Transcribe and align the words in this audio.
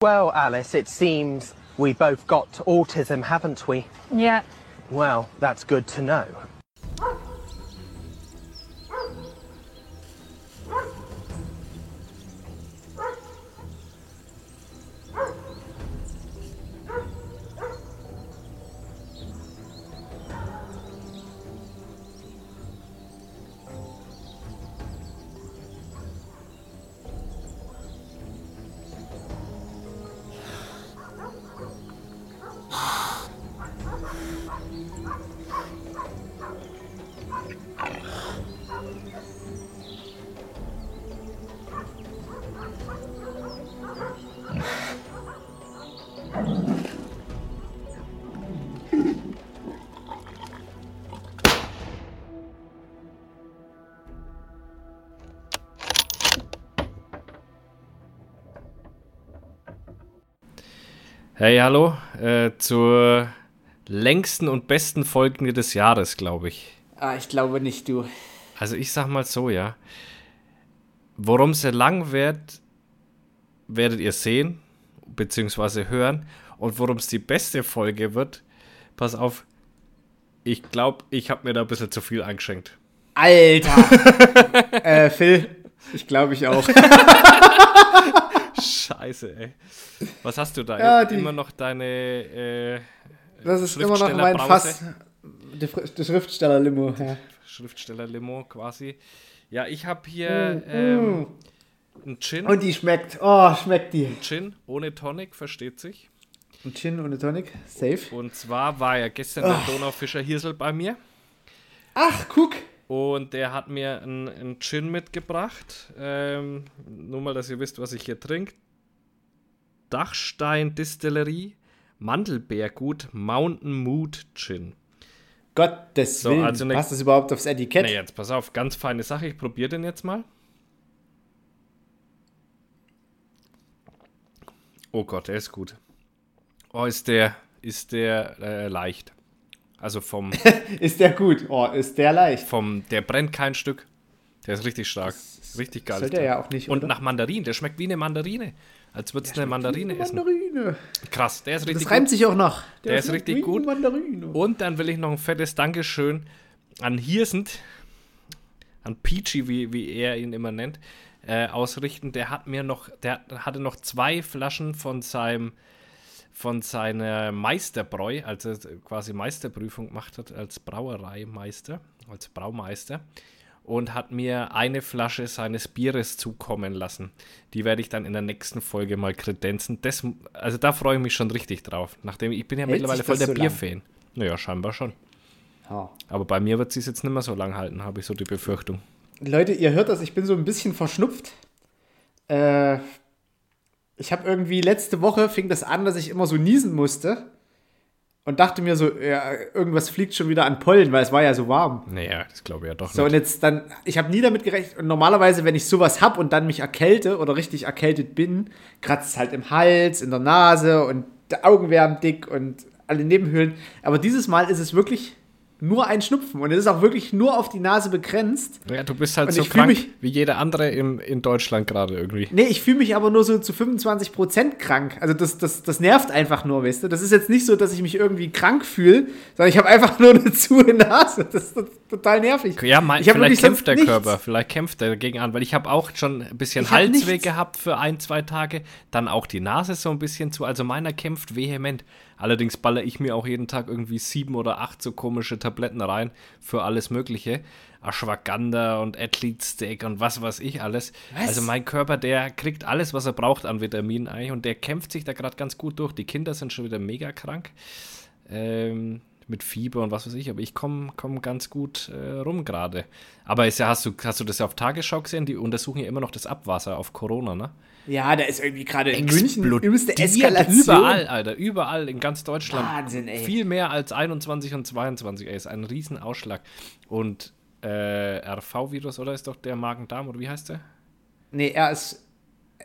Well, 0.00 0.30
Alice, 0.30 0.76
it 0.76 0.86
seems 0.86 1.54
we 1.76 1.92
both 1.92 2.24
got 2.28 2.52
autism, 2.68 3.24
haven't 3.24 3.66
we? 3.66 3.84
Yeah. 4.12 4.42
Well, 4.92 5.28
that's 5.40 5.64
good 5.64 5.88
to 5.88 6.02
know. 6.02 6.28
Hey, 61.48 61.56
hallo, 61.60 61.96
äh, 62.20 62.50
zur 62.58 63.26
längsten 63.86 64.48
und 64.48 64.66
besten 64.66 65.06
Folge 65.06 65.54
des 65.54 65.72
Jahres, 65.72 66.18
glaube 66.18 66.48
ich. 66.48 66.76
Ah, 66.96 67.16
ich 67.16 67.30
glaube 67.30 67.58
nicht, 67.58 67.88
du. 67.88 68.04
Also 68.58 68.76
ich 68.76 68.92
sag 68.92 69.06
mal 69.06 69.24
so, 69.24 69.48
ja. 69.48 69.74
Worum 71.16 71.52
es 71.52 71.62
lang 71.62 72.12
wird, 72.12 72.60
werdet 73.66 73.98
ihr 73.98 74.12
sehen, 74.12 74.60
beziehungsweise 75.06 75.88
hören. 75.88 76.26
Und 76.58 76.78
worum 76.78 76.98
es 76.98 77.06
die 77.06 77.18
beste 77.18 77.62
Folge 77.62 78.12
wird, 78.12 78.42
pass 78.98 79.14
auf, 79.14 79.46
ich 80.44 80.70
glaube, 80.70 81.06
ich 81.08 81.30
habe 81.30 81.48
mir 81.48 81.54
da 81.54 81.62
ein 81.62 81.66
bisschen 81.66 81.90
zu 81.90 82.02
viel 82.02 82.22
eingeschenkt. 82.22 82.76
Alter! 83.14 84.84
äh, 84.84 85.08
Phil, 85.08 85.48
ich 85.94 86.06
glaube 86.06 86.34
ich 86.34 86.46
auch. 86.46 86.68
Scheiße, 88.60 89.36
ey. 89.36 89.52
Was 90.22 90.38
hast 90.38 90.56
du 90.56 90.62
da? 90.62 90.78
Ja, 90.78 91.04
die- 91.04 91.14
immer 91.16 91.32
noch 91.32 91.50
deine 91.50 91.84
äh, 91.84 92.80
Das 93.44 93.60
ist 93.62 93.76
immer 93.76 93.98
noch 93.98 94.12
mein? 94.14 94.38
Fass. 94.38 94.84
Die, 95.22 95.66
die 95.66 96.04
Schriftsteller-Limo. 96.04 96.94
Ja. 96.98 97.16
Schriftsteller-Limo 97.46 98.44
quasi. 98.44 98.96
Ja, 99.50 99.66
ich 99.66 99.86
habe 99.86 100.08
hier 100.08 100.62
ähm, 100.68 101.26
einen 102.04 102.20
Gin. 102.20 102.46
Und 102.46 102.62
die 102.62 102.72
schmeckt. 102.74 103.18
Oh, 103.20 103.54
schmeckt 103.54 103.94
die. 103.94 104.08
Gin 104.20 104.54
ohne 104.66 104.94
Tonic, 104.94 105.34
versteht 105.34 105.80
sich. 105.80 106.10
Ein 106.64 106.74
Gin 106.74 107.00
ohne 107.00 107.18
Tonic. 107.18 107.52
Safe. 107.66 107.98
Und 108.14 108.34
zwar 108.34 108.78
war 108.80 108.98
ja 108.98 109.08
gestern 109.08 109.44
der 109.44 109.60
Donaufischer 109.66 110.20
Hirsel 110.20 110.54
bei 110.54 110.72
mir. 110.72 110.96
Ach, 111.94 112.26
guck. 112.28 112.54
Und 112.88 113.34
der 113.34 113.52
hat 113.52 113.68
mir 113.68 114.02
einen, 114.02 114.58
Gin 114.60 114.90
mitgebracht. 114.90 115.92
Ähm, 115.98 116.64
nur 116.88 117.20
mal, 117.20 117.34
dass 117.34 117.50
ihr 117.50 117.58
wisst, 117.60 117.78
was 117.78 117.92
ich 117.92 118.02
hier 118.02 118.18
trinke. 118.18 118.54
Dachstein 119.90 120.74
Distillerie, 120.74 121.54
Mandelbeergut, 121.98 123.08
Mountain 123.12 123.72
Mood 123.72 124.26
Gin. 124.34 124.74
Gottes 125.54 126.22
So, 126.22 126.30
Willen. 126.30 126.44
also 126.44 126.64
ne- 126.64 126.74
Passt 126.74 126.92
das 126.92 127.00
überhaupt 127.00 127.32
aufs 127.32 127.44
Etikett? 127.46 127.84
Nee, 127.84 127.92
jetzt 127.94 128.14
pass 128.14 128.30
auf, 128.30 128.52
ganz 128.52 128.74
feine 128.74 129.02
Sache. 129.02 129.26
Ich 129.28 129.36
probiere 129.38 129.68
den 129.70 129.84
jetzt 129.84 130.04
mal. 130.04 130.24
Oh 134.92 135.04
Gott, 135.04 135.28
der 135.28 135.36
ist 135.36 135.52
gut. 135.52 135.76
Oh, 136.72 136.84
ist 136.84 137.08
der, 137.08 137.36
ist 137.60 137.92
der 137.92 138.38
äh, 138.40 138.68
leicht. 138.68 139.12
Also 139.80 140.00
vom, 140.00 140.32
Ist 140.80 140.98
der 141.00 141.10
gut? 141.10 141.46
Oh, 141.48 141.66
ist 141.66 141.98
der 141.98 142.12
leicht. 142.12 142.46
vom, 142.46 142.84
der 142.90 143.00
brennt 143.00 143.32
kein 143.32 143.54
Stück. 143.54 143.86
Der 144.46 144.54
ist 144.54 144.64
richtig 144.64 144.88
stark. 144.88 145.14
Richtig 145.56 145.84
geil. 145.86 146.00
Sollte 146.00 146.18
er 146.18 146.24
ja 146.24 146.42
auch 146.42 146.50
nicht, 146.50 146.68
Und 146.68 146.78
oder? 146.78 146.88
nach 146.88 147.00
Mandarin, 147.00 147.44
der 147.44 147.52
schmeckt 147.52 147.78
wie 147.78 147.84
eine 147.84 147.96
Mandarine. 147.96 148.52
Als 148.92 149.14
würdest 149.14 149.36
du 149.36 149.40
eine 149.42 149.48
Mandarine 149.50 149.96
essen. 149.98 150.16
Mandarine. 150.16 150.76
Krass, 151.10 151.42
der 151.42 151.56
ist 151.56 151.66
richtig 151.66 151.84
Das 151.84 151.92
reimt 151.92 152.06
gut. 152.06 152.10
sich 152.10 152.26
auch 152.26 152.34
noch. 152.34 152.62
Der 152.84 152.98
ist 152.98 153.06
schmeckt 153.06 153.28
richtig 153.28 153.44
gut. 153.44 153.66
Mandarine. 153.66 154.26
Und 154.26 154.60
dann 154.60 154.78
will 154.78 154.88
ich 154.88 154.96
noch 154.98 155.10
ein 155.10 155.18
fettes 155.18 155.54
Dankeschön 155.54 156.24
an 156.80 156.98
Hirsend, 156.98 157.58
an 158.84 158.96
Peachy, 158.96 159.46
wie, 159.48 159.72
wie 159.72 159.90
er 159.92 160.16
ihn 160.16 160.32
immer 160.32 160.50
nennt, 160.52 160.80
äh, 161.26 161.46
ausrichten. 161.48 162.12
Der 162.12 162.30
hat 162.30 162.46
mir 162.46 162.62
noch, 162.62 162.88
der 163.02 163.20
hatte 163.30 163.60
noch 163.60 163.76
zwei 163.76 164.22
Flaschen 164.22 164.74
von 164.74 165.02
seinem 165.02 165.52
von 166.38 166.62
seiner 166.62 167.32
Meisterbräu, 167.32 168.22
als 168.24 168.44
er 168.44 168.58
quasi 168.84 169.12
Meisterprüfung 169.12 169.88
gemacht 169.88 170.18
hat 170.18 170.30
als 170.30 170.60
Brauereimeister, 170.60 171.80
als 172.08 172.28
Braumeister 172.28 173.00
und 173.64 173.92
hat 173.92 174.12
mir 174.12 174.54
eine 174.54 174.80
Flasche 174.80 175.26
seines 175.26 175.66
Bieres 175.66 176.16
zukommen 176.16 176.74
lassen. 176.74 177.10
Die 177.54 177.64
werde 177.64 177.82
ich 177.82 177.88
dann 177.88 178.06
in 178.06 178.12
der 178.12 178.22
nächsten 178.22 178.60
Folge 178.60 178.96
mal 178.96 179.14
kredenzen. 179.14 179.80
Das, 179.82 180.06
also 180.32 180.58
da 180.58 180.72
freue 180.72 180.98
ich 180.98 181.02
mich 181.02 181.12
schon 181.12 181.28
richtig 181.32 181.64
drauf. 181.64 181.98
Nachdem 182.04 182.30
ich 182.30 182.46
bin 182.46 182.60
ja 182.60 182.66
Hält 182.66 182.82
mittlerweile 182.82 183.02
voll 183.02 183.18
der 183.18 183.26
so? 183.26 183.34
Bierfan. 183.34 183.82
Naja, 184.14 184.38
scheinbar 184.38 184.72
schon. 184.72 184.92
Ja. 185.68 185.90
Aber 186.06 186.24
bei 186.24 186.38
mir 186.38 186.56
wird 186.58 186.76
es 186.76 186.86
jetzt 186.86 187.02
nicht 187.02 187.12
mehr 187.12 187.22
so 187.22 187.34
lang 187.34 187.56
halten, 187.56 187.82
habe 187.82 187.98
ich 187.98 188.06
so 188.06 188.14
die 188.14 188.22
Befürchtung. 188.22 188.80
Leute, 189.18 189.54
ihr 189.54 189.72
hört 189.72 189.88
das, 189.88 190.00
ich 190.02 190.14
bin 190.14 190.24
so 190.24 190.34
ein 190.34 190.44
bisschen 190.44 190.72
verschnupft. 190.72 191.32
Äh, 192.28 192.78
ich 193.98 194.12
habe 194.12 194.26
irgendwie 194.28 194.60
letzte 194.60 195.00
Woche 195.02 195.28
fing 195.28 195.48
das 195.48 195.62
an, 195.62 195.84
dass 195.84 195.96
ich 195.96 196.08
immer 196.08 196.26
so 196.26 196.36
niesen 196.36 196.74
musste 196.74 197.24
und 198.24 198.40
dachte 198.40 198.62
mir 198.62 198.76
so, 198.76 198.90
ja, 198.98 199.32
irgendwas 199.54 199.88
fliegt 199.90 200.14
schon 200.14 200.28
wieder 200.28 200.44
an 200.44 200.58
Pollen, 200.58 200.92
weil 200.92 201.02
es 201.02 201.12
war 201.12 201.22
ja 201.22 201.34
so 201.34 201.48
warm. 201.48 201.82
Naja, 201.90 202.24
das 202.30 202.44
glaube 202.44 202.66
ich 202.66 202.68
ja 202.68 202.74
doch 202.74 202.92
So, 202.92 203.02
und 203.02 203.12
nicht. 203.12 203.20
jetzt 203.20 203.42
dann, 203.42 203.62
ich 203.84 203.98
habe 203.98 204.10
nie 204.10 204.20
damit 204.20 204.44
gerechnet. 204.44 204.78
Und 204.78 204.86
normalerweise, 204.86 205.44
wenn 205.44 205.54
ich 205.54 205.66
sowas 205.66 206.00
hab 206.00 206.18
und 206.18 206.32
dann 206.32 206.46
mich 206.46 206.60
erkälte 206.60 207.18
oder 207.18 207.36
richtig 207.36 207.64
erkältet 207.64 208.14
bin, 208.14 208.50
kratzt 208.82 209.10
es 209.10 209.16
halt 209.18 209.32
im 209.32 209.50
Hals, 209.50 210.02
in 210.02 210.10
der 210.10 210.20
Nase 210.20 210.84
und 210.84 211.04
die 211.30 211.42
Augen 211.42 211.70
werden 211.70 211.98
dick 212.02 212.28
und 212.28 212.66
alle 212.86 213.04
Nebenhöhlen. 213.04 213.54
Aber 213.82 213.98
dieses 213.98 214.28
Mal 214.28 214.50
ist 214.50 214.58
es 214.58 214.74
wirklich 214.74 215.16
nur 215.60 215.86
ein 215.88 216.00
Schnupfen 216.02 216.40
und 216.40 216.52
es 216.52 216.58
ist 216.58 216.66
auch 216.68 216.82
wirklich 216.82 217.12
nur 217.12 217.36
auf 217.36 217.48
die 217.48 217.58
Nase 217.58 217.90
begrenzt. 217.90 218.60
Ja, 218.70 218.84
du 218.84 218.94
bist 218.94 219.16
halt 219.16 219.28
und 219.28 219.34
so 219.34 219.44
krank 219.44 219.66
mich- 219.68 219.88
wie 220.00 220.08
jeder 220.08 220.38
andere 220.38 220.70
in, 220.70 221.00
in 221.00 221.20
Deutschland 221.20 221.66
gerade 221.66 221.94
irgendwie. 221.94 222.28
Nee, 222.30 222.44
ich 222.44 222.62
fühle 222.62 222.78
mich 222.78 222.94
aber 222.94 223.10
nur 223.10 223.24
so 223.24 223.38
zu 223.38 223.52
25% 223.52 224.56
krank. 224.58 224.96
Also 225.00 225.14
das, 225.14 225.36
das, 225.38 225.62
das 225.64 225.80
nervt 225.80 226.10
einfach 226.12 226.44
nur, 226.44 226.62
weißt 226.64 226.84
du? 226.84 226.88
Das 226.88 227.02
ist 227.02 227.10
jetzt 227.10 227.28
nicht 227.28 227.44
so, 227.44 227.56
dass 227.56 227.72
ich 227.72 227.82
mich 227.82 227.96
irgendwie 227.96 228.30
krank 228.30 228.64
fühle, 228.64 229.06
sondern 229.36 229.48
ich 229.48 229.58
habe 229.58 229.68
einfach 229.68 229.98
nur 229.98 230.10
eine 230.10 230.32
zu 230.32 230.58
Nase. 230.62 231.26
Das 231.30 231.52
ist 231.52 231.56
total 231.90 232.20
nervig. 232.20 232.60
Ja, 232.62 232.80
mein, 232.80 233.02
ich 233.02 233.10
vielleicht 233.10 233.40
kämpft 233.40 233.66
der 233.66 233.74
nichts. 233.74 233.88
Körper, 233.90 234.18
vielleicht 234.18 234.50
kämpft 234.50 234.80
er 234.82 234.90
dagegen 234.90 235.18
an, 235.18 235.32
weil 235.34 235.42
ich 235.42 235.54
habe 235.54 235.68
auch 235.70 235.90
schon 235.94 236.22
ein 236.22 236.36
bisschen 236.38 236.70
Halsweh 236.70 237.18
gehabt 237.18 237.56
für 237.56 237.78
ein, 237.78 237.98
zwei 237.98 238.22
Tage, 238.22 238.62
dann 238.92 239.08
auch 239.08 239.26
die 239.26 239.40
Nase 239.40 239.74
so 239.74 239.90
ein 239.90 239.98
bisschen 239.98 240.30
zu, 240.30 240.44
also 240.44 240.62
meiner 240.62 240.92
kämpft 240.92 241.34
vehement. 241.34 241.84
Allerdings 242.18 242.56
baller 242.56 242.82
ich 242.82 243.00
mir 243.00 243.14
auch 243.14 243.26
jeden 243.26 243.46
Tag 243.46 243.68
irgendwie 243.68 243.98
sieben 243.98 244.34
oder 244.34 244.60
acht 244.60 244.82
so 244.82 244.92
komische 244.92 245.38
Tabletten 245.38 245.80
rein 245.80 246.10
für 246.40 246.62
alles 246.62 246.90
mögliche. 246.90 247.40
Ashwagandha 247.80 248.80
und 248.80 248.98
Athlete 248.98 249.44
Steak 249.44 249.84
und 249.84 250.00
was 250.00 250.20
weiß 250.20 250.40
ich 250.40 250.62
alles. 250.62 250.92
Was? 251.14 251.28
Also 251.28 251.42
mein 251.42 251.64
Körper, 251.64 251.96
der 251.96 252.30
kriegt 252.30 252.64
alles, 252.64 252.92
was 252.92 253.06
er 253.06 253.12
braucht 253.12 253.46
an 253.46 253.60
Vitaminen 253.60 254.08
eigentlich 254.08 254.32
und 254.32 254.44
der 254.44 254.56
kämpft 254.56 254.90
sich 254.90 255.04
da 255.04 255.12
gerade 255.12 255.36
ganz 255.36 255.58
gut 255.58 255.78
durch. 255.78 255.92
Die 255.92 256.04
Kinder 256.04 256.34
sind 256.34 256.52
schon 256.52 256.64
wieder 256.64 256.80
mega 256.80 257.12
krank. 257.12 257.50
Ähm, 258.28 259.00
mit 259.28 259.42
Fieber 259.42 259.82
und 259.82 259.90
was 259.90 260.06
weiß 260.06 260.14
ich, 260.14 260.30
aber 260.30 260.40
ich 260.40 260.54
komme 260.54 260.92
komm 260.96 261.22
ganz 261.22 261.50
gut 261.50 261.90
äh, 261.90 262.18
rum 262.20 262.44
gerade. 262.44 262.84
Aber 263.24 263.46
ist 263.46 263.58
ja, 263.58 263.68
hast 263.68 263.84
du, 263.86 263.92
hast 264.02 264.20
du 264.20 264.24
das 264.24 264.38
ja 264.38 264.46
auf 264.46 264.54
Tagesschau 264.54 265.02
gesehen? 265.02 265.26
Die 265.26 265.36
untersuchen 265.36 265.80
ja 265.80 265.86
immer 265.86 266.00
noch 266.00 266.10
das 266.10 266.26
Abwasser 266.26 266.78
auf 266.78 266.92
Corona, 266.92 267.34
ne? 267.34 267.50
Ja, 267.86 268.16
da 268.16 268.24
ist 268.24 268.40
irgendwie 268.40 268.64
gerade 268.64 268.90
in 268.90 269.06
München 269.06 269.44
übelste 269.44 269.96
Eskalation. 269.96 270.60
Überall, 270.60 271.06
Alter, 271.06 271.34
überall 271.36 271.88
in 271.88 272.00
ganz 272.00 272.22
Deutschland. 272.22 272.66
Wahnsinn, 272.66 273.08
ey. 273.08 273.24
Viel 273.24 273.44
mehr 273.46 273.70
als 273.70 273.92
21 273.92 274.52
und 274.52 274.66
22, 274.66 275.26
ey, 275.26 275.34
ist 275.34 275.46
ein 275.46 275.64
Riesenausschlag. 275.64 276.42
Und 276.88 277.32
äh, 277.62 278.18
RV-Virus, 278.18 278.98
oder 278.98 279.14
ist 279.14 279.26
doch 279.26 279.36
der 279.36 279.56
Magen-Darm, 279.56 280.08
oder 280.08 280.18
wie 280.18 280.28
heißt 280.28 280.50
der? 280.50 280.60
Nee, 281.30 281.54
RS, 281.56 282.06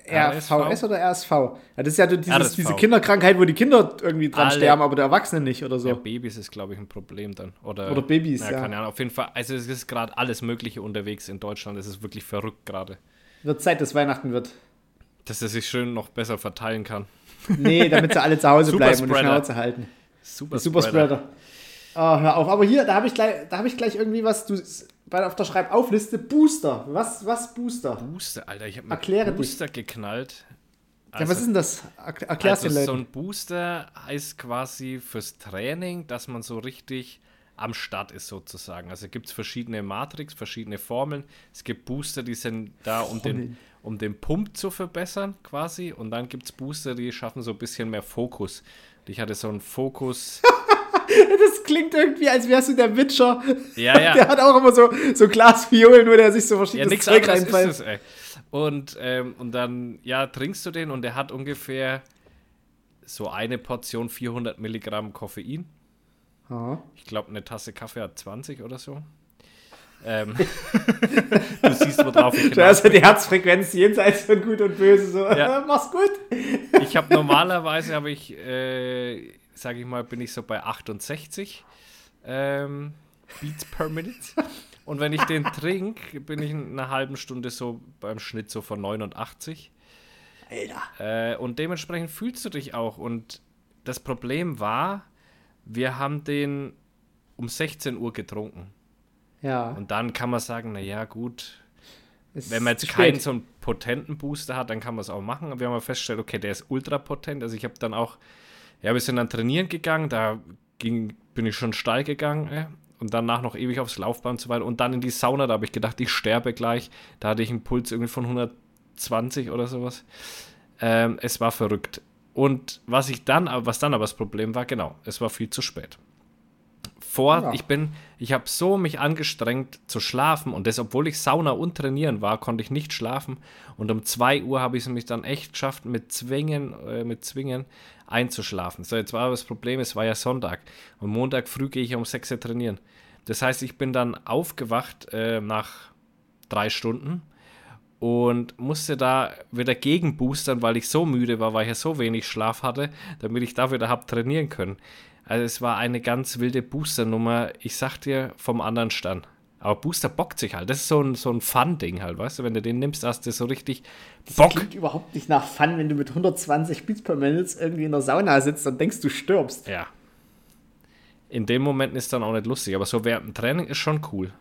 RSV? 0.10 0.52
RVS 0.52 0.84
oder 0.84 0.98
RSV? 1.12 1.32
Ja, 1.32 1.54
das 1.78 1.88
ist 1.88 1.98
ja 1.98 2.08
dieses, 2.08 2.28
RSV. 2.34 2.56
diese 2.56 2.74
Kinderkrankheit, 2.76 3.38
wo 3.40 3.46
die 3.46 3.54
Kinder 3.54 3.96
irgendwie 4.02 4.30
dran 4.30 4.48
Alle. 4.48 4.58
sterben, 4.58 4.82
aber 4.82 4.96
der 4.96 5.06
Erwachsene 5.06 5.42
nicht 5.42 5.64
oder 5.64 5.80
so. 5.80 5.88
Ja, 5.90 5.94
Babys 5.96 6.38
ist, 6.38 6.52
glaube 6.52 6.74
ich, 6.74 6.80
ein 6.80 6.88
Problem 6.88 7.34
dann. 7.36 7.54
Oder, 7.64 7.92
Oder 7.92 8.02
Babys, 8.02 8.42
ja. 8.42 8.52
Keine 8.60 8.78
Ahnung, 8.78 8.90
auf 8.90 9.00
jeden 9.00 9.12
Fall. 9.12 9.30
Also, 9.34 9.56
es 9.56 9.68
ist 9.68 9.88
gerade 9.88 10.18
alles 10.18 10.42
Mögliche 10.42 10.82
unterwegs 10.82 11.30
in 11.30 11.40
Deutschland. 11.40 11.78
Es 11.78 11.88
ist 11.88 12.02
wirklich 12.04 12.24
verrückt 12.24 12.66
gerade. 12.66 12.98
Wird 13.44 13.62
Zeit, 13.62 13.80
dass 13.82 13.96
Weihnachten 13.96 14.32
wird. 14.34 14.50
Dass 15.26 15.42
er 15.42 15.48
sich 15.48 15.68
schön 15.68 15.94
noch 15.94 16.10
besser 16.10 16.38
verteilen 16.38 16.84
kann. 16.84 17.06
Nee, 17.48 17.88
damit 17.90 18.14
sie 18.14 18.22
alle 18.22 18.38
zu 18.40 18.50
Hause 18.50 18.72
bleiben 18.78 19.02
und 19.04 19.10
die. 19.10 19.16
Schnauze 19.16 19.56
halten. 19.56 19.88
Super, 20.22 20.60
Superspreader. 20.60 21.24
Oh, 21.96 22.20
hör 22.20 22.38
auf. 22.38 22.48
Aber 22.48 22.66
hier, 22.66 22.86
da 22.86 22.96
habe 22.96 23.08
ich, 23.08 23.14
gleich- 23.14 23.48
da 23.50 23.58
hab 23.60 23.66
ich 23.66 23.78
gleich 23.78 23.96
irgendwie 23.96 24.24
was. 24.24 24.46
Du, 24.46 24.56
bei, 25.06 25.26
auf 25.26 25.36
der 25.36 25.46
Schreibaufliste 25.46 26.18
Booster. 26.18 26.86
Was, 26.88 27.26
was 27.26 27.54
Booster? 27.54 27.96
Booster, 27.96 28.48
Alter, 28.48 28.68
ich 28.68 28.78
habe 28.78 28.90
Erkläre 28.90 29.32
mir 29.32 29.38
dich. 29.38 29.50
Booster 29.50 29.68
geknallt. 29.68 30.46
ja, 31.14 31.28
was 31.28 31.38
ist 31.40 31.46
denn 31.48 31.54
das? 31.54 31.84
Erk- 31.98 32.26
Erklärst 32.26 32.64
also 32.64 32.80
du 32.80 32.86
so 32.86 32.94
ein 32.94 33.06
Booster 33.06 33.92
heißt 34.06 34.38
quasi 34.38 35.00
fürs 35.00 35.38
Training, 35.38 36.08
dass 36.08 36.28
man 36.28 36.42
so 36.42 36.60
richtig 36.60 37.20
am 37.56 37.74
Start 37.76 38.12
ist 38.12 38.28
sozusagen. 38.28 38.90
Also 38.90 39.08
gibt 39.10 39.28
es 39.28 39.32
verschiedene 39.32 39.84
Matrix, 39.84 40.34
verschiedene 40.34 40.80
Formeln. 40.80 41.24
Es 41.54 41.64
gibt 41.64 41.86
Booster, 41.86 42.24
die 42.24 42.34
sind 42.34 42.72
da, 42.84 43.02
um 43.02 43.22
den, 43.22 43.58
um 43.84 44.00
den 44.00 44.20
Pump 44.20 44.58
zu 44.58 44.72
verbessern 44.72 45.36
quasi. 45.44 45.92
Und 45.94 46.10
dann 46.10 46.28
gibt 46.30 46.46
es 46.46 46.52
Booster, 46.52 46.96
die 46.96 47.12
schaffen 47.12 47.44
so 47.44 47.52
ein 47.52 47.58
bisschen 47.60 47.92
mehr 47.92 48.02
Fokus. 48.02 48.64
Ich 49.06 49.20
hatte 49.20 49.36
so 49.36 49.50
einen 49.50 49.62
Fokus. 49.62 50.42
Das 51.40 51.64
klingt 51.64 51.94
irgendwie, 51.94 52.30
als 52.30 52.48
wärst 52.48 52.70
du 52.70 52.76
der 52.76 52.96
Witcher. 52.98 53.42
Ja, 53.76 54.00
ja. 54.02 54.14
Der 54.14 54.28
hat 54.28 54.40
auch 54.40 54.58
immer 54.58 54.72
so, 54.74 54.90
so 55.14 55.28
Glasviolen, 55.28 56.08
wo 56.08 56.16
der 56.16 56.32
sich 56.32 56.46
so 56.48 56.56
Ja, 56.56 56.58
verschiedenes 56.60 56.90
nichts 56.90 57.06
Zeug 57.06 57.28
anderes 57.30 57.40
ist 57.40 57.54
reinfällt. 57.54 57.70
es, 57.72 57.80
ey. 57.82 58.00
Und, 58.52 58.98
ähm, 59.02 59.36
und 59.40 59.52
dann, 59.52 60.00
ja, 60.04 60.28
trinkst 60.28 60.66
du 60.66 60.72
den 60.72 60.92
und 60.92 61.02
der 61.02 61.16
hat 61.16 61.32
ungefähr 61.32 62.02
so 63.06 63.30
eine 63.30 63.58
Portion 63.58 64.10
400 64.10 64.60
Milligramm 64.60 65.12
Koffein. 65.14 65.66
Ja. 66.50 66.82
Ich 66.96 67.06
glaube, 67.06 67.30
eine 67.30 67.44
Tasse 67.44 67.74
Kaffee 67.74 68.02
hat 68.02 68.18
20 68.20 68.62
oder 68.62 68.78
so. 68.78 69.02
Ähm, 70.06 70.36
du 71.62 71.74
siehst, 71.74 72.04
worauf 72.06 72.36
ich 72.36 72.54
hinaus 72.54 72.84
ja 72.84 72.90
die 72.90 73.02
Herzfrequenz 73.02 73.72
jenseits 73.74 74.24
von 74.24 74.42
Gut 74.42 74.60
und 74.62 74.78
Böse. 74.78 75.08
So, 75.12 75.26
Ja. 75.26 75.64
mach's 75.66 75.90
gut. 75.92 76.12
Ich 76.82 76.96
habe 76.98 77.14
normalerweise, 77.14 77.96
habe 77.96 78.12
ich, 78.12 78.38
äh, 78.38 79.32
sage 79.54 79.80
ich 79.80 79.86
mal, 79.86 80.04
bin 80.04 80.22
ich 80.22 80.34
so 80.34 80.44
bei 80.44 80.64
68 80.64 81.64
ähm, 82.26 82.94
Beats 83.42 83.66
per 83.66 83.90
Minute. 83.90 84.16
Und 84.86 85.00
wenn 85.00 85.14
ich 85.14 85.24
den 85.24 85.46
trinke, 85.46 86.20
bin 86.20 86.42
ich 86.42 86.52
in 86.52 86.78
einer 86.78 86.90
halben 86.90 87.16
Stunde 87.16 87.50
so 87.50 87.80
beim 88.02 88.20
Schnitt 88.20 88.52
so 88.52 88.62
von 88.62 88.82
89. 88.82 89.72
Alter. 90.50 91.34
Äh, 91.34 91.38
und 91.38 91.58
dementsprechend 91.58 92.12
fühlst 92.12 92.44
du 92.44 92.50
dich 92.50 92.74
auch. 92.74 92.98
Und 92.98 93.42
das 93.86 94.02
Problem 94.02 94.60
war, 94.60 95.06
wir 95.64 95.98
haben 95.98 96.26
den 96.26 96.74
um 97.38 97.48
16 97.48 97.98
Uhr 97.98 98.12
getrunken. 98.12 98.72
Ja. 99.42 99.72
Und 99.72 99.92
dann 99.92 100.14
kann 100.14 100.30
man 100.30 100.40
sagen, 100.40 100.74
naja, 100.74 101.06
gut, 101.06 101.64
es 102.34 102.50
wenn 102.50 102.64
man 102.64 102.76
ist 102.76 102.84
jetzt 102.84 102.94
keinen 102.94 103.20
so 103.20 103.32
einen 103.32 103.48
potenten 103.62 104.18
Booster 104.18 104.56
hat, 104.56 104.70
dann 104.70 104.80
kann 104.80 104.96
man 104.96 105.02
es 105.02 105.10
auch 105.10 105.22
machen. 105.22 105.52
Aber 105.52 105.60
wir 105.60 105.68
haben 105.68 105.74
ja 105.74 105.80
festgestellt, 105.80 106.20
okay, 106.20 106.40
der 106.40 106.52
ist 106.52 106.66
ultra 106.70 106.98
potent. 106.98 107.44
Also 107.44 107.56
ich 107.56 107.64
habe 107.64 107.76
dann 107.80 107.94
auch, 107.94 108.18
ja, 108.84 108.94
wir 108.94 109.02
sind 109.02 109.16
dann 109.16 109.30
trainieren 109.30 109.70
gegangen, 109.70 110.10
da 110.10 110.40
ging, 110.78 111.16
bin 111.34 111.46
ich 111.48 111.56
schon 111.56 111.74
steil 111.74 112.04
gegangen. 112.04 112.48
Äh, 112.50 112.66
und 113.00 113.14
danach 113.14 113.42
noch 113.42 113.56
ewig 113.56 113.80
aufs 113.82 113.98
Laufband 113.98 114.36
und 114.36 114.42
so 114.42 114.50
weiter. 114.50 114.64
Und 114.64 114.80
dann 114.80 114.94
in 114.94 115.02
die 115.02 115.10
Sauna, 115.10 115.46
da 115.46 115.56
habe 115.56 115.66
ich 115.66 115.74
gedacht, 115.74 116.00
ich 116.00 116.10
sterbe 116.10 116.54
gleich. 116.54 116.90
Da 117.20 117.30
hatte 117.30 117.44
ich 117.44 117.50
einen 117.50 117.62
Puls 117.62 117.92
irgendwie 117.92 118.08
von 118.08 118.24
120 118.24 119.52
oder 119.52 119.68
sowas. 119.68 120.06
Ähm, 120.80 121.20
es 121.22 121.42
war 121.42 121.52
verrückt. 121.52 122.02
Und 122.34 122.82
was 122.88 123.10
ich 123.10 123.26
dann, 123.26 123.50
was 123.52 123.80
dann 123.80 123.94
aber 123.94 124.04
das 124.04 124.14
Problem 124.14 124.56
war, 124.56 124.66
genau, 124.66 124.96
es 125.04 125.20
war 125.20 125.30
viel 125.30 125.50
zu 125.50 125.62
spät. 125.62 125.98
Vor, 127.14 127.44
Ja. 127.44 127.54
ich 127.54 127.66
bin, 127.66 127.90
ich 128.18 128.34
habe 128.34 128.46
so 128.48 128.76
mich 128.76 129.00
angestrengt 129.00 129.80
zu 129.86 130.00
schlafen 130.00 130.52
und 130.52 130.66
das, 130.66 130.80
obwohl 130.80 131.08
ich 131.08 131.20
Sauna 131.20 131.52
und 131.52 131.78
trainieren 131.78 132.22
war, 132.22 132.40
konnte 132.40 132.64
ich 132.64 132.72
nicht 132.72 132.92
schlafen. 132.92 133.38
Und 133.78 133.92
um 133.92 134.04
2 134.04 134.42
Uhr 134.42 134.62
habe 134.62 134.78
ich 134.78 134.84
es 134.86 134.90
mich 134.90 135.06
dann 135.06 135.24
echt 135.24 135.54
geschafft, 135.54 135.86
mit 135.86 136.12
Zwingen, 136.12 136.74
äh, 136.88 137.04
mit 137.04 137.24
Zwingen 137.24 137.66
einzuschlafen. 138.08 138.84
So, 138.84 138.96
jetzt 138.96 139.14
war 139.14 139.26
aber 139.26 139.32
das 139.32 139.44
Problem, 139.44 139.80
es 139.80 139.96
war 139.96 140.06
ja 140.06 140.16
Sonntag. 140.16 140.62
Und 141.00 141.12
Montag 141.12 141.48
früh 141.48 141.70
gehe 141.70 141.84
ich 141.84 141.94
um 141.94 142.04
6 142.04 142.32
Uhr 142.32 142.40
trainieren. 142.40 142.80
Das 143.26 143.44
heißt, 143.44 143.62
ich 143.62 143.78
bin 143.78 143.94
dann 143.94 144.16
aufgewacht 144.26 145.10
äh, 145.14 145.40
nach 145.40 145.70
drei 146.50 146.72
Stunden 146.72 147.22
und 148.00 148.60
musste 148.60 148.98
da 148.98 149.30
wieder 149.52 149.76
gegenboostern, 149.76 150.64
weil 150.64 150.78
ich 150.78 150.90
so 150.90 151.06
müde 151.06 151.40
war, 151.40 151.54
weil 151.54 151.62
ich 151.62 151.70
ja 151.70 151.76
so 151.76 152.00
wenig 152.00 152.26
Schlaf 152.26 152.64
hatte, 152.64 152.90
damit 153.20 153.44
ich 153.44 153.54
da 153.54 153.72
wieder 153.72 153.88
hab 153.88 154.08
trainieren 154.08 154.50
können. 154.50 154.78
Also 155.34 155.46
es 155.46 155.62
war 155.64 155.78
eine 155.78 156.00
ganz 156.00 156.38
wilde 156.38 156.62
Booster-Nummer, 156.62 157.54
ich 157.60 157.76
sag 157.76 157.98
dir, 157.98 158.34
vom 158.38 158.62
anderen 158.62 158.92
Stand. 158.92 159.28
Aber 159.60 159.82
Booster 159.82 160.08
bockt 160.08 160.38
sich 160.38 160.54
halt. 160.54 160.70
Das 160.70 160.78
ist 160.78 160.88
so 160.88 161.02
ein, 161.02 161.16
so 161.16 161.32
ein 161.32 161.42
Fun-Ding 161.42 162.04
halt, 162.04 162.20
weißt 162.20 162.38
du? 162.38 162.44
Wenn 162.44 162.54
du 162.54 162.62
den 162.62 162.78
nimmst, 162.78 163.04
hast 163.04 163.26
du 163.26 163.32
so 163.32 163.46
richtig 163.46 163.82
Bock. 164.36 164.52
Klingt 164.52 164.76
überhaupt 164.76 165.16
nicht 165.16 165.30
nach 165.30 165.48
Fun, 165.48 165.80
wenn 165.80 165.90
du 165.90 165.96
mit 165.96 166.10
120 166.10 166.86
Beats 166.86 167.02
per 167.02 167.16
Minute 167.16 167.50
irgendwie 167.60 167.86
in 167.86 167.92
der 167.92 168.04
Sauna 168.04 168.42
sitzt 168.42 168.68
und 168.68 168.80
denkst, 168.80 169.02
du 169.02 169.10
stirbst. 169.10 169.68
Ja. 169.68 169.88
In 171.30 171.48
dem 171.48 171.64
Moment 171.64 171.96
ist 171.96 172.14
dann 172.14 172.22
auch 172.22 172.34
nicht 172.34 172.46
lustig, 172.46 172.76
aber 172.76 172.86
so 172.86 173.04
während 173.04 173.26
dem 173.26 173.34
Training 173.34 173.66
ist 173.66 173.80
schon 173.80 174.02
cool. 174.12 174.32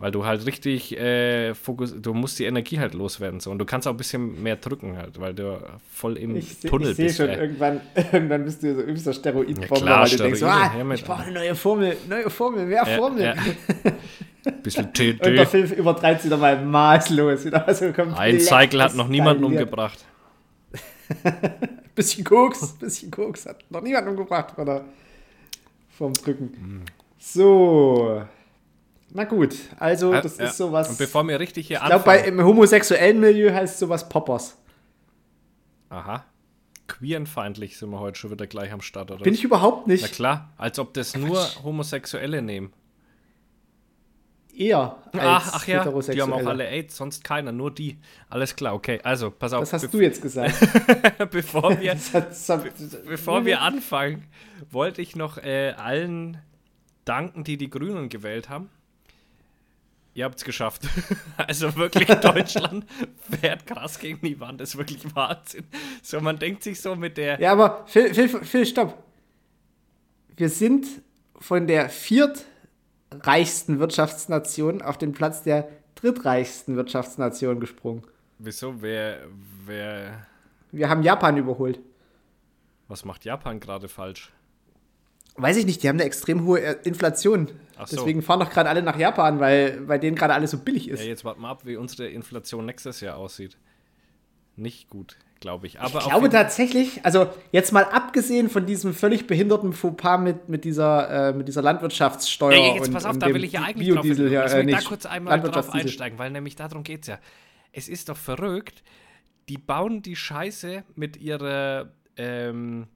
Weil 0.00 0.10
du 0.10 0.24
halt 0.26 0.44
richtig 0.44 0.98
äh, 0.98 1.54
Fokus, 1.54 1.94
du 1.98 2.12
musst 2.14 2.38
die 2.40 2.44
Energie 2.44 2.78
halt 2.80 2.94
loswerden 2.94 3.38
so 3.40 3.50
und 3.52 3.58
du 3.58 3.64
kannst 3.64 3.86
auch 3.86 3.92
ein 3.92 3.96
bisschen 3.96 4.42
mehr 4.42 4.56
drücken 4.56 4.96
halt, 4.96 5.20
weil 5.20 5.32
du 5.34 5.56
voll 5.92 6.16
im 6.18 6.34
Ich, 6.36 6.56
se- 6.56 6.68
Tunnel 6.68 6.90
ich 6.90 6.96
sehe 6.96 7.06
bist. 7.06 7.16
schon, 7.18 7.28
ey. 7.28 7.38
irgendwann, 7.38 7.80
irgendwann 8.12 8.44
bist 8.44 8.62
du 8.62 8.74
so 8.74 8.82
übster 8.82 9.12
Steroidbomber, 9.12 9.76
klar, 9.76 10.02
weil 10.02 10.10
du 10.10 10.16
denkst, 10.24 10.38
Steroide, 10.38 10.90
ah, 10.90 10.94
ich 10.94 11.04
brauche 11.04 11.22
eine 11.22 11.32
neue 11.32 11.54
Formel, 11.54 11.96
neue 12.08 12.28
Formel, 12.28 12.66
mehr 12.66 12.84
Ja, 12.86 12.96
Formel. 12.96 13.22
ja. 13.24 13.34
Bisschen 14.62 14.86
Und 14.86 14.98
der. 14.98 15.46
Film 15.46 15.70
übertreibt 15.72 16.20
sie 16.20 16.26
wieder 16.26 16.36
mal 16.36 16.62
maßlos. 16.62 17.46
Wieder 17.46 17.72
so 17.72 17.86
Ein 18.16 18.40
Cycle 18.40 18.82
hat 18.82 18.94
noch 18.94 19.08
niemanden 19.08 19.44
umgebracht. 19.44 20.04
Bisschen 21.94 22.24
Koks, 22.24 22.72
bisschen 22.78 23.10
Koks 23.10 23.46
hat 23.46 23.64
noch 23.70 23.80
niemand 23.80 24.08
umgebracht, 24.08 24.58
oder? 24.58 24.84
Vom 25.96 26.12
Drücken. 26.12 26.52
Hm. 26.58 26.82
So. 27.18 28.22
Na 29.16 29.22
gut, 29.24 29.54
also 29.78 30.12
das 30.12 30.38
Ja. 30.38 30.46
ist 30.46 30.56
sowas. 30.56 30.88
Und 30.90 30.98
bevor 30.98 31.22
wir 31.26 31.38
richtig 31.38 31.68
hier 31.68 31.78
ich 31.80 31.86
glaube, 31.86 32.04
bei 32.04 32.18
anfangen. 32.18 32.40
im 32.40 32.44
homosexuellen 32.44 33.20
Milieu 33.20 33.52
heißt 33.54 33.78
sowas 33.78 34.08
Poppers. 34.08 34.58
Aha. 35.88 36.24
Queerenfeindlich 36.88 37.78
sind 37.78 37.90
wir 37.90 38.00
heute 38.00 38.18
schon 38.18 38.32
wieder 38.32 38.48
gleich 38.48 38.72
am 38.72 38.80
Start, 38.80 39.12
oder? 39.12 39.22
Bin 39.22 39.32
ich 39.32 39.44
überhaupt 39.44 39.86
Na 39.86 39.92
nicht. 39.92 40.12
klar, 40.12 40.52
als 40.58 40.80
ob 40.80 40.94
das 40.94 41.16
nur 41.16 41.38
Homosexuelle 41.62 42.42
nehmen. 42.42 42.72
Eher 44.52 44.96
als 45.12 45.22
Ach, 45.22 45.50
ach 45.54 45.66
ja, 45.66 45.84
die 45.84 46.20
haben 46.22 46.32
auch 46.32 46.46
alle 46.46 46.68
AIDS, 46.68 46.96
sonst 46.96 47.24
keiner, 47.24 47.52
nur 47.52 47.72
die. 47.72 47.98
Alles 48.28 48.54
klar, 48.54 48.74
okay. 48.74 49.00
Also, 49.02 49.30
pass 49.30 49.52
auf. 49.52 49.60
Das 49.60 49.72
hast 49.72 49.92
du 49.94 50.00
jetzt 50.00 50.22
gesagt. 50.22 50.54
bevor 51.30 51.80
wir, 51.80 51.96
bevor 53.06 53.44
wir 53.44 53.62
anfangen, 53.62 54.26
wollte 54.70 55.02
ich 55.02 55.16
noch 55.16 55.38
äh, 55.38 55.70
allen 55.76 56.38
danken, 57.04 57.42
die 57.44 57.56
die 57.56 57.70
Grünen 57.70 58.08
gewählt 58.08 58.48
haben. 58.48 58.70
Ihr 60.14 60.24
habt 60.24 60.38
es 60.38 60.44
geschafft. 60.44 60.82
Also 61.36 61.74
wirklich, 61.76 62.06
Deutschland 62.20 62.86
fährt 63.40 63.66
krass 63.66 63.98
gegen 63.98 64.20
die 64.20 64.38
Wand. 64.38 64.60
Das 64.60 64.70
ist 64.70 64.78
wirklich 64.78 65.14
Wahnsinn. 65.14 65.64
So, 66.02 66.20
man 66.20 66.38
denkt 66.38 66.62
sich 66.62 66.80
so 66.80 66.94
mit 66.94 67.16
der. 67.16 67.40
Ja, 67.40 67.52
aber 67.52 67.84
Phil, 67.86 68.14
Phil, 68.14 68.28
Phil, 68.28 68.64
stopp. 68.64 69.02
Wir 70.36 70.48
sind 70.48 70.86
von 71.36 71.66
der 71.66 71.88
viertreichsten 71.90 73.80
Wirtschaftsnation 73.80 74.80
auf 74.80 74.96
den 74.96 75.12
Platz 75.12 75.42
der 75.42 75.68
drittreichsten 75.96 76.76
Wirtschaftsnation 76.76 77.58
gesprungen. 77.58 78.02
Wieso? 78.38 78.80
Wer, 78.80 79.26
wer. 79.66 80.26
Wir 80.70 80.88
haben 80.88 81.02
Japan 81.02 81.36
überholt. 81.36 81.80
Was 82.88 83.04
macht 83.04 83.24
Japan 83.24 83.58
gerade 83.58 83.88
falsch? 83.88 84.32
Weiß 85.36 85.56
ich 85.56 85.66
nicht, 85.66 85.82
die 85.82 85.88
haben 85.88 85.96
eine 85.96 86.04
extrem 86.04 86.44
hohe 86.44 86.60
äh, 86.60 86.76
Inflation. 86.84 87.48
So. 87.86 87.96
Deswegen 87.96 88.22
fahren 88.22 88.40
doch 88.40 88.50
gerade 88.50 88.68
alle 88.68 88.82
nach 88.82 88.96
Japan, 88.96 89.40
weil 89.40 89.80
bei 89.80 89.98
denen 89.98 90.16
gerade 90.16 90.32
alles 90.32 90.52
so 90.52 90.58
billig 90.58 90.88
ist. 90.88 91.00
Ja, 91.00 91.06
jetzt 91.06 91.24
warten 91.24 91.40
wir 91.42 91.48
ab, 91.48 91.62
wie 91.64 91.76
unsere 91.76 92.08
Inflation 92.08 92.66
nächstes 92.66 93.00
Jahr 93.00 93.16
aussieht. 93.16 93.56
Nicht 94.56 94.88
gut, 94.90 95.16
glaube 95.40 95.66
ich. 95.66 95.80
Aber 95.80 95.98
ich 95.98 96.04
glaube 96.06 96.30
tatsächlich, 96.30 97.04
also 97.04 97.26
jetzt 97.50 97.72
mal 97.72 97.84
abgesehen 97.84 98.48
von 98.48 98.66
diesem 98.66 98.94
völlig 98.94 99.26
behinderten 99.26 99.72
Fauxpas 99.72 100.18
mit, 100.18 100.48
mit, 100.48 100.64
dieser, 100.64 101.30
äh, 101.30 101.32
mit 101.32 101.48
dieser 101.48 101.62
Landwirtschaftssteuer 101.62 102.52
Ja, 102.52 102.58
ja, 102.58 102.74
jetzt 102.76 102.86
und, 102.86 102.94
pass 102.94 103.04
auf, 103.04 103.14
und 103.14 103.22
da 103.22 103.34
will 103.34 103.42
ich 103.42 103.52
ja 103.52 103.62
eigentlich 103.62 103.88
Biodiesel, 103.88 104.26
drauf, 104.26 104.32
ja, 104.32 104.42
Lass 104.42 104.52
äh, 104.52 104.62
mich 104.62 104.74
da 104.74 104.78
nicht, 104.78 104.88
kurz 104.88 105.06
einmal 105.06 105.40
drauf 105.40 105.70
einsteigen, 105.70 106.18
weil 106.18 106.30
nämlich 106.30 106.54
darum 106.54 106.84
geht 106.84 107.02
es 107.02 107.08
ja. 107.08 107.18
Es 107.72 107.88
ist 107.88 108.08
doch 108.08 108.16
verrückt, 108.16 108.84
die 109.48 109.58
bauen 109.58 110.02
die 110.02 110.14
Scheiße 110.14 110.84
mit 110.94 111.16
ihrer 111.16 111.90
ähm, 112.16 112.86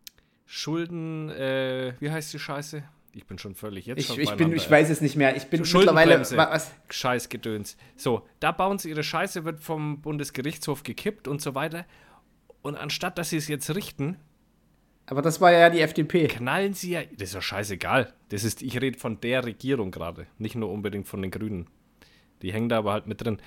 Schulden, 0.50 1.28
äh, 1.28 1.92
wie 2.00 2.10
heißt 2.10 2.32
die 2.32 2.38
Scheiße? 2.38 2.82
Ich 3.12 3.26
bin 3.26 3.36
schon 3.36 3.54
völlig 3.54 3.84
jetzt 3.84 3.98
Ich, 3.98 4.06
schon 4.06 4.18
ich, 4.18 4.32
bin, 4.32 4.50
ich 4.54 4.70
weiß 4.70 4.88
es 4.88 5.02
nicht 5.02 5.14
mehr. 5.14 5.36
Ich 5.36 5.48
bin 5.48 5.60
mittlerweile. 5.60 6.20
Was, 6.20 6.72
Scheißgedöns. 6.88 7.76
So, 7.96 8.26
da 8.40 8.50
bauen 8.52 8.78
sie 8.78 8.88
ihre 8.88 9.02
Scheiße, 9.02 9.44
wird 9.44 9.60
vom 9.60 10.00
Bundesgerichtshof 10.00 10.84
gekippt 10.84 11.28
und 11.28 11.42
so 11.42 11.54
weiter. 11.54 11.84
Und 12.62 12.76
anstatt, 12.76 13.18
dass 13.18 13.28
sie 13.28 13.36
es 13.36 13.46
jetzt 13.46 13.74
richten, 13.74 14.16
aber 15.04 15.20
das 15.20 15.38
war 15.42 15.52
ja 15.52 15.68
die 15.68 15.80
FDP. 15.80 16.28
knallen 16.28 16.72
sie 16.72 16.92
ja. 16.92 17.02
Das 17.04 17.28
ist 17.28 17.34
doch 17.34 17.42
scheißegal. 17.42 18.14
Das 18.30 18.42
ist, 18.42 18.62
ich 18.62 18.80
rede 18.80 18.98
von 18.98 19.20
der 19.20 19.44
Regierung 19.44 19.90
gerade, 19.90 20.28
nicht 20.38 20.54
nur 20.54 20.70
unbedingt 20.70 21.08
von 21.08 21.20
den 21.20 21.30
Grünen. 21.30 21.66
Die 22.40 22.54
hängen 22.54 22.70
da 22.70 22.78
aber 22.78 22.92
halt 22.92 23.06
mit 23.06 23.20
drin. 23.20 23.38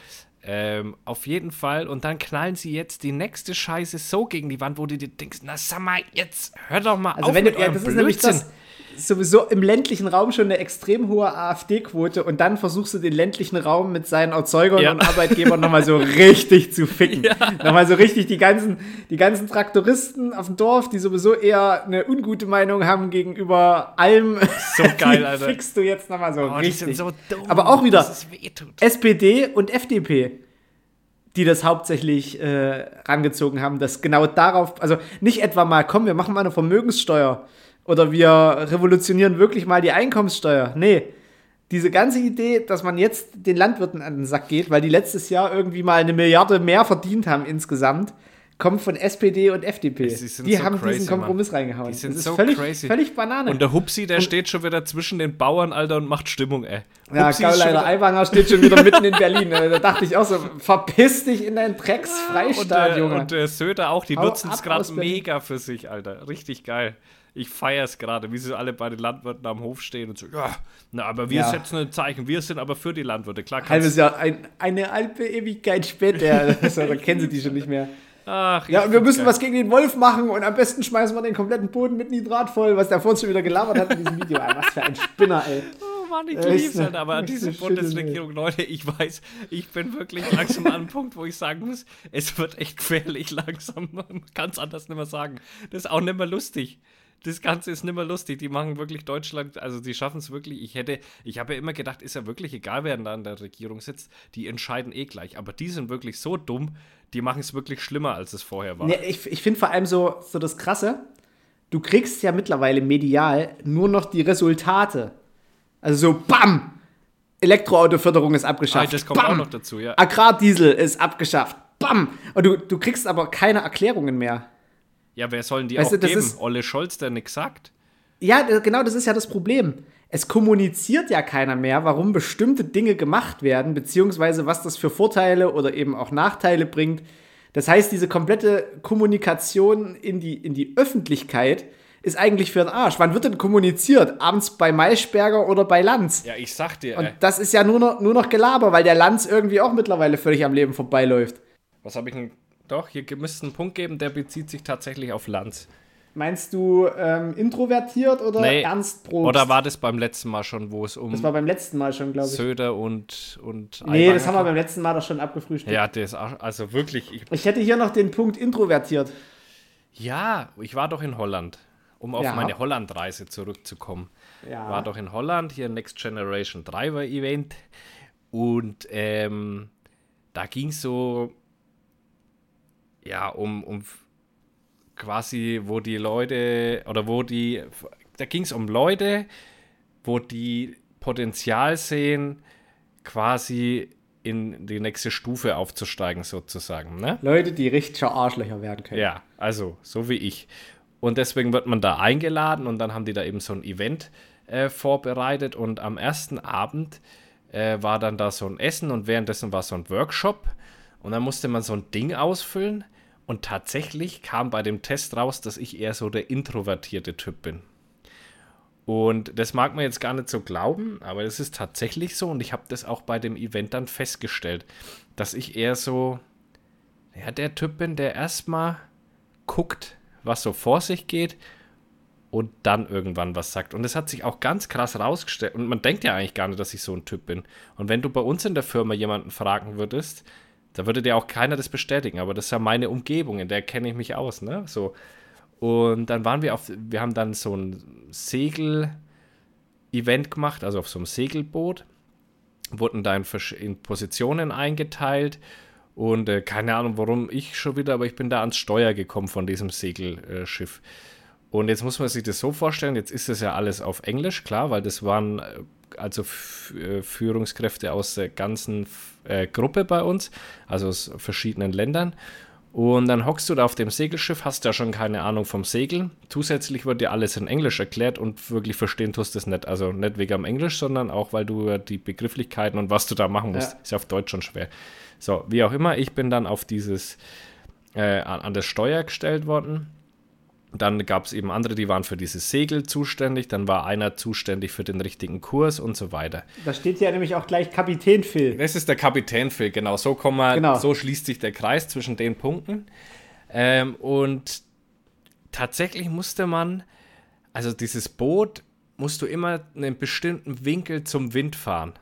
Ähm, 0.44 0.96
auf 1.06 1.28
jeden 1.28 1.52
Fall. 1.52 1.88
Und 1.88 2.04
dann 2.04 2.18
knallen 2.18 2.56
sie 2.56 2.72
jetzt 2.72 3.04
die 3.04 3.12
nächste 3.12 3.54
Scheiße 3.54 3.98
so 4.00 4.26
gegen 4.26 4.50
die 4.50 4.60
Wand, 4.60 4.78
wo 4.78 4.86
du 4.88 4.98
dir 4.98 5.08
denkst, 5.08 5.40
na 5.44 5.56
sag 5.58 5.80
mal, 5.80 6.02
jetzt 6.14 6.54
hör 6.68 6.80
doch 6.80 6.98
mal 6.98 7.12
Also 7.12 7.30
auf 7.30 7.36
wenn 7.36 7.44
mit 7.44 7.56
du, 7.56 7.60
ja, 7.60 7.66
eurem 7.66 7.74
das 7.76 7.84
ist 7.84 7.96
nämlich 7.96 8.20
Blödsinn. 8.20 8.42
das 8.42 8.52
sowieso 9.08 9.46
im 9.46 9.62
ländlichen 9.62 10.08
Raum 10.08 10.32
schon 10.32 10.46
eine 10.46 10.58
extrem 10.58 11.08
hohe 11.08 11.34
AfD-Quote 11.36 12.24
und 12.24 12.40
dann 12.40 12.58
versuchst 12.58 12.94
du 12.94 13.00
den 13.00 13.14
ländlichen 13.14 13.58
Raum 13.58 13.92
mit 13.92 14.08
seinen 14.08 14.32
Erzeugern 14.34 14.80
Ja. 14.82 14.92
und 14.92 15.08
Arbeitgebern 15.08 15.60
nochmal 15.60 15.84
so 15.84 15.98
richtig 15.98 16.74
zu 16.74 16.88
ficken. 16.88 17.22
Nochmal 17.64 17.88
so 17.88 17.96
richtig 17.96 18.28
die 18.28 18.38
ganzen, 18.38 18.78
die 19.10 19.18
ganzen 19.18 19.48
Traktoristen 19.48 20.34
auf 20.34 20.48
dem 20.48 20.58
Dorf, 20.58 20.90
die 20.90 21.00
sowieso 21.00 21.34
eher 21.34 21.86
eine 21.86 22.06
ungute 22.08 22.46
Meinung 22.46 22.86
haben 22.86 23.10
gegenüber 23.10 23.94
allem. 23.98 24.38
So 24.78 24.84
geil, 24.98 25.26
Alter. 25.26 25.46
Fickst 25.46 25.76
du 25.78 25.82
jetzt 25.82 26.10
nochmal 26.10 26.34
so 26.34 26.42
Oh, 26.42 26.50
die 26.60 26.68
richtig. 26.68 26.96
sind 26.96 26.98
so 26.98 27.12
dumm, 27.30 27.44
Aber 27.50 27.68
auch 27.68 27.84
wieder. 27.84 28.06
SPD 28.80 29.48
und 29.48 29.74
FDP, 29.74 30.40
die 31.36 31.46
das 31.46 31.64
hauptsächlich 31.64 32.42
äh, 32.42 32.86
rangezogen 33.08 33.62
haben, 33.62 33.80
dass 33.80 34.02
genau 34.02 34.28
darauf, 34.28 34.82
also 34.82 34.98
nicht 35.22 35.42
etwa 35.42 35.66
mal, 35.66 35.84
komm, 35.84 36.06
wir 36.06 36.14
machen 36.14 36.34
mal 36.34 36.42
eine 36.42 36.52
Vermögenssteuer 36.52 37.46
oder 37.92 38.10
wir 38.14 38.68
revolutionieren 38.72 39.38
wirklich 39.38 39.66
mal 39.66 39.82
die 39.82 39.92
Einkommenssteuer. 39.92 40.74
Nee, 40.78 41.08
diese 41.72 41.92
ganze 41.92 42.20
Idee, 42.20 42.64
dass 42.66 42.84
man 42.84 42.98
jetzt 42.98 43.32
den 43.34 43.58
Landwirten 43.58 44.02
an 44.02 44.16
den 44.16 44.26
Sack 44.26 44.48
geht, 44.48 44.70
weil 44.70 44.80
die 44.80 44.88
letztes 44.88 45.30
Jahr 45.30 45.54
irgendwie 45.54 45.84
mal 45.84 46.00
eine 46.00 46.14
Milliarde 46.14 46.60
mehr 46.60 46.86
verdient 46.86 47.28
haben 47.28 47.46
insgesamt, 47.46 48.14
kommt 48.58 48.80
von 48.80 48.96
SPD 48.96 49.50
und 49.50 49.66
FDP. 49.66 50.08
Die 50.08 50.16
so 50.16 50.64
haben 50.64 50.80
crazy, 50.80 51.00
diesen 51.00 51.10
Kompromiss 51.10 51.52
Mann. 51.52 51.64
reingehauen. 51.64 51.92
Die 51.92 51.98
sind 51.98 52.12
das 52.12 52.20
ist 52.20 52.24
so 52.24 52.36
völlig, 52.36 52.58
crazy. 52.58 52.88
völlig 52.88 53.14
Banane. 53.14 53.52
Und 53.52 53.60
der 53.60 53.74
Hupsi, 53.74 54.08
der 54.08 54.22
steht 54.22 54.48
schon 54.48 54.64
wieder 54.64 54.86
zwischen 54.86 55.20
den 55.20 55.36
Bauern, 55.36 55.74
Alter, 55.74 55.98
und 55.98 56.08
macht 56.08 56.30
Stimmung, 56.30 56.64
ey. 56.64 56.80
Ja, 57.14 57.28
Hupsi 57.28 57.44
schon 57.44 57.52
Gauleiter 57.52 57.86
Aiwanger 57.86 58.26
steht 58.26 58.50
schon 58.50 58.62
wieder 58.62 58.82
mitten 58.84 59.04
in 59.04 59.16
Berlin. 59.18 59.50
Da 59.50 59.80
dachte 59.80 60.06
ich 60.06 60.16
auch 60.16 60.26
so, 60.26 60.40
verpiss 60.60 61.26
dich 61.26 61.46
in 61.46 61.58
und 61.58 61.76
Drecksfreistaat, 61.76 62.98
Junge. 62.98 63.16
und 63.16 63.32
der 63.32 63.50
Söder 63.50 63.90
auch, 63.90 64.06
die 64.06 64.16
nutzen 64.16 64.50
es 64.54 64.62
gerade 64.62 64.90
mega 64.94 65.42
für 65.42 65.60
sich, 65.60 65.90
Alter. 65.90 66.30
Richtig 66.30 66.64
geil. 66.64 66.96
Ich 67.34 67.48
feiere 67.50 67.86
es 67.86 67.98
gerade, 67.98 68.32
wie 68.34 68.38
sie 68.38 68.58
alle 68.58 68.74
bei 68.74 68.90
den 68.90 69.00
Landwirten 69.00 69.46
am 69.46 69.62
Hof 69.62 69.82
stehen 69.82 70.10
und 70.10 70.18
so, 70.18 70.28
ja, 70.28 70.54
na, 70.92 71.06
aber 71.06 71.30
wir 71.30 71.42
Ja. 71.42 71.50
setzen 71.50 71.78
ein 71.78 71.92
Zeichen, 71.92 72.28
wir 72.28 72.42
sind 72.42 72.60
aber 72.60 72.76
für 72.76 72.94
die 72.94 73.04
Landwirte. 73.04 73.44
Klar, 73.44 73.62
kannst 73.62 73.72
Halbes 73.72 73.96
Jahr, 73.96 74.18
ein, 74.18 74.48
eine 74.60 74.92
halbe 74.92 75.26
Ewigkeit 75.26 75.86
später, 75.86 76.58
also, 76.62 76.86
da 76.86 76.96
kennen 76.98 77.22
sie 77.22 77.30
die 77.30 77.40
schon 77.40 77.54
nicht 77.54 77.68
mehr. 77.68 77.88
Ach, 78.26 78.68
Ja, 78.70 78.84
und 78.84 78.92
wir 78.92 79.00
müssen 79.02 79.20
geil. 79.20 79.28
was 79.28 79.40
gegen 79.40 79.56
den 79.56 79.72
Wolf 79.72 79.96
machen 79.96 80.30
und 80.30 80.44
am 80.44 80.54
besten 80.56 80.84
schmeißen 80.84 81.16
wir 81.16 81.22
den 81.22 81.34
kompletten 81.34 81.70
Boden 81.70 81.96
mit 81.98 82.12
Nitrat 82.12 82.50
voll, 82.50 82.76
was 82.76 82.90
der 82.90 83.00
vorhin 83.00 83.20
schon 83.20 83.30
wieder 83.30 83.42
gelabert 83.42 83.80
hat 83.80 83.92
in 83.94 84.00
diesem 84.04 84.22
Video. 84.22 84.38
Was 84.38 84.66
für 84.74 84.84
ein 84.84 84.96
Spinner, 84.96 85.44
ey. 85.48 85.64
Oh 85.82 86.06
Mann, 86.08 86.28
ich 86.28 86.38
lieb's 86.46 86.78
halt, 86.78 86.96
aber 86.96 87.20
Echt 87.20 87.30
diese 87.30 87.52
Bundesregierung, 87.54 88.32
Leute, 88.32 88.62
ich 88.64 88.86
weiß, 88.86 89.22
ich 89.50 89.70
bin 89.70 89.94
wirklich 89.98 90.30
langsam 90.34 90.68
an 90.68 90.74
einem 90.74 90.88
Punkt, 90.88 91.16
wo 91.16 91.24
ich 91.26 91.36
sagen 91.38 91.66
muss, 91.66 91.86
es 92.12 92.38
wird 92.38 92.58
echt 92.60 92.78
gefährlich 92.78 93.32
langsam. 93.32 93.88
Man 93.94 94.22
kann 94.34 94.50
es 94.50 94.60
anders 94.60 94.90
nicht 94.90 94.98
mehr 94.98 95.06
sagen. 95.06 95.40
Das 95.72 95.86
ist 95.86 95.90
auch 95.90 96.02
nicht 96.02 96.18
mehr 96.18 96.28
lustig. 96.28 96.80
Das 97.24 97.42
Ganze 97.42 97.70
ist 97.70 97.84
nicht 97.84 97.94
mehr 97.94 98.04
lustig. 98.06 98.40
Die 98.40 98.50
machen 98.50 98.78
wirklich 98.78 99.06
Deutschland, 99.06 99.62
also 99.62 99.80
die 99.80 99.94
schaffen 99.94 100.18
es 100.18 100.32
wirklich. 100.32 100.62
Ich 100.64 100.74
hätte, 100.76 101.00
ich 101.24 101.38
habe 101.38 101.54
ja 101.54 101.60
immer 101.60 101.74
gedacht, 101.74 102.02
ist 102.02 102.16
ja 102.16 102.26
wirklich 102.26 102.54
egal, 102.54 102.84
wer 102.84 102.98
da 102.98 103.14
in 103.14 103.24
der 103.24 103.40
Regierung 103.40 103.80
sitzt. 103.80 104.12
Die 104.34 104.48
entscheiden 104.48 104.92
eh 104.92 105.06
gleich. 105.06 105.38
Aber 105.38 105.54
die 105.54 105.70
sind 105.70 105.90
wirklich 105.90 106.20
so 106.20 106.36
dumm, 106.36 106.76
die 107.14 107.22
machen 107.22 107.40
es 107.42 107.54
wirklich 107.54 107.84
schlimmer, 107.84 108.16
als 108.16 108.34
es 108.34 108.42
vorher 108.42 108.80
war. 108.80 108.88
Nee, 108.88 108.98
ich 109.08 109.28
ich 109.28 109.42
finde 109.44 109.60
vor 109.60 109.70
allem 109.70 109.86
so, 109.86 110.16
so 110.28 110.40
das 110.40 110.58
Krasse, 110.58 111.00
du 111.70 111.80
kriegst 111.80 112.24
ja 112.24 112.32
mittlerweile 112.32 112.82
medial 112.82 113.56
nur 113.64 113.88
noch 113.88 114.06
die 114.06 114.22
Resultate. 114.22 115.12
Also 115.82 116.14
so, 116.14 116.24
bam! 116.28 116.80
Elektroautoförderung 117.40 118.34
ist 118.36 118.46
Ah, 118.46 118.50
abgeschafft. 118.50 118.94
das 118.94 119.06
kommt 119.06 119.20
bam! 119.22 119.32
auch 119.34 119.38
noch 119.38 119.48
dazu, 119.48 119.80
ja. 119.80 119.94
Agrardiesel 119.98 120.72
ist 120.74 121.00
abgeschafft. 121.02 121.56
Bam! 121.80 122.10
Und 122.34 122.46
du, 122.46 122.58
du 122.58 122.78
kriegst 122.78 123.08
aber 123.08 123.30
keine 123.32 123.60
Erklärungen 123.60 124.18
mehr. 124.18 124.48
Ja, 125.16 125.32
wer 125.32 125.44
sollen 125.44 125.68
die 125.68 125.78
Weißt 125.78 125.88
auch 125.94 126.00
du, 126.00 126.08
geben? 126.08 126.20
ist- 126.20 126.40
Olle 126.40 126.64
Scholz, 126.64 126.98
der 126.98 127.10
nichts 127.10 127.34
sagt. 127.34 127.72
Ja, 128.20 128.42
genau 128.60 128.84
das 128.84 128.94
ist 128.94 129.06
ja 129.06 129.14
das 129.14 129.28
Problem. 129.28 129.74
Es 130.10 130.28
kommuniziert 130.28 131.10
ja 131.10 131.22
keiner 131.22 131.56
mehr, 131.56 131.84
warum 131.86 132.12
bestimmte 132.14 132.64
Dinge 132.64 132.96
gemacht 132.96 133.44
werden, 133.44 133.74
beziehungsweise 133.74 134.46
was 134.46 134.62
das 134.62 134.78
für 134.78 134.90
Vorteile 134.90 135.54
oder 135.54 135.74
eben 135.74 135.96
auch 135.96 136.12
Nachteile 136.12 136.66
bringt. 136.66 137.02
Das 137.54 137.68
heißt, 137.68 137.92
diese 137.92 138.08
komplette 138.08 138.66
Kommunikation 138.82 139.96
in 139.96 140.20
die, 140.20 140.34
in 140.36 140.54
die 140.54 140.74
Öffentlichkeit 140.78 141.66
ist 142.04 142.18
eigentlich 142.18 142.52
für 142.52 142.60
den 142.60 142.70
Arsch. 142.70 142.96
Wann 143.00 143.14
wird 143.14 143.26
denn 143.26 143.38
kommuniziert? 143.38 144.20
Abends 144.22 144.52
bei 144.58 144.72
Maischberger 144.72 145.48
oder 145.48 145.66
bei 145.66 145.82
Lanz? 145.82 146.24
Ja, 146.26 146.34
ich 146.36 146.54
sag 146.56 146.80
dir, 146.80 146.98
Und 146.98 147.06
ey. 147.06 147.12
das 147.20 147.40
ist 147.40 147.54
ja 147.54 147.64
nur 147.64 147.80
noch, 147.80 148.00
nur 148.02 148.14
noch 148.14 148.30
Gelaber, 148.30 148.72
weil 148.72 148.84
der 148.84 148.96
Lanz 148.96 149.26
irgendwie 149.26 149.62
auch 149.62 149.74
mittlerweile 149.74 150.18
völlig 150.18 150.44
am 150.46 150.54
Leben 150.54 150.74
vorbeiläuft. 150.74 151.42
Was 151.84 151.96
habe 151.96 152.10
ich 152.10 152.16
denn? 152.16 152.32
Doch, 152.72 152.88
hier 152.88 153.04
müsste 153.18 153.46
einen 153.48 153.54
Punkt 153.54 153.76
geben, 153.76 153.98
der 153.98 154.10
bezieht 154.10 154.50
sich 154.50 154.64
tatsächlich 154.64 155.12
auf 155.12 155.28
Lanz. 155.28 155.68
Meinst 156.14 156.54
du 156.54 156.88
ähm, 156.98 157.36
introvertiert 157.36 158.22
oder 158.22 158.40
Nee, 158.42 158.62
ernst 158.62 159.04
Probst? 159.10 159.28
Oder 159.28 159.50
war 159.50 159.62
das 159.62 159.76
beim 159.78 159.98
letzten 159.98 160.30
Mal 160.30 160.44
schon, 160.44 160.72
wo 160.72 160.86
es 160.86 160.96
um 160.98 161.12
Das 161.12 161.22
war 161.22 161.34
beim 161.34 161.46
letzten 161.46 161.78
Mal 161.78 161.92
schon, 161.92 162.14
glaube 162.14 162.28
ich. 162.30 162.34
Söder 162.34 162.74
und, 162.76 163.40
und 163.44 163.84
Nee, 163.88 164.12
das 164.14 164.26
haben 164.26 164.36
wir 164.36 164.44
beim 164.46 164.56
letzten 164.56 164.82
Mal 164.82 164.94
doch 164.94 165.02
schon 165.06 165.20
abgefrühstückt. 165.20 165.74
Ja, 165.74 165.88
das 165.88 166.14
auch, 166.14 166.40
also 166.40 166.72
wirklich. 166.72 167.12
Ich, 167.12 167.24
Ich 167.30 167.46
hätte 167.46 167.60
hier 167.60 167.76
noch 167.76 167.92
den 167.92 168.10
Punkt 168.12 168.38
introvertiert. 168.38 169.12
ja, 169.94 170.50
ich 170.60 170.74
war 170.76 170.88
doch 170.88 171.02
in 171.02 171.18
Holland, 171.18 171.60
um 172.00 172.16
auf 172.16 172.24
Ja. 172.24 172.34
meine 172.36 172.58
Holland-Reise 172.58 173.26
zurückzukommen. 173.26 174.10
Ja. 174.50 174.70
War 174.70 174.82
doch 174.82 174.96
in 174.96 175.12
Holland, 175.12 175.52
hier 175.52 175.68
Next 175.70 175.98
Generation 175.98 176.64
Driver 176.64 177.04
Event. 177.04 177.54
Und 178.32 178.88
ähm, 178.90 179.70
da 180.34 180.46
ging 180.46 180.70
es 180.70 180.82
so, 180.82 181.32
ja, 183.04 183.30
um, 183.30 183.64
um 183.64 183.84
quasi, 184.96 185.62
wo 185.64 185.80
die 185.80 185.98
Leute, 185.98 186.84
oder 186.88 187.08
wo 187.08 187.24
die, 187.24 187.64
da 188.18 188.26
ging 188.26 188.44
es 188.44 188.52
um 188.52 188.68
Leute, 188.68 189.26
wo 190.04 190.20
die 190.20 190.76
Potenzial 191.00 191.78
sehen, 191.78 192.44
quasi 193.04 193.90
in 194.24 194.68
die 194.68 194.80
nächste 194.80 195.10
Stufe 195.10 195.56
aufzusteigen, 195.56 196.24
sozusagen. 196.24 196.98
Ne? 196.98 197.18
Leute, 197.22 197.52
die 197.52 197.68
richtiger 197.68 198.12
Arschlöcher 198.12 198.62
werden 198.62 198.84
können. 198.84 199.02
Ja, 199.02 199.24
also 199.38 199.78
so 199.82 200.10
wie 200.10 200.18
ich. 200.18 200.48
Und 201.00 201.18
deswegen 201.18 201.52
wird 201.52 201.66
man 201.66 201.82
da 201.82 201.98
eingeladen 201.98 202.68
und 202.68 202.78
dann 202.78 202.94
haben 202.94 203.06
die 203.06 203.14
da 203.14 203.24
eben 203.24 203.40
so 203.40 203.54
ein 203.54 203.64
Event 203.64 204.12
äh, 204.46 204.70
vorbereitet 204.70 205.56
und 205.56 205.80
am 205.80 205.98
ersten 205.98 206.38
Abend 206.38 207.02
äh, 207.52 207.82
war 207.82 207.98
dann 207.98 208.18
da 208.18 208.30
so 208.30 208.46
ein 208.46 208.60
Essen 208.60 208.92
und 208.92 209.08
währenddessen 209.08 209.52
war 209.52 209.64
so 209.64 209.74
ein 209.74 209.90
Workshop 209.90 210.48
und 211.02 211.12
dann 211.12 211.24
musste 211.24 211.48
man 211.48 211.64
so 211.64 211.74
ein 211.74 211.90
Ding 211.90 212.14
ausfüllen 212.14 212.84
und 213.26 213.44
tatsächlich 213.44 214.22
kam 214.22 214.50
bei 214.50 214.64
dem 214.64 214.82
Test 214.82 215.16
raus, 215.16 215.42
dass 215.42 215.58
ich 215.58 215.80
eher 215.80 215.94
so 215.94 216.10
der 216.10 216.30
introvertierte 216.30 217.16
Typ 217.16 217.42
bin. 217.42 217.62
Und 218.86 219.38
das 219.38 219.54
mag 219.54 219.76
man 219.76 219.84
jetzt 219.84 220.02
gar 220.02 220.14
nicht 220.14 220.30
so 220.30 220.42
glauben, 220.42 221.00
aber 221.02 221.24
es 221.24 221.40
ist 221.40 221.56
tatsächlich 221.56 222.18
so 222.18 222.30
und 222.30 222.42
ich 222.42 222.52
habe 222.52 222.64
das 222.68 222.84
auch 222.84 223.02
bei 223.02 223.20
dem 223.20 223.36
Event 223.36 223.74
dann 223.74 223.88
festgestellt, 223.88 224.66
dass 225.16 225.34
ich 225.34 225.56
eher 225.56 225.76
so 225.76 226.20
ja, 227.16 227.32
der 227.32 227.56
Typ 227.56 227.78
bin, 227.78 227.96
der 227.96 228.16
erstmal 228.16 228.78
guckt, 229.46 229.98
was 230.24 230.42
so 230.42 230.54
vor 230.54 230.82
sich 230.82 231.08
geht 231.08 231.38
und 232.32 232.52
dann 232.64 232.88
irgendwann 232.88 233.36
was 233.36 233.52
sagt. 233.52 233.74
Und 233.74 233.84
das 233.84 233.96
hat 233.96 234.10
sich 234.10 234.24
auch 234.24 234.40
ganz 234.40 234.70
krass 234.70 234.98
rausgestellt. 234.98 235.56
Und 235.56 235.68
man 235.68 235.82
denkt 235.82 236.04
ja 236.04 236.16
eigentlich 236.16 236.34
gar 236.34 236.48
nicht, 236.48 236.60
dass 236.60 236.74
ich 236.74 236.82
so 236.82 236.96
ein 236.96 237.06
Typ 237.06 237.26
bin. 237.26 237.44
Und 237.76 237.90
wenn 237.90 238.02
du 238.02 238.10
bei 238.10 238.22
uns 238.22 238.46
in 238.46 238.56
der 238.56 238.64
Firma 238.64 238.94
jemanden 238.94 239.32
fragen 239.32 239.78
würdest, 239.78 240.24
da 240.74 240.86
würde 240.86 241.02
dir 241.02 241.18
auch 241.18 241.28
keiner 241.28 241.56
das 241.56 241.70
bestätigen. 241.70 242.20
Aber 242.20 242.34
das 242.34 242.46
ist 242.46 242.52
ja 242.52 242.60
meine 242.60 242.90
Umgebung, 242.90 243.40
in 243.40 243.48
der 243.48 243.62
kenne 243.62 243.90
ich 243.90 243.96
mich 243.96 244.16
aus, 244.16 244.42
ne? 244.42 244.64
So. 244.68 244.94
Und 245.60 246.08
dann 246.10 246.26
waren 246.26 246.42
wir 246.42 246.54
auf, 246.54 246.72
wir 246.76 247.02
haben 247.02 247.14
dann 247.14 247.34
so 247.34 247.56
ein 247.56 247.84
Segel-Event 248.10 248.92
gemacht, 250.32 250.64
also 250.64 250.80
auf 250.80 250.88
so 250.90 250.98
einem 251.00 251.06
Segelboot. 251.06 251.86
Wurden 252.72 253.04
da 253.04 253.16
in, 253.16 253.26
in 253.60 253.82
Positionen 253.82 254.52
eingeteilt. 254.52 255.40
Und 255.94 256.30
äh, 256.30 256.42
keine 256.42 256.76
Ahnung, 256.76 256.98
warum 256.98 257.30
ich 257.30 257.58
schon 257.58 257.76
wieder, 257.76 257.94
aber 257.96 258.06
ich 258.06 258.16
bin 258.16 258.30
da 258.30 258.40
ans 258.40 258.56
Steuer 258.58 258.94
gekommen 258.94 259.28
von 259.28 259.46
diesem 259.46 259.70
Segelschiff. 259.70 260.82
Und 261.52 261.68
jetzt 261.68 261.84
muss 261.84 262.00
man 262.00 262.08
sich 262.08 262.24
das 262.24 262.40
so 262.40 262.54
vorstellen, 262.54 262.96
jetzt 262.96 263.12
ist 263.12 263.28
das 263.28 263.42
ja 263.42 263.54
alles 263.54 263.82
auf 263.82 264.04
Englisch, 264.04 264.46
klar, 264.46 264.70
weil 264.70 264.82
das 264.82 265.04
waren 265.04 265.40
äh, 265.40 265.60
also 265.98 266.24
äh, 266.76 267.02
Führungskräfte 267.02 267.94
aus 267.94 268.16
der 268.16 268.30
ganzen 268.30 268.88
äh, 269.24 269.48
Gruppe 269.48 269.86
bei 269.86 270.02
uns, 270.04 270.32
also 270.68 270.88
aus 270.88 271.12
verschiedenen 271.18 271.72
Ländern. 271.72 272.16
Und 272.74 273.08
dann 273.10 273.26
hockst 273.26 273.50
du 273.50 273.56
da 273.56 273.66
auf 273.66 273.76
dem 273.76 273.90
Segelschiff, 273.90 274.46
hast 274.46 274.64
ja 274.64 274.72
schon 274.72 274.92
keine 274.92 275.24
Ahnung 275.24 275.44
vom 275.44 275.66
Segeln. 275.66 276.12
Zusätzlich 276.30 276.86
wird 276.86 277.02
dir 277.02 277.12
alles 277.12 277.36
in 277.36 277.48
Englisch 277.48 277.82
erklärt 277.82 278.18
und 278.18 278.50
wirklich 278.50 278.78
verstehen 278.78 279.12
tust 279.12 279.36
du 279.36 279.40
es 279.40 279.46
nicht. 279.48 279.68
Also 279.68 279.92
nicht 279.92 280.18
wegen 280.18 280.34
am 280.36 280.46
Englisch, 280.46 280.78
sondern 280.80 281.12
auch, 281.12 281.34
weil 281.34 281.44
du 281.46 281.78
die 281.78 281.98
Begrifflichkeiten 281.98 282.80
und 282.80 282.90
was 282.90 283.08
du 283.08 283.16
da 283.16 283.28
machen 283.28 283.52
musst, 283.52 283.74
Ja. 283.74 283.80
ist 283.84 283.92
ja 283.92 283.98
auf 283.98 284.06
Deutsch 284.06 284.32
schon 284.32 284.42
schwer. 284.42 284.70
So, 285.20 285.44
wie 285.50 285.64
auch 285.66 285.74
immer, 285.74 285.98
ich 285.98 286.14
bin 286.14 286.30
dann 286.30 286.48
auf 286.48 286.64
dieses, 286.64 287.18
äh, 287.94 288.22
an 288.22 288.54
das 288.54 288.64
Steuer 288.66 289.04
gestellt 289.04 289.46
worden. 289.48 289.88
Dann 290.74 291.06
gab 291.06 291.26
es 291.26 291.34
eben 291.34 291.52
andere, 291.52 291.76
die 291.76 291.90
waren 291.90 292.04
für 292.06 292.16
dieses 292.16 292.50
Segel 292.50 292.84
zuständig. 292.84 293.50
Dann 293.50 293.68
war 293.68 293.86
einer 293.86 294.16
zuständig 294.16 294.72
für 294.72 294.84
den 294.86 295.02
richtigen 295.02 295.42
Kurs 295.42 295.80
und 295.82 295.98
so 295.98 296.12
weiter. 296.14 296.44
Da 296.64 296.74
steht 296.74 297.02
ja 297.02 297.12
nämlich 297.12 297.36
auch 297.36 297.46
gleich 297.46 297.72
Kapitän 297.72 298.24
Phil. 298.24 298.56
Das 298.56 298.76
ist 298.76 298.88
der 298.88 298.96
Kapitän 298.96 299.52
Phil, 299.52 299.72
genau. 299.72 299.98
So, 299.98 300.16
kommen 300.16 300.38
wir, 300.38 300.56
Genau. 300.56 300.78
so 300.80 300.96
schließt 300.96 301.26
sich 301.26 301.40
der 301.40 301.52
Kreis 301.52 301.90
zwischen 301.90 302.16
den 302.16 302.36
Punkten. 302.36 302.86
Ähm, 303.50 303.96
und 303.96 304.62
tatsächlich 305.52 306.08
musste 306.10 306.48
man, 306.48 306.84
also 307.52 307.74
dieses 307.74 308.08
Boot, 308.08 308.64
musst 308.96 309.22
du 309.22 309.26
immer 309.26 309.62
einen 309.76 309.98
bestimmten 309.98 310.64
Winkel 310.64 311.04
zum 311.04 311.34
Wind 311.34 311.58
fahren, 311.58 311.94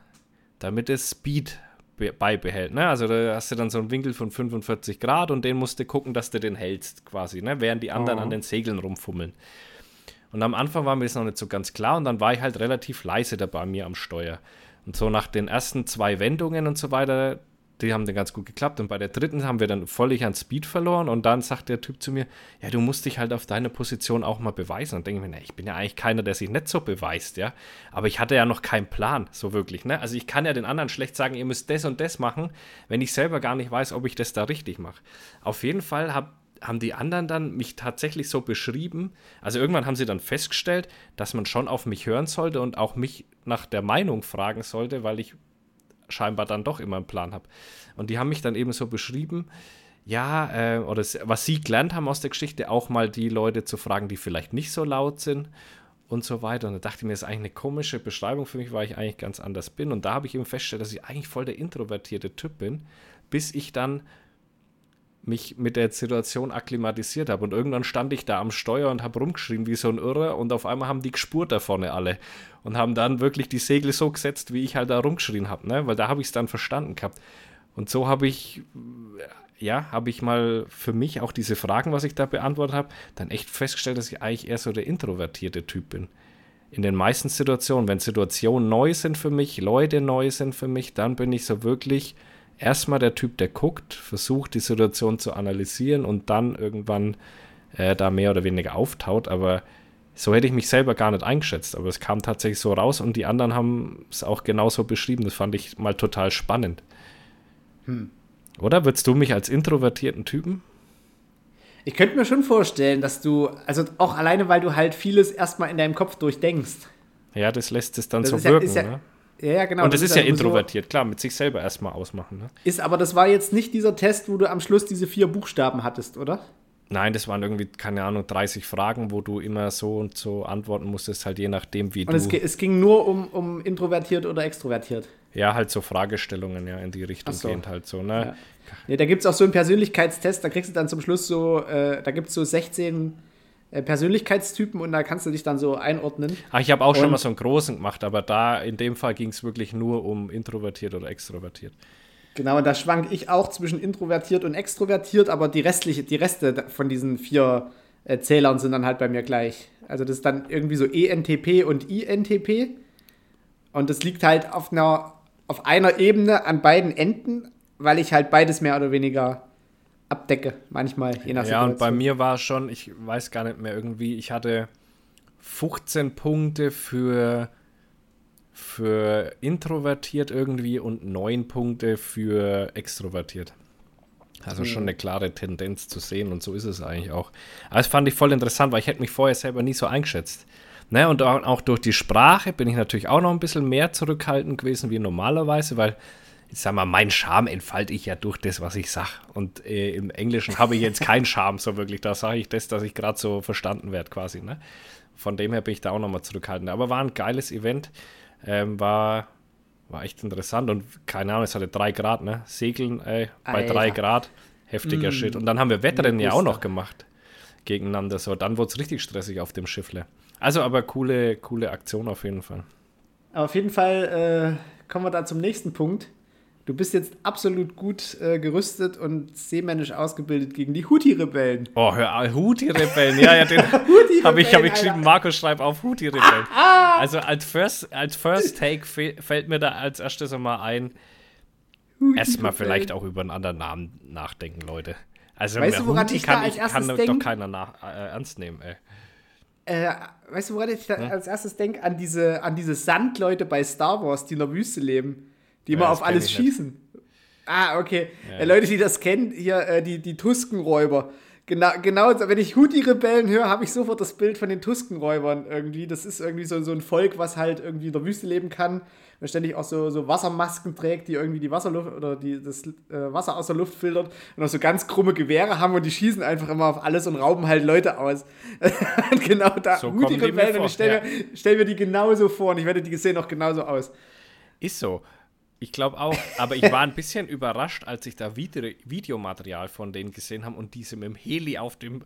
damit 0.60 0.88
es 0.90 1.10
Speed 1.10 1.58
beibehält. 2.18 2.72
Ne? 2.74 2.88
Also 2.88 3.06
da 3.06 3.34
hast 3.34 3.50
du 3.50 3.54
dann 3.56 3.70
so 3.70 3.78
einen 3.78 3.90
Winkel 3.90 4.12
von 4.12 4.30
45 4.30 4.98
Grad 5.00 5.30
und 5.30 5.44
den 5.44 5.56
musst 5.56 5.78
du 5.78 5.84
gucken, 5.84 6.14
dass 6.14 6.30
du 6.30 6.40
den 6.40 6.54
hältst 6.56 7.04
quasi, 7.04 7.42
ne? 7.42 7.60
während 7.60 7.82
die 7.82 7.92
anderen 7.92 8.18
Oh. 8.18 8.22
an 8.22 8.30
den 8.30 8.42
Segeln 8.42 8.78
rumfummeln. 8.78 9.32
Und 10.32 10.42
am 10.42 10.54
Anfang 10.54 10.84
war 10.84 10.96
mir 10.96 11.04
das 11.04 11.14
noch 11.16 11.24
nicht 11.24 11.36
so 11.38 11.46
ganz 11.46 11.72
klar 11.72 11.96
und 11.96 12.04
dann 12.04 12.20
war 12.20 12.32
ich 12.32 12.40
halt 12.40 12.58
relativ 12.60 13.04
leise 13.04 13.36
da 13.36 13.46
bei 13.46 13.66
mir 13.66 13.86
am 13.86 13.94
Steuer. 13.94 14.38
Und 14.86 14.96
so 14.96 15.10
nach 15.10 15.26
den 15.26 15.48
ersten 15.48 15.86
zwei 15.86 16.18
Wendungen 16.20 16.66
und 16.66 16.78
so 16.78 16.90
weiter, 16.90 17.40
die 17.82 17.92
haben 17.92 18.06
dann 18.06 18.14
ganz 18.14 18.32
gut 18.32 18.46
geklappt. 18.46 18.80
Und 18.80 18.88
bei 18.88 18.98
der 18.98 19.08
dritten 19.08 19.44
haben 19.44 19.60
wir 19.60 19.66
dann 19.66 19.86
völlig 19.86 20.24
an 20.24 20.34
Speed 20.34 20.66
verloren. 20.66 21.08
Und 21.08 21.26
dann 21.26 21.42
sagt 21.42 21.68
der 21.68 21.80
Typ 21.80 22.02
zu 22.02 22.12
mir, 22.12 22.26
ja, 22.60 22.70
du 22.70 22.80
musst 22.80 23.04
dich 23.04 23.18
halt 23.18 23.32
auf 23.32 23.46
deine 23.46 23.70
Position 23.70 24.24
auch 24.24 24.38
mal 24.38 24.52
beweisen. 24.52 24.96
Und 24.96 25.06
denke 25.06 25.20
ich 25.20 25.28
mir, 25.28 25.36
na, 25.36 25.42
ich 25.42 25.54
bin 25.54 25.66
ja 25.66 25.74
eigentlich 25.74 25.96
keiner, 25.96 26.22
der 26.22 26.34
sich 26.34 26.50
nicht 26.50 26.68
so 26.68 26.80
beweist, 26.80 27.36
ja. 27.36 27.52
Aber 27.92 28.06
ich 28.06 28.20
hatte 28.20 28.34
ja 28.34 28.44
noch 28.44 28.62
keinen 28.62 28.86
Plan, 28.86 29.28
so 29.32 29.52
wirklich, 29.52 29.84
ne? 29.84 30.00
Also 30.00 30.16
ich 30.16 30.26
kann 30.26 30.46
ja 30.46 30.52
den 30.52 30.64
anderen 30.64 30.88
schlecht 30.88 31.16
sagen, 31.16 31.34
ihr 31.34 31.44
müsst 31.44 31.70
das 31.70 31.84
und 31.84 32.00
das 32.00 32.18
machen, 32.18 32.50
wenn 32.88 33.00
ich 33.00 33.12
selber 33.12 33.40
gar 33.40 33.54
nicht 33.54 33.70
weiß, 33.70 33.92
ob 33.92 34.06
ich 34.06 34.14
das 34.14 34.32
da 34.32 34.44
richtig 34.44 34.78
mache. 34.78 35.00
Auf 35.42 35.62
jeden 35.62 35.82
Fall 35.82 36.14
hab, 36.14 36.34
haben 36.62 36.78
die 36.78 36.94
anderen 36.94 37.26
dann 37.26 37.56
mich 37.56 37.76
tatsächlich 37.76 38.28
so 38.28 38.40
beschrieben. 38.40 39.12
Also 39.40 39.58
irgendwann 39.58 39.86
haben 39.86 39.96
sie 39.96 40.06
dann 40.06 40.20
festgestellt, 40.20 40.88
dass 41.16 41.34
man 41.34 41.46
schon 41.46 41.68
auf 41.68 41.86
mich 41.86 42.06
hören 42.06 42.26
sollte 42.26 42.60
und 42.60 42.76
auch 42.76 42.96
mich 42.96 43.24
nach 43.44 43.66
der 43.66 43.82
Meinung 43.82 44.22
fragen 44.22 44.62
sollte, 44.62 45.02
weil 45.02 45.20
ich 45.20 45.34
scheinbar 46.10 46.46
dann 46.46 46.64
doch 46.64 46.80
immer 46.80 46.96
einen 46.96 47.06
Plan 47.06 47.32
habe. 47.32 47.48
Und 47.96 48.10
die 48.10 48.18
haben 48.18 48.28
mich 48.28 48.42
dann 48.42 48.54
eben 48.54 48.72
so 48.72 48.86
beschrieben, 48.86 49.46
ja, 50.04 50.76
äh, 50.76 50.78
oder 50.78 51.02
was 51.24 51.44
sie 51.44 51.60
gelernt 51.60 51.94
haben 51.94 52.08
aus 52.08 52.20
der 52.20 52.30
Geschichte, 52.30 52.70
auch 52.70 52.88
mal 52.88 53.08
die 53.08 53.28
Leute 53.28 53.64
zu 53.64 53.76
fragen, 53.76 54.08
die 54.08 54.16
vielleicht 54.16 54.52
nicht 54.52 54.72
so 54.72 54.84
laut 54.84 55.20
sind 55.20 55.48
und 56.08 56.24
so 56.24 56.42
weiter. 56.42 56.68
Und 56.68 56.74
da 56.74 56.78
dachte 56.80 56.98
ich 56.98 57.04
mir, 57.04 57.12
das 57.12 57.22
ist 57.22 57.28
eigentlich 57.28 57.38
eine 57.38 57.50
komische 57.50 57.98
Beschreibung 57.98 58.46
für 58.46 58.58
mich, 58.58 58.72
weil 58.72 58.86
ich 58.86 58.98
eigentlich 58.98 59.18
ganz 59.18 59.40
anders 59.40 59.70
bin. 59.70 59.92
Und 59.92 60.04
da 60.04 60.14
habe 60.14 60.26
ich 60.26 60.34
eben 60.34 60.44
festgestellt, 60.44 60.82
dass 60.82 60.92
ich 60.92 61.04
eigentlich 61.04 61.28
voll 61.28 61.44
der 61.44 61.58
introvertierte 61.58 62.34
Typ 62.34 62.58
bin, 62.58 62.86
bis 63.30 63.54
ich 63.54 63.72
dann 63.72 64.02
mich 65.22 65.58
mit 65.58 65.76
der 65.76 65.90
Situation 65.90 66.50
akklimatisiert 66.50 67.28
habe. 67.28 67.44
Und 67.44 67.52
irgendwann 67.52 67.84
stand 67.84 68.12
ich 68.12 68.24
da 68.24 68.40
am 68.40 68.50
Steuer 68.50 68.90
und 68.90 69.02
habe 69.02 69.18
rumgeschrien 69.18 69.66
wie 69.66 69.74
so 69.74 69.88
ein 69.88 69.98
Irrer 69.98 70.36
und 70.38 70.52
auf 70.52 70.66
einmal 70.66 70.88
haben 70.88 71.02
die 71.02 71.10
gespurt 71.10 71.52
da 71.52 71.60
vorne 71.60 71.92
alle 71.92 72.18
und 72.62 72.76
haben 72.76 72.94
dann 72.94 73.20
wirklich 73.20 73.48
die 73.48 73.58
Segel 73.58 73.92
so 73.92 74.10
gesetzt, 74.10 74.52
wie 74.52 74.64
ich 74.64 74.76
halt 74.76 74.90
da 74.90 74.98
rumgeschrien 74.98 75.48
habe, 75.48 75.68
ne? 75.68 75.86
weil 75.86 75.96
da 75.96 76.08
habe 76.08 76.20
ich 76.20 76.28
es 76.28 76.32
dann 76.32 76.48
verstanden 76.48 76.94
gehabt. 76.94 77.20
Und 77.76 77.90
so 77.90 78.08
habe 78.08 78.26
ich, 78.26 78.62
ja, 79.58 79.90
habe 79.92 80.10
ich 80.10 80.22
mal 80.22 80.64
für 80.68 80.92
mich 80.92 81.20
auch 81.20 81.32
diese 81.32 81.56
Fragen, 81.56 81.92
was 81.92 82.04
ich 82.04 82.14
da 82.14 82.26
beantwortet 82.26 82.74
habe, 82.74 82.88
dann 83.14 83.30
echt 83.30 83.48
festgestellt, 83.48 83.98
dass 83.98 84.10
ich 84.10 84.22
eigentlich 84.22 84.48
eher 84.48 84.58
so 84.58 84.72
der 84.72 84.86
introvertierte 84.86 85.66
Typ 85.66 85.90
bin. 85.90 86.08
In 86.70 86.82
den 86.82 86.94
meisten 86.94 87.28
Situationen, 87.28 87.88
wenn 87.88 87.98
Situationen 87.98 88.68
neu 88.68 88.94
sind 88.94 89.18
für 89.18 89.30
mich, 89.30 89.60
Leute 89.60 90.00
neu 90.00 90.30
sind 90.30 90.54
für 90.54 90.68
mich, 90.68 90.94
dann 90.94 91.16
bin 91.16 91.32
ich 91.32 91.44
so 91.44 91.62
wirklich 91.62 92.14
erstmal 92.60 92.98
der 93.00 93.14
Typ, 93.16 93.36
der 93.38 93.48
guckt, 93.48 93.94
versucht 93.94 94.54
die 94.54 94.60
Situation 94.60 95.18
zu 95.18 95.32
analysieren 95.32 96.04
und 96.04 96.30
dann 96.30 96.54
irgendwann 96.54 97.16
äh, 97.76 97.96
da 97.96 98.10
mehr 98.10 98.30
oder 98.30 98.44
weniger 98.44 98.74
auftaut. 98.76 99.26
Aber 99.28 99.62
so 100.14 100.34
hätte 100.34 100.46
ich 100.46 100.52
mich 100.52 100.68
selber 100.68 100.94
gar 100.94 101.10
nicht 101.10 101.24
eingeschätzt. 101.24 101.76
Aber 101.76 101.88
es 101.88 101.98
kam 101.98 102.20
tatsächlich 102.22 102.58
so 102.60 102.72
raus 102.72 103.00
und 103.00 103.16
die 103.16 103.26
anderen 103.26 103.54
haben 103.54 104.04
es 104.10 104.22
auch 104.22 104.44
genauso 104.44 104.84
beschrieben. 104.84 105.24
Das 105.24 105.34
fand 105.34 105.54
ich 105.54 105.78
mal 105.78 105.94
total 105.94 106.30
spannend. 106.30 106.82
Oder 108.60 108.84
würdest 108.84 109.06
du 109.06 109.14
mich 109.14 109.32
als 109.32 109.48
introvertierten 109.48 110.24
Typen? 110.24 110.62
Ich 111.84 111.94
könnte 111.94 112.14
mir 112.14 112.24
schon 112.26 112.42
vorstellen, 112.42 113.00
dass 113.00 113.22
du, 113.22 113.48
also 113.66 113.84
auch 113.98 114.16
alleine, 114.16 114.48
weil 114.48 114.60
du 114.60 114.76
halt 114.76 114.94
vieles 114.94 115.30
erstmal 115.30 115.70
in 115.70 115.78
deinem 115.78 115.94
Kopf 115.94 116.16
durchdenkst. 116.16 116.76
Ja, 117.34 117.50
das 117.52 117.70
lässt 117.70 117.96
es 117.98 118.08
dann 118.08 118.22
Das 118.22 118.30
so 118.30 118.36
ja- 118.36 118.44
wirken. 118.44 118.66
ist 118.66 118.76
ja- 118.76 118.82
ne? 118.82 119.00
Ja, 119.40 119.52
ja, 119.52 119.64
genau. 119.64 119.84
und 119.84 119.94
das 119.94 120.02
ist 120.02 120.14
ja 120.14 120.22
nur 120.22 120.36
so- 120.36 120.44
introvertiert, 120.44 120.90
klar, 120.90 121.04
mit 121.04 121.18
sich 121.20 121.34
selber 121.34 121.60
erstmal 121.62 121.92
ausmachen. 121.92 122.38
Ne? 122.38 122.50
Ist, 122.64 122.80
aber 122.80 122.96
das 122.98 123.14
war 123.14 123.26
jetzt 123.28 123.52
nicht 123.52 123.72
dieser 123.74 123.96
Test, 123.96 124.28
wo 124.28 124.36
du 124.36 124.48
am 124.50 124.60
Schluss 124.60 124.84
diese 124.84 125.06
vier 125.06 125.26
Buchstaben 125.28 125.82
hattest, 125.82 126.16
oder? 126.18 126.40
Nein, 126.92 127.12
das 127.12 127.28
waren 127.28 127.42
irgendwie, 127.42 127.66
keine 127.66 128.02
Ahnung, 128.02 128.26
30 128.26 128.66
Fragen, 128.66 129.12
wo 129.12 129.20
du 129.20 129.38
immer 129.38 129.70
so 129.70 129.96
und 129.98 130.16
so 130.18 130.44
antworten 130.44 130.86
musstest, 130.86 131.24
halt 131.24 131.38
je 131.38 131.46
nachdem, 131.48 131.94
wie 131.94 132.00
Und 132.04 132.12
du. 132.12 132.16
es, 132.16 132.28
ge- 132.28 132.40
es 132.42 132.56
ging 132.58 132.80
nur 132.80 133.06
um, 133.06 133.28
um 133.28 133.60
introvertiert 133.60 134.26
oder 134.26 134.44
extrovertiert. 134.44 135.08
Ja, 135.32 135.54
halt 135.54 135.70
so 135.70 135.80
Fragestellungen, 135.80 136.66
ja, 136.66 136.78
in 136.78 136.90
die 136.90 137.04
Richtung 137.04 137.32
so. 137.32 137.46
gehend 137.46 137.68
halt 137.68 137.86
so, 137.86 138.02
ne? 138.02 138.26
Ja. 138.26 138.34
Nee, 138.88 138.96
da 138.96 139.04
gibt 139.04 139.20
es 139.20 139.26
auch 139.26 139.32
so 139.32 139.44
einen 139.44 139.52
Persönlichkeitstest, 139.52 140.42
da 140.42 140.48
kriegst 140.48 140.70
du 140.70 140.74
dann 140.74 140.88
zum 140.88 141.00
Schluss 141.00 141.28
so, 141.28 141.64
äh, 141.64 142.02
da 142.02 142.10
gibt 142.10 142.28
es 142.28 142.34
so 142.34 142.42
16 142.44 143.06
äh, 143.06 143.12
Persönlichkeitstypen 143.70 144.80
und 144.80 144.92
da 144.92 145.02
kannst 145.02 145.26
du 145.26 145.30
dich 145.30 145.42
dann 145.42 145.58
so 145.58 145.76
einordnen. 145.76 146.36
Ah, 146.50 146.60
ich 146.60 146.70
habe 146.70 146.84
auch 146.84 146.94
schon 146.96 147.04
Und- 147.06 147.10
mal 147.12 147.18
so 147.18 147.28
einen 147.28 147.36
großen 147.36 147.76
gemacht, 147.76 148.02
aber 148.04 148.22
da, 148.22 148.60
in 148.60 148.76
dem 148.76 148.96
Fall 148.96 149.14
ging 149.14 149.28
es 149.30 149.44
wirklich 149.44 149.72
nur 149.72 150.04
um 150.04 150.28
introvertiert 150.30 150.94
oder 150.94 151.08
extrovertiert. 151.08 151.72
Genau, 152.34 152.58
und 152.58 152.66
da 152.66 152.74
schwank 152.74 153.08
ich 153.10 153.28
auch 153.28 153.48
zwischen 153.48 153.80
introvertiert 153.80 154.44
und 154.44 154.54
extrovertiert, 154.54 155.28
aber 155.28 155.48
die 155.48 155.60
restliche, 155.60 156.02
die 156.02 156.16
Reste 156.16 156.64
von 156.68 156.88
diesen 156.88 157.18
vier 157.18 157.70
äh, 158.04 158.18
Zählern 158.20 158.58
sind 158.58 158.72
dann 158.72 158.86
halt 158.86 158.98
bei 158.98 159.08
mir 159.08 159.22
gleich. 159.22 159.68
Also 159.88 160.04
das 160.04 160.16
ist 160.16 160.24
dann 160.24 160.44
irgendwie 160.48 160.76
so 160.76 160.84
ENTP 160.86 161.64
und 161.64 161.90
INTP. 161.90 162.70
Und 163.72 163.90
das 163.90 164.02
liegt 164.02 164.22
halt 164.22 164.52
auf 164.52 164.72
einer, 164.72 165.12
auf 165.48 165.66
einer 165.66 165.98
Ebene 165.98 166.46
an 166.46 166.60
beiden 166.62 166.96
Enden, 166.96 167.50
weil 167.78 167.98
ich 167.98 168.12
halt 168.12 168.30
beides 168.30 168.60
mehr 168.60 168.76
oder 168.76 168.90
weniger 168.90 169.42
abdecke, 170.10 170.54
manchmal, 170.68 171.16
je 171.24 171.32
nach 171.32 171.46
Ja, 171.46 171.64
und 171.64 171.78
bei 171.78 171.90
mir 171.90 172.18
war 172.18 172.34
es 172.34 172.42
schon, 172.42 172.68
ich 172.68 172.90
weiß 172.98 173.30
gar 173.30 173.44
nicht 173.44 173.58
mehr 173.58 173.74
irgendwie, 173.74 174.16
ich 174.16 174.30
hatte 174.30 174.68
15 175.38 176.14
Punkte 176.14 176.70
für, 176.70 177.48
für 178.52 179.32
introvertiert 179.40 180.30
irgendwie 180.30 180.78
und 180.78 181.04
9 181.04 181.48
Punkte 181.48 181.96
für 181.96 182.72
extrovertiert. 182.74 183.54
Also 184.44 184.64
schon 184.64 184.84
eine 184.84 184.94
klare 184.94 185.32
Tendenz 185.32 185.86
zu 185.86 186.00
sehen 186.00 186.32
und 186.32 186.42
so 186.42 186.54
ist 186.54 186.64
es 186.64 186.80
eigentlich 186.80 187.12
auch. 187.12 187.30
Aber 187.68 187.78
das 187.78 187.86
fand 187.86 188.08
ich 188.08 188.14
voll 188.14 188.32
interessant, 188.32 188.72
weil 188.72 188.80
ich 188.80 188.86
hätte 188.86 189.00
mich 189.00 189.10
vorher 189.10 189.34
selber 189.34 189.62
nie 189.62 189.74
so 189.74 189.86
eingeschätzt. 189.86 190.46
Ne, 190.92 191.08
und 191.08 191.22
auch, 191.22 191.44
auch 191.44 191.60
durch 191.60 191.80
die 191.80 191.92
Sprache 191.92 192.52
bin 192.52 192.66
ich 192.66 192.74
natürlich 192.74 193.06
auch 193.06 193.20
noch 193.20 193.30
ein 193.30 193.38
bisschen 193.38 193.68
mehr 193.68 193.92
zurückhaltend 193.92 194.58
gewesen 194.58 194.90
wie 194.90 194.98
normalerweise, 194.98 195.76
weil 195.76 195.96
ich 196.52 196.58
sag 196.58 196.72
mal, 196.72 196.84
mein 196.84 197.10
Charme 197.10 197.46
entfalte 197.46 197.92
ich 197.92 198.06
ja 198.06 198.16
durch 198.16 198.36
das, 198.38 198.60
was 198.60 198.74
ich 198.74 198.90
sag. 198.90 199.08
Und 199.34 199.64
äh, 199.64 199.90
im 199.90 200.10
Englischen 200.10 200.58
habe 200.58 200.74
ich 200.74 200.82
jetzt 200.82 201.00
keinen 201.00 201.24
Charme 201.24 201.58
so 201.58 201.76
wirklich. 201.76 202.00
Da 202.00 202.14
sage 202.14 202.38
ich 202.38 202.48
das, 202.48 202.66
dass 202.68 202.82
ich 202.82 202.94
gerade 202.94 203.18
so 203.18 203.40
verstanden 203.40 203.92
werde 203.92 204.10
quasi. 204.10 204.40
Ne? 204.40 204.58
Von 205.14 205.36
dem 205.36 205.52
her 205.52 205.60
bin 205.60 205.72
ich 205.72 205.80
da 205.80 205.90
auch 205.92 205.98
nochmal 205.98 206.22
zurückhaltend. 206.22 206.68
Aber 206.68 206.90
war 206.90 207.00
ein 207.00 207.14
geiles 207.14 207.52
Event. 207.52 207.90
Ähm, 208.44 208.80
war, 208.80 209.28
war 209.88 210.02
echt 210.02 210.24
interessant. 210.24 210.70
Und 210.70 211.06
keine 211.06 211.32
Ahnung, 211.32 211.44
es 211.44 211.54
hatte 211.54 211.68
drei 211.68 211.92
Grad, 211.92 212.22
ne? 212.22 212.42
Segeln 212.46 213.00
ey, 213.00 213.28
bei 213.44 213.52
Alter. 213.52 213.74
drei 213.74 213.90
Grad. 213.90 214.30
Heftiger 214.66 215.10
Mm. 215.10 215.12
Shit. 215.12 215.36
Und 215.36 215.46
dann 215.46 215.58
haben 215.60 215.70
wir 215.70 215.82
Wettrennen 215.82 216.20
ja 216.20 216.32
auch 216.32 216.42
noch 216.42 216.60
gemacht 216.60 217.06
gegeneinander. 217.64 218.18
So, 218.18 218.34
dann 218.34 218.56
wurde 218.56 218.68
es 218.68 218.78
richtig 218.78 219.02
stressig 219.02 219.40
auf 219.40 219.52
dem 219.52 219.66
Schiffle. 219.66 220.06
Also 220.40 220.62
aber 220.62 220.82
coole, 220.82 221.36
coole 221.36 221.70
Aktion 221.70 222.08
auf 222.08 222.24
jeden 222.24 222.42
Fall. 222.42 222.64
Auf 223.34 223.54
jeden 223.54 223.70
Fall 223.70 224.58
äh, 224.58 224.90
kommen 224.90 225.04
wir 225.04 225.10
da 225.10 225.24
zum 225.24 225.38
nächsten 225.38 225.72
Punkt. 225.72 226.08
Du 226.66 226.74
bist 226.74 226.92
jetzt 226.94 227.16
absolut 227.22 227.74
gut 227.74 228.20
äh, 228.20 228.38
gerüstet 228.38 228.96
und 228.96 229.36
seemännisch 229.36 229.92
ausgebildet 229.92 230.54
gegen 230.54 230.74
die 230.74 230.84
Houthi-Rebellen. 230.84 231.68
Oh, 231.74 231.94
hör 231.94 232.32
Houthi-Rebellen. 232.32 233.18
Ja, 233.18 233.34
ja, 233.34 233.44
den 233.44 233.60
habe 234.24 234.40
ich, 234.40 234.54
hab 234.54 234.62
ich 234.62 234.72
geschrieben. 234.74 235.00
Markus 235.00 235.36
schreibt 235.36 235.60
auf 235.60 235.82
Houthi-Rebellen. 235.82 236.46
Also 236.52 237.18
als 237.18 237.44
First, 237.44 237.92
als 237.92 238.14
First 238.14 238.58
Take 238.58 238.84
fällt 238.84 239.48
mir 239.48 239.58
da 239.58 239.70
als 239.70 240.00
erstes 240.00 240.32
einmal 240.32 240.60
ein, 240.60 240.92
erstmal 242.16 242.52
vielleicht 242.52 242.92
auch 242.92 243.04
über 243.04 243.22
einen 243.22 243.30
anderen 243.30 243.58
Namen 243.58 244.00
nachdenken, 244.04 244.60
Leute. 244.66 244.94
Also 245.34 245.60
Weißt 245.60 245.78
du, 245.78 245.86
woran 245.86 246.04
Houthi 246.04 246.16
ich 246.16 246.22
da 246.22 246.34
kann, 246.34 246.44
als 246.44 246.54
ich, 246.54 246.60
kann 246.60 246.70
erstes 246.70 246.96
doch 246.98 247.06
denk? 247.06 247.22
keiner 247.22 247.46
nach, 247.46 247.82
äh, 247.82 248.10
ernst 248.10 248.38
nehmen, 248.38 248.60
ey. 248.60 248.76
Äh, 249.64 249.94
weißt 250.30 250.50
du, 250.50 250.54
woran 250.54 250.68
ich 250.68 250.86
da 250.86 250.94
als 250.96 251.26
erstes 251.26 251.56
denke? 251.56 251.82
An 251.82 251.96
diese, 251.96 252.42
an 252.42 252.54
diese 252.54 252.74
Sandleute 252.74 253.46
bei 253.46 253.64
Star 253.64 254.02
Wars, 254.02 254.26
die 254.26 254.34
in 254.34 254.40
der 254.40 254.52
Wüste 254.52 254.80
leben, 254.80 255.29
die 255.66 255.74
immer 255.74 255.86
das 255.86 255.98
auf 255.98 256.02
alles 256.04 256.26
ich 256.26 256.38
nicht. 256.38 256.48
schießen. 256.48 256.76
Ah, 257.46 257.78
okay. 257.78 258.08
Ja. 258.38 258.44
Leute, 258.44 258.66
die 258.66 258.76
das 258.76 259.00
kennen, 259.00 259.32
hier 259.32 259.58
äh, 259.58 259.82
die, 259.82 259.98
die 259.98 260.16
Tuskenräuber. 260.16 261.10
Genau, 261.46 261.70
genau, 261.82 262.12
wenn 262.16 262.38
ich 262.38 262.54
Houthi-Rebellen 262.54 263.28
höre, 263.28 263.48
habe 263.48 263.64
ich 263.64 263.72
sofort 263.72 264.00
das 264.00 264.16
Bild 264.16 264.38
von 264.38 264.48
den 264.48 264.60
Tuskenräubern 264.60 265.46
irgendwie. 265.50 265.88
Das 265.88 266.06
ist 266.06 266.20
irgendwie 266.20 266.44
so, 266.44 266.62
so 266.62 266.70
ein 266.70 266.80
Volk, 266.80 267.18
was 267.18 267.36
halt 267.36 267.58
irgendwie 267.58 267.88
in 267.88 267.92
der 267.92 268.04
Wüste 268.04 268.28
leben 268.28 268.50
kann 268.50 268.82
und 269.20 269.26
ständig 269.26 269.56
auch 269.56 269.64
so, 269.64 269.90
so 269.90 270.06
Wassermasken 270.06 270.76
trägt, 270.76 271.08
die 271.08 271.14
irgendwie 271.14 271.40
die 271.40 271.50
Wasserluft 271.50 271.92
oder 271.92 272.14
die, 272.14 272.40
das 272.40 272.62
äh, 272.62 272.72
Wasser 272.88 273.36
aus 273.36 273.48
der 273.48 273.56
Luft 273.56 273.74
filtert 273.74 274.12
und 274.36 274.44
auch 274.44 274.48
so 274.48 274.60
ganz 274.60 274.86
krumme 274.86 275.12
Gewehre 275.12 275.58
haben 275.58 275.74
und 275.74 275.84
die 275.84 275.90
schießen 275.90 276.22
einfach 276.22 276.48
immer 276.48 276.66
auf 276.66 276.84
alles 276.84 277.08
und 277.08 277.16
rauben 277.16 277.48
halt 277.48 277.64
Leute 277.64 277.98
aus. 277.98 278.24
und 279.10 279.24
genau 279.24 279.50
da, 279.60 279.76
So 279.78 279.92
Houthi-Rebellen, 279.92 280.58
und 280.58 280.66
ich 280.66 280.72
stelle 280.72 280.98
ja. 280.98 281.02
mir, 281.02 281.24
stell 281.34 281.56
mir 281.56 281.64
die 281.64 281.74
genauso 281.74 282.28
vor 282.28 282.52
und 282.52 282.58
ich 282.58 282.64
wette, 282.64 282.80
die 282.80 282.96
sehen 282.96 283.16
auch 283.16 283.26
genauso 283.26 283.64
aus. 283.64 283.90
Ist 284.60 284.78
so. 284.78 285.02
Ich 285.60 285.72
glaube 285.72 286.00
auch. 286.00 286.16
Aber 286.38 286.56
ich 286.56 286.62
war 286.72 286.80
ein 286.80 286.94
bisschen 286.94 287.28
überrascht, 287.28 287.84
als 287.84 288.06
ich 288.06 288.16
da 288.16 288.34
Vide 288.34 288.74
Videomaterial 288.84 289.68
von 289.68 289.92
denen 289.92 290.10
gesehen 290.10 290.44
habe 290.44 290.56
und 290.56 290.74
diese 290.74 290.96
mit 290.96 291.06
dem 291.06 291.14
Heli 291.14 291.58
auf 291.58 291.76
dem, 291.76 292.02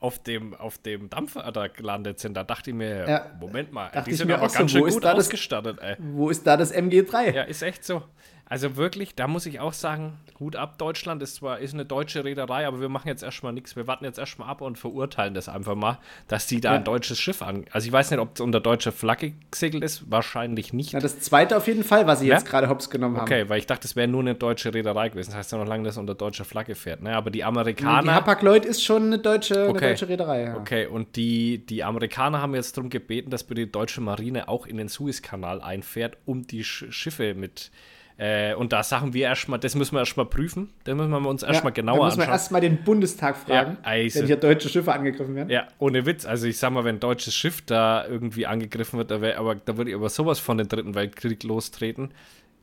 auf 0.00 0.18
dem, 0.22 0.54
auf 0.54 0.76
dem 0.78 1.08
Dampfer 1.08 1.50
da 1.52 1.68
gelandet 1.68 2.18
sind. 2.18 2.34
Da 2.34 2.42
dachte 2.44 2.70
ich 2.70 2.76
mir, 2.76 3.08
Ja. 3.08 3.30
Moment 3.40 3.72
mal, 3.72 3.90
die 4.04 4.12
sind 4.14 4.30
aber 4.32 4.48
so, 4.48 4.58
ganz 4.58 4.74
wo 4.74 4.78
schön 4.78 4.90
gut 4.92 5.04
da 5.04 5.14
das- 5.14 5.26
ausgestattet, 5.26 5.78
ey. 5.80 5.96
Wo 6.00 6.28
ist 6.30 6.46
da 6.46 6.56
das 6.56 6.74
MG3? 6.74 7.32
Ja, 7.34 7.42
ist 7.44 7.62
echt 7.62 7.84
so. 7.84 8.02
Also 8.48 8.76
wirklich, 8.76 9.16
da 9.16 9.26
muss 9.26 9.44
ich 9.44 9.58
auch 9.58 9.72
sagen, 9.72 10.18
Hut 10.38 10.54
ab, 10.54 10.78
Deutschland 10.78 11.20
ist 11.20 11.34
zwar 11.34 11.58
ist 11.58 11.74
eine 11.74 11.84
deutsche 11.84 12.24
Reederei, 12.24 12.64
aber 12.68 12.80
wir 12.80 12.88
machen 12.88 13.08
jetzt 13.08 13.24
erstmal 13.24 13.52
nichts. 13.52 13.74
Wir 13.74 13.88
warten 13.88 14.04
jetzt 14.04 14.18
erstmal 14.20 14.48
ab 14.48 14.60
und 14.60 14.78
verurteilen 14.78 15.34
das 15.34 15.48
einfach 15.48 15.74
mal, 15.74 15.98
dass 16.28 16.46
die 16.46 16.60
da 16.60 16.70
Ja. 16.72 16.78
ein 16.78 16.84
deutsches 16.84 17.18
Schiff 17.18 17.42
an. 17.42 17.64
Also 17.72 17.88
ich 17.88 17.92
weiß 17.92 18.12
nicht, 18.12 18.20
ob 18.20 18.36
es 18.36 18.40
unter 18.40 18.60
deutscher 18.60 18.92
Flagge 18.92 19.32
gesegelt 19.50 19.82
ist, 19.82 20.08
wahrscheinlich 20.12 20.72
nicht. 20.72 20.92
Na, 20.92 21.00
das 21.00 21.18
zweite 21.18 21.56
auf 21.56 21.66
jeden 21.66 21.82
Fall, 21.82 22.06
was 22.06 22.20
sie 22.20 22.28
Ja? 22.28 22.34
jetzt 22.34 22.46
gerade 22.46 22.68
hops 22.68 22.88
genommen 22.88 23.16
haben. 23.16 23.24
Okay, 23.24 23.48
weil 23.48 23.58
ich 23.58 23.66
dachte, 23.66 23.84
es 23.88 23.96
wäre 23.96 24.06
nur 24.06 24.20
eine 24.20 24.36
deutsche 24.36 24.72
Reederei 24.72 25.08
gewesen. 25.08 25.30
Das 25.30 25.38
heißt 25.38 25.50
ja 25.50 25.58
noch 25.58 25.66
lange, 25.66 25.82
dass 25.82 25.94
es 25.94 25.98
unter 25.98 26.14
deutscher 26.14 26.44
Flagge 26.44 26.76
fährt. 26.76 27.02
Ne? 27.02 27.16
Aber 27.16 27.30
die 27.30 27.38
Die 27.38 27.44
Amerikaner. 27.44 28.14
Hapag-Lloyd 28.14 28.64
ist 28.64 28.84
schon 28.84 29.06
eine 29.06 29.18
deutsche, 29.18 29.54
eine 29.62 29.68
Okay. 29.70 29.88
deutsche 29.88 30.08
Reederei. 30.08 30.42
Ja. 30.44 30.56
Okay, 30.56 30.86
und 30.86 31.16
die, 31.16 31.66
die 31.66 31.82
Amerikaner 31.82 32.40
haben 32.42 32.54
jetzt 32.54 32.76
darum 32.76 32.90
gebeten, 32.90 33.30
dass 33.30 33.42
bitte 33.42 33.66
die 33.66 33.72
deutsche 33.72 34.00
Marine 34.00 34.48
auch 34.48 34.66
in 34.66 34.76
den 34.76 34.86
Suezkanal 34.86 35.60
einfährt, 35.60 36.16
um 36.26 36.46
die 36.46 36.62
Sch 36.62 36.84
Schiffe 36.90 37.34
mit. 37.34 37.72
Äh, 38.18 38.54
und 38.54 38.72
da 38.72 38.82
sagen 38.82 39.12
wir 39.12 39.24
erstmal, 39.24 39.58
das 39.58 39.74
müssen 39.74 39.94
wir 39.94 40.00
erstmal 40.00 40.24
prüfen. 40.24 40.70
Da 40.84 40.94
müssen 40.94 41.10
wir 41.10 41.18
uns 41.28 41.42
erstmal 41.42 41.72
da 41.72 41.82
genauer 41.82 42.06
müssen 42.06 42.16
wir 42.18 42.22
anschauen. 42.22 42.32
erstmal 42.34 42.60
den 42.62 42.82
Bundestag 42.82 43.36
fragen, 43.36 43.72
Ja, 43.72 43.78
also- 43.82 44.20
wenn 44.20 44.26
hier 44.26 44.36
deutsche 44.36 44.70
Schiffe 44.70 44.92
angegriffen 44.92 45.34
werden. 45.34 45.50
Ja, 45.50 45.68
ohne 45.78 46.06
Witz. 46.06 46.24
Also 46.24 46.46
ich 46.46 46.56
sag 46.58 46.70
mal, 46.72 46.84
wenn 46.84 46.96
ein 46.96 47.00
deutsches 47.00 47.34
Schiff 47.34 47.60
da 47.66 48.06
irgendwie 48.06 48.46
angegriffen 48.46 48.96
wird, 48.98 49.10
da, 49.10 49.20
wär, 49.20 49.38
aber, 49.38 49.54
da 49.56 49.76
würde 49.76 49.90
ich 49.90 49.96
aber 49.96 50.08
sowas 50.08 50.38
von 50.38 50.56
den 50.56 50.68
Dritten 50.68 50.94
Weltkrieg 50.94 51.42
lostreten. 51.42 52.10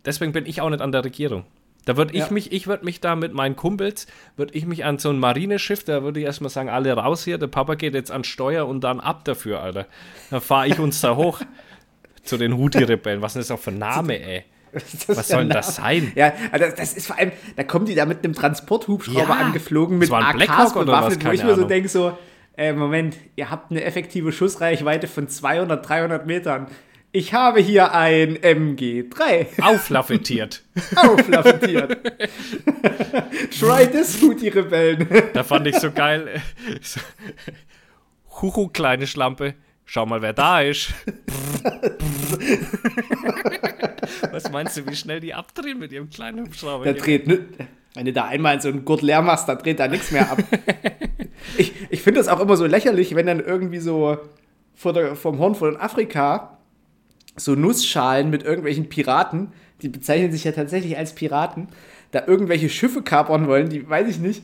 Deswegen 0.05 0.31
bin 0.31 0.47
ich 0.47 0.59
auch 0.61 0.69
nicht 0.71 0.81
an 0.81 0.91
der 0.91 1.05
Regierung. 1.05 1.45
Da 1.85 1.97
würde 1.97 2.13
ich 2.13 2.19
Ja. 2.21 2.31
mich, 2.31 2.51
ich 2.51 2.65
würde 2.65 2.85
mich 2.85 2.99
da 3.01 3.15
mit 3.15 3.33
meinen 3.33 3.55
Kumpels, 3.55 4.07
würde 4.37 4.53
ich 4.55 4.65
mich 4.65 4.85
an 4.85 4.97
so 4.99 5.09
ein 5.09 5.19
Marineschiff, 5.19 5.83
da 5.83 6.01
würde 6.01 6.19
ich 6.21 6.25
erstmal 6.25 6.49
sagen, 6.49 6.69
alle 6.69 6.93
raus 6.93 7.25
hier, 7.25 7.37
der 7.37 7.47
Papa 7.47 7.75
geht 7.75 7.93
jetzt 7.93 8.09
an 8.09 8.23
Steuer 8.23 8.67
und 8.67 8.83
dann 8.85 8.99
ab 9.01 9.23
dafür, 9.25 9.59
Alter. 9.61 9.85
Dann 10.31 10.41
fahre 10.41 10.67
ich 10.67 10.79
uns 10.79 10.99
da 11.01 11.15
hoch 11.15 11.41
zu 12.23 12.37
den 12.37 12.57
Houthi-Rebellen. 12.57 13.21
Was 13.21 13.35
ist 13.35 13.49
das 13.49 13.59
auch 13.59 13.61
für 13.61 13.71
ein 13.71 13.77
Name, 13.79 14.19
ey? 14.19 14.45
Was 15.07 15.27
soll 15.27 15.41
denn 15.41 15.49
das 15.49 15.75
sein? 15.75 16.11
Ja, 16.15 16.33
also 16.51 16.65
das, 16.75 16.93
ist 16.93 17.07
vor 17.07 17.17
allem, 17.17 17.31
da 17.55 17.63
kommen 17.63 17.85
die 17.85 17.95
da 17.95 18.05
mit 18.05 18.23
einem 18.23 18.33
Transporthubschrauber 18.33 19.19
Ja. 19.19 19.45
angeflogen, 19.45 19.97
mit 19.97 20.11
AKs 20.11 20.73
bewaffnet, 20.73 21.25
wo 21.25 21.31
ich 21.31 21.43
mir 21.43 21.55
so 21.55 21.63
denke, 21.65 21.89
so, 21.89 22.17
äh, 22.57 22.73
Moment, 22.73 23.17
ihr 23.35 23.49
habt 23.49 23.71
eine 23.71 23.83
effektive 23.83 24.31
Schussreichweite 24.31 25.07
von 25.07 25.27
200, 25.27 25.87
300 25.87 26.25
Metern. 26.25 26.67
Ich 27.15 27.33
habe 27.33 27.59
hier 27.59 27.93
ein 27.93 28.37
MG3 28.37 29.61
Auflaffetiert. 29.61 30.63
auflafetiert. 30.95 31.97
Try 33.59 33.87
this, 33.87 34.19
Houthi-Rebellen. 34.21 35.07
Da 35.33 35.43
fand 35.43 35.67
ich 35.67 35.77
so 35.77 35.91
geil. 35.91 36.41
Huhu, 38.41 38.67
kleine 38.69 39.05
Schlampe. 39.07 39.53
Schau 39.93 40.07
mal, 40.07 40.23
wer 40.23 40.33
da 40.33 40.61
ist. 40.61 40.91
Was 44.31 44.49
meinst 44.49 44.75
du, 44.75 44.87
wie 44.87 44.95
schnell 44.95 45.19
die 45.19 45.35
abdrehen 45.35 45.77
mit 45.77 45.91
ihrem 45.91 46.09
kleinen 46.09 46.47
Hubschrauber? 46.47 46.83
Der 46.83 46.95
dreht, 46.95 47.27
ne, 47.27 47.45
wenn 47.93 48.05
du 48.05 48.11
da 48.11 48.25
einmal 48.25 48.55
in 48.55 48.61
so 48.61 48.69
einen 48.69 48.85
Gurt 48.85 49.03
leer 49.03 49.21
machst, 49.21 49.47
dann 49.47 49.59
dreht 49.59 49.79
da 49.79 49.87
nichts 49.87 50.09
mehr 50.09 50.31
ab. 50.31 50.39
ich 51.59 51.73
ich 51.91 52.01
finde 52.01 52.21
das 52.21 52.27
auch 52.27 52.39
immer 52.39 52.57
so 52.57 52.65
lächerlich, 52.65 53.13
wenn 53.13 53.27
dann 53.27 53.39
irgendwie 53.39 53.77
so 53.77 54.17
vor 54.73 54.93
der, 54.93 55.15
vom 55.15 55.37
Horn 55.37 55.53
von 55.53 55.77
Afrika 55.77 56.57
so 57.35 57.53
Nussschalen 57.53 58.31
mit 58.31 58.41
irgendwelchen 58.41 58.89
Piraten, 58.89 59.53
die 59.83 59.89
bezeichnen 59.89 60.31
sich 60.31 60.43
ja 60.43 60.53
tatsächlich 60.53 60.97
als 60.97 61.13
Piraten, 61.13 61.67
da 62.09 62.25
irgendwelche 62.25 62.69
Schiffe 62.69 63.03
kapern 63.03 63.45
wollen, 63.45 63.69
die, 63.69 63.87
weiß 63.87 64.07
ich 64.07 64.17
nicht, 64.17 64.41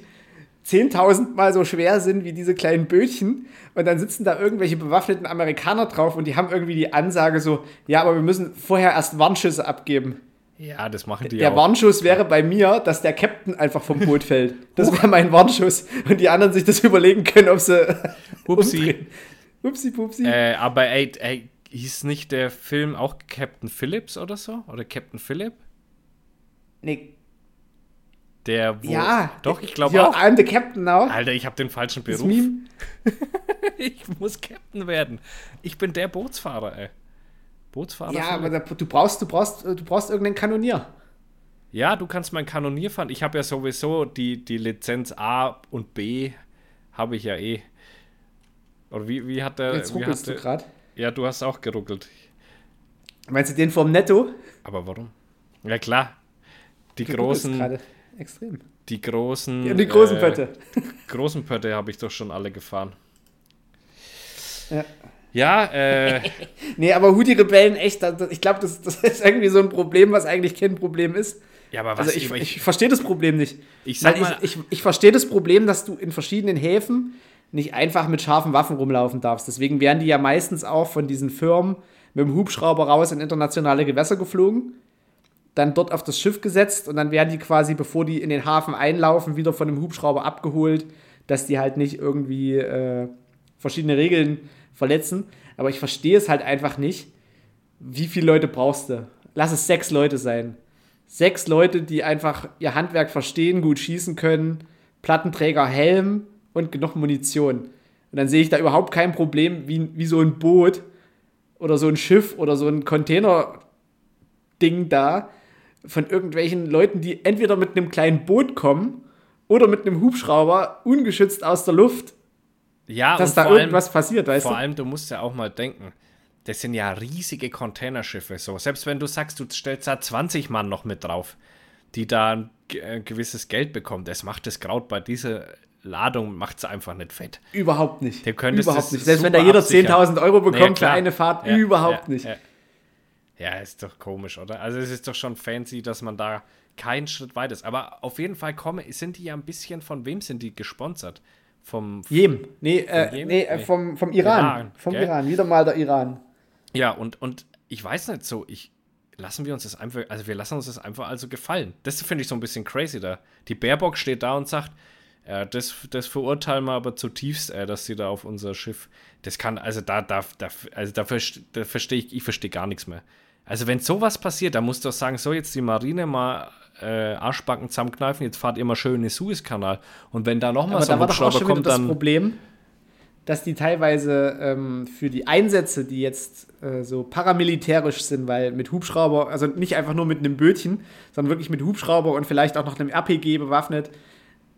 10.000 0.66 1.36
Mal 1.36 1.54
so 1.54 1.64
schwer 1.66 2.00
sind 2.00 2.24
wie 2.24 2.34
diese 2.34 2.54
kleinen 2.54 2.86
Bötchen. 2.88 3.48
Und 3.76 3.86
dann 3.86 4.00
sitzen 4.00 4.24
da 4.24 4.40
irgendwelche 4.40 4.78
bewaffneten 4.78 5.26
Amerikaner 5.26 5.86
drauf 5.88 6.16
und 6.16 6.26
die 6.26 6.36
haben 6.36 6.52
irgendwie 6.52 6.76
die 6.76 6.94
Ansage 6.94 7.40
so, 7.40 7.64
ja, 7.88 8.02
aber 8.02 8.16
wir 8.16 8.22
müssen 8.22 8.54
vorher 8.56 8.92
erst 8.92 9.18
Warnschüsse 9.18 9.66
abgeben. 9.66 10.20
Ja, 10.58 10.90
das 10.90 11.08
machen 11.08 11.30
die 11.30 11.38
Der 11.38 11.54
auch. 11.54 11.56
Warnschuss 11.56 12.04
wäre 12.04 12.26
bei 12.26 12.44
mir, 12.44 12.82
dass 12.82 13.02
der 13.02 13.14
Captain 13.14 13.56
einfach 13.56 13.82
vom 13.82 14.00
Boot 14.00 14.24
fällt. 14.24 14.56
Das 14.76 14.92
wäre 14.92 15.08
mein 15.08 15.32
Warnschuss. 15.32 15.88
Und 16.10 16.20
die 16.20 16.28
anderen 16.28 16.52
sich 16.52 16.66
das 16.66 16.80
überlegen 16.84 17.24
können, 17.24 17.48
ob 17.48 17.62
sie. 17.62 17.88
Upsi. 18.46 19.08
Upsi, 19.64 19.92
pupsi. 19.92 20.26
Äh, 20.26 20.56
aber 20.56 20.88
ey, 20.88 21.14
ey, 21.20 21.50
hieß 21.70 22.04
nicht 22.04 22.34
der 22.34 22.50
Film 22.50 22.96
auch 22.96 23.16
Captain 23.30 23.70
Phillips 23.70 24.18
oder 24.18 24.36
so? 24.36 24.64
Oder 24.68 24.84
Captain 24.84 25.18
Phillip? 25.20 25.54
nee, 26.82 27.14
Der, 28.46 28.84
wo. 28.84 28.88
ja. 28.88 29.32
Doch, 29.42 29.62
ich 29.62 29.74
glaube 29.74 29.96
ja, 29.96 30.08
auch. 30.08 30.16
I'm 30.16 30.36
the 30.38 30.44
Captain 30.44 30.84
now. 30.84 31.08
Alter, 31.08 31.34
ich 31.34 31.46
habe 31.46 31.56
den 31.56 31.70
falschen 31.70 32.04
Beruf. 32.04 32.30
Ich 33.78 34.08
muss 34.20 34.42
Captain 34.42 34.88
werden. 34.88 35.20
Ich 35.62 35.78
bin 35.78 35.94
der 35.94 36.10
Bootsfahrer, 36.10 36.78
ey. 36.78 36.90
Bootsfahrer. 37.72 38.12
Ja, 38.14 38.30
aber 38.32 38.50
da, 38.50 38.60
du 38.60 38.86
brauchst, 38.86 39.22
du 39.22 39.26
brauchst, 39.26 39.64
du 39.64 39.84
brauchst 39.86 40.10
irgendeinen 40.10 40.36
Kanonier. 40.36 40.86
Ja, 41.72 41.96
du 41.96 42.06
kannst 42.08 42.34
mein 42.34 42.46
Kanonier 42.46 42.92
fahren. 42.92 43.10
Ich 43.10 43.24
habe 43.24 43.38
ja 43.38 43.44
sowieso 43.44 44.04
die, 44.04 44.44
die 44.44 44.58
Lizenz 44.58 45.14
A 45.16 45.62
und 45.72 45.94
B 45.94 46.34
habe 46.92 47.16
ich 47.16 47.24
ja 47.24 47.36
eh. 47.38 47.62
Oder 48.90 49.08
wie, 49.08 49.28
wie 49.28 49.44
hat 49.44 49.60
der. 49.60 49.76
Jetzt 49.76 49.94
ruckelst 49.94 50.28
du 50.28 50.36
gerade. 50.36 50.66
Ja, 50.96 51.12
du 51.12 51.26
hast 51.26 51.44
auch 51.44 51.62
geruckelt. 51.62 52.10
Meinst 53.30 53.52
du 53.52 53.56
den 53.56 53.70
vom 53.70 53.92
Netto? 53.92 54.30
Aber 54.64 54.86
warum? 54.88 55.12
Ja 55.64 55.78
klar. 55.78 56.18
Die 56.98 57.06
Du 57.06 57.16
großen, 57.16 57.80
Extrem. 58.20 58.60
die 58.90 59.00
großen. 59.02 59.66
Ja, 59.66 59.74
die 59.74 59.88
großen 59.88 60.18
äh, 60.18 60.20
Pötte. 60.20 60.50
Großen 61.08 61.44
Pötte 61.46 61.74
habe 61.74 61.90
ich 61.90 61.98
doch 61.98 62.12
schon 62.12 62.30
alle 62.32 62.52
gefahren. 62.52 62.92
Ja. 64.70 64.86
Ja, 65.32 65.66
äh, 65.66 66.22
Nee, 66.78 66.94
aber 66.94 67.16
Houthi-Rebellen, 67.16 67.76
echt, 67.76 68.02
das, 68.04 68.30
ich 68.32 68.42
glaube, 68.42 68.60
das, 68.62 68.82
das 68.82 68.96
ist 69.04 69.24
irgendwie 69.26 69.50
so 69.50 69.60
ein 69.60 69.70
Problem, 69.70 70.12
was 70.12 70.26
eigentlich 70.26 70.56
kein 70.56 70.76
Problem 70.76 71.16
ist. 71.16 71.42
ja, 71.72 71.82
aber 71.82 71.92
was 71.98 72.08
Also 72.08 72.12
ich, 72.18 72.32
ich, 72.32 72.42
ich 72.58 72.62
verstehe 72.62 72.90
das 72.90 73.02
Problem 73.02 73.38
nicht. 73.38 73.58
Ich 73.86 74.00
sag 74.00 74.16
Weil 74.16 74.22
mal- 74.22 74.38
ich, 74.42 74.56
ich, 74.58 74.62
ich 74.70 74.82
verstehe 74.82 75.12
das 75.12 75.28
Problem, 75.30 75.66
dass 75.68 75.86
du 75.86 75.96
in 75.96 76.12
verschiedenen 76.12 76.58
Häfen 76.58 77.14
nicht 77.52 77.74
einfach 77.74 78.08
mit 78.08 78.22
scharfen 78.22 78.54
Waffen 78.54 78.76
rumlaufen 78.78 79.22
darfst. 79.22 79.48
Deswegen 79.48 79.80
werden 79.80 80.00
die 80.00 80.06
ja 80.08 80.18
meistens 80.18 80.64
auch 80.64 80.90
von 80.92 81.08
diesen 81.08 81.30
Firmen 81.30 81.78
mit 82.14 82.28
dem 82.28 82.36
Hubschrauber 82.36 82.88
raus 82.88 83.12
in 83.12 83.22
internationale 83.22 83.86
Gewässer 83.86 84.16
geflogen, 84.18 84.74
dann 85.60 85.74
dort 85.74 85.92
auf 85.92 86.04
das 86.04 86.20
Schiff 86.20 86.42
gesetzt 86.42 86.88
und 86.88 86.96
dann 86.96 87.12
werden 87.12 87.30
die 87.30 87.38
quasi, 87.38 87.76
bevor 87.76 88.06
die 88.06 88.22
in 88.22 88.30
den 88.30 88.46
Hafen 88.46 88.74
einlaufen, 88.74 89.36
wieder 89.36 89.54
von 89.54 89.68
dem 89.68 89.82
Hubschrauber 89.82 90.24
abgeholt, 90.24 90.86
dass 91.28 91.46
die 91.46 91.60
halt 91.60 91.78
nicht 91.78 92.00
irgendwie 92.00 92.56
äh, 92.56 93.08
verschiedene 93.58 93.98
Regeln 93.98 94.40
verletzen. 94.74 95.26
Aber 95.58 95.70
ich 95.70 95.78
verstehe 95.78 96.18
es 96.18 96.30
halt 96.30 96.42
einfach 96.42 96.78
nicht, 96.78 97.12
wie 97.80 98.08
viele 98.08 98.26
Leute 98.26 98.48
brauchst 98.48 98.90
du? 98.90 99.08
Lass 99.36 99.52
es 99.52 99.68
sechs 99.68 99.92
Leute 99.92 100.18
sein. 100.18 100.56
Sechs 101.08 101.48
Leute, 101.48 101.82
die 101.82 102.04
einfach 102.04 102.48
ihr 102.60 102.74
Handwerk 102.74 103.10
verstehen, 103.10 103.62
gut 103.62 103.80
schießen 103.80 104.16
können, 104.16 104.60
Plattenträger, 105.02 105.66
Helm 105.66 106.24
und 106.54 106.72
genug 106.72 106.96
Munition. 106.96 107.70
Und 108.12 108.18
dann 108.18 108.30
sehe 108.30 108.42
ich 108.42 108.50
da 108.50 108.58
überhaupt 108.58 108.94
kein 108.94 109.12
Problem, 109.12 109.68
wie, 109.68 109.90
wie 109.94 110.06
so 110.06 110.22
ein 110.22 110.40
Boot 110.40 110.84
oder 111.58 111.78
so 111.78 111.88
ein 111.88 111.98
Schiff 111.98 112.38
oder 112.38 112.56
so 112.56 112.68
ein 112.68 112.86
Container-Ding 112.86 114.90
da 114.90 115.30
von 115.86 116.08
irgendwelchen 116.08 116.66
Leuten, 116.66 117.02
die 117.02 117.24
entweder 117.26 117.56
mit 117.56 117.76
einem 117.78 117.90
kleinen 117.90 118.26
Boot 118.26 118.56
kommen 118.56 119.04
oder 119.48 119.68
mit 119.68 119.86
einem 119.86 120.02
Hubschrauber 120.02 120.82
ungeschützt 120.84 121.44
aus 121.44 121.66
der 121.66 121.74
Luft, 121.74 122.14
ja, 122.88 123.18
dass 123.18 123.34
da 123.36 123.44
vor 123.44 123.52
allem- 123.52 123.60
irgendwas 123.62 123.92
passiert, 123.92 124.28
weißt 124.28 124.44
Vor 124.44 124.54
du? 124.54 124.58
allem, 124.58 124.76
du 124.76 124.86
musst 124.86 125.10
ja 125.12 125.22
auch 125.22 125.34
mal 125.34 125.50
denken, 125.50 125.94
das 126.46 126.62
sind 126.62 126.74
ja 126.74 126.92
riesige 126.92 127.50
Containerschiffe. 127.50 128.38
So. 128.40 128.58
Selbst 128.58 128.86
wenn 128.86 129.00
du 129.00 129.06
sagst, 129.08 129.40
du 129.40 129.46
stellst 129.52 129.88
da 129.88 130.00
20 130.00 130.50
Mann 130.50 130.70
noch 130.70 130.86
mit 130.86 131.04
drauf, 131.04 131.38
die 131.96 132.08
da 132.08 132.32
ein 132.32 132.50
äh, 132.74 133.00
gewisses 133.02 133.48
Geld 133.48 133.74
bekommen, 133.74 134.06
das 134.06 134.24
macht 134.24 134.48
das 134.48 134.60
Kraut 134.60 134.88
bei 134.88 135.00
dieser 135.00 135.46
Ladung 135.82 136.36
macht 136.36 136.58
es 136.58 136.66
einfach 136.66 136.94
nicht 136.94 137.14
fett. 137.14 137.40
Überhaupt 137.54 138.02
nicht. 138.02 138.26
Könntest 138.36 138.68
überhaupt 138.68 138.92
nicht. 138.92 139.06
Selbst 139.06 139.24
wenn 139.24 139.32
da 139.32 139.40
jeder 139.42 139.60
absichern. 139.60 139.94
10.000 139.96 140.22
Euro 140.22 140.42
bekommt 140.42 140.78
für 140.78 140.86
klar. 140.86 140.92
eine 140.94 141.12
Fahrt, 141.14 141.48
Ja, 141.48 141.56
überhaupt 141.56 142.08
ja, 142.10 142.14
nicht. 142.14 142.28
Ja. 143.40 143.56
ist 143.60 143.82
doch 143.82 143.98
komisch, 143.98 144.38
oder? 144.38 144.62
Also 144.62 144.78
es 144.80 144.92
ist 144.92 145.08
doch 145.08 145.16
schon 145.16 145.36
fancy, 145.36 145.82
dass 145.82 146.02
man 146.02 146.18
da 146.18 146.44
keinen 146.78 147.08
Schritt 147.08 147.36
weit 147.36 147.52
ist. 147.52 147.66
Aber 147.66 148.04
auf 148.04 148.20
jeden 148.20 148.36
Fall 148.36 148.56
komme, 148.56 148.84
sind 148.94 149.18
die 149.18 149.24
ja 149.24 149.34
ein 149.34 149.44
bisschen, 149.44 149.82
von 149.82 150.06
wem 150.06 150.22
sind 150.22 150.44
die 150.44 150.56
gesponsert? 150.56 151.22
vom 151.62 152.02
Jem. 152.10 152.48
Nee, 152.62 152.80
äh, 152.80 153.16
Jemen? 153.16 153.28
nee, 153.28 153.44
äh, 153.44 153.58
Nee. 153.58 153.64
vom, 153.66 153.98
vom 153.98 154.12
Iran. 154.12 154.46
Iran, 154.46 154.72
vom 154.76 154.94
gell? 154.94 155.04
Iran. 155.04 155.28
Wieder 155.28 155.44
mal 155.44 155.66
der 155.66 155.76
Iran. 155.76 156.20
Ja, 156.74 156.92
und, 156.92 157.22
und 157.22 157.46
ich 157.68 157.84
weiß 157.84 158.08
nicht 158.10 158.26
so, 158.26 158.46
ich 158.48 158.72
lassen 159.18 159.46
wir 159.46 159.54
uns 159.54 159.64
das 159.64 159.76
einfach, 159.76 160.04
also 160.08 160.28
wir 160.28 160.36
lassen 160.36 160.56
uns 160.56 160.68
das 160.68 160.78
einfach 160.78 161.10
also 161.10 161.28
gefallen. 161.28 161.74
Das 161.84 162.02
finde 162.02 162.22
ich 162.22 162.28
so 162.28 162.36
ein 162.36 162.40
bisschen 162.40 162.64
crazy 162.64 163.00
da. 163.00 163.20
Die 163.50 163.56
Baerbock 163.56 163.98
steht 163.98 164.24
da 164.24 164.36
und 164.36 164.48
sagt, 164.48 164.72
ja, 165.28 165.46
das, 165.46 165.76
das 165.90 166.08
verurteilen 166.08 166.64
wir 166.64 166.72
aber 166.72 166.96
zutiefst, 166.96 167.52
äh, 167.52 167.66
dass 167.66 167.86
sie 167.86 167.96
da 167.96 168.08
auf 168.08 168.24
unser 168.24 168.56
Schiff, 168.56 168.90
das 169.24 169.38
kann, 169.38 169.58
also 169.58 169.82
da, 169.82 170.02
da, 170.02 170.24
da 170.38 170.48
also 170.74 170.94
da 170.94 171.04
verstehe 171.04 172.00
ich, 172.00 172.16
ich 172.16 172.24
verstehe 172.24 172.50
gar 172.50 172.66
nichts 172.66 172.88
mehr. 172.88 173.04
Also 173.50 173.68
wenn 173.68 173.80
sowas 173.80 174.18
passiert, 174.18 174.56
da 174.56 174.62
musst 174.62 174.86
du 174.86 174.90
doch 174.90 174.94
sagen, 174.94 175.18
so 175.18 175.34
jetzt 175.34 175.54
die 175.56 175.62
Marine 175.62 176.06
mal 176.06 176.50
äh, 176.82 177.16
Arschbacken 177.16 177.68
zusammenkneifen, 177.68 178.24
jetzt 178.24 178.38
fahrt 178.38 178.58
ihr 178.58 178.64
mal 178.64 178.76
schön 178.76 178.96
in 178.96 179.02
den 179.02 179.10
Suezkanal. 179.10 179.80
Und 180.12 180.26
wenn 180.28 180.40
da 180.40 180.54
nochmal 180.54 180.84
so 180.84 180.88
da 180.88 180.94
ein 180.94 181.00
doch 181.00 181.08
Hubschrauber 181.10 181.36
wieder 181.36 181.46
kommt, 181.46 181.66
das 181.66 181.76
dann... 181.76 181.88
Problem, 181.88 182.34
dass 183.26 183.44
die 183.44 183.56
teilweise 183.56 184.38
ähm, 184.40 184.88
für 184.88 185.10
die 185.10 185.28
Einsätze, 185.28 185.84
die 185.84 186.00
jetzt 186.00 186.48
äh, 186.64 186.84
so 186.84 187.04
paramilitärisch 187.04 188.02
sind, 188.02 188.28
weil 188.28 188.52
mit 188.52 188.72
Hubschrauber, 188.72 189.30
also 189.30 189.48
nicht 189.48 189.76
einfach 189.76 189.94
nur 189.96 190.06
mit 190.06 190.20
einem 190.20 190.38
Bötchen, 190.38 190.82
sondern 191.12 191.30
wirklich 191.30 191.50
mit 191.50 191.62
Hubschrauber 191.62 192.14
und 192.14 192.26
vielleicht 192.26 192.56
auch 192.56 192.66
noch 192.66 192.80
einem 192.80 192.90
RPG 192.90 193.40
bewaffnet, 193.40 193.90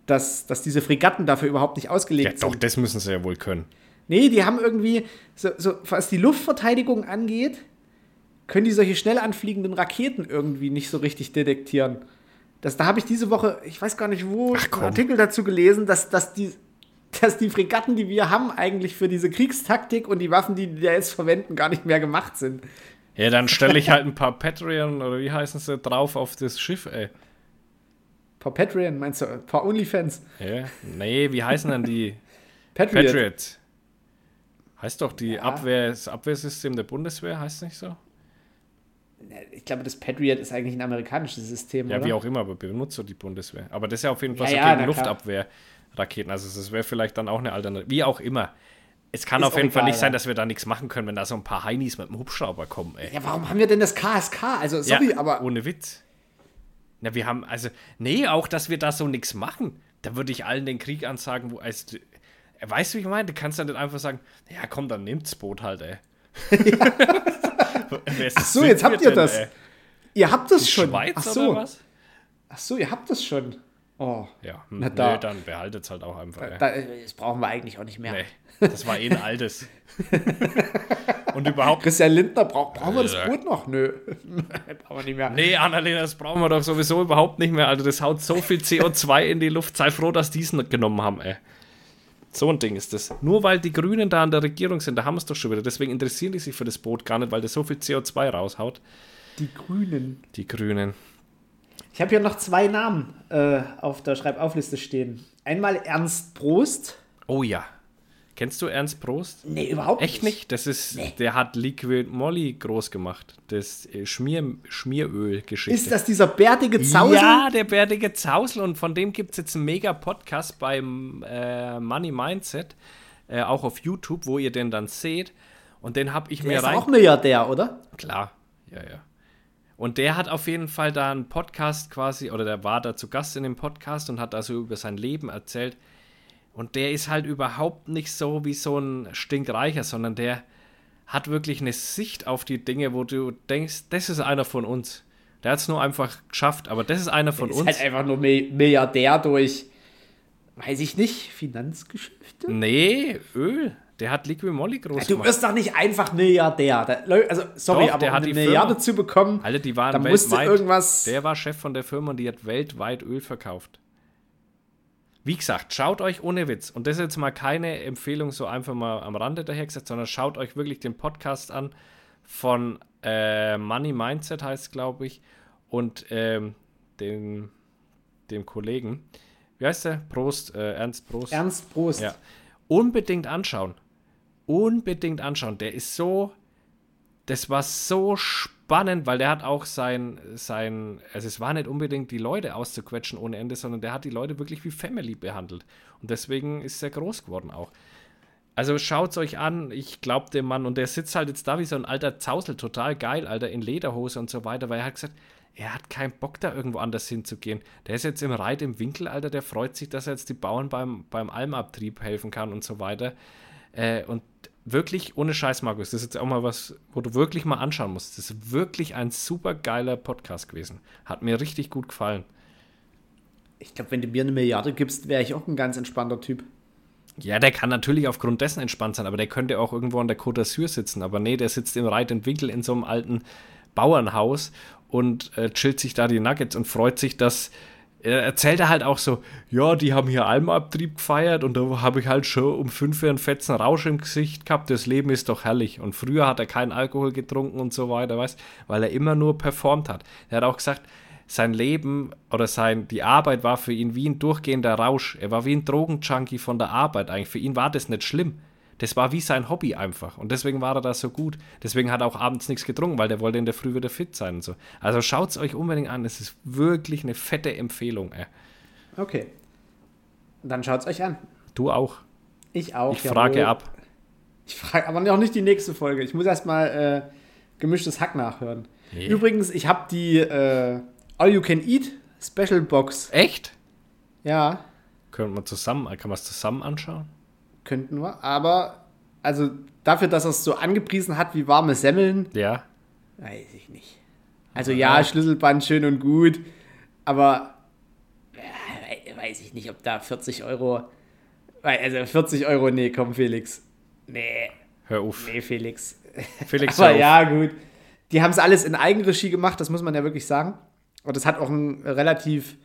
dass, 0.06 0.48
dass 0.48 0.64
diese 0.64 0.82
Fregatten 0.82 1.26
dafür 1.26 1.48
überhaupt 1.48 1.78
nicht 1.78 1.86
Ja, 1.86 1.92
ausgelegt 1.92 2.44
doch, 2.44 2.52
sind. 2.52 2.64
das 2.64 2.76
müssen 2.76 3.00
sie 3.00 3.12
ja 3.14 3.24
wohl 3.24 3.38
können. 3.38 3.66
Nee, 4.10 4.28
die 4.28 4.44
haben 4.44 4.60
irgendwie, 4.60 5.06
so, 5.36 5.50
so, 5.58 5.76
was 5.90 6.10
die 6.10 6.18
Luftverteidigung 6.18 7.06
angeht, 7.06 7.60
können 8.52 8.66
die 8.66 8.72
solche 8.72 8.98
schnell 8.98 9.18
anfliegenden 9.18 9.72
Raketen 9.74 10.26
irgendwie 10.26 10.70
nicht 10.72 10.90
so 10.90 10.98
richtig 10.98 11.32
detektieren. 11.32 12.00
Das, 12.60 12.76
da 12.76 12.86
habe 12.86 13.00
ich 13.00 13.06
diese 13.06 13.30
Woche, 13.30 13.62
ich 13.64 13.82
weiß 13.82 13.96
gar 13.96 14.10
nicht 14.10 14.28
wo, 14.28 14.56
Ach, 14.58 14.72
einen 14.74 14.84
Artikel 14.84 15.16
dazu 15.16 15.46
gelesen, 15.46 15.86
dass, 15.86 16.10
dass, 16.10 16.34
die, 16.34 16.52
dass 17.22 17.38
die 17.38 17.50
Fregatten, 17.50 17.96
die 17.96 18.10
wir 18.10 18.30
haben, 18.30 18.52
eigentlich 18.52 18.94
für 18.98 19.08
diese 19.08 19.30
Kriegstaktik 19.30 20.06
und 20.06 20.20
die 20.20 20.32
Waffen, 20.32 20.56
die 20.56 20.68
die 20.68 20.82
da 20.82 20.92
jetzt 20.92 21.14
verwenden, 21.14 21.56
gar 21.56 21.70
nicht 21.70 21.86
mehr 21.86 22.02
gemacht 22.02 22.36
sind. 22.36 22.62
Ja, 23.16 23.30
dann 23.30 23.48
stelle 23.48 23.80
ich 23.80 23.90
halt 23.90 24.06
ein 24.06 24.16
paar 24.16 24.38
Patreon 24.38 25.02
oder 25.02 25.20
wie 25.20 25.32
heißen 25.32 25.62
sie 25.62 25.78
drauf 25.78 26.18
auf 26.18 26.36
das 26.36 26.60
Schiff, 26.60 26.88
ey. 26.88 27.06
Ein 27.06 27.10
paar 28.42 28.54
Patreon, 28.54 29.00
meinst 29.00 29.22
du, 29.22 29.28
ein 29.28 29.46
paar 29.46 29.64
Onlyfans? 29.66 30.24
Ja. 30.40 30.66
Nee, 30.84 31.32
wie 31.32 31.42
heißen 31.42 31.72
dann 31.72 31.84
die 31.84 32.16
Patriot. 32.74 33.06
Patriot? 33.06 33.60
Heißt 34.82 35.02
doch 35.02 35.14
die 35.14 35.36
Ja. 35.36 35.44
Abwehr, 35.44 35.88
das 35.88 36.10
Abwehrsystem 36.10 36.76
der 36.76 36.84
Bundeswehr, 36.84 37.40
heißt 37.40 37.64
nicht 37.64 37.78
so? 37.78 37.96
Ich 39.52 39.66
glaube, 39.66 39.84
das 39.84 39.96
Patriot 39.96 40.40
ist 40.40 40.52
eigentlich 40.52 40.74
ein 40.76 40.82
amerikanisches 40.82 41.48
System, 41.48 41.90
Ja, 41.90 41.98
oder? 41.98 42.06
wie 42.06 42.14
auch 42.14 42.26
immer, 42.26 42.42
aber 42.42 42.56
benutzt 42.56 42.96
so 42.96 43.04
die 43.04 43.14
Bundeswehr. 43.14 43.68
Aber 43.70 43.88
das 43.88 44.00
ist 44.00 44.04
ja 44.04 44.12
auf 44.12 44.22
jeden 44.22 44.36
Fall 44.36 44.48
Ja, 44.48 44.52
so 44.52 44.58
ja, 44.58 44.76
gegen. 44.76 44.88
Luftabwehrraketen. 44.88 46.32
Also 46.32 46.60
das 46.60 46.72
wäre 46.72 46.84
vielleicht 46.84 47.18
dann 47.18 47.28
auch 47.30 47.40
eine 47.40 47.54
Alternative. 47.54 47.90
Wie 47.90 48.04
auch 48.04 48.20
immer. 48.20 48.54
Es 49.14 49.26
kann 49.26 49.42
Ist 49.42 49.48
auf 49.48 49.58
jeden 49.58 49.72
Fall 49.72 49.82
egal, 49.82 49.90
nicht 49.92 50.00
sein, 50.00 50.08
ja. 50.08 50.14
dass 50.14 50.28
wir 50.28 50.34
da 50.34 50.46
nichts 50.46 50.66
machen 50.66 50.88
können, 50.88 51.08
wenn 51.08 51.16
da 51.16 51.26
so 51.26 51.36
ein 51.36 51.44
paar 51.44 51.64
Heinis 51.66 51.98
mit 51.98 52.08
dem 52.08 52.18
Hubschrauber 52.18 52.66
kommen, 52.66 52.96
ey. 52.98 53.14
Ja, 53.14 53.24
warum 53.24 53.50
haben 53.50 53.60
wir 53.60 53.68
denn 53.68 53.80
das 53.82 53.94
KSK? 53.94 54.44
Also, 54.62 54.82
sorry, 54.82 55.10
ja, 55.12 55.18
aber 55.18 55.42
Ohne 55.42 55.66
Witz. 55.66 56.02
Na, 57.02 57.14
wir 57.14 57.26
haben, 57.26 57.44
also, 57.44 57.70
nee, 57.98 58.28
auch, 58.28 58.48
dass 58.48 58.70
wir 58.70 58.78
da 58.80 58.92
so 58.94 59.08
nichts 59.08 59.34
machen. 59.34 59.82
Da 60.02 60.16
würde 60.16 60.32
ich 60.32 60.46
allen 60.46 60.66
den 60.66 60.80
Krieg 60.80 61.06
ansagen, 61.06 61.52
wo, 61.52 61.58
also, 61.60 61.98
weißt 62.66 62.94
du, 62.94 62.98
wie 62.98 63.02
ich 63.02 63.08
meine? 63.08 63.26
Du 63.26 63.34
kannst 63.34 63.60
dann 63.60 63.68
nicht 63.68 63.76
einfach 63.76 64.00
sagen, 64.00 64.20
ja, 64.50 64.66
komm, 64.70 64.88
dann 64.88 65.04
nimmt's 65.04 65.36
Boot 65.36 65.62
halt, 65.62 65.82
ey. 65.82 65.98
Ach 68.36 68.46
so, 68.46 68.64
jetzt 68.64 68.84
habt 68.84 69.02
ihr 69.02 69.12
das. 69.12 69.40
ihr 70.14 70.32
habt 70.32 70.52
das 70.52 70.64
Die 70.64 70.72
schon. 70.72 70.90
Schweiz 70.90 71.14
Ach 71.16 71.24
so. 71.24 71.50
oder 71.52 71.62
was? 71.62 71.80
Ach 72.50 72.58
so, 72.58 72.78
ihr 72.78 72.90
habt 72.92 73.10
das 73.10 73.24
schon. 73.24 73.56
Oh, 73.98 74.28
Ja, 74.42 74.64
Na 74.72 74.90
nö, 74.90 74.96
da. 74.96 75.18
dann 75.18 75.44
behaltet's 75.44 75.92
halt 75.92 76.04
auch 76.04 76.18
einfach, 76.18 76.42
ey. 76.42 76.58
da, 76.58 76.72
das 77.04 77.14
brauchen 77.14 77.40
wir 77.40 77.48
eigentlich 77.48 77.78
auch 77.78 77.84
nicht 77.84 78.00
mehr. 78.00 78.14
Nee, 78.14 78.26
das 78.68 78.86
war 78.88 78.98
eh 78.98 79.10
ein 79.12 79.22
altes. 79.22 79.68
Und 81.36 81.48
überhaupt. 81.48 81.84
Christian 81.84 82.12
Lindner, 82.12 82.46
brauch, 82.46 82.74
brauchen 82.74 82.96
wir 82.96 83.04
das 83.04 83.14
Ja. 83.14 83.28
Boot 83.28 83.46
noch? 83.46 83.68
Nö, 83.68 83.94
brauchen 84.84 84.98
wir 84.98 85.04
nicht 85.04 85.18
mehr. 85.18 85.30
Nee, 85.30 85.56
Annalena, 85.56 86.02
das 86.02 86.16
brauchen 86.16 86.42
wir 86.42 86.50
doch 86.50 86.62
sowieso 86.64 87.02
überhaupt 87.02 87.40
nicht 87.40 87.54
mehr. 87.54 87.68
Alter, 87.68 87.84
das 87.84 88.02
haut 88.02 88.22
so 88.22 88.36
viel 88.36 88.58
CO2 88.62 89.24
in 89.26 89.40
die 89.40 89.50
Luft. 89.50 89.78
Sei 89.78 89.92
froh, 89.92 90.12
dass 90.12 90.32
die 90.32 90.42
es 90.42 90.52
nicht 90.52 90.70
genommen 90.72 91.02
haben, 91.02 91.22
ey. 91.22 91.36
So 92.32 92.50
ein 92.50 92.60
Ding 92.60 92.76
ist 92.76 92.94
das. 92.94 93.14
Nur 93.22 93.44
weil 93.44 93.60
die 93.60 93.74
Grünen 93.74 94.10
da 94.10 94.24
an 94.24 94.32
der 94.32 94.42
Regierung 94.42 94.80
sind, 94.80 94.96
da 94.96 95.04
haben 95.04 95.16
wir 95.16 95.20
es 95.20 95.26
doch 95.26 95.36
schon 95.36 95.52
wieder. 95.52 95.62
Deswegen 95.62 95.92
interessieren 95.92 96.32
die 96.32 96.40
sich 96.40 96.56
für 96.56 96.64
das 96.64 96.78
Boot 96.78 97.06
gar 97.06 97.20
nicht, 97.20 97.32
weil 97.32 97.42
das 97.42 97.54
so 97.54 97.64
viel 97.64 97.78
CO2 97.78 98.30
raushaut. 98.30 98.82
Die 99.38 99.50
Grünen. 99.54 100.24
Die 100.36 100.48
Grünen. 100.48 100.94
Ich 101.94 102.00
habe 102.00 102.10
hier 102.10 102.22
noch 102.22 102.38
zwei 102.38 102.68
Namen 102.68 103.14
äh, 103.30 103.62
auf 103.82 104.02
der 104.02 104.16
Schreibaufliste 104.16 104.78
stehen. 104.78 105.26
Einmal 105.44 105.76
Ernst 105.76 106.34
Prost. 106.36 106.98
Oh 107.28 107.44
ja. 107.44 107.66
Kennst 108.42 108.60
du 108.64 108.66
Ernst 108.66 109.00
Prost? 109.00 109.46
Nee, 109.46 109.70
überhaupt 109.70 110.02
Echt 110.02 110.24
nicht? 110.24 110.52
Das 110.52 110.66
ist, 110.66 110.98
der 111.20 111.36
hat 111.36 111.56
Liquid 111.56 112.10
Molly 112.10 112.54
groß 112.54 112.90
gemacht. 112.90 113.36
Das 113.50 113.86
äh, 113.86 114.08
Schmier, 114.08 114.56
Schmieröl-Geschichte. 114.68 115.80
Ist 115.80 115.92
das 115.92 116.06
dieser 116.06 116.26
bärtige 116.26 116.82
Zausel? 116.82 117.18
Ja, 117.18 117.50
der 117.54 117.66
bärtige 117.66 118.14
Zausel 118.14 118.64
und 118.64 118.80
von 118.80 118.96
dem 118.96 119.14
gibt 119.14 119.30
es 119.30 119.38
jetzt 119.38 119.56
einen 119.56 119.66
mega 119.66 119.94
Podcast 119.94 120.58
beim 120.58 121.24
äh, 121.30 121.80
Money 121.80 122.12
Mindset, 122.12 122.76
äh, 123.28 123.44
auch 123.44 123.64
auf 123.64 123.78
YouTube, 123.82 124.26
wo 124.26 124.40
ihr 124.40 124.52
den 124.52 124.72
dann 124.72 124.88
seht. 124.88 125.34
Und 125.80 125.96
den 125.96 126.12
habe 126.12 126.34
ich 126.34 126.40
Der 126.40 126.48
mir 126.48 126.58
ist 126.58 126.64
rein. 126.64 126.78
auch 126.78 126.88
Milliardär, 126.88 127.48
oder? 127.48 127.80
Klar, 127.96 128.32
ja, 128.72 128.80
ja. 128.80 129.04
Und 129.78 130.00
der 130.00 130.18
hat 130.18 130.30
auf 130.30 130.48
jeden 130.48 130.68
Fall 130.68 130.92
da 130.92 131.12
einen 131.12 131.30
Podcast 131.30 131.92
quasi, 131.92 132.32
oder 132.32 132.44
der 132.44 132.64
war 132.64 132.82
da 132.82 132.96
zu 132.96 133.08
Gast 133.08 133.38
in 133.38 133.44
dem 133.44 133.56
Podcast 133.56 134.10
und 134.10 134.20
hat 134.20 134.34
also 134.34 134.60
über 134.62 134.78
sein 134.78 134.98
Leben 134.98 135.30
erzählt. 135.30 135.78
Und 136.54 136.76
der 136.76 136.92
ist 136.92 137.08
halt 137.08 137.26
überhaupt 137.26 137.88
nicht 137.88 138.12
so 138.12 138.44
wie 138.46 138.54
so 138.54 138.78
ein 138.78 139.08
Stinkreicher, 139.14 139.84
sondern 139.84 140.16
der 140.16 140.44
hat 141.08 141.28
wirklich 141.30 141.62
eine 141.62 141.74
Sicht 141.74 142.28
auf 142.28 142.46
die 142.46 142.64
Dinge, 142.64 142.94
wo 142.94 143.04
du 143.04 143.32
denkst, 143.50 143.84
das 143.90 144.10
ist 144.10 144.20
einer 144.20 144.46
von 144.46 144.66
uns. 144.66 145.04
Der 145.44 145.52
hat 145.54 145.60
es 145.60 145.68
nur 145.68 145.82
einfach 145.82 146.18
geschafft, 146.30 146.68
aber 146.68 146.84
das 146.84 147.02
ist 147.02 147.08
einer 147.08 147.34
von 147.34 147.50
ist 147.50 147.58
uns. 147.58 147.68
halt 147.68 147.82
einfach 147.82 148.06
nur 148.06 148.18
Mi- 148.18 148.52
Milliardär 148.52 149.18
durch, 149.20 149.66
weiß 150.58 150.80
ich 150.82 150.98
nicht, 150.98 151.32
Finanzgeschäfte? 151.32 152.52
nee, 152.52 153.20
Öl. 153.36 153.76
Der 154.00 154.10
hat 154.10 154.26
Liquid 154.28 154.52
Molly 154.52 154.80
groß 154.80 155.06
Du 155.06 155.14
gemacht. 155.14 155.28
wirst 155.28 155.44
doch 155.44 155.54
nicht 155.54 155.76
einfach 155.76 156.12
Milliardär. 156.14 157.06
Also, 157.30 157.44
sorry, 157.56 157.86
Doch, 157.86 157.94
aber 157.94 158.00
der 158.00 158.10
um 158.12 158.16
eine 158.18 158.26
die 158.28 158.34
Milliarde 158.34 158.70
Firma. 158.70 158.80
zu 158.80 158.94
bekommen, 158.96 159.40
Alle, 159.44 159.60
die 159.60 159.76
waren 159.78 159.92
da 159.94 160.00
musste 160.10 160.32
weltweit. 160.32 160.48
irgendwas. 160.48 161.04
Der 161.04 161.24
war 161.24 161.36
Chef 161.36 161.56
von 161.58 161.74
der 161.76 161.84
Firma 161.84 162.12
und 162.12 162.18
die 162.18 162.28
hat 162.28 162.44
weltweit 162.46 163.04
Öl 163.04 163.22
verkauft. 163.22 163.80
Wie 165.24 165.36
gesagt, 165.36 165.74
schaut 165.74 166.02
euch 166.02 166.24
ohne 166.24 166.48
Witz, 166.48 166.72
und 166.72 166.88
das 166.88 166.98
ist 166.98 167.02
jetzt 167.02 167.18
mal 167.18 167.32
keine 167.32 167.84
Empfehlung 167.84 168.32
so 168.32 168.48
einfach 168.48 168.74
mal 168.74 169.02
am 169.02 169.16
Rande 169.16 169.46
dahergesetzt, 169.46 169.88
sondern 169.88 170.08
schaut 170.08 170.38
euch 170.38 170.56
wirklich 170.56 170.80
den 170.80 170.98
Podcast 170.98 171.52
an 171.52 171.76
von 172.24 172.80
äh, 173.04 173.58
Money 173.58 173.94
Mindset 173.94 174.42
heißt 174.44 174.72
glaube 174.72 175.06
ich, 175.06 175.22
und 175.70 176.06
ähm, 176.10 176.56
dem, 177.00 177.52
dem 178.30 178.46
Kollegen. 178.46 179.04
Wie 179.58 179.68
heißt 179.68 179.86
der? 179.86 180.02
Prost, 180.10 180.56
äh, 180.56 180.74
Ernst 180.74 181.08
Prost. 181.08 181.34
Ernst 181.34 181.72
Prost. 181.72 182.02
Ja. 182.02 182.16
Unbedingt 182.68 183.28
anschauen. 183.28 183.76
Unbedingt 184.48 185.22
anschauen. 185.22 185.58
Der 185.58 185.74
ist 185.74 185.96
so. 185.96 186.34
Das 187.26 187.50
war 187.50 187.64
so 187.64 188.16
spannend, 188.16 189.06
weil 189.06 189.18
der 189.18 189.30
hat 189.30 189.44
auch 189.44 189.66
sein, 189.66 190.20
sein. 190.34 191.02
Also, 191.14 191.28
es 191.28 191.40
war 191.40 191.54
nicht 191.54 191.68
unbedingt 191.68 192.12
die 192.12 192.18
Leute 192.18 192.56
auszuquetschen 192.56 193.20
ohne 193.20 193.38
Ende, 193.38 193.56
sondern 193.56 193.82
der 193.82 193.94
hat 193.94 194.06
die 194.06 194.10
Leute 194.10 194.40
wirklich 194.40 194.64
wie 194.66 194.72
Family 194.72 195.16
behandelt. 195.16 195.66
Und 196.02 196.10
deswegen 196.10 196.62
ist 196.62 196.82
er 196.82 196.90
groß 196.90 197.26
geworden 197.26 197.52
auch. 197.52 197.72
Also 198.56 198.78
schaut's 198.78 199.18
euch 199.18 199.38
an, 199.38 199.72
ich 199.72 200.02
glaube 200.02 200.30
dem 200.30 200.46
Mann, 200.46 200.66
und 200.66 200.78
der 200.78 200.88
sitzt 200.88 201.16
halt 201.16 201.30
jetzt 201.30 201.48
da 201.48 201.58
wie 201.58 201.66
so 201.66 201.76
ein 201.76 201.86
alter 201.86 202.20
Zausel, 202.20 202.58
total 202.58 202.96
geil, 202.96 203.26
Alter, 203.26 203.50
in 203.50 203.62
Lederhose 203.62 204.20
und 204.20 204.30
so 204.30 204.44
weiter, 204.44 204.70
weil 204.70 204.80
er 204.80 204.86
hat 204.86 204.96
gesagt, 204.96 205.14
er 205.56 205.74
hat 205.74 205.90
keinen 205.90 206.12
Bock, 206.12 206.40
da 206.40 206.54
irgendwo 206.54 206.80
anders 206.80 207.08
hinzugehen. 207.08 207.62
Der 207.88 207.96
ist 207.96 208.04
jetzt 208.04 208.22
im 208.22 208.32
Reit 208.32 208.62
im 208.62 208.78
Winkel, 208.78 209.08
Alter, 209.08 209.30
der 209.30 209.42
freut 209.42 209.76
sich, 209.76 209.90
dass 209.90 210.08
er 210.08 210.14
jetzt 210.14 210.30
die 210.30 210.34
Bauern 210.34 210.70
beim, 210.70 211.06
beim 211.10 211.30
Almabtrieb 211.30 212.02
helfen 212.02 212.30
kann 212.32 212.52
und 212.52 212.64
so 212.64 212.80
weiter. 212.80 213.14
Äh, 213.72 214.04
und 214.06 214.22
wirklich, 214.66 215.18
ohne 215.18 215.34
Scheiß, 215.34 215.62
Markus, 215.62 215.92
das 215.92 216.02
ist 216.02 216.14
jetzt 216.14 216.18
auch 216.18 216.26
mal 216.26 216.44
was, 216.44 216.76
wo 216.94 217.02
du 217.02 217.14
wirklich 217.14 217.46
mal 217.46 217.56
anschauen 217.56 217.94
musst. 217.94 218.18
Das 218.18 218.30
ist 218.30 218.52
wirklich 218.52 218.96
ein 218.96 219.12
super 219.12 219.54
geiler 219.56 219.98
Podcast 219.98 220.50
gewesen. 220.50 220.80
Hat 221.06 221.22
mir 221.22 221.40
richtig 221.40 221.70
gut 221.70 221.90
gefallen. 221.90 222.24
Ich 223.60 223.74
glaube, 223.74 223.92
wenn 223.92 224.02
du 224.02 224.08
mir 224.08 224.24
eine 224.24 224.32
Milliarde 224.32 224.74
gibst, 224.74 225.08
wäre 225.08 225.22
ich 225.22 225.34
auch 225.34 225.48
ein 225.48 225.56
ganz 225.56 225.78
entspannter 225.78 226.20
Typ. 226.20 226.44
Ja, 227.18 227.40
der 227.40 227.52
kann 227.52 227.70
natürlich 227.70 228.08
aufgrund 228.08 228.42
dessen 228.42 228.62
entspannt 228.62 228.96
sein, 228.96 229.06
aber 229.06 229.18
der 229.18 229.28
könnte 229.28 229.60
auch 229.60 229.74
irgendwo 229.74 230.00
an 230.00 230.08
der 230.08 230.18
Côte 230.18 230.42
d'Azur 230.42 230.68
sitzen. 230.68 231.04
Aber 231.04 231.20
nee, 231.20 231.38
der 231.38 231.50
sitzt 231.50 231.78
im 231.78 231.86
Reit 231.86 232.12
und 232.12 232.26
Winkel 232.26 232.50
in 232.50 232.64
so 232.64 232.72
einem 232.72 232.84
alten 232.84 233.24
Bauernhaus 233.76 234.52
und 234.88 235.36
äh, 235.38 235.50
chillt 235.50 235.80
sich 235.80 235.94
da 235.94 236.08
die 236.08 236.20
Nuggets 236.20 236.56
und 236.56 236.68
freut 236.68 237.00
sich, 237.00 237.18
dass. 237.18 237.52
Er 238.04 238.24
erzählt 238.24 238.60
er 238.60 238.70
halt 238.70 238.84
auch 238.84 238.98
so, 238.98 239.22
ja, 239.50 239.76
die 239.76 239.94
haben 239.94 240.08
hier 240.08 240.26
Almabtrieb 240.26 240.96
gefeiert 240.96 241.44
und 241.44 241.56
da 241.56 241.82
habe 241.82 242.00
ich 242.00 242.08
halt 242.08 242.26
schon 242.26 242.56
um 242.56 242.70
fünf 242.70 243.04
Uhr 243.04 243.10
einen 243.10 243.18
fetzen 243.18 243.56
Rausch 243.56 243.86
im 243.86 244.00
Gesicht 244.00 244.46
gehabt, 244.46 244.70
das 244.70 244.88
Leben 244.88 245.10
ist 245.10 245.30
doch 245.30 245.44
herrlich. 245.44 245.80
Und 245.80 245.94
früher 245.94 246.28
hat 246.28 246.40
er 246.40 246.48
keinen 246.48 246.72
Alkohol 246.72 247.12
getrunken 247.12 247.60
und 247.60 247.74
so 247.74 247.90
weiter, 247.90 248.18
weißt 248.18 248.40
weil 248.68 248.84
er 248.84 248.90
immer 248.90 249.16
nur 249.16 249.38
performt 249.38 249.90
hat. 249.90 250.04
Er 250.30 250.38
hat 250.38 250.44
auch 250.44 250.58
gesagt, 250.58 250.82
sein 251.28 251.54
Leben 251.54 252.12
oder 252.30 252.48
sein, 252.48 252.88
die 252.88 253.04
Arbeit 253.04 253.44
war 253.44 253.58
für 253.58 253.72
ihn 253.72 253.96
wie 253.96 254.10
ein 254.10 254.20
durchgehender 254.20 254.76
Rausch. 254.76 255.18
Er 255.22 255.32
war 255.32 255.46
wie 255.46 255.56
ein 255.56 255.64
Drogenjunkie 255.64 256.38
von 256.38 256.60
der 256.60 256.72
Arbeit 256.72 257.10
eigentlich. 257.10 257.30
Für 257.30 257.40
ihn 257.40 257.56
war 257.56 257.70
das 257.70 257.88
nicht 257.88 258.04
schlimm. 258.04 258.40
Das 258.82 258.96
war 258.96 259.12
wie 259.12 259.22
sein 259.22 259.48
Hobby 259.48 259.76
einfach. 259.76 260.18
Und 260.18 260.32
deswegen 260.32 260.60
war 260.60 260.76
er 260.76 260.82
da 260.82 260.96
so 260.96 261.12
gut. 261.12 261.38
Deswegen 261.62 261.92
hat 261.92 262.02
er 262.02 262.08
auch 262.08 262.16
abends 262.16 262.50
nichts 262.50 262.66
getrunken, 262.66 262.98
weil 262.98 263.10
der 263.10 263.20
wollte 263.20 263.38
in 263.38 263.46
der 263.46 263.54
Früh 263.54 263.76
wieder 263.76 263.92
fit 263.92 264.16
sein 264.16 264.36
und 264.36 264.44
so. 264.44 264.56
Also 264.80 265.04
schaut 265.04 265.30
es 265.30 265.38
euch 265.38 265.54
unbedingt 265.54 265.88
an. 265.88 266.04
Es 266.04 266.20
ist 266.20 266.36
wirklich 266.44 267.04
eine 267.04 267.14
fette 267.14 267.56
Empfehlung. 267.56 268.12
Ey. 268.12 268.26
Okay. 268.98 269.28
Dann 270.42 270.64
schaut 270.64 270.80
es 270.80 270.88
euch 270.88 271.04
an. 271.04 271.20
Du 271.54 271.70
auch. 271.70 271.98
Ich 272.54 272.74
auch. 272.74 272.94
Ich 272.94 273.02
frage 273.04 273.42
jawohl. 273.42 273.52
ab. 273.52 273.64
Ich 274.48 274.56
frage 274.56 274.88
aber 274.88 275.00
noch 275.00 275.18
nicht 275.18 275.36
die 275.36 275.44
nächste 275.44 275.76
Folge. 275.76 276.02
Ich 276.02 276.16
muss 276.16 276.26
erstmal 276.26 276.68
äh, 276.68 277.60
gemischtes 277.60 278.02
Hack 278.02 278.16
nachhören. 278.16 278.68
Nee. 278.92 279.06
Übrigens, 279.06 279.52
ich 279.52 279.68
habe 279.68 279.86
die 279.92 280.18
äh, 280.18 280.80
All 281.20 281.30
You 281.30 281.42
Can 281.42 281.62
Eat 281.62 281.92
Special 282.20 282.62
Box. 282.62 283.10
Echt? 283.12 283.54
Ja, 284.24 284.66
Können 285.12 285.36
wir 285.36 285.46
zusammen, 285.46 285.86
kann 285.98 286.10
man 286.10 286.16
es 286.16 286.24
zusammen 286.24 286.64
anschauen? 286.64 287.06
Könnten 287.64 288.02
wir. 288.02 288.24
Aber, 288.24 288.86
also 289.24 289.50
dafür, 289.84 290.08
dass 290.08 290.26
er 290.26 290.32
es 290.32 290.44
so 290.44 290.56
angepriesen 290.56 291.18
hat 291.18 291.36
wie 291.36 291.48
warme 291.48 291.76
Semmeln, 291.76 292.28
Ja. 292.34 292.64
weiß 293.18 293.54
ich 293.56 293.70
nicht. 293.70 293.98
Also 294.54 294.72
ja, 294.74 295.02
Schlüsselband 295.04 295.64
schön 295.64 295.86
und 295.86 296.00
gut, 296.00 296.40
aber 297.06 297.54
ja, 298.36 299.16
weiß 299.18 299.40
ich 299.42 299.54
nicht, 299.54 299.70
ob 299.70 299.82
da 299.84 300.00
40 300.00 300.44
Euro. 300.44 300.82
Also 301.64 302.06
40 302.06 302.48
Euro, 302.48 302.70
nee, 302.72 302.90
komm, 302.90 303.14
Felix. 303.14 303.62
Nee, 304.08 304.50
Hör 304.86 305.02
auf. 305.02 305.28
nee, 305.32 305.42
Felix. 305.42 306.00
Felix, 306.48 306.80
Aber 306.80 306.96
ja, 306.96 307.24
gut. 307.24 307.52
Die 308.12 308.22
haben 308.22 308.32
es 308.32 308.40
alles 308.40 308.66
in 308.66 308.76
Eigenregie 308.76 309.30
gemacht, 309.30 309.60
das 309.62 309.70
muss 309.70 309.82
man 309.82 309.96
ja 309.96 310.04
wirklich 310.04 310.26
sagen. 310.26 310.58
Und 311.04 311.16
das 311.16 311.26
hat 311.26 311.40
auch 311.40 311.50
ein 311.50 311.82
relativ 311.86 312.58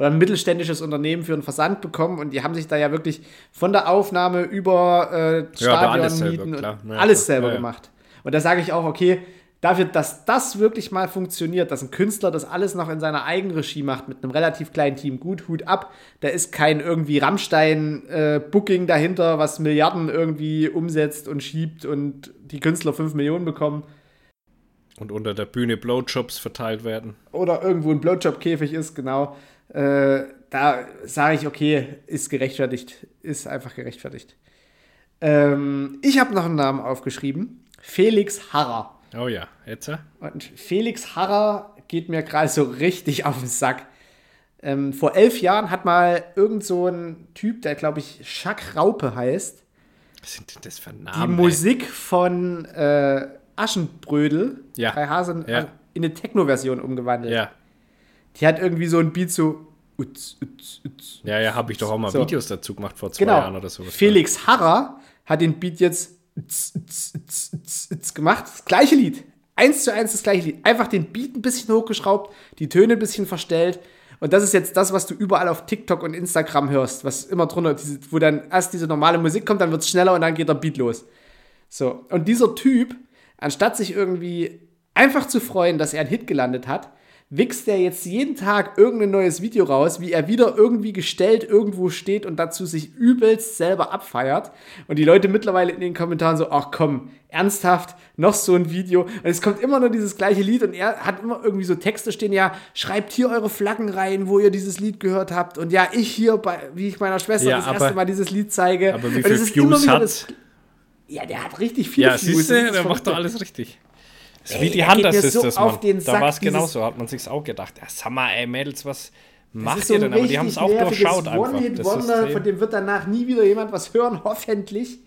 oder 0.00 0.06
ein 0.06 0.16
mittelständisches 0.16 0.80
Unternehmen 0.80 1.24
für 1.24 1.34
einen 1.34 1.42
Versand 1.42 1.82
bekommen 1.82 2.18
und 2.18 2.30
die 2.30 2.42
haben 2.42 2.54
sich 2.54 2.66
da 2.66 2.78
ja 2.78 2.90
wirklich 2.90 3.20
von 3.52 3.70
der 3.70 3.86
Aufnahme 3.90 4.44
über 4.44 5.10
äh, 5.12 5.62
Ja, 5.62 5.78
da 5.82 5.90
alles 5.90 6.16
selber, 6.16 6.58
Ja, 6.62 6.78
alles 6.96 7.26
selber 7.26 7.48
Ja, 7.48 7.52
ja. 7.52 7.56
gemacht. 7.58 7.90
Und 8.24 8.34
da 8.34 8.40
sage 8.40 8.62
ich 8.62 8.72
auch, 8.72 8.84
okay, 8.84 9.20
dafür, 9.60 9.84
dass 9.84 10.24
das 10.24 10.58
wirklich 10.58 10.90
mal 10.90 11.06
funktioniert, 11.06 11.70
dass 11.70 11.82
ein 11.82 11.90
Künstler 11.90 12.30
das 12.30 12.46
alles 12.46 12.74
noch 12.74 12.88
in 12.88 12.98
seiner 12.98 13.24
Eigenregie 13.24 13.82
macht 13.82 14.08
mit 14.08 14.24
einem 14.24 14.30
relativ 14.30 14.72
kleinen 14.72 14.96
Team, 14.96 15.20
gut, 15.20 15.48
Hut 15.48 15.68
ab. 15.68 15.92
Da 16.20 16.28
ist 16.28 16.50
kein 16.50 16.80
irgendwie 16.80 17.18
Rammstein-Booking 17.18 18.86
dahinter, 18.86 19.38
was 19.38 19.58
Milliarden 19.58 20.08
irgendwie 20.08 20.70
umsetzt 20.70 21.28
und 21.28 21.42
schiebt 21.42 21.84
und 21.84 22.32
die 22.40 22.60
Künstler 22.60 22.94
5 22.94 23.12
Millionen 23.12 23.44
bekommen. 23.44 23.82
Und 24.98 25.12
unter 25.12 25.34
der 25.34 25.44
Bühne 25.44 25.76
Blowjobs 25.76 26.38
verteilt 26.38 26.84
werden. 26.84 27.16
oder 27.32 27.62
irgendwo 27.62 27.90
ein 27.90 28.00
Blowjob-Käfig 28.00 28.72
ist, 28.72 28.94
genau, 28.94 29.36
äh, 29.72 30.24
da 30.50 30.86
sage 31.04 31.36
ich, 31.36 31.46
okay, 31.46 31.98
ist 32.06 32.28
gerechtfertigt, 32.30 33.06
ist 33.22 33.46
einfach 33.46 33.74
gerechtfertigt. 33.74 34.36
Ähm, 35.20 35.98
ich 36.02 36.18
habe 36.18 36.34
noch 36.34 36.44
einen 36.46 36.54
Namen 36.56 36.80
aufgeschrieben, 36.80 37.64
Felix 37.80 38.52
Harrer. 38.52 38.98
Oh 39.18 39.28
ja, 39.28 39.48
jetzt? 39.66 39.88
äh? 39.88 39.98
Und 40.20 40.42
Felix 40.44 41.14
Harrer 41.16 41.74
geht 41.88 42.08
mir 42.08 42.22
gerade 42.22 42.48
so 42.48 42.62
richtig 42.64 43.26
auf 43.26 43.38
den 43.38 43.48
Sack. 43.48 43.86
Ähm, 44.62 44.92
vor 44.92 45.16
elf 45.16 45.40
Jahren 45.40 45.70
hat 45.70 45.84
mal 45.84 46.22
irgend 46.36 46.64
so 46.64 46.86
ein 46.86 47.28
Typ, 47.34 47.62
der 47.62 47.74
glaube 47.74 47.98
ich 48.00 48.20
Schack 48.24 48.76
Raupe 48.76 49.14
heißt, 49.14 49.62
Was 50.22 50.34
sind 50.34 50.54
denn 50.54 50.62
das 50.62 50.78
für 50.78 50.90
die 50.92 51.02
Namen? 51.02 51.32
ey? 51.38 51.42
Musik 51.44 51.84
von 51.86 52.64
äh, 52.66 53.26
Aschenbrödel, 53.56 54.64
Ja. 54.76 54.92
drei 54.92 55.06
Hasen, 55.06 55.44
Ja. 55.48 55.66
in 55.94 56.04
eine 56.04 56.14
Techno-Version 56.14 56.80
umgewandelt. 56.80 57.32
Ja, 57.32 57.50
Die 58.36 58.46
hat 58.46 58.58
irgendwie 58.60 58.86
so 58.86 58.98
ein 58.98 59.12
Beat 59.12 59.30
so. 59.30 59.66
Utz, 59.98 60.36
utz, 60.42 60.80
utz. 60.86 61.20
ja, 61.24 61.38
ja 61.40 61.54
habe 61.54 61.72
ich 61.72 61.78
doch 61.78 61.90
auch 61.90 61.98
mal 61.98 62.10
So. 62.10 62.20
Videos 62.20 62.46
dazu 62.48 62.74
gemacht 62.74 62.96
vor 62.98 63.12
zwei 63.12 63.24
Genau. 63.24 63.36
Jahren 63.38 63.56
oder 63.56 63.68
so. 63.68 63.82
Felix 63.84 64.46
Harrer 64.46 64.98
hat 65.26 65.40
den 65.42 65.60
Beat 65.60 65.78
jetzt 65.80 66.12
gemacht. 68.14 68.44
Das 68.44 68.64
gleiche 68.64 68.94
Lied. 68.94 69.24
Eins 69.56 69.84
zu 69.84 69.92
eins 69.92 70.12
das 70.12 70.22
gleiche 70.22 70.46
Lied. 70.46 70.64
Einfach 70.64 70.88
den 70.88 71.06
Beat 71.12 71.36
ein 71.36 71.42
bisschen 71.42 71.74
hochgeschraubt, 71.74 72.34
die 72.58 72.68
Töne 72.68 72.94
ein 72.94 72.98
bisschen 72.98 73.26
verstellt. 73.26 73.78
Und 74.20 74.32
das 74.32 74.42
ist 74.42 74.52
jetzt 74.54 74.76
das, 74.76 74.92
was 74.92 75.06
du 75.06 75.14
überall 75.14 75.48
auf 75.48 75.66
TikTok 75.66 76.02
und 76.02 76.14
Instagram 76.14 76.68
hörst, 76.70 77.04
was 77.04 77.24
immer 77.24 77.46
drunter, 77.46 77.74
diese, 77.74 77.98
wo 78.10 78.18
dann 78.18 78.48
erst 78.50 78.72
diese 78.72 78.86
normale 78.86 79.18
Musik 79.18 79.46
kommt, 79.46 79.60
dann 79.62 79.70
wird 79.70 79.82
es 79.82 79.88
schneller 79.88 80.12
und 80.14 80.20
dann 80.20 80.34
geht 80.34 80.48
der 80.48 80.54
Beat 80.54 80.76
los. 80.76 81.04
So. 81.68 82.04
Und 82.10 82.28
dieser 82.28 82.54
Typ, 82.54 82.94
anstatt 83.38 83.76
sich 83.76 83.92
irgendwie 83.94 84.60
einfach 84.94 85.26
zu 85.26 85.40
freuen, 85.40 85.78
dass 85.78 85.94
er 85.94 86.00
einen 86.00 86.10
Hit 86.10 86.26
gelandet 86.26 86.66
hat, 86.68 86.90
wichst 87.32 87.68
er 87.68 87.78
jetzt 87.78 88.04
jeden 88.06 88.34
Tag 88.34 88.76
irgendein 88.76 89.12
neues 89.12 89.40
Video 89.40 89.64
raus, 89.64 90.00
wie 90.00 90.10
er 90.10 90.26
wieder 90.26 90.56
irgendwie 90.56 90.92
gestellt 90.92 91.44
irgendwo 91.44 91.88
steht 91.88 92.26
und 92.26 92.36
dazu 92.36 92.66
sich 92.66 92.92
übelst 92.96 93.56
selber 93.56 93.92
abfeiert. 93.92 94.50
Und 94.88 94.98
die 94.98 95.04
Leute 95.04 95.28
mittlerweile 95.28 95.70
in 95.70 95.78
den 95.80 95.94
Kommentaren 95.94 96.36
so, 96.36 96.50
ach 96.50 96.72
komm, 96.72 97.10
ernsthaft, 97.28 97.94
noch 98.16 98.34
so 98.34 98.56
ein 98.56 98.70
Video. 98.72 99.02
Und 99.02 99.10
es 99.22 99.40
kommt 99.40 99.60
immer 99.60 99.78
nur 99.78 99.90
dieses 99.90 100.16
gleiche 100.16 100.42
Lied 100.42 100.64
und 100.64 100.74
er 100.74 100.96
hat 101.06 101.22
immer 101.22 101.40
irgendwie 101.44 101.64
so 101.64 101.76
Texte 101.76 102.10
stehen, 102.10 102.32
ja, 102.32 102.52
schreibt 102.74 103.12
hier 103.12 103.30
eure 103.30 103.48
Flaggen 103.48 103.88
rein, 103.90 104.26
wo 104.26 104.40
ihr 104.40 104.50
dieses 104.50 104.80
Lied 104.80 104.98
gehört 104.98 105.30
habt. 105.30 105.56
Und 105.56 105.70
ja, 105.70 105.86
ich 105.92 106.10
hier, 106.10 106.36
bei, 106.36 106.58
wie 106.74 106.88
ich 106.88 106.98
meiner 106.98 107.20
Schwester 107.20 107.48
Ja, 107.50 107.58
das 107.58 107.66
aber- 107.68 107.78
erste 107.78 107.94
Mal 107.94 108.06
dieses 108.06 108.30
Lied 108.30 108.52
zeige. 108.52 108.92
Aber 108.92 109.04
wie 109.14 109.20
immer 109.20 109.28
Views 109.28 109.54
wieder 109.84 109.92
hat 109.92 110.02
das- 110.02 110.26
Ja, 111.06 111.24
der 111.26 111.44
hat 111.44 111.60
richtig 111.60 111.90
viele 111.90 112.08
Ja, 112.08 112.12
Views. 112.14 112.22
siehst 112.22 112.50
Das 112.50 112.58
du, 112.58 112.66
ist 112.66 112.74
der 112.74 112.84
macht 112.84 113.06
doch 113.06 113.14
alles 113.14 113.40
richtig. 113.40 113.78
Das 114.42 114.52
ist 114.52 114.60
wie 114.60 114.70
die 114.70 114.86
Hunter 114.86 115.12
mir 115.12 115.22
so 115.22 115.42
Da 115.42 116.20
war 116.20 116.28
es 116.28 116.40
genauso, 116.40 116.84
hat 116.84 116.98
man 116.98 117.06
sich's 117.08 117.28
auch 117.28 117.44
gedacht. 117.44 117.74
Ja, 117.78 117.84
sag 117.88 118.10
mal, 118.10 118.30
ey, 118.32 118.46
Mädels, 118.46 118.84
was 118.84 119.12
macht 119.52 119.86
so 119.86 119.94
ihr 119.94 120.00
denn? 120.00 120.14
Aber 120.14 120.26
die 120.26 120.38
haben 120.38 120.48
es 120.48 120.58
auch 120.58 120.68
durchschaut 120.70 121.28
einfach. 121.28 121.52
One-Hit-Wonder, 121.52 122.28
von 122.28 122.42
dem 122.42 122.60
wird 122.60 122.72
danach 122.72 123.06
nie 123.06 123.26
wieder 123.26 123.44
jemand 123.44 123.72
was 123.72 123.92
hören, 123.92 124.20
hoffentlich. 124.24 124.98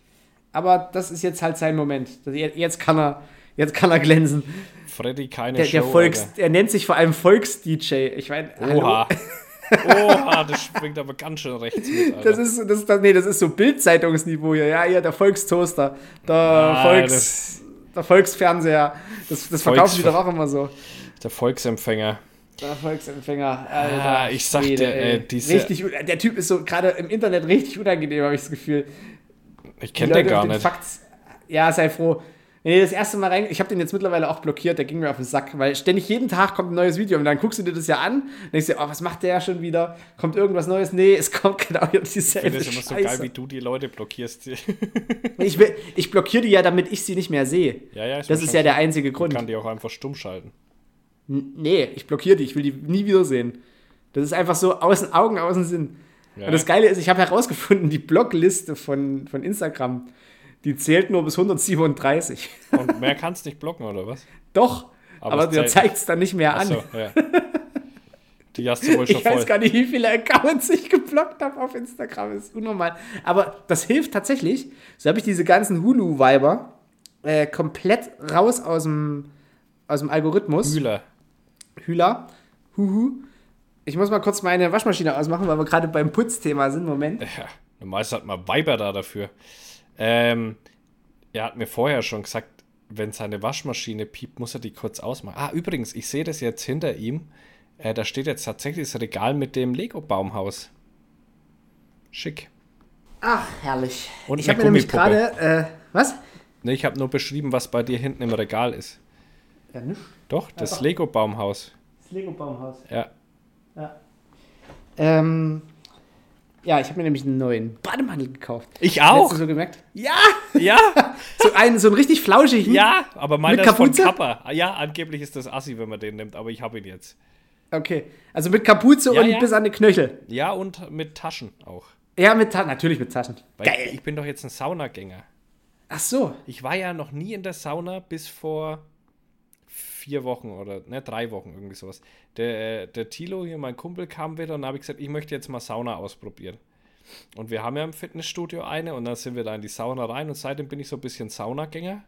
Aber 0.51 0.89
das 0.93 1.09
ist 1.11 1.23
jetzt 1.23 1.41
halt 1.41 1.57
sein 1.57 1.75
Moment. 1.75 2.09
Jetzt 2.25 2.79
kann 2.79 2.99
er, 2.99 3.23
jetzt 3.57 3.73
kann 3.73 3.89
er 3.89 3.99
glänzen. 3.99 4.43
Freddy, 4.87 5.27
keine 5.27 5.57
Der, 5.57 5.65
Show, 5.65 5.71
der 5.71 5.83
Volks, 5.83 6.21
Alter. 6.21 6.41
er 6.43 6.49
nennt 6.49 6.69
sich 6.69 6.85
vor 6.85 6.95
allem 6.95 7.13
Volks-DJ. 7.13 8.09
Ich 8.15 8.29
meine, 8.29 8.51
Oha. 8.61 9.07
Oha, 9.87 10.43
das 10.43 10.65
springt 10.65 10.99
aber 10.99 11.15
ganz 11.15 11.39
schön 11.39 11.55
rechts 11.55 11.89
mit, 11.89 12.15
Alter. 12.15 12.29
Das 12.29 12.37
ist, 12.37 12.87
das, 12.87 13.01
nee, 13.01 13.13
das 13.13 13.25
ist 13.25 13.39
so 13.39 13.49
Bildzeitungsniveau 13.49 14.53
hier. 14.53 14.67
Ja, 14.67 14.83
hier, 14.83 15.01
der 15.01 15.13
Volkstoaster. 15.13 15.95
Der, 16.27 16.35
Ah, 16.35 16.83
Volks, 16.83 17.62
der 17.95 18.03
Volksfernseher. 18.03 18.95
Das, 19.29 19.49
das 19.49 19.61
verkaufen 19.61 19.97
die 19.97 20.03
doch 20.03 20.15
auch 20.15 20.27
immer 20.27 20.47
so. 20.47 20.69
der 21.21 21.29
Volksempfänger. 21.29 22.19
Der 22.61 22.75
Volksempfänger. 22.75 23.67
Alter, 23.69 24.03
Ah, 24.03 24.29
ich 24.29 24.45
sag 24.45 24.61
dir, 24.61 24.67
Schwede, 24.77 24.93
ey, 24.93 25.11
ey. 25.13 25.19
diese- 25.27 25.53
Richtig, 25.55 25.83
der 26.05 26.17
Typ 26.19 26.37
ist 26.37 26.47
so 26.47 26.63
gerade 26.63 26.89
im 26.89 27.09
Internet 27.09 27.47
richtig 27.47 27.79
unangenehm, 27.79 28.23
habe 28.23 28.35
ich 28.35 28.41
das 28.41 28.49
Gefühl. 28.51 28.85
Ich 29.81 29.93
kenne 29.93 30.13
den 30.13 30.27
gar 30.27 30.45
nicht. 30.45 30.61
Fakts, 30.61 31.01
ja, 31.47 31.71
sei 31.71 31.89
froh. 31.89 32.21
Wenn 32.63 32.73
ihr 32.75 32.81
das 32.81 32.93
erste 32.93 33.17
Mal 33.17 33.27
rein, 33.29 33.47
ich 33.49 33.59
habe 33.59 33.67
den 33.67 33.79
jetzt 33.81 33.91
mittlerweile 33.91 34.29
auch 34.29 34.39
blockiert, 34.39 34.77
der 34.77 34.85
ging 34.85 34.99
mir 34.99 35.09
auf 35.09 35.17
den 35.17 35.25
Sack, 35.25 35.57
weil 35.59 35.75
ständig 35.75 36.07
jeden 36.07 36.29
Tag 36.29 36.55
kommt 36.55 36.71
ein 36.71 36.75
neues 36.75 36.97
Video 36.97 37.17
und 37.19 37.25
dann 37.25 37.37
guckst 37.37 37.59
du 37.59 37.63
dir 37.63 37.73
das 37.73 37.87
ja 37.87 37.97
an, 37.99 38.23
denkst 38.53 38.67
dir, 38.67 38.77
oh, 38.79 38.87
was 38.87 39.01
macht 39.01 39.21
der 39.23 39.41
schon 39.41 39.61
wieder? 39.61 39.97
Kommt 40.17 40.37
irgendwas 40.37 40.65
Neues? 40.67 40.93
Nee, 40.93 41.13
es 41.15 41.29
kommt 41.31 41.57
genau 41.67 41.85
hier 41.91 42.01
Ich 42.03 42.13
dieselbe 42.13 42.51
finde 42.51 42.69
es 42.69 42.73
immer 42.73 42.81
so 42.81 42.95
geil, 42.95 43.19
wie 43.21 43.29
du 43.29 43.47
die 43.47 43.59
Leute 43.59 43.89
blockierst. 43.89 44.47
ich, 45.37 45.59
will- 45.59 45.75
ich 45.97 46.09
blockiere 46.09 46.43
die 46.43 46.49
ja, 46.51 46.61
damit 46.61 46.91
ich 46.91 47.03
sie 47.03 47.15
nicht 47.15 47.29
mehr 47.29 47.45
sehe. 47.45 47.81
ja, 47.93 48.05
ja, 48.05 48.21
Das 48.21 48.41
ist 48.41 48.53
ja 48.53 48.63
der 48.63 48.75
einzige 48.75 49.11
Grund. 49.11 49.33
kann 49.33 49.45
die 49.47 49.55
auch 49.57 49.65
einfach 49.65 49.89
stumm 49.89 50.15
schalten. 50.15 50.51
N- 51.27 51.53
Nee, 51.57 51.89
ich 51.95 52.07
blockiere 52.07 52.37
die, 52.37 52.43
ich 52.45 52.55
will 52.55 52.63
die 52.63 52.71
nie 52.71 53.05
wiedersehen. 53.05 53.57
Das 54.13 54.23
ist 54.23 54.33
einfach 54.33 54.55
so 54.55 54.75
aus 54.79 55.01
den 55.01 55.11
Augen, 55.11 55.37
aus 55.37 55.55
dem 55.55 55.63
Sinn. 55.65 55.95
Ja. 56.37 56.45
Und 56.47 56.53
das 56.53 56.65
Geile 56.65 56.87
ist, 56.87 56.97
ich 56.97 57.09
habe 57.09 57.19
herausgefunden, 57.19 57.89
die 57.89 57.99
Blockliste 57.99 58.75
von, 58.75 59.27
von 59.27 59.43
Instagram, 59.43 60.07
die 60.63 60.75
zählt 60.75 61.09
nur 61.09 61.23
bis 61.23 61.37
137. 61.37 62.49
Und 62.71 62.99
mehr 62.99 63.15
kannst 63.15 63.45
nicht 63.45 63.59
blocken, 63.59 63.85
oder 63.85 64.07
was? 64.07 64.25
Doch, 64.53 64.89
Aber 65.19 65.33
aber, 65.33 65.47
der 65.47 65.67
zeigt 65.67 65.97
es 65.97 66.05
dann 66.05 66.19
nicht 66.19 66.33
mehr 66.33 66.55
an. 66.55 66.71
Achso, 66.71 66.83
ja. 66.97 67.11
Die 68.55 68.69
hast 68.69 68.83
du 68.87 68.97
wohl 68.97 69.07
schon 69.07 69.15
Ich 69.17 69.25
weiß 69.25 69.33
voll. 69.33 69.45
gar 69.45 69.57
nicht, 69.57 69.73
wie 69.73 69.85
viele 69.85 70.09
Accounts 70.09 70.69
ich 70.69 70.89
geblockt 70.89 71.41
habe 71.41 71.59
auf 71.59 71.73
Instagram. 71.73 72.35
Das 72.35 72.45
ist 72.45 72.55
unnormal. 72.55 72.95
Aber 73.23 73.55
das 73.67 73.83
hilft 73.83 74.13
tatsächlich. 74.13 74.67
So 74.97 75.09
habe 75.09 75.17
ich 75.17 75.25
diese 75.25 75.43
ganzen 75.43 75.81
Hulu-Weiber 75.83 76.73
äh, 77.23 77.47
komplett 77.47 78.11
raus 78.31 78.61
aus 78.61 78.83
dem, 78.83 79.31
aus 79.87 80.01
dem 80.01 80.09
Algorithmus. 80.11 80.73
Müller. 80.75 81.01
Hühler. 81.85 82.27
Huhu. 82.77 83.23
Ich 83.85 83.97
muss 83.97 84.11
mal 84.11 84.19
kurz 84.19 84.43
meine 84.43 84.71
Waschmaschine 84.71 85.17
ausmachen, 85.17 85.47
weil 85.47 85.57
wir 85.57 85.65
gerade 85.65 85.87
beim 85.87 86.11
Putzthema 86.11 86.69
sind. 86.69 86.85
Moment. 86.85 87.21
Ja, 87.21 87.45
normalerweise 87.79 88.17
hat 88.17 88.25
man 88.25 88.47
Weiber 88.47 88.77
da 88.77 88.91
dafür. 88.91 89.29
Ähm, 89.97 90.57
er 91.33 91.45
hat 91.45 91.57
mir 91.57 91.67
vorher 91.67 92.01
schon 92.01 92.23
gesagt, 92.23 92.63
wenn 92.89 93.11
seine 93.11 93.41
Waschmaschine 93.41 94.05
piept, 94.05 94.39
muss 94.39 94.53
er 94.53 94.59
die 94.59 94.71
kurz 94.71 94.99
ausmachen. 94.99 95.35
Ah, 95.37 95.51
übrigens, 95.51 95.95
ich 95.95 96.07
sehe 96.07 96.23
das 96.23 96.39
jetzt 96.39 96.63
hinter 96.63 96.95
ihm. 96.95 97.29
Äh, 97.77 97.93
da 97.93 98.05
steht 98.05 98.27
jetzt 98.27 98.43
tatsächlich 98.43 98.91
das 98.91 99.01
Regal 99.01 99.33
mit 99.33 99.55
dem 99.55 99.73
Lego-Baumhaus. 99.73 100.69
Schick. 102.11 102.49
Ach, 103.21 103.47
herrlich. 103.61 104.09
Und 104.27 104.39
ich 104.39 104.49
habe 104.49 104.59
mir 104.59 104.65
nämlich 104.65 104.87
gerade. 104.87 105.31
Äh, 105.39 105.65
was? 105.91 106.15
Ne, 106.61 106.73
ich 106.73 106.85
habe 106.85 106.99
nur 106.99 107.09
beschrieben, 107.09 107.51
was 107.51 107.69
bei 107.69 107.81
dir 107.83 107.97
hinten 107.97 108.21
im 108.21 108.33
Regal 108.33 108.73
ist. 108.73 108.99
Ja, 109.73 109.81
nicht. 109.81 109.99
Doch, 110.29 110.51
das 110.51 110.71
doch. 110.71 110.81
Lego-Baumhaus. 110.81 111.71
Das 112.01 112.11
Lego-Baumhaus. 112.11 112.83
Ja. 112.89 113.09
Ja. 113.75 113.95
Ähm, 114.97 115.63
ja, 116.63 116.79
ich 116.79 116.87
habe 116.87 116.97
mir 116.97 117.03
nämlich 117.03 117.23
einen 117.23 117.37
neuen 117.37 117.77
Bademantel 117.81 118.31
gekauft. 118.31 118.69
Ich 118.79 119.01
auch. 119.01 119.25
Hast 119.25 119.33
du 119.33 119.37
so 119.37 119.47
gemerkt? 119.47 119.79
Ja! 119.93 120.15
Ja, 120.53 120.77
So 121.39 121.53
einen, 121.53 121.79
so 121.79 121.87
einen 121.89 121.95
richtig 121.95 122.21
flauschigen. 122.21 122.73
ja, 122.73 123.05
aber 123.15 123.37
meiner 123.37 123.57
Mit 123.63 123.65
ist 123.65 123.75
von? 123.77 123.91
Kappa. 123.91 124.51
Ja, 124.51 124.73
angeblich 124.73 125.21
ist 125.21 125.35
das 125.35 125.47
Assi, 125.47 125.77
wenn 125.77 125.89
man 125.89 125.99
den 125.99 126.15
nimmt, 126.15 126.35
aber 126.35 126.49
ich 126.49 126.61
habe 126.61 126.77
ihn 126.79 126.85
jetzt. 126.85 127.17
Okay. 127.71 128.05
Also 128.33 128.49
mit 128.49 128.63
Kapuze 128.63 129.13
Ja, 129.13 129.21
und 129.21 129.29
ja. 129.29 129.39
bis 129.39 129.51
an 129.51 129.63
die 129.63 129.71
Knöchel. 129.71 130.19
Ja, 130.27 130.51
und 130.51 130.89
mit 130.91 131.15
Taschen 131.15 131.51
auch. 131.65 131.85
Ja, 132.17 132.35
mit 132.35 132.53
Ta 132.53 132.63
natürlich 132.65 132.99
mit 132.99 133.11
Taschen. 133.11 133.35
Weil 133.57 133.65
Geil. 133.67 133.89
Ich 133.91 134.03
bin 134.03 134.15
doch 134.15 134.25
jetzt 134.25 134.43
ein 134.43 134.49
Saunagänger. 134.49 135.23
Ach 135.89 135.99
so. 135.99 136.35
Ich 136.45 136.61
war 136.63 136.75
ja 136.75 136.93
noch 136.93 137.11
nie 137.11 137.33
in 137.33 137.41
der 137.43 137.53
Sauna 137.53 137.99
bis 137.99 138.27
vor 138.27 138.83
vier 140.03 140.23
Wochen 140.25 140.49
oder 140.51 140.81
ne, 140.87 141.01
drei 141.01 141.31
Wochen, 141.31 141.53
irgendwie 141.55 141.75
sowas. 141.75 142.01
Der, 142.37 142.87
der 142.87 143.09
Tilo, 143.09 143.45
hier 143.45 143.57
mein 143.57 143.77
Kumpel, 143.77 144.05
kam 144.05 144.37
wieder 144.37 144.55
und 144.55 144.65
habe 144.65 144.75
ich 144.77 144.81
gesagt, 144.81 144.99
ich 144.99 145.07
möchte 145.09 145.33
jetzt 145.33 145.47
mal 145.47 145.59
Sauna 145.61 145.95
ausprobieren. 145.95 146.57
Und 147.37 147.49
wir 147.49 147.63
haben 147.63 147.77
ja 147.77 147.83
im 147.83 147.93
Fitnessstudio 147.93 148.63
eine 148.63 148.93
und 148.95 149.05
dann 149.05 149.15
sind 149.15 149.35
wir 149.35 149.43
da 149.43 149.55
in 149.55 149.61
die 149.61 149.67
Sauna 149.69 150.05
rein 150.05 150.27
und 150.29 150.35
seitdem 150.35 150.67
bin 150.67 150.79
ich 150.79 150.87
so 150.89 150.97
ein 150.97 151.01
bisschen 151.01 151.29
Saunagänger. 151.29 152.03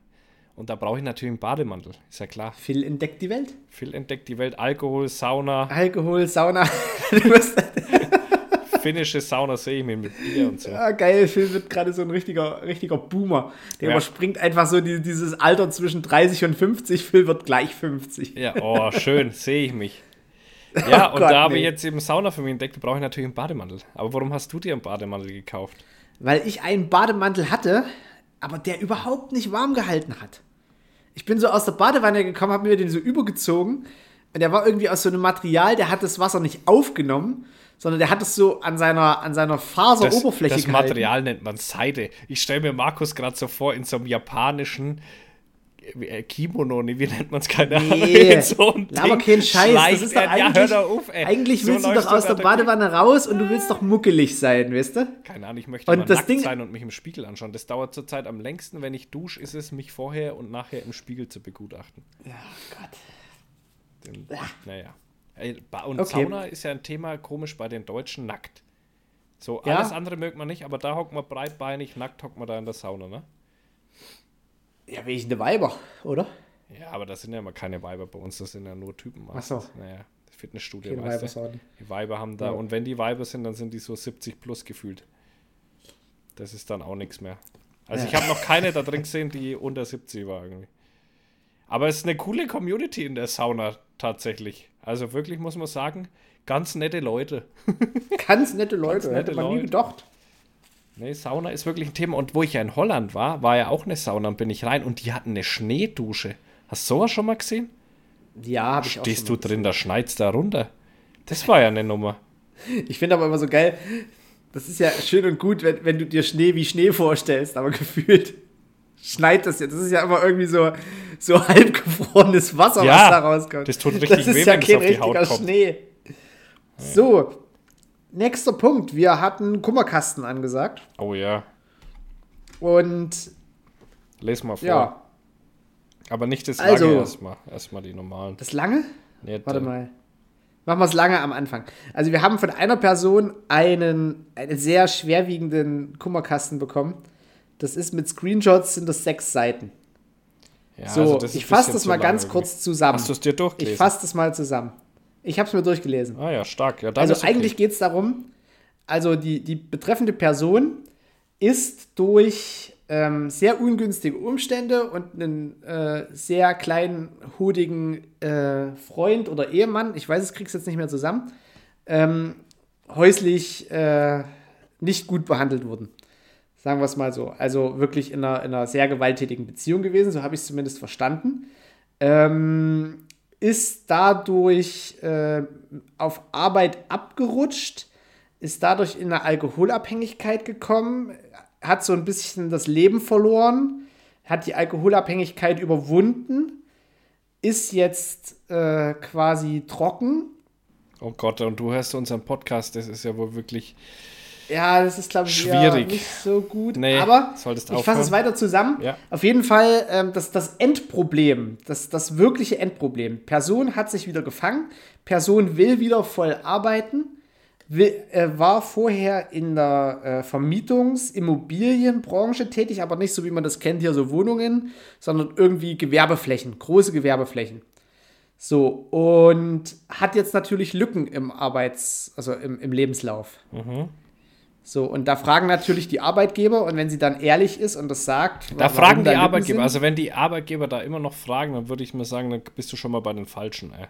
Und 0.57 0.69
da 0.69 0.75
brauche 0.75 0.97
ich 0.97 1.03
natürlich 1.03 1.31
einen 1.31 1.39
Bademantel, 1.39 1.93
ist 2.09 2.19
ja 2.19 2.27
klar. 2.27 2.51
Phil 2.53 2.83
entdeckt 2.83 3.21
die 3.21 3.29
Welt. 3.29 3.53
Phil 3.69 3.93
entdeckt 3.93 4.27
die 4.29 4.37
Welt, 4.37 4.57
Alkohol, 4.59 5.07
Sauna, 5.09 5.67
Alkohol, 5.67 6.27
Sauna. 6.27 6.63
Du 7.11 7.29
bist- 7.29 7.61
finnische 8.85 9.21
Sauna 9.21 9.57
sehe 9.57 9.79
ich 9.79 9.85
mir 9.85 9.97
mit 9.97 10.11
Bier 10.17 10.47
und 10.49 10.61
so. 10.61 10.71
ah, 10.71 10.91
geil, 10.91 11.27
Phil 11.27 11.51
wird 11.53 11.69
gerade 11.69 11.91
so 11.93 12.01
ein 12.01 12.11
richtiger, 12.11 12.61
richtiger 12.61 12.97
Boomer. 12.97 13.51
Der 13.81 13.89
Ja. 13.89 13.95
überspringt 13.95 14.37
einfach 14.37 14.67
so 14.67 14.79
die, 14.81 15.01
dieses 15.01 15.39
Alter 15.39 15.69
zwischen 15.71 16.01
30 16.01 16.45
und 16.45 16.55
50. 16.55 17.03
Phil 17.03 17.27
wird 17.27 17.45
gleich 17.45 17.73
50. 17.73 18.35
Ja, 18.37 18.53
oh, 18.61 18.91
schön, 18.91 19.31
sehe 19.31 19.65
ich 19.65 19.73
mich. 19.73 20.01
Ja, 20.89 21.09
Oh 21.11 21.15
und 21.15 21.21
Gott, 21.21 21.31
da 21.31 21.39
habe 21.43 21.53
nee. 21.53 21.61
ich 21.61 21.65
jetzt 21.65 21.85
eben 21.85 22.01
Sauna 22.01 22.31
für 22.31 22.41
mich 22.41 22.51
entdeckt, 22.51 22.77
brauche 22.81 22.95
ich 22.97 23.01
natürlich 23.01 23.27
einen 23.27 23.33
Bademantel. 23.33 23.77
Aber 23.93 24.11
warum 24.11 24.33
hast 24.33 24.51
du 24.51 24.59
dir 24.59 24.73
einen 24.73 24.81
Bademantel 24.81 25.31
gekauft? 25.31 25.77
Weil 26.19 26.41
ich 26.45 26.63
einen 26.63 26.89
Bademantel 26.89 27.49
hatte, 27.49 27.85
aber 28.41 28.57
der 28.57 28.81
überhaupt 28.81 29.31
nicht 29.31 29.53
warm 29.53 29.73
gehalten 29.73 30.15
hat. 30.21 30.41
Ich 31.13 31.23
bin 31.23 31.39
so 31.39 31.47
aus 31.47 31.63
der 31.63 31.71
Badewanne 31.71 32.25
gekommen, 32.25 32.51
habe 32.51 32.67
mir 32.67 32.75
den 32.75 32.89
so 32.89 32.99
übergezogen. 32.99 33.85
Und 34.33 34.41
der 34.41 34.51
war 34.51 34.65
irgendwie 34.67 34.89
aus 34.89 35.01
so 35.03 35.07
einem 35.07 35.21
Material, 35.21 35.77
der 35.77 35.89
hat 35.89 36.03
das 36.03 36.19
Wasser 36.19 36.41
nicht 36.41 36.59
aufgenommen, 36.65 37.45
sondern 37.77 37.99
der 37.99 38.09
hat 38.09 38.21
es 38.21 38.35
so 38.35 38.61
an 38.61 38.77
seiner, 38.77 39.21
an 39.21 39.33
seiner 39.33 39.57
Faseroberfläche 39.57 40.55
das 40.55 40.65
gehalten. 40.65 40.87
Material 40.89 41.21
nennt 41.21 41.43
man 41.43 41.57
Seide. 41.57 42.09
Ich 42.27 42.41
stelle 42.41 42.61
mir 42.61 42.73
Markus 42.73 43.15
gerade 43.15 43.35
so 43.35 43.47
vor, 43.47 43.73
in 43.73 43.83
so 43.83 43.97
einem 43.97 44.07
japanischen 44.07 45.01
äh, 45.99 46.23
Kimono, 46.23 46.81
nee, 46.81 46.97
wie 46.97 47.05
nennt 47.05 47.29
man 47.29 47.41
es? 47.41 47.47
Keine 47.47 47.77
Ahnung. 47.77 47.99
Nee, 47.99 48.41
so 48.41 48.71
Ding 48.71 48.89
keinen 49.19 49.41
Scheiß. 49.43 49.91
Das 49.91 50.01
ist 50.01 50.15
doch 50.15 50.21
eigentlich, 50.27 50.69
ja, 50.71 50.81
auf, 50.81 51.09
ey. 51.13 51.25
eigentlich 51.25 51.61
So 51.61 51.67
willst 51.67 51.85
du 51.85 51.93
doch 51.93 52.11
aus 52.11 52.25
der 52.25 52.33
Badewanne 52.33 52.91
raus 52.91 53.27
und 53.27 53.37
du 53.37 53.47
willst 53.49 53.69
doch 53.69 53.81
muckelig 53.81 54.39
sein, 54.39 54.73
weißt 54.73 54.95
du? 54.95 55.07
Keine 55.23 55.45
Ahnung, 55.45 55.59
ich 55.59 55.67
möchte 55.67 55.91
Und 55.91 55.99
mal 55.99 56.05
das 56.05 56.17
nackt 56.17 56.29
Ding- 56.29 56.39
sein 56.39 56.61
und 56.61 56.71
mich 56.71 56.81
im 56.81 56.89
Spiegel 56.89 57.23
anschauen. 57.25 57.51
Das 57.51 57.67
dauert 57.67 57.93
zurzeit 57.93 58.25
am 58.25 58.39
längsten, 58.41 58.81
wenn 58.81 58.95
ich 58.95 59.11
dusche, 59.11 59.39
ist 59.39 59.53
es, 59.53 59.71
mich 59.71 59.91
vorher 59.91 60.35
und 60.37 60.49
nachher 60.49 60.81
im 60.83 60.91
Spiegel 60.91 61.27
zu 61.29 61.39
begutachten. 61.39 62.03
Ja, 62.25 62.33
Gott. 62.71 62.89
Den, 64.07 64.27
naja. 64.65 64.95
Und 65.85 65.99
Okay. 65.99 66.23
Sauna 66.23 66.45
ist 66.45 66.63
ja 66.63 66.71
ein 66.71 66.81
Thema 66.83 67.17
komisch 67.17 67.57
bei 67.57 67.67
den 67.67 67.85
Deutschen 67.85 68.25
nackt. 68.25 68.63
So, 69.37 69.61
Ja. 69.65 69.75
alles 69.77 69.91
andere 69.91 70.15
mögt 70.15 70.37
man 70.37 70.47
nicht, 70.47 70.63
aber 70.63 70.77
da 70.77 70.95
hockt 70.95 71.11
man 71.11 71.27
breitbeinig, 71.27 71.95
nackt 71.97 72.23
hockt 72.23 72.37
man 72.37 72.47
da 72.47 72.57
in 72.57 72.65
der 72.65 72.73
Sauna, 72.73 73.07
ne? 73.07 73.23
Ja, 74.87 75.05
wie 75.05 75.11
ich 75.13 75.25
eine 75.25 75.37
Weiber, 75.39 75.75
oder? 76.03 76.27
Ja, 76.79 76.91
aber 76.91 77.05
das 77.05 77.21
sind 77.21 77.33
ja 77.33 77.39
immer 77.39 77.51
keine 77.51 77.81
Weiber 77.83 78.07
bei 78.07 78.19
uns, 78.19 78.37
das 78.37 78.53
sind 78.53 78.65
ja 78.65 78.75
nur 78.75 78.95
Typen. 78.95 79.27
Ach 79.33 79.41
so. 79.43 79.63
Naja, 79.77 80.05
Fitnessstudio, 80.31 81.01
weißt 81.01 81.35
du. 81.35 81.51
Die 81.79 81.89
Weiber 81.89 82.17
haben 82.19 82.37
da, 82.37 82.45
Ja. 82.47 82.51
und 82.51 82.71
wenn 82.71 82.85
die 82.85 82.97
Weiber 82.97 83.25
sind, 83.25 83.43
dann 83.43 83.53
sind 83.55 83.73
die 83.73 83.79
so 83.79 83.95
70 83.95 84.39
plus 84.39 84.63
gefühlt. 84.65 85.05
Das 86.35 86.53
ist 86.53 86.69
dann 86.69 86.81
auch 86.81 86.95
nichts 86.95 87.19
mehr. 87.21 87.37
Also 87.87 88.07
ich 88.07 88.15
habe 88.15 88.27
noch 88.27 88.41
keine 88.41 88.71
da 88.71 88.81
drin 88.81 89.01
gesehen, 89.03 89.29
die 89.29 89.55
unter 89.55 89.85
70 89.85 90.25
war 90.27 90.43
irgendwie. 90.43 90.67
Aber 91.67 91.87
es 91.87 91.97
ist 91.97 92.05
eine 92.05 92.15
coole 92.15 92.47
Community 92.47 93.05
in 93.05 93.15
der 93.15 93.27
Sauna 93.27 93.77
tatsächlich. 93.97 94.69
Also 94.81 95.13
wirklich 95.13 95.39
muss 95.39 95.55
man 95.55 95.67
sagen, 95.67 96.07
ganz 96.45 96.75
nette 96.75 96.99
Leute. 96.99 97.45
Ganz 98.27 98.53
nette 98.53 98.75
Leute, 98.75 98.93
Ganz 98.93 99.05
nette 99.05 99.17
hätte 99.31 99.35
man 99.35 99.45
nie 99.47 99.53
Leute. 99.55 99.65
gedacht. 99.65 100.05
Nee, 100.97 101.13
Sauna 101.13 101.49
ist 101.49 101.65
wirklich 101.65 101.89
ein 101.89 101.93
Thema. 101.93 102.17
Und 102.17 102.35
wo 102.35 102.43
ich 102.43 102.53
ja 102.53 102.61
in 102.61 102.75
Holland 102.75 103.15
war, 103.15 103.41
war 103.41 103.57
ja 103.57 103.67
auch 103.69 103.85
eine 103.85 103.95
Sauna 103.95 104.29
und 104.29 104.37
bin 104.37 104.49
ich 104.49 104.63
rein 104.63 104.83
und 104.83 105.03
die 105.03 105.11
hatten 105.11 105.31
eine 105.31 105.43
Schneedusche. 105.43 106.35
Hast 106.67 106.89
du 106.89 106.95
sowas 106.95 107.11
schon 107.11 107.25
mal 107.25 107.35
gesehen? 107.35 107.69
Ja, 108.43 108.75
habe 108.75 108.87
ich 108.87 108.99
auch 108.99 109.03
Stehst 109.03 109.27
schon 109.27 109.39
du 109.39 109.47
drin, 109.47 109.63
da 109.63 109.73
schneit's 109.73 110.15
da 110.15 110.29
runter. 110.29 110.69
Das 111.25 111.47
war 111.47 111.61
ja 111.61 111.67
eine 111.67 111.83
Nummer. 111.83 112.17
Ich 112.87 112.99
finde 112.99 113.15
aber 113.15 113.25
immer 113.25 113.37
so 113.37 113.47
geil, 113.47 113.77
das 114.53 114.69
ist 114.69 114.79
ja 114.79 114.89
schön 114.89 115.25
und 115.25 115.39
gut, 115.39 115.61
wenn, 115.61 115.83
wenn 115.83 115.99
du 115.99 116.05
dir 116.05 116.23
Schnee 116.23 116.55
wie 116.55 116.63
Schnee 116.63 116.93
vorstellst, 116.93 117.57
aber 117.57 117.69
gefühlt 117.71 118.33
schneit 119.05 119.45
das 119.45 119.59
ja. 119.59 119.67
Das 119.67 119.75
ist 119.75 119.91
ja 119.91 120.01
immer 120.03 120.23
irgendwie 120.23 120.45
so, 120.45 120.71
so 121.19 121.39
halbgefrorenes 121.47 122.57
Wasser, 122.57 122.83
Ja, 122.83 122.93
was 122.93 123.09
da 123.09 123.19
rauskommt. 123.19 123.67
das 123.67 123.77
tut 123.77 123.93
richtig 123.93 124.09
Das 124.09 124.27
ist 124.27 124.35
weh, 124.35 124.43
ja 124.43 124.57
kein 124.57 124.75
auf 124.77 124.85
die 124.85 124.99
Haut 124.99 125.15
richtiger 125.15 125.25
kommt. 125.27 125.39
Schnee. 125.41 125.77
So, 126.77 127.43
nächster 128.11 128.53
Punkt. 128.53 128.95
Wir 128.95 129.21
hatten 129.21 129.61
Kummerkasten 129.61 130.25
angesagt. 130.25 130.81
Oh 130.97 131.13
ja. 131.13 131.43
Und 132.59 133.31
Les 134.19 134.43
mal 134.43 134.55
vor. 134.55 134.67
ja, 134.67 135.01
Aber 136.09 136.27
nicht 136.27 136.47
das 136.47 136.59
Also- 136.59 136.85
lange 136.85 136.97
erstmal. 136.99 137.37
Erstmal 137.51 137.81
die 137.81 137.93
normalen. 137.93 138.37
das 138.37 138.53
lange? 138.53 138.83
Nee, 139.23 139.41
Warte 139.43 139.59
mal. 139.61 139.89
Machen 140.65 140.79
wir 140.79 140.85
es 140.85 140.93
lange 140.93 141.19
am 141.19 141.31
Anfang. 141.31 141.63
Also 141.93 142.11
wir 142.11 142.21
haben 142.23 142.39
von 142.39 142.49
einer 142.49 142.75
Person 142.75 143.33
einen, 143.49 144.25
einen 144.33 144.57
sehr 144.57 144.87
schwerwiegenden 144.87 145.99
Kummerkasten 145.99 146.57
bekommen. 146.57 146.95
Das 147.57 147.75
ist 147.77 147.93
mit 147.93 148.07
Screenshots 148.07 148.75
sind 148.75 148.87
das 148.89 149.03
sechs 149.03 149.31
Seiten. 149.31 149.71
Ja, 150.77 150.89
So, 150.89 151.17
also 151.19 151.37
ich 151.37 151.45
fasse 151.45 151.71
das 151.71 151.85
mal 151.85 151.97
ganz 151.97 152.23
irgendwie. 152.23 152.33
kurz 152.33 152.61
zusammen. 152.61 152.99
Hast 152.99 153.07
du 153.07 153.13
es 153.13 153.19
dir 153.21 153.33
durchgelesen? 153.33 153.73
Ich 153.73 153.77
fasse 153.77 153.99
das 154.01 154.13
mal 154.13 154.33
zusammen. 154.33 154.73
Ich 155.23 155.39
habe 155.39 155.47
es 155.47 155.53
mir 155.53 155.63
durchgelesen. 155.63 156.17
Ah 156.19 156.31
ja, 156.31 156.43
stark. 156.45 156.83
Ja, 156.83 156.91
Also 156.93 157.13
okay. 157.13 157.27
eigentlich 157.27 157.55
geht 157.55 157.71
es 157.71 157.79
darum, 157.79 158.25
also 158.85 159.15
die, 159.15 159.39
die 159.43 159.55
betreffende 159.55 160.13
Person 160.13 160.79
ist 161.39 161.89
durch 161.95 162.73
ähm, 162.87 163.29
sehr 163.31 163.59
ungünstige 163.59 164.17
Umstände 164.17 164.89
und 164.91 165.15
einen 165.15 165.63
äh, 165.63 166.05
sehr 166.13 166.53
kleinen, 166.53 167.09
hudigen 167.39 168.03
äh, 168.21 168.75
Freund 168.75 169.27
oder 169.29 169.49
Ehemann, 169.49 169.95
ich 169.95 170.07
weiß, 170.07 170.21
es 170.21 170.33
kriegst 170.33 170.53
jetzt 170.53 170.67
nicht 170.67 170.77
mehr 170.77 170.87
zusammen, 170.87 171.31
ähm, 171.87 172.35
häuslich 172.93 173.71
äh, 173.71 174.23
nicht 174.81 175.07
gut 175.07 175.25
behandelt 175.25 175.65
worden. 175.67 175.89
Sagen 176.65 176.79
wir 176.79 176.85
es 176.85 176.97
mal 176.97 177.13
so. 177.13 177.27
Also 177.37 177.77
wirklich 177.77 178.11
in 178.11 178.23
einer, 178.23 178.41
in 178.41 178.51
einer 178.51 178.65
sehr 178.65 178.87
gewalttätigen 178.87 179.45
Beziehung 179.45 179.83
gewesen, 179.83 180.11
so 180.11 180.23
habe 180.23 180.33
ich 180.33 180.41
es 180.41 180.47
zumindest 180.47 180.79
verstanden. 180.79 181.45
Ähm, 181.99 183.05
ist 183.39 183.83
dadurch 183.91 184.97
äh, 185.03 185.43
auf 185.99 186.21
Arbeit 186.31 186.79
abgerutscht, 186.89 187.85
ist 188.39 188.63
dadurch 188.63 188.95
in 188.95 189.13
eine 189.13 189.21
Alkoholabhängigkeit 189.21 190.43
gekommen, 190.43 191.15
hat 191.61 191.85
so 191.85 191.93
ein 191.93 192.03
bisschen 192.03 192.49
das 192.49 192.65
Leben 192.65 192.99
verloren, 192.99 193.87
hat 194.23 194.47
die 194.47 194.55
Alkoholabhängigkeit 194.55 195.59
überwunden, 195.59 196.63
ist 197.43 197.73
jetzt 197.73 198.37
äh, 198.49 198.95
quasi 198.95 199.65
trocken. 199.67 200.31
Oh 200.99 201.13
Gott, 201.15 201.41
und 201.41 201.59
du 201.59 201.71
hörst 201.71 201.93
unseren 201.93 202.21
Podcast, 202.21 202.75
das 202.75 202.87
ist 202.87 203.05
ja 203.05 203.15
wohl 203.15 203.35
wirklich. 203.35 203.75
Ja, 204.49 204.83
das 204.83 204.99
ist, 204.99 205.09
glaube 205.09 205.27
ich, 205.27 205.41
Schwierig. 205.41 205.87
nicht 205.87 206.05
so 206.05 206.41
gut. 206.41 206.77
Nee, 206.77 206.97
aber 206.97 207.33
ich 207.35 207.83
fasse 207.83 208.01
es 208.01 208.11
weiter 208.11 208.35
zusammen. 208.35 208.77
Ja. 208.81 208.97
Auf 209.09 209.23
jeden 209.23 209.43
Fall 209.43 209.85
ähm, 209.89 210.13
das, 210.13 210.31
das 210.31 210.55
Endproblem, 210.57 211.57
das, 211.65 211.89
das 211.89 212.17
wirkliche 212.17 212.59
Endproblem. 212.59 213.25
Person 213.25 213.75
hat 213.75 213.89
sich 213.89 214.07
wieder 214.07 214.21
gefangen, 214.21 214.69
Person 215.03 215.57
will 215.57 215.79
wieder 215.79 216.03
voll 216.03 216.37
arbeiten, 216.43 217.05
will, 217.67 217.93
äh, 218.11 218.29
war 218.35 218.61
vorher 218.61 219.31
in 219.31 219.55
der 219.55 220.01
äh, 220.03 220.21
Vermietungs-Immobilienbranche 220.23 222.49
tätig, 222.49 222.81
aber 222.81 222.95
nicht 222.95 223.13
so, 223.13 223.23
wie 223.23 223.31
man 223.31 223.43
das 223.43 223.59
kennt, 223.59 223.81
hier 223.81 223.93
so 223.93 224.09
Wohnungen, 224.09 224.73
sondern 224.99 225.33
irgendwie 225.35 225.77
Gewerbeflächen, 225.77 226.57
große 226.59 226.91
Gewerbeflächen. 226.91 227.61
So, 228.37 228.87
und 228.91 229.75
hat 229.89 230.15
jetzt 230.15 230.33
natürlich 230.33 230.73
Lücken 230.73 231.07
im 231.07 231.31
Arbeits-, 231.31 232.11
also 232.15 232.33
im, 232.33 232.59
im 232.59 232.73
Lebenslauf. 232.73 233.39
So, 234.67 234.85
und 234.85 235.07
da 235.07 235.15
fragen 235.15 235.45
natürlich 235.45 235.89
die 235.89 235.99
Arbeitgeber, 235.99 236.63
und 236.63 236.75
wenn 236.75 236.89
sie 236.89 236.97
dann 236.97 237.19
ehrlich 237.19 237.59
ist 237.59 237.75
und 237.75 237.87
das 237.87 238.03
sagt. 238.03 238.47
Da 238.57 238.67
fragen 238.67 239.03
die 239.03 239.11
Arbeitgeber. 239.11 239.57
sind, 239.57 239.63
Also, 239.63 239.81
wenn 239.81 239.93
die 239.93 240.11
Arbeitgeber 240.11 240.67
da 240.67 240.81
immer 240.81 240.97
noch 240.97 241.13
fragen, 241.13 241.53
dann 241.53 241.69
würde 241.69 241.83
ich 241.83 241.93
mir 241.93 242.03
sagen, 242.03 242.31
dann 242.31 242.41
bist 242.55 242.73
du 242.73 242.75
schon 242.75 242.91
mal 242.91 243.01
bei 243.01 243.13
den 243.13 243.27
Falschen, 243.27 243.71
ey. 243.79 243.85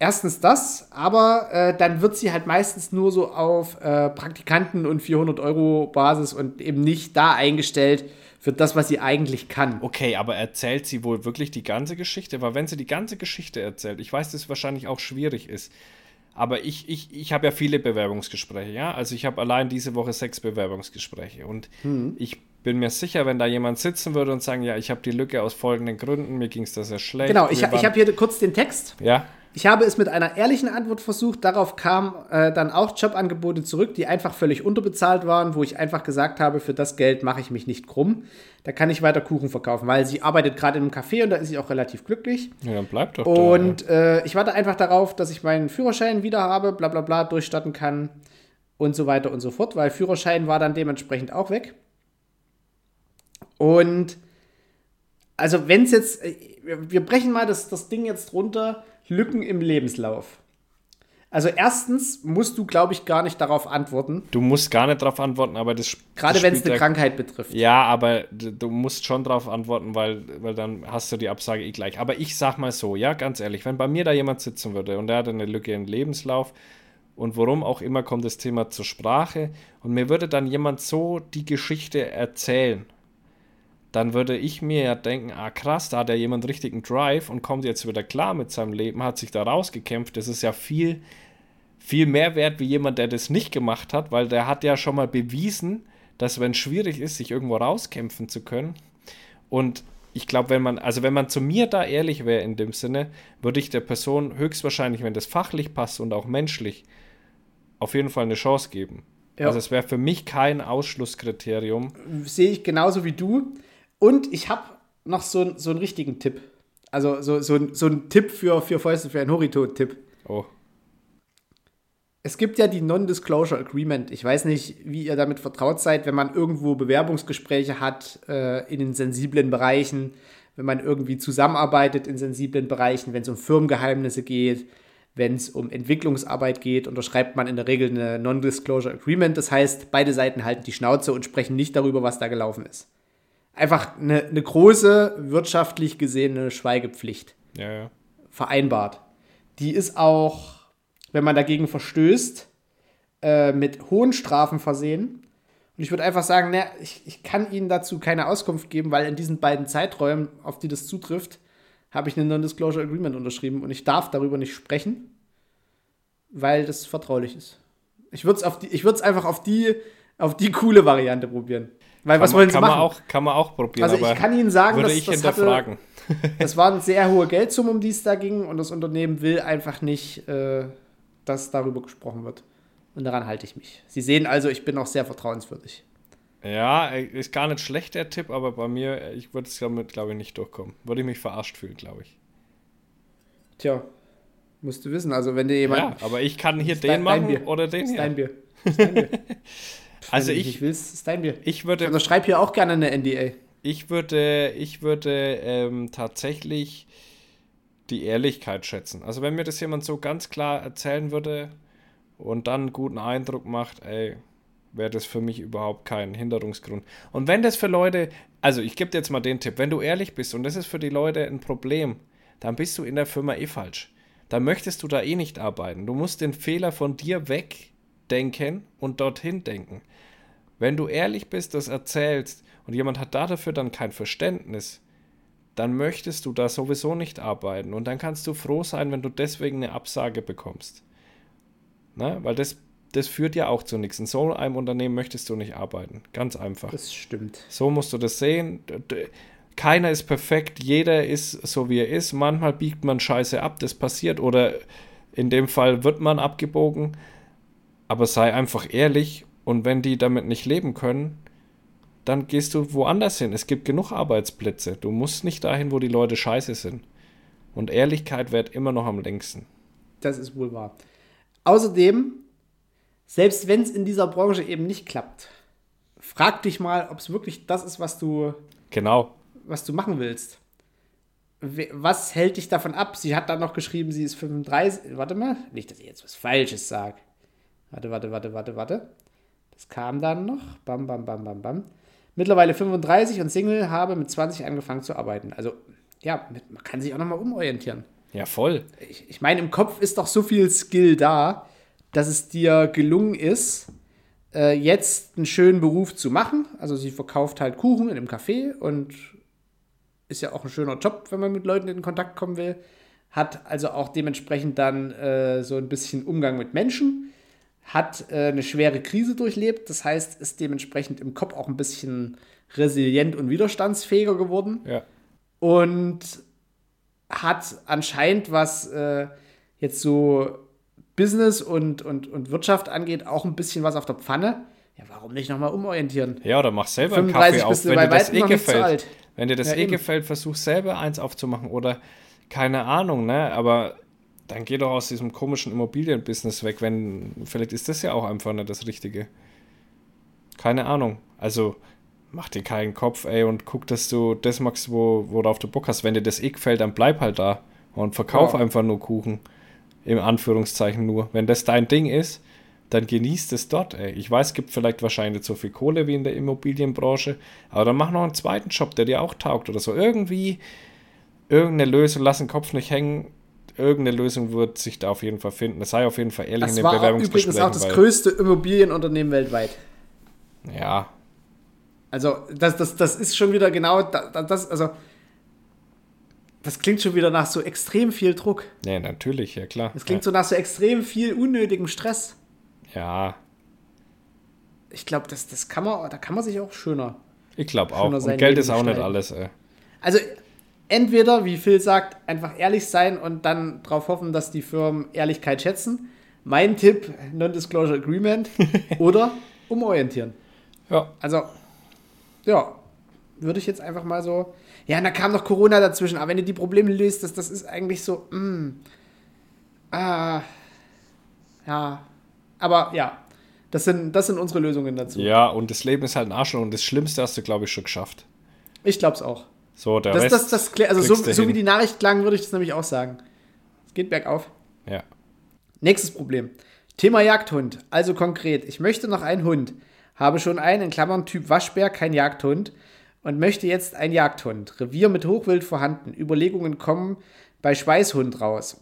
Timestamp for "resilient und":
322.54-323.28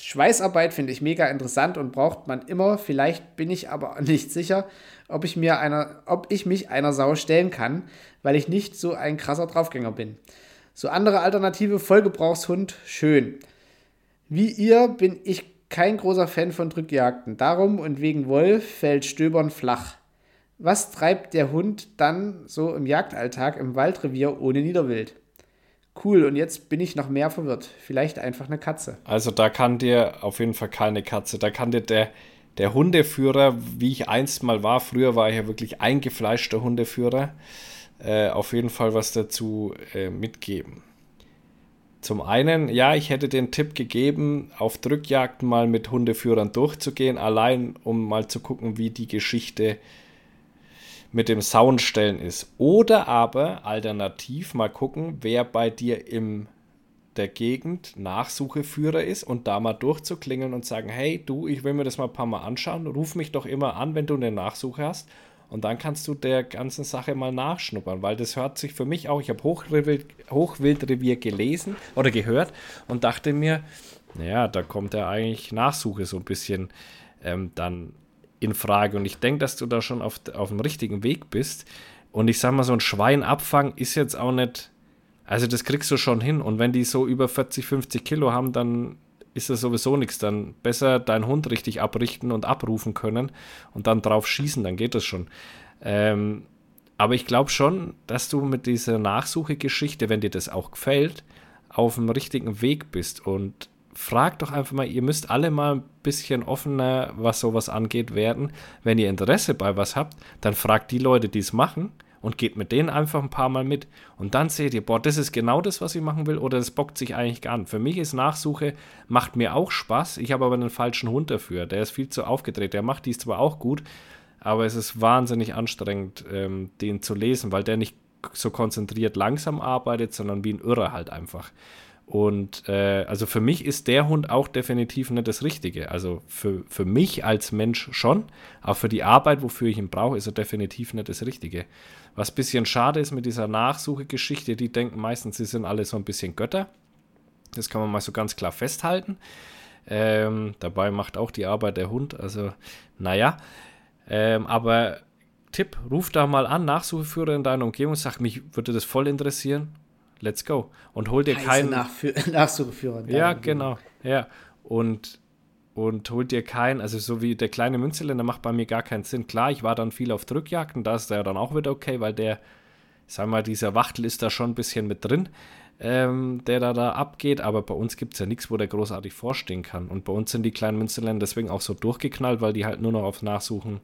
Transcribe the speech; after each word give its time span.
Schweißarbeit 0.00 0.72
finde 0.74 0.92
ich 0.92 1.02
mega 1.02 1.26
interessant 1.26 1.76
und 1.76 1.92
braucht 1.92 2.26
man 2.26 2.42
immer. 2.42 2.78
Vielleicht 2.78 3.36
bin 3.36 3.50
ich 3.50 3.68
aber 3.70 4.00
nicht 4.00 4.32
sicher, 4.32 4.66
ob 5.08 5.24
ich, 5.24 5.36
mir 5.36 5.58
einer, 5.58 6.02
ob 6.06 6.26
ich 6.30 6.46
mich 6.46 6.70
einer 6.70 6.92
Sau 6.92 7.14
stellen 7.14 7.50
kann, 7.50 7.84
weil 8.22 8.36
ich 8.36 8.48
nicht 8.48 8.76
so 8.76 8.94
ein 8.94 9.16
krasser 9.16 9.46
Draufgänger 9.46 9.92
bin. 9.92 10.16
So 10.74 10.88
andere 10.88 11.20
Alternative, 11.20 11.78
Vollgebrauchshund, 11.78 12.76
schön. 12.86 13.40
Wie 14.28 14.50
ihr 14.50 14.88
bin 14.88 15.18
ich 15.24 15.44
kein 15.70 15.96
großer 15.96 16.28
Fan 16.28 16.52
von 16.52 16.70
Drückjagden. 16.70 17.36
Darum 17.36 17.78
und 17.78 18.00
wegen 18.00 18.26
Wolf 18.26 18.64
fällt 18.64 19.04
Stöbern 19.04 19.50
flach. 19.50 19.96
Was 20.58 20.90
treibt 20.90 21.34
der 21.34 21.52
Hund 21.52 21.88
dann 22.00 22.42
so 22.46 22.74
im 22.74 22.86
Jagdalltag 22.86 23.58
im 23.58 23.74
Waldrevier 23.74 24.40
ohne 24.40 24.60
Niederwild? 24.60 25.14
Cool, 26.04 26.24
und 26.24 26.36
jetzt 26.36 26.68
bin 26.68 26.80
ich 26.80 26.96
noch 26.96 27.08
mehr 27.08 27.30
verwirrt. 27.30 27.68
Vielleicht 27.80 28.18
einfach 28.18 28.46
eine 28.46 28.58
Katze. 28.58 28.98
Also 29.04 29.30
da 29.30 29.50
kann 29.50 29.78
dir 29.78 30.22
auf 30.22 30.38
jeden 30.38 30.54
Fall 30.54 30.68
keine 30.68 31.02
Katze, 31.02 31.38
da 31.38 31.50
kann 31.50 31.70
dir 31.70 31.80
der, 31.80 32.10
der 32.58 32.74
Hundeführer, 32.74 33.56
wie 33.78 33.92
ich 33.92 34.08
einst 34.08 34.42
mal 34.42 34.62
war, 34.62 34.80
früher 34.80 35.14
war 35.14 35.30
ich 35.30 35.36
ja 35.36 35.46
wirklich 35.46 35.80
eingefleischter 35.80 36.60
Hundeführer, 36.60 37.32
äh, 38.00 38.28
auf 38.28 38.52
jeden 38.52 38.70
Fall 38.70 38.94
was 38.94 39.12
dazu 39.12 39.74
äh, 39.94 40.10
mitgeben. 40.10 40.82
Zum 42.00 42.20
einen, 42.20 42.68
ja, 42.68 42.94
ich 42.94 43.10
hätte 43.10 43.28
den 43.28 43.50
Tipp 43.50 43.74
gegeben, 43.74 44.50
auf 44.58 44.78
Drückjagden 44.78 45.48
mal 45.48 45.66
mit 45.66 45.90
Hundeführern 45.90 46.52
durchzugehen, 46.52 47.18
allein 47.18 47.74
um 47.82 48.04
mal 48.06 48.28
zu 48.28 48.40
gucken, 48.40 48.78
wie 48.78 48.90
die 48.90 49.08
Geschichte 49.08 49.78
mit 51.10 51.28
dem 51.28 51.40
Soundstellen 51.40 52.20
ist. 52.20 52.52
Oder 52.58 53.08
aber 53.08 53.64
alternativ 53.64 54.54
mal 54.54 54.68
gucken, 54.68 55.18
wer 55.22 55.42
bei 55.42 55.70
dir 55.70 56.06
im 56.10 56.46
der 57.18 57.28
Gegend 57.28 57.94
Nachsucheführer 57.96 59.04
ist 59.04 59.24
und 59.24 59.46
da 59.46 59.60
mal 59.60 59.74
durchzuklingeln 59.74 60.54
und 60.54 60.64
sagen, 60.64 60.88
hey 60.88 61.22
du, 61.24 61.46
ich 61.46 61.64
will 61.64 61.74
mir 61.74 61.84
das 61.84 61.98
mal 61.98 62.04
ein 62.04 62.12
paar 62.12 62.26
Mal 62.26 62.40
anschauen, 62.40 62.86
ruf 62.86 63.14
mich 63.14 63.32
doch 63.32 63.44
immer 63.44 63.76
an, 63.76 63.94
wenn 63.94 64.06
du 64.06 64.14
eine 64.14 64.30
Nachsuche 64.30 64.84
hast. 64.84 65.08
Und 65.50 65.64
dann 65.64 65.78
kannst 65.78 66.06
du 66.06 66.14
der 66.14 66.44
ganzen 66.44 66.84
Sache 66.84 67.14
mal 67.14 67.32
nachschnuppern, 67.32 68.02
weil 68.02 68.16
das 68.16 68.36
hört 68.36 68.58
sich 68.58 68.74
für 68.74 68.84
mich 68.84 69.08
auch, 69.08 69.20
ich 69.20 69.30
habe 69.30 69.42
Hochwild, 69.42 70.06
Hochwildrevier 70.30 71.16
gelesen 71.16 71.76
oder 71.94 72.10
gehört 72.10 72.52
und 72.86 73.02
dachte 73.02 73.32
mir, 73.32 73.64
naja, 74.14 74.46
da 74.48 74.62
kommt 74.62 74.94
ja 74.94 75.08
eigentlich 75.08 75.52
Nachsuche 75.52 76.04
so 76.04 76.18
ein 76.18 76.24
bisschen 76.24 76.68
ähm, 77.24 77.50
dann 77.54 77.94
in 78.40 78.54
Frage. 78.54 78.96
Und 78.96 79.06
ich 79.06 79.18
denke, 79.18 79.38
dass 79.38 79.56
du 79.56 79.66
da 79.66 79.80
schon 79.80 80.02
auf, 80.02 80.20
auf 80.34 80.50
dem 80.50 80.60
richtigen 80.60 81.02
Weg 81.02 81.30
bist. 81.30 81.64
Und 82.12 82.28
ich 82.28 82.38
sag 82.38 82.52
mal, 82.52 82.62
so 82.62 82.72
ein 82.72 82.80
Schwein 82.80 83.22
abfangen 83.22 83.72
ist 83.76 83.94
jetzt 83.94 84.16
auch 84.16 84.32
nicht 84.32 84.70
also 85.28 85.46
das 85.46 85.62
kriegst 85.64 85.90
du 85.90 85.98
schon 85.98 86.22
hin. 86.22 86.40
Und 86.40 86.58
wenn 86.58 86.72
die 86.72 86.84
so 86.84 87.06
über 87.06 87.28
40, 87.28 87.66
50 87.66 88.02
Kilo 88.02 88.32
haben, 88.32 88.52
dann 88.52 88.96
ist 89.34 89.50
das 89.50 89.60
sowieso 89.60 89.96
nichts. 89.98 90.18
Dann 90.18 90.54
besser 90.62 90.98
deinen 90.98 91.26
Hund 91.26 91.50
richtig 91.50 91.82
abrichten 91.82 92.32
und 92.32 92.46
abrufen 92.46 92.94
können 92.94 93.30
und 93.74 93.86
dann 93.86 94.00
drauf 94.00 94.26
schießen, 94.26 94.64
dann 94.64 94.76
geht 94.76 94.94
das 94.94 95.04
schon. 95.04 95.28
Ähm, 95.82 96.44
aber 96.96 97.14
ich 97.14 97.26
glaube 97.26 97.50
schon, 97.50 97.94
dass 98.06 98.30
du 98.30 98.40
mit 98.40 98.66
dieser 98.66 98.98
Nachsuchegeschichte, 98.98 100.08
wenn 100.08 100.22
dir 100.22 100.30
das 100.30 100.48
auch 100.48 100.70
gefällt, 100.70 101.24
auf 101.68 101.96
dem 101.96 102.08
richtigen 102.08 102.62
Weg 102.62 102.90
bist. 102.90 103.26
Und 103.26 103.68
frag 103.92 104.38
doch 104.38 104.50
einfach 104.50 104.72
mal, 104.72 104.88
ihr 104.88 105.02
müsst 105.02 105.28
alle 105.28 105.50
mal 105.50 105.74
ein 105.74 105.82
bisschen 106.02 106.42
offener, 106.42 107.12
was 107.18 107.40
sowas 107.40 107.68
angeht, 107.68 108.14
werden. 108.14 108.54
Wenn 108.82 108.96
ihr 108.96 109.10
Interesse 109.10 109.52
bei 109.52 109.76
was 109.76 109.94
habt, 109.94 110.16
dann 110.40 110.54
fragt 110.54 110.90
die 110.90 110.98
Leute, 110.98 111.28
die 111.28 111.40
es 111.40 111.52
machen 111.52 111.92
und 112.20 112.38
geht 112.38 112.56
mit 112.56 112.72
denen 112.72 112.90
einfach 112.90 113.22
ein 113.22 113.30
paar 113.30 113.48
Mal 113.48 113.64
mit. 113.64 113.86
Und 114.16 114.34
dann 114.34 114.48
seht 114.48 114.74
ihr, 114.74 114.84
boah, 114.84 115.00
das 115.00 115.16
ist 115.16 115.32
genau 115.32 115.60
das, 115.60 115.80
was 115.80 115.94
ich 115.94 116.02
machen 116.02 116.26
will, 116.26 116.38
oder 116.38 116.58
das 116.58 116.70
bockt 116.70 116.98
sich 116.98 117.14
eigentlich 117.14 117.40
gar 117.40 117.58
nicht. 117.58 117.70
Für 117.70 117.78
mich 117.78 117.98
ist 117.98 118.12
Nachsuche, 118.12 118.74
macht 119.06 119.36
mir 119.36 119.54
auch 119.54 119.70
Spaß. 119.70 120.18
Ich 120.18 120.32
habe 120.32 120.44
aber 120.44 120.54
einen 120.54 120.70
falschen 120.70 121.10
Hund 121.10 121.30
dafür. 121.30 121.66
Der 121.66 121.82
ist 121.82 121.90
viel 121.90 122.08
zu 122.08 122.24
aufgedreht. 122.24 122.74
Der 122.74 122.82
macht 122.82 123.06
dies 123.06 123.18
zwar 123.18 123.38
auch 123.38 123.58
gut, 123.58 123.82
aber 124.40 124.66
es 124.66 124.74
ist 124.74 125.00
wahnsinnig 125.00 125.54
anstrengend, 125.54 126.24
ähm, 126.32 126.70
den 126.80 127.02
zu 127.02 127.14
lesen, 127.14 127.52
weil 127.52 127.64
der 127.64 127.76
nicht 127.76 127.96
so 128.32 128.50
konzentriert 128.50 129.16
langsam 129.16 129.60
arbeitet, 129.60 130.12
sondern 130.12 130.44
wie 130.44 130.54
ein 130.54 130.60
Irrer 130.60 130.92
halt 130.92 131.10
einfach. 131.10 131.50
Und 132.08 132.66
äh, 132.68 133.04
also 133.04 133.26
für 133.26 133.42
mich 133.42 133.66
ist 133.66 133.86
der 133.86 134.08
Hund 134.08 134.30
auch 134.30 134.48
definitiv 134.48 135.10
nicht 135.10 135.28
das 135.28 135.42
Richtige. 135.42 135.90
Also 135.90 136.22
für, 136.26 136.64
für 136.66 136.86
mich 136.86 137.22
als 137.22 137.52
Mensch 137.52 137.90
schon, 137.92 138.24
aber 138.62 138.74
für 138.74 138.88
die 138.88 139.02
Arbeit, 139.02 139.42
wofür 139.42 139.68
ich 139.68 139.76
ihn 139.76 139.90
brauche, 139.90 140.16
ist 140.16 140.26
er 140.26 140.32
definitiv 140.32 140.94
nicht 140.94 141.10
das 141.10 141.26
Richtige. 141.26 141.66
Was 142.18 142.30
ein 142.32 142.34
bisschen 142.34 142.66
schade 142.66 142.98
ist 143.00 143.12
mit 143.12 143.26
dieser 143.26 143.46
Nachsuchegeschichte, 143.48 144.56
die 144.56 144.70
denken 144.72 145.00
meistens, 145.00 145.36
sie 145.36 145.44
sind 145.44 145.64
alle 145.64 145.84
so 145.84 145.96
ein 145.96 146.04
bisschen 146.04 146.34
Götter. 146.34 146.68
Das 147.54 147.68
kann 147.68 147.80
man 147.80 147.90
mal 147.90 148.00
so 148.00 148.12
ganz 148.12 148.34
klar 148.36 148.52
festhalten. 148.52 149.18
Ähm, 149.86 150.54
dabei 150.58 150.90
macht 150.90 151.16
auch 151.16 151.30
die 151.30 151.46
Arbeit 151.46 151.76
der 151.76 151.90
Hund. 151.90 152.18
Also, 152.18 152.52
naja. 152.98 153.36
Ähm, 154.08 154.46
aber 154.46 154.98
Tipp, 155.52 155.76
ruf 155.90 156.10
da 156.10 156.26
mal 156.26 156.46
an, 156.46 156.64
Nachsucheführer 156.64 157.34
in 157.34 157.42
deiner 157.44 157.64
Umgebung, 157.64 157.94
sag, 157.94 158.20
mich 158.20 158.42
würde 158.54 158.72
das 158.72 158.84
voll 158.84 159.06
interessieren. 159.08 159.74
Let's 160.20 160.44
go. 160.44 160.70
Und 160.92 161.10
hol 161.10 161.22
dir 161.24 161.36
Heiße 161.36 161.46
keinen. 161.46 161.72
Nachfü- 161.72 162.30
Nachsucheführer. 162.32 163.08
Ja, 163.08 163.32
genau. 163.34 163.78
Ja. 164.02 164.26
Und, 164.64 165.20
und 165.78 166.10
holt 166.10 166.32
dir 166.32 166.42
keinen, 166.42 166.80
also 166.80 166.98
so 166.98 167.22
wie 167.22 167.36
der 167.36 167.48
kleine 167.48 167.78
Münzeländer 167.78 168.24
macht 168.24 168.42
bei 168.42 168.52
mir 168.52 168.66
gar 168.66 168.82
keinen 168.82 169.04
Sinn. 169.04 169.28
Klar, 169.28 169.52
ich 169.52 169.62
war 169.62 169.76
dann 169.76 169.92
viel 169.92 170.10
auf 170.10 170.24
Drückjagden, 170.24 170.82
da 170.82 170.96
ist 170.96 171.08
der 171.08 171.22
dann 171.22 171.36
auch 171.36 171.54
wieder 171.54 171.70
okay, 171.70 172.00
weil 172.00 172.12
der, 172.12 172.40
sag 173.06 173.28
mal, 173.28 173.44
dieser 173.44 173.76
Wachtel 173.76 174.04
ist 174.04 174.20
da 174.20 174.28
schon 174.28 174.50
ein 174.50 174.54
bisschen 174.56 174.88
mit 174.88 175.04
drin, 175.04 175.28
ähm, 175.78 176.42
der 176.48 176.58
da, 176.58 176.72
da 176.72 176.92
abgeht, 176.92 177.40
aber 177.40 177.62
bei 177.62 177.74
uns 177.74 177.96
gibt 177.96 178.14
es 178.14 178.18
ja 178.18 178.26
nichts, 178.26 178.50
wo 178.50 178.56
der 178.56 178.66
großartig 178.66 179.12
vorstehen 179.12 179.62
kann. 179.62 179.86
Und 179.86 180.04
bei 180.04 180.12
uns 180.12 180.32
sind 180.32 180.42
die 180.42 180.50
kleinen 180.50 180.78
Münzeländer 180.78 181.20
deswegen 181.20 181.48
auch 181.48 181.60
so 181.60 181.74
durchgeknallt, 181.74 182.40
weil 182.40 182.52
die 182.52 182.66
halt 182.66 182.80
nur 182.80 182.90
noch 182.90 183.04
auf 183.04 183.22
Nachsuchen, 183.22 183.78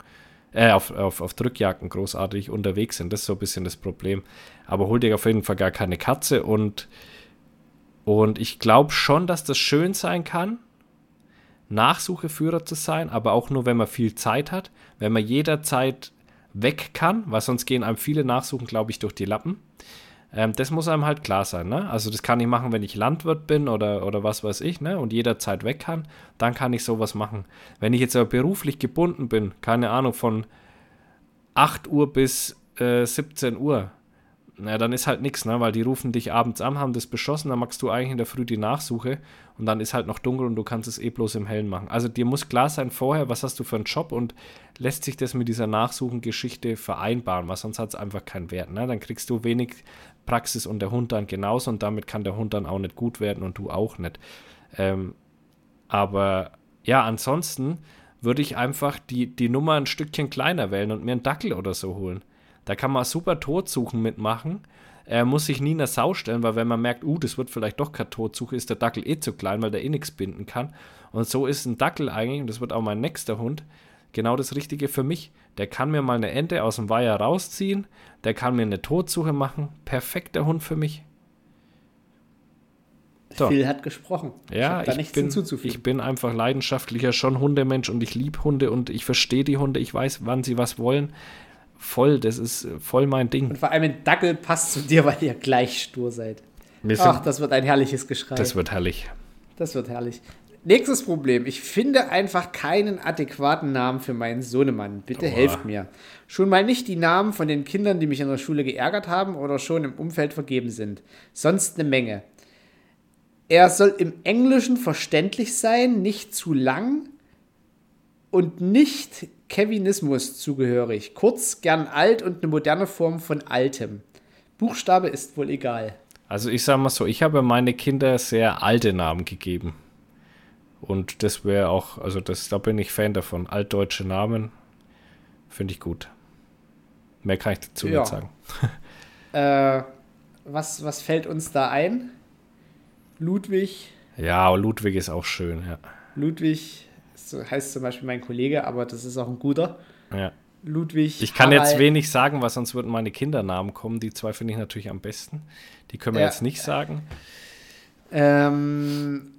äh, 0.53 0.73
auf, 0.73 0.91
auf, 0.91 1.21
auf 1.21 1.35
Drückjagden 1.35 1.91
großartig 1.91 2.51
unterwegs 2.51 2.97
sind. 2.97 3.13
Das 3.13 3.21
ist 3.21 3.27
so 3.27 3.35
ein 3.35 3.39
bisschen 3.39 3.63
das 3.63 3.77
Problem. 3.77 4.25
Aber 4.67 4.89
hol 4.89 4.99
dir 4.99 5.15
auf 5.15 5.27
jeden 5.27 5.45
Fall 5.45 5.55
gar 5.57 5.71
keine 5.71 5.97
Katze 5.97 6.43
und 6.43 6.89
und 8.05 8.39
ich 8.39 8.59
glaube 8.59 8.93
schon, 8.93 9.27
dass 9.27 9.45
das 9.45 9.57
schön 9.57 9.95
sein 9.95 10.25
kann, 10.25 10.59
Nachsucheführer 11.69 12.65
zu 12.65 12.75
sein, 12.75 13.11
aber 13.11 13.33
auch 13.33 13.51
nur, 13.51 13.67
wenn 13.67 13.77
man 13.77 13.87
viel 13.87 14.15
Zeit 14.15 14.53
hat, 14.53 14.71
wenn 14.99 15.13
man 15.13 15.25
jederzeit 15.25 16.13
weg 16.53 16.91
kann, 16.95 17.25
weil 17.27 17.41
sonst 17.41 17.67
gehen 17.67 17.83
einem 17.83 17.97
viele 17.97 18.25
Nachsuchen, 18.25 18.67
glaube 18.67 18.91
ich, 18.91 18.99
durch 18.99 19.15
die 19.15 19.25
Lappen. 19.25 19.59
Ähm, 20.33 20.53
das 20.53 20.71
muss 20.71 20.89
einem 20.89 21.05
halt 21.05 21.23
klar 21.25 21.45
sein, 21.45 21.69
ne? 21.69 21.89
Also 21.91 22.11
das 22.11 22.23
kann 22.23 22.41
ich 22.41 22.47
machen, 22.47 22.73
wenn 22.73 22.83
ich 22.83 22.95
Landwirt 22.95 23.47
bin 23.47 23.69
oder, 23.69 24.07
oder 24.07 24.23
was 24.23 24.45
weiß 24.45 24.61
ich, 24.63 24.81
ne? 24.81 24.99
Und 24.99 25.13
jederzeit 25.13 25.65
weg 25.65 25.81
kann, 25.81 26.09
dann 26.39 26.55
kann 26.55 26.73
ich 26.73 26.85
sowas 26.85 27.15
machen. 27.15 27.45
Wenn 27.81 27.93
ich 27.93 28.01
jetzt 28.01 28.17
aber 28.17 28.29
beruflich 28.29 28.79
gebunden 28.79 29.29
bin, 29.29 29.53
keine 29.61 29.91
Ahnung, 29.91 30.13
von 30.13 30.47
8 31.55 31.89
Uhr 31.89 32.13
bis 32.13 32.57
äh, 32.79 33.05
17 33.05 33.57
Uhr, 33.57 33.91
na, 34.57 34.79
dann 34.79 34.93
ist 34.93 35.07
halt 35.07 35.21
nichts, 35.21 35.45
ne? 35.45 35.59
Weil 35.59 35.73
die 35.73 35.83
rufen 35.83 36.13
dich 36.13 36.33
abends 36.33 36.61
an, 36.61 36.79
haben 36.79 36.93
das 36.93 37.09
beschossen, 37.09 37.49
dann 37.49 37.59
machst 37.59 37.83
du 37.83 37.91
eigentlich 37.91 38.13
in 38.13 38.19
der 38.19 38.27
Früh 38.27 38.45
die 38.45 38.57
Nachsuche 38.57 39.19
und 39.59 39.67
dann 39.67 39.81
ist 39.81 39.95
halt 39.95 40.07
noch 40.07 40.21
dunkel 40.21 40.47
und 40.47 40.55
du 40.55 40.63
kannst 40.63 40.87
es 40.87 40.99
eh 40.99 41.11
bloß 41.11 41.35
im 41.35 41.47
Hellen 41.47 41.69
machen. 41.69 41.89
Also 41.89 42.07
dir 42.07 42.25
muss 42.25 42.49
klar 42.49 42.69
sein 42.69 42.91
vorher, 42.91 43.29
was 43.29 43.43
hast 43.43 43.59
du 43.59 43.65
für 43.65 43.77
einen 43.77 43.85
Job 43.85 44.13
und 44.13 44.35
lässt 44.79 45.05
sich 45.05 45.17
das 45.17 45.35
mit 45.35 45.49
dieser 45.49 45.67
Nachsuchengeschichte 45.67 46.77
vereinbaren, 46.77 47.49
weil 47.49 47.57
sonst 47.57 47.81
hat 47.81 47.89
es 47.89 47.95
einfach 47.97 48.25
keinen 48.25 48.53
Wert, 48.53 48.71
ne? 48.71 48.87
Dann 48.87 49.01
kriegst 49.01 49.29
du 49.29 49.43
wenig 49.43 49.75
Praxis 50.25 50.67
und 50.67 50.79
der 50.79 50.93
Hund 50.93 51.11
dann 51.11 51.27
genauso 51.27 51.71
und 51.71 51.83
damit 51.83 52.07
kann 52.07 52.23
der 52.23 52.37
Hund 52.37 52.55
dann 52.55 52.67
auch 52.67 52.79
nicht 52.79 52.95
gut 52.95 53.21
werden 53.21 53.43
und 53.43 53.59
du 53.59 53.71
auch 53.71 53.99
nicht. 53.99 54.21
Ähm, 54.79 55.15
aber 55.89 56.53
ja, 56.85 57.03
ansonsten 57.03 57.79
würde 58.21 58.43
ich 58.43 58.57
einfach 58.57 58.99
die, 58.99 59.35
die 59.35 59.49
Nummer 59.49 59.75
ein 59.75 59.87
Stückchen 59.87 60.31
kleiner 60.31 60.71
wählen 60.71 60.93
und 60.93 61.05
mir 61.05 61.13
einen 61.13 61.23
Dackel 61.23 61.53
oder 61.53 61.75
so 61.75 61.97
holen. 61.97 62.23
Da 62.65 62.75
kann 62.75 62.91
man 62.91 63.05
super 63.05 63.41
Todsuchen 63.41 64.01
mitmachen. 64.01 64.61
Er 65.07 65.25
muss 65.25 65.47
sich 65.47 65.61
nie 65.61 65.73
in 65.73 65.79
der 65.79 65.87
Sau 65.87 66.15
stellen, 66.15 66.43
weil 66.43 66.57
wenn 66.57 66.67
man 66.67 66.81
merkt, 66.81 67.05
uh, 67.05 67.19
das 67.19 67.37
wird 67.37 67.51
vielleicht 67.51 67.79
doch 67.79 67.93
keine 67.93 68.09
Todsuche, 68.09 68.57
ist 68.57 68.71
der 68.71 68.77
Dackel 68.77 69.07
eh 69.07 69.21
zu 69.21 69.35
klein, 69.35 69.61
weil 69.61 69.71
der 69.71 69.85
eh 69.85 69.89
nichts 69.91 70.11
binden 70.11 70.47
kann. 70.47 70.75
Und 71.13 71.29
so 71.29 71.47
ist 71.47 71.67
ein 71.67 71.77
Dackel 71.77 72.09
eigentlich, 72.09 72.41
und 72.41 72.47
das 72.49 72.61
wird 72.61 72.73
auch 72.73 72.81
mein 72.81 73.01
nächster 73.01 73.39
Hund, 73.39 73.65
genau 74.13 74.37
das 74.37 74.57
Richtige 74.57 74.89
für 74.89 75.03
mich. 75.03 75.31
Der 75.59 75.67
kann 75.67 75.91
mir 75.91 76.03
mal 76.03 76.17
eine 76.17 76.31
Ente 76.31 76.63
aus 76.65 76.77
dem 76.77 76.89
Weiher 76.89 77.17
rausziehen, 77.17 77.87
der 78.25 78.33
kann 78.33 78.57
mir 78.57 78.63
eine 78.63 78.81
Todsuche 78.81 79.33
machen. 79.33 79.69
Perfekter 79.85 80.47
Hund 80.47 80.63
für 80.63 80.77
mich. 80.77 81.05
So. 83.37 83.49
Phil 83.49 83.67
hat 83.67 83.83
gesprochen. 83.83 84.33
Ja, 84.53 84.83
ich, 84.83 84.97
nichts 84.97 85.13
bin, 85.13 85.29
ich 85.65 85.83
bin 85.83 86.01
einfach 86.01 86.33
leidenschaftlicher 86.33 87.13
schon 87.13 87.41
Hundemensch 87.41 87.91
und 87.91 88.03
ich 88.03 88.15
liebe 88.15 88.43
Hunde 88.45 88.71
und 88.71 88.91
ich 88.91 89.05
verstehe 89.05 89.45
die 89.45 89.57
Hunde, 89.57 89.81
ich 89.81 89.93
weiß, 89.93 90.25
wann 90.25 90.45
sie 90.45 90.57
was 90.57 90.79
wollen. 90.79 91.13
Voll, 91.77 92.19
das 92.19 92.39
ist 92.39 92.65
äh, 92.65 92.79
voll 92.79 93.07
mein 93.07 93.31
Ding. 93.31 93.51
Und 93.51 93.59
vor 93.59 93.71
allem 93.71 93.83
ein 93.83 94.05
Dackel 94.05 94.35
passt 94.35 94.73
zu 94.73 94.81
dir, 94.81 95.05
weil 95.05 95.17
ihr 95.21 95.35
gleich 95.35 95.83
stur 95.83 96.11
seid. 96.11 96.43
Wir 96.83 96.99
Ach, 97.01 97.21
das 97.21 97.41
wird 97.41 97.53
ein 97.53 97.65
herrliches 97.65 98.07
Geschrei. 98.07 98.35
das 98.35 98.55
wird 98.55 98.71
herrlich. 98.71 99.09
Das 99.57 99.75
wird 99.75 99.89
herrlich. 99.89 100.21
Nächstes 100.67 101.03
Problem. 101.03 101.45
Ich 101.45 101.61
finde 101.61 102.09
einfach 102.09 102.53
keinen 102.53 102.99
adäquaten 102.99 103.73
Namen 103.73 104.01
für 104.01 104.15
meinen 104.15 104.41
Sohnemann. 104.41 105.03
Bitte 105.03 105.27
Boah. 105.27 105.29
helft 105.29 105.65
mir. 105.67 105.89
Schon 106.27 106.49
mal 106.49 106.65
nicht 106.65 106.89
die 106.89 106.97
Namen 106.97 107.35
von 107.35 107.49
den 107.49 107.65
Kindern, 107.65 108.01
die 108.01 108.07
mich 108.07 108.21
in 108.21 108.29
der 108.29 108.39
Schule 108.39 108.65
geärgert 108.65 109.07
haben 109.07 109.37
oder 109.37 109.59
schon 109.59 109.85
im 109.85 109.93
Umfeld 109.95 110.33
vergeben 110.33 110.71
sind. 110.71 111.03
Sonst 111.35 111.79
eine 111.79 111.89
Menge. 111.89 112.23
Er 113.49 113.69
soll 113.69 113.95
im 113.99 114.15
Englischen 114.25 114.79
verständlich 114.79 115.55
sein, 115.55 116.01
nicht 116.01 116.35
zu 116.35 116.55
lang 116.55 117.11
und 118.31 118.63
nicht 118.63 119.29
Kevinismus 119.49 120.39
zugehörig. 120.39 121.15
Kurz, 121.15 121.61
gern 121.61 121.87
alt 121.87 122.23
und 122.23 122.43
eine 122.43 122.51
moderne 122.51 122.87
Form 122.87 123.21
von 123.21 123.43
Altem. 123.43 124.03
Buchstabe 124.59 125.09
ist 125.09 125.37
wohl 125.37 125.51
egal. 125.51 125.95
Also 126.29 126.51
ich 126.51 126.65
sage 126.65 126.79
mal 126.79 126.89
so, 126.91 127.07
ich 127.07 127.23
habe 127.23 127.43
meine 127.43 127.75
Kinder 127.75 128.19
sehr 128.19 128.63
alte 128.63 128.93
Namen 128.93 129.25
gegeben. 129.25 129.75
Und 130.81 131.23
das 131.23 131.45
wäre 131.45 131.69
auch, 131.69 131.99
also 131.99 132.21
das, 132.21 132.49
da 132.49 132.59
bin 132.59 132.79
ich 132.79 132.93
Fan 132.93 133.15
davon. 133.15 133.47
Altdeutsche 133.47 134.05
Namen 134.07 134.51
finde 135.49 135.73
ich 135.73 135.81
gut. 135.81 136.09
Mehr 137.23 137.37
kann 137.39 137.55
ich 137.55 137.61
dazu 137.61 137.89
Ja. 137.89 138.01
nicht 138.01 138.11
sagen. 138.11 138.31
Äh, 139.33 139.83
was, 140.45 140.85
was 140.85 141.03
fällt 141.03 141.27
uns 141.27 141.51
da 141.51 141.69
ein? 141.69 142.11
Ludwig. 143.19 143.91
Ja, 144.17 144.55
Ludwig 144.55 144.95
ist 144.95 145.09
auch 145.09 145.25
schön, 145.25 145.65
ja. 145.69 145.79
Ludwig 146.15 146.89
heißt 147.43 147.73
zum 147.73 147.83
Beispiel 147.83 148.07
mein 148.07 148.21
Kollege, 148.21 148.65
aber 148.67 148.85
das 148.87 149.05
ist 149.05 149.17
auch 149.17 149.29
ein 149.29 149.39
guter. 149.39 149.79
ja. 150.15 150.33
Ludwig. 150.67 151.21
Ich 151.23 151.35
kann 151.35 151.53
jetzt 151.53 151.65
Harald. 151.65 151.79
wenig 151.79 152.11
sagen, 152.11 152.41
weil 152.41 152.49
sonst 152.49 152.75
würden 152.75 152.91
meine 152.91 153.11
Kindernamen 153.11 153.75
kommen. 153.75 154.01
Die 154.01 154.15
zwei 154.15 154.33
finde 154.33 154.55
ich 154.55 154.59
natürlich 154.59 154.89
am 154.89 154.99
besten. 155.01 155.43
Die 155.91 155.99
können 155.99 156.17
wir 156.17 156.23
Ja. 156.23 156.29
jetzt 156.29 156.41
nicht 156.41 156.63
sagen. 156.63 157.03
Ähm, 158.11 159.33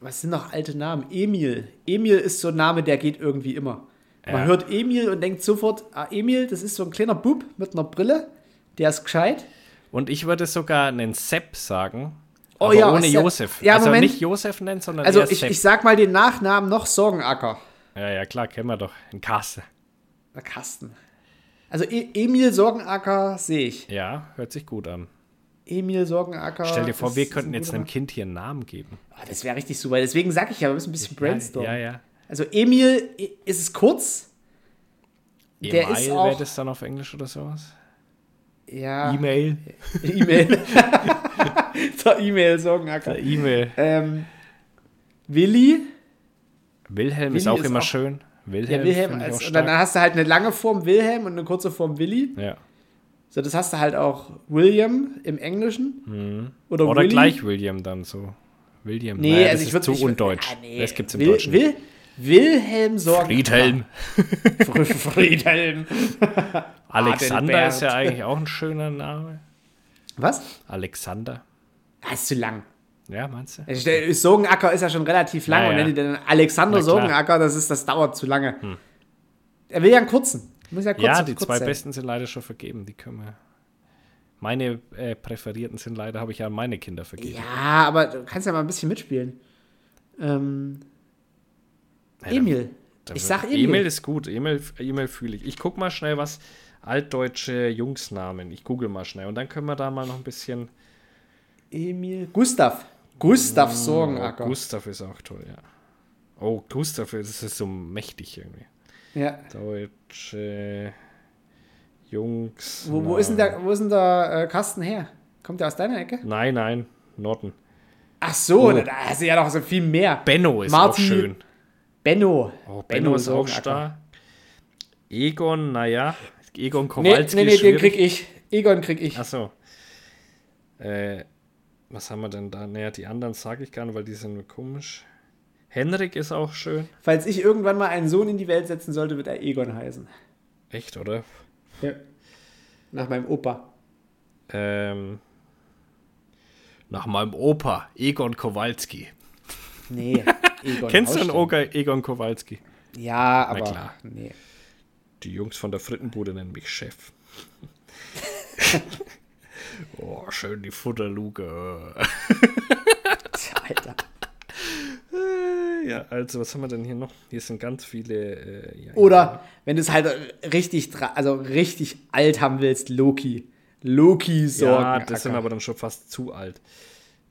was 0.00 0.20
sind 0.20 0.30
noch 0.30 0.52
alte 0.52 0.76
Namen? 0.76 1.06
Emil. 1.10 1.68
Emil 1.86 2.16
ist 2.18 2.40
so 2.40 2.48
ein 2.48 2.56
Name, 2.56 2.82
der 2.82 2.96
geht 2.96 3.20
irgendwie 3.20 3.54
immer. 3.54 3.86
Man 4.26 4.36
Ja. 4.36 4.44
hört 4.46 4.70
Emil 4.70 5.10
und 5.10 5.20
denkt 5.20 5.42
sofort, 5.42 5.84
ah, 5.92 6.06
Emil, 6.10 6.46
das 6.46 6.62
ist 6.62 6.76
so 6.76 6.84
ein 6.84 6.90
kleiner 6.90 7.14
Bub 7.14 7.44
mit 7.58 7.74
einer 7.74 7.84
Brille. 7.84 8.28
Der 8.78 8.88
ist 8.88 9.04
gescheit. 9.04 9.44
Und 9.92 10.08
ich 10.08 10.26
würde 10.26 10.46
sogar 10.46 10.86
einen 10.88 11.12
Sepp 11.14 11.56
sagen. 11.56 12.12
Oh 12.58 12.66
aber 12.66 12.74
ja, 12.74 12.92
ohne. 12.92 13.06
Josef. 13.06 13.60
Ja, 13.62 13.74
also 13.74 13.86
Moment. 13.86 14.02
nicht 14.02 14.20
Josef 14.20 14.60
nennen, 14.60 14.80
sondern 14.80 15.06
Also 15.06 15.22
ich, 15.22 15.42
ich 15.42 15.60
sag 15.60 15.84
mal 15.84 15.96
den 15.96 16.12
Nachnamen 16.12 16.70
noch 16.70 16.86
Sorgenacker. 16.86 17.58
ja, 17.96 18.10
ja, 18.10 18.24
klar, 18.26 18.46
kennen 18.46 18.68
wir 18.68 18.76
doch. 18.76 18.92
Ein 19.12 19.20
Kasse. 19.20 19.62
Na, 20.34 20.40
Carsten. 20.40 20.94
Also 21.70 21.84
e 21.84 22.08
Emil 22.14 22.52
Sorgenacker 22.52 23.36
sehe 23.38 23.66
ich. 23.66 23.88
Ja, 23.88 24.28
hört 24.36 24.52
sich 24.52 24.66
gut 24.66 24.86
an. 24.86 25.08
Emil 25.66 26.06
Sorgenacker. 26.06 26.64
Stell 26.66 26.84
dir 26.84 26.94
vor, 26.94 27.16
wir 27.16 27.28
könnten 27.28 27.50
ein 27.50 27.54
jetzt 27.54 27.72
einem 27.74 27.84
Kind 27.84 28.10
hier 28.10 28.22
einen 28.24 28.34
Namen 28.34 28.66
geben. 28.66 28.98
Ah, 29.10 29.22
das 29.28 29.42
wäre 29.44 29.56
richtig 29.56 29.78
super. 29.78 29.96
Deswegen 29.96 30.30
sage 30.30 30.52
ich 30.52 30.60
ja, 30.60 30.68
wir 30.68 30.74
müssen 30.74 30.90
ein 30.90 30.92
bisschen 30.92 31.16
brainstormen. 31.16 31.70
Ja, 31.70 31.76
ja. 31.76 32.00
Also 32.28 32.44
Emil 32.52 33.10
ist 33.44 33.60
es 33.60 33.72
kurz. 33.72 34.30
Der 35.60 35.88
ist 35.90 36.06
E-Mail 36.06 36.12
auch- 36.18 36.26
wäre 36.26 36.38
das 36.38 36.54
dann 36.54 36.68
auf 36.68 36.82
Englisch 36.82 37.14
oder 37.14 37.26
sowas? 37.26 37.72
Ja. 38.68 39.12
E-Mail. 39.12 39.56
E-Mail. 40.02 40.62
Der 42.04 42.18
E-Mail 42.20 42.58
Sorgenacker. 42.58 43.18
E-Mail. 43.18 43.70
Ähm, 43.76 44.24
Willi. 45.28 45.80
Wilhelm 46.88 47.34
ist 47.34 47.44
Willi 47.46 47.54
auch 47.54 47.60
ist 47.60 47.66
immer 47.66 47.78
auch- 47.80 47.82
schön. 47.82 48.20
Wilhelm, 48.46 48.80
Ja, 48.82 48.86
Wilhelm. 48.86 49.16
ich 49.18 49.22
Als, 49.24 49.46
und 49.46 49.52
dann 49.54 49.70
hast 49.70 49.96
du 49.96 50.00
halt 50.00 50.12
eine 50.12 50.22
lange 50.24 50.52
Form 50.52 50.84
Wilhelm 50.84 51.24
und 51.24 51.32
eine 51.32 51.44
kurze 51.44 51.70
Form 51.70 51.98
Willi. 51.98 52.28
Ja. 52.36 52.56
So, 53.30 53.40
das 53.40 53.54
hast 53.54 53.72
du 53.72 53.78
halt 53.78 53.94
auch 53.94 54.30
William 54.48 55.12
im 55.24 55.38
Englischen. 55.38 56.52
Oder, 56.68 56.86
Oder 56.86 57.00
Willi. 57.00 57.08
gleich 57.08 57.42
William 57.42 57.82
dann 57.82 58.04
so. 58.04 58.34
William. 58.84 59.16
Nee, 59.18 59.32
Naja, 59.32 59.46
also 59.48 59.64
das 59.64 59.68
ich 59.68 59.74
ist 59.90 59.98
zu 59.98 60.04
undeutsch. 60.04 60.46
Ah, 60.52 60.56
nee. 60.60 60.78
Das 60.78 60.94
gibt's 60.94 61.14
im 61.14 61.20
Will, 61.20 61.26
Deutschen. 61.28 61.52
Will, 61.54 61.74
Wilhelm 62.18 62.98
Sorgen. 62.98 63.26
Friedhelm. 63.26 63.84
Friedhelm. 64.84 65.86
Alexander 66.88 67.68
ist 67.68 67.80
ja 67.80 67.94
eigentlich 67.94 68.22
auch 68.22 68.36
ein 68.36 68.46
schöner 68.46 68.90
Name. 68.90 69.40
Was? 70.16 70.42
Alexander. 70.68 71.44
Ah, 72.02 72.12
ist 72.14 72.26
zu 72.28 72.34
lang. 72.34 72.62
Ja, 73.08 73.28
meinst 73.28 73.58
du? 73.58 73.62
Also 73.66 73.84
der 73.84 74.14
Sorgenacker 74.14 74.72
ist 74.72 74.80
ja 74.80 74.88
schon 74.88 75.02
relativ 75.02 75.46
lang 75.46 75.62
Ja, 75.64 75.68
und 75.68 75.72
ja. 75.74 75.78
wenn 75.80 75.86
die 75.86 75.94
dann 75.94 76.16
Alexander. 76.26 76.82
Sorgenacker, 76.82 77.38
das 77.38 77.54
ist, 77.54 77.70
das 77.70 77.84
dauert 77.84 78.16
zu 78.16 78.26
lange. 78.26 78.56
Er 79.68 79.82
will 79.82 79.90
ja 79.90 79.98
einen 79.98 80.06
kurzen. 80.06 80.52
Muss 80.70 80.84
ja 80.86 80.94
kurz 80.94 81.04
Ja, 81.04 81.14
kurz 81.16 81.26
die 81.26 81.34
zwei 81.36 81.58
sein. 81.58 81.66
besten 81.66 81.92
sind 81.92 82.04
leider 82.04 82.26
schon 82.26 82.42
vergeben. 82.42 82.86
Die 82.86 82.94
können 82.94 83.18
wir. 83.22 83.34
Meine 84.40 84.80
äh, 84.96 85.14
präferierten 85.14 85.78
sind 85.78 85.96
leider, 85.96 86.20
habe 86.20 86.32
ich 86.32 86.38
ja 86.38 86.46
an 86.46 86.52
meine 86.52 86.78
Kinder 86.78 87.04
vergeben. 87.04 87.36
Ja, 87.36 87.86
aber 87.86 88.06
du 88.06 88.24
kannst 88.24 88.46
ja 88.46 88.52
mal 88.52 88.60
ein 88.60 88.66
bisschen 88.66 88.88
mitspielen. 88.88 89.40
Ähm, 90.20 90.80
Ja, 92.22 92.28
dann- 92.28 92.36
Emil. 92.36 92.70
dann 93.04 93.16
Ich 93.16 93.22
wird- 93.22 93.28
sag 93.28 93.44
Emil. 93.44 93.64
Emil 93.64 93.86
ist 93.86 94.02
gut. 94.02 94.28
Emil, 94.28 94.62
Emil 94.78 95.08
fühle 95.08 95.36
ich. 95.36 95.44
Ich 95.46 95.58
guck 95.58 95.76
mal 95.78 95.90
schnell, 95.90 96.16
was 96.16 96.40
altdeutsche 96.84 97.68
Jungsnamen. 97.68 98.50
Ich 98.52 98.64
google 98.64 98.88
mal 98.88 99.04
schnell 99.04 99.26
und 99.26 99.34
dann 99.34 99.48
können 99.48 99.66
wir 99.66 99.76
da 99.76 99.90
mal 99.90 100.06
noch 100.06 100.16
ein 100.16 100.22
bisschen. 100.22 100.68
Emil. 101.70 102.28
Gustav. 102.32 102.84
Gustav 103.18 103.70
Oh, 103.70 103.74
Sorgenacker. 103.74 104.44
Gustav 104.46 104.86
ist 104.86 105.02
auch 105.02 105.20
toll, 105.22 105.44
ja. 105.46 105.56
Oh, 106.40 106.62
Gustav, 106.68 107.10
das 107.10 107.42
ist 107.42 107.56
so 107.56 107.66
mächtig 107.66 108.38
irgendwie. 108.38 108.66
Ja. 109.14 109.38
Deutsche 109.52 110.92
Jungs. 112.10 112.86
Wo, 112.90 113.04
wo, 113.04 113.16
ist 113.16 113.28
denn 113.28 113.36
der, 113.36 113.62
wo 113.62 113.70
ist 113.70 113.78
denn 113.78 113.88
der 113.88 114.44
äh, 114.44 114.46
Carsten 114.48 114.82
her? 114.82 115.08
Kommt 115.42 115.60
der 115.60 115.68
aus 115.68 115.76
deiner 115.76 115.98
Ecke? 116.00 116.20
Nein, 116.24 116.54
nein, 116.54 116.86
Norden. 117.16 117.52
Ach 118.20 118.34
so, 118.34 118.68
Oh. 118.68 118.72
da 118.72 118.82
du 119.18 119.26
ja 119.26 119.36
noch 119.36 119.50
so 119.50 119.60
viel 119.60 119.82
mehr. 119.82 120.22
Benno 120.24 120.62
ist 120.62 120.72
Martin 120.72 121.04
auch 121.04 121.08
schön. 121.08 121.36
Benno. 122.02 122.52
Oh, 122.68 122.82
Benno, 122.82 123.14
ist 123.14 123.28
auch 123.28 123.46
stark. 123.46 123.94
Egon, 125.10 125.72
naja. 125.72 126.16
Egon 126.56 126.84
Nee, 126.84 126.88
Kowalski 126.88 127.36
nee, 127.36 127.44
nee, 127.44 127.54
ist 127.54 127.62
den 127.62 127.76
krieg 127.76 127.98
ich. 127.98 128.26
Egon 128.50 128.80
krieg 128.80 129.00
ich. 129.00 129.18
Achso. 129.18 129.50
Äh, 130.78 131.24
was 131.90 132.10
haben 132.10 132.20
wir 132.20 132.28
denn 132.28 132.50
da? 132.50 132.66
Naja, 132.66 132.90
die 132.90 133.06
anderen 133.06 133.34
sage 133.34 133.64
ich 133.64 133.72
gar 133.72 133.84
nicht, 133.86 133.94
weil 133.94 134.04
die 134.04 134.14
sind 134.14 134.48
komisch. 134.48 135.04
Henrik 135.68 136.14
ist 136.14 136.30
auch 136.30 136.52
schön. 136.52 136.88
Falls 137.00 137.26
ich 137.26 137.40
irgendwann 137.40 137.78
mal 137.78 137.88
einen 137.88 138.08
Sohn 138.08 138.28
in 138.28 138.38
die 138.38 138.46
Welt 138.46 138.68
setzen 138.68 138.92
sollte, 138.92 139.16
wird 139.16 139.26
er 139.26 139.42
Egon 139.42 139.74
heißen. 139.74 140.06
Echt, 140.70 140.96
oder? 140.96 141.24
Ja. 141.82 141.92
Nach 142.92 143.08
meinem 143.08 143.26
Opa. 143.26 143.72
Ähm, 144.50 145.18
nach 146.90 147.06
meinem 147.06 147.34
Opa, 147.34 147.88
Egon 147.96 148.36
Kowalski. 148.36 149.08
Nee, 149.88 150.24
Egon. 150.62 150.88
Kennst 150.88 151.16
du 151.16 151.20
einen. 151.20 151.30
Oga 151.30 151.60
Egon 151.60 152.02
Kowalski? 152.02 152.60
Ja, 152.96 153.46
aber. 153.46 153.64
klar. 153.64 153.94
Nee. 154.04 154.32
Die 155.24 155.32
Jungs 155.32 155.56
von 155.56 155.70
der 155.70 155.80
Frittenbude 155.80 156.34
nennen 156.34 156.52
mich 156.52 156.68
Chef. 156.68 157.12
oh, 159.96 160.30
schön 160.30 160.62
die 160.62 160.70
Futterluke. 160.70 161.94
Alter. 163.62 163.96
Ja, 165.86 166.04
also, 166.10 166.40
was 166.40 166.54
haben 166.54 166.60
wir 166.60 166.68
denn 166.68 166.84
hier 166.84 166.94
noch? 166.94 167.12
Hier 167.30 167.40
sind 167.40 167.58
ganz 167.58 167.84
viele. 167.84 168.14
Äh, 168.14 168.86
ja, 168.86 168.94
Oder 168.94 169.44
wenn 169.64 169.76
du 169.76 169.80
es 169.82 169.90
halt 169.90 170.06
richtig, 170.52 170.90
also 171.14 171.34
richtig 171.34 171.96
alt 172.12 172.40
haben 172.40 172.60
willst, 172.60 172.90
Loki. 172.90 173.48
Loki 173.82 174.42
Ja, 174.42 174.48
sorgen. 174.48 175.04
das 175.08 175.22
sind 175.22 175.34
aber 175.34 175.48
dann 175.48 175.60
schon 175.60 175.76
fast 175.76 176.10
zu 176.10 176.32
alt. 176.32 176.60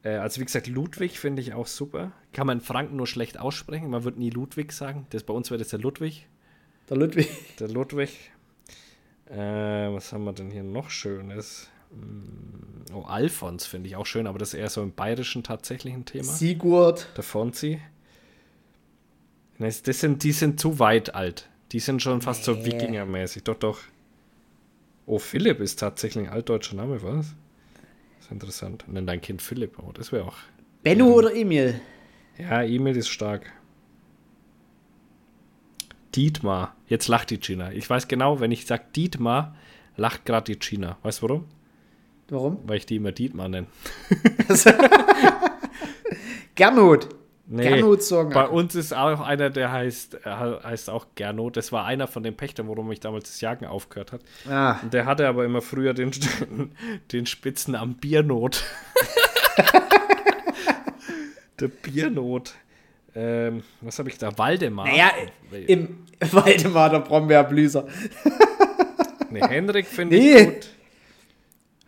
Äh, 0.04 0.16
also, 0.16 0.42
wie 0.42 0.46
gesagt, 0.46 0.68
Ludwig 0.68 1.20
finde 1.20 1.42
ich 1.42 1.54
auch 1.54 1.68
super. 1.68 2.12
Kann 2.32 2.48
man 2.48 2.60
in 2.60 2.64
Franken 2.64 2.96
nur 2.96 3.08
schlecht 3.08 3.40
aussprechen. 3.40 3.90
Man 3.90 4.04
wird 4.04 4.18
nie 4.18 4.30
Ludwig 4.32 4.72
sagen. 4.72 5.06
Das, 5.12 5.24
bei 5.24 5.34
uns 5.34 5.52
wäre 5.52 5.60
das 5.60 5.70
der 5.70 5.80
Ludwig. 5.80 6.28
Der 6.94 7.00
Ludwig. 7.00 7.28
Der 7.60 7.70
Ludwig. 7.70 8.32
Äh, 9.26 9.36
was 9.38 10.14
haben 10.14 10.26
wir 10.26 10.34
denn 10.34 10.52
hier 10.52 10.62
noch 10.62 10.92
Schönes? 10.92 11.70
Mm, 11.92 12.94
Oh, 12.94 13.02
Alfons 13.02 13.66
finde 13.66 13.88
ich 13.90 13.96
auch 13.96 14.06
schön, 14.06 14.28
aber 14.28 14.38
das 14.38 14.50
ist 14.54 14.60
eher 14.60 14.70
so 14.70 14.84
im 14.84 14.94
bayerischen 14.94 15.42
tatsächlichen 15.42 16.06
Thema. 16.06 16.26
Sigurd. 16.26 17.08
Der 17.18 17.24
Fonzi. 17.24 17.80
Das 19.58 19.82
das 19.82 20.02
sind, 20.02 20.24
die 20.24 20.34
sind 20.34 20.60
zu 20.60 20.78
weit 20.78 21.16
alt. 21.16 21.50
Die 21.72 21.80
sind 21.80 22.04
schon 22.04 22.22
fast 22.22 22.44
so 22.44 22.54
Nee. 22.54 22.66
Wikingermäßig. 22.66 23.44
Doch, 23.46 23.56
doch. 23.56 23.80
Oh, 25.08 25.18
Philipp 25.18 25.60
ist 25.62 25.80
tatsächlich 25.80 26.28
ein 26.28 26.32
altdeutscher 26.34 26.76
Name, 26.76 27.02
was? 27.02 27.34
Das 28.18 28.26
ist 28.28 28.32
interessant. 28.32 28.86
Nenn 28.88 29.08
dein 29.08 29.20
Kind 29.22 29.42
Philipp. 29.42 29.80
Oh, 29.80 29.92
das 29.94 30.12
wäre 30.12 30.26
auch. 30.26 30.38
Benno 30.84 31.08
oder 31.08 31.34
Emil? 31.36 31.82
Ja, 32.38 32.62
Emil 32.62 32.96
ist 32.96 33.08
stark. 33.10 33.52
Dietmar. 36.16 36.76
Jetzt 36.88 37.08
lacht 37.08 37.30
die 37.30 37.40
Gina. 37.40 37.72
Ich 37.72 37.90
weiß 37.90 38.08
genau, 38.08 38.40
wenn 38.40 38.52
ich 38.52 38.66
sage 38.66 38.84
Dietmar, 38.96 39.56
lacht 39.98 40.26
gerade 40.26 40.54
die 40.54 40.60
Gina. 40.60 40.98
Weißt 41.04 41.22
du 41.22 41.30
warum? 41.30 41.46
Warum? 42.30 42.60
Weil 42.66 42.78
ich 42.78 42.86
die 42.86 42.96
immer 42.98 43.12
Dietmar 43.12 43.50
nenne. 43.50 43.68
Gernot. 46.56 47.10
Nee, 47.46 47.64
Gernot 47.68 48.02
sorgen. 48.04 48.34
Bei 48.34 48.48
uns 48.48 48.74
ist 48.74 48.94
auch 48.94 49.20
einer, 49.20 49.50
der 49.50 49.72
heißt, 49.72 50.26
äh, 50.26 50.30
heißt 50.30 50.90
auch 50.90 51.08
Gernot. 51.16 51.58
Das 51.58 51.72
war 51.74 51.86
einer 51.86 52.08
von 52.08 52.24
den 52.24 52.36
Pächtern, 52.38 52.68
worum 52.68 52.92
ich 52.92 53.02
damals 53.02 53.26
das 53.30 53.42
Jagen 53.42 53.66
aufgehört 53.66 54.14
hat. 54.14 54.22
Ah, 54.50 54.78
Und 54.82 54.94
der 54.94 55.06
hatte 55.06 55.28
aber 55.28 55.44
immer 55.44 55.62
früher 55.62 55.94
den, 55.94 56.12
den 57.12 57.26
Spitzen 57.26 57.76
am 57.76 57.96
Biernot. 57.96 58.64
der 61.60 61.68
Biernot. 61.68 62.54
Ähm, 63.16 63.64
was 63.82 64.00
habe 64.00 64.10
ich 64.10 64.18
da? 64.18 64.36
Waldemar. 64.38 64.88
naja, 64.88 65.12
im 65.68 66.00
Waldemar 66.32 66.90
der 66.90 67.00
Brombeerblüser. 67.00 67.88
Nee, 69.30 69.42
Henrik 69.42 69.88
finde 69.88 70.16
Nee. 70.16 70.36
ich 70.38 70.46
gut. 70.46 70.70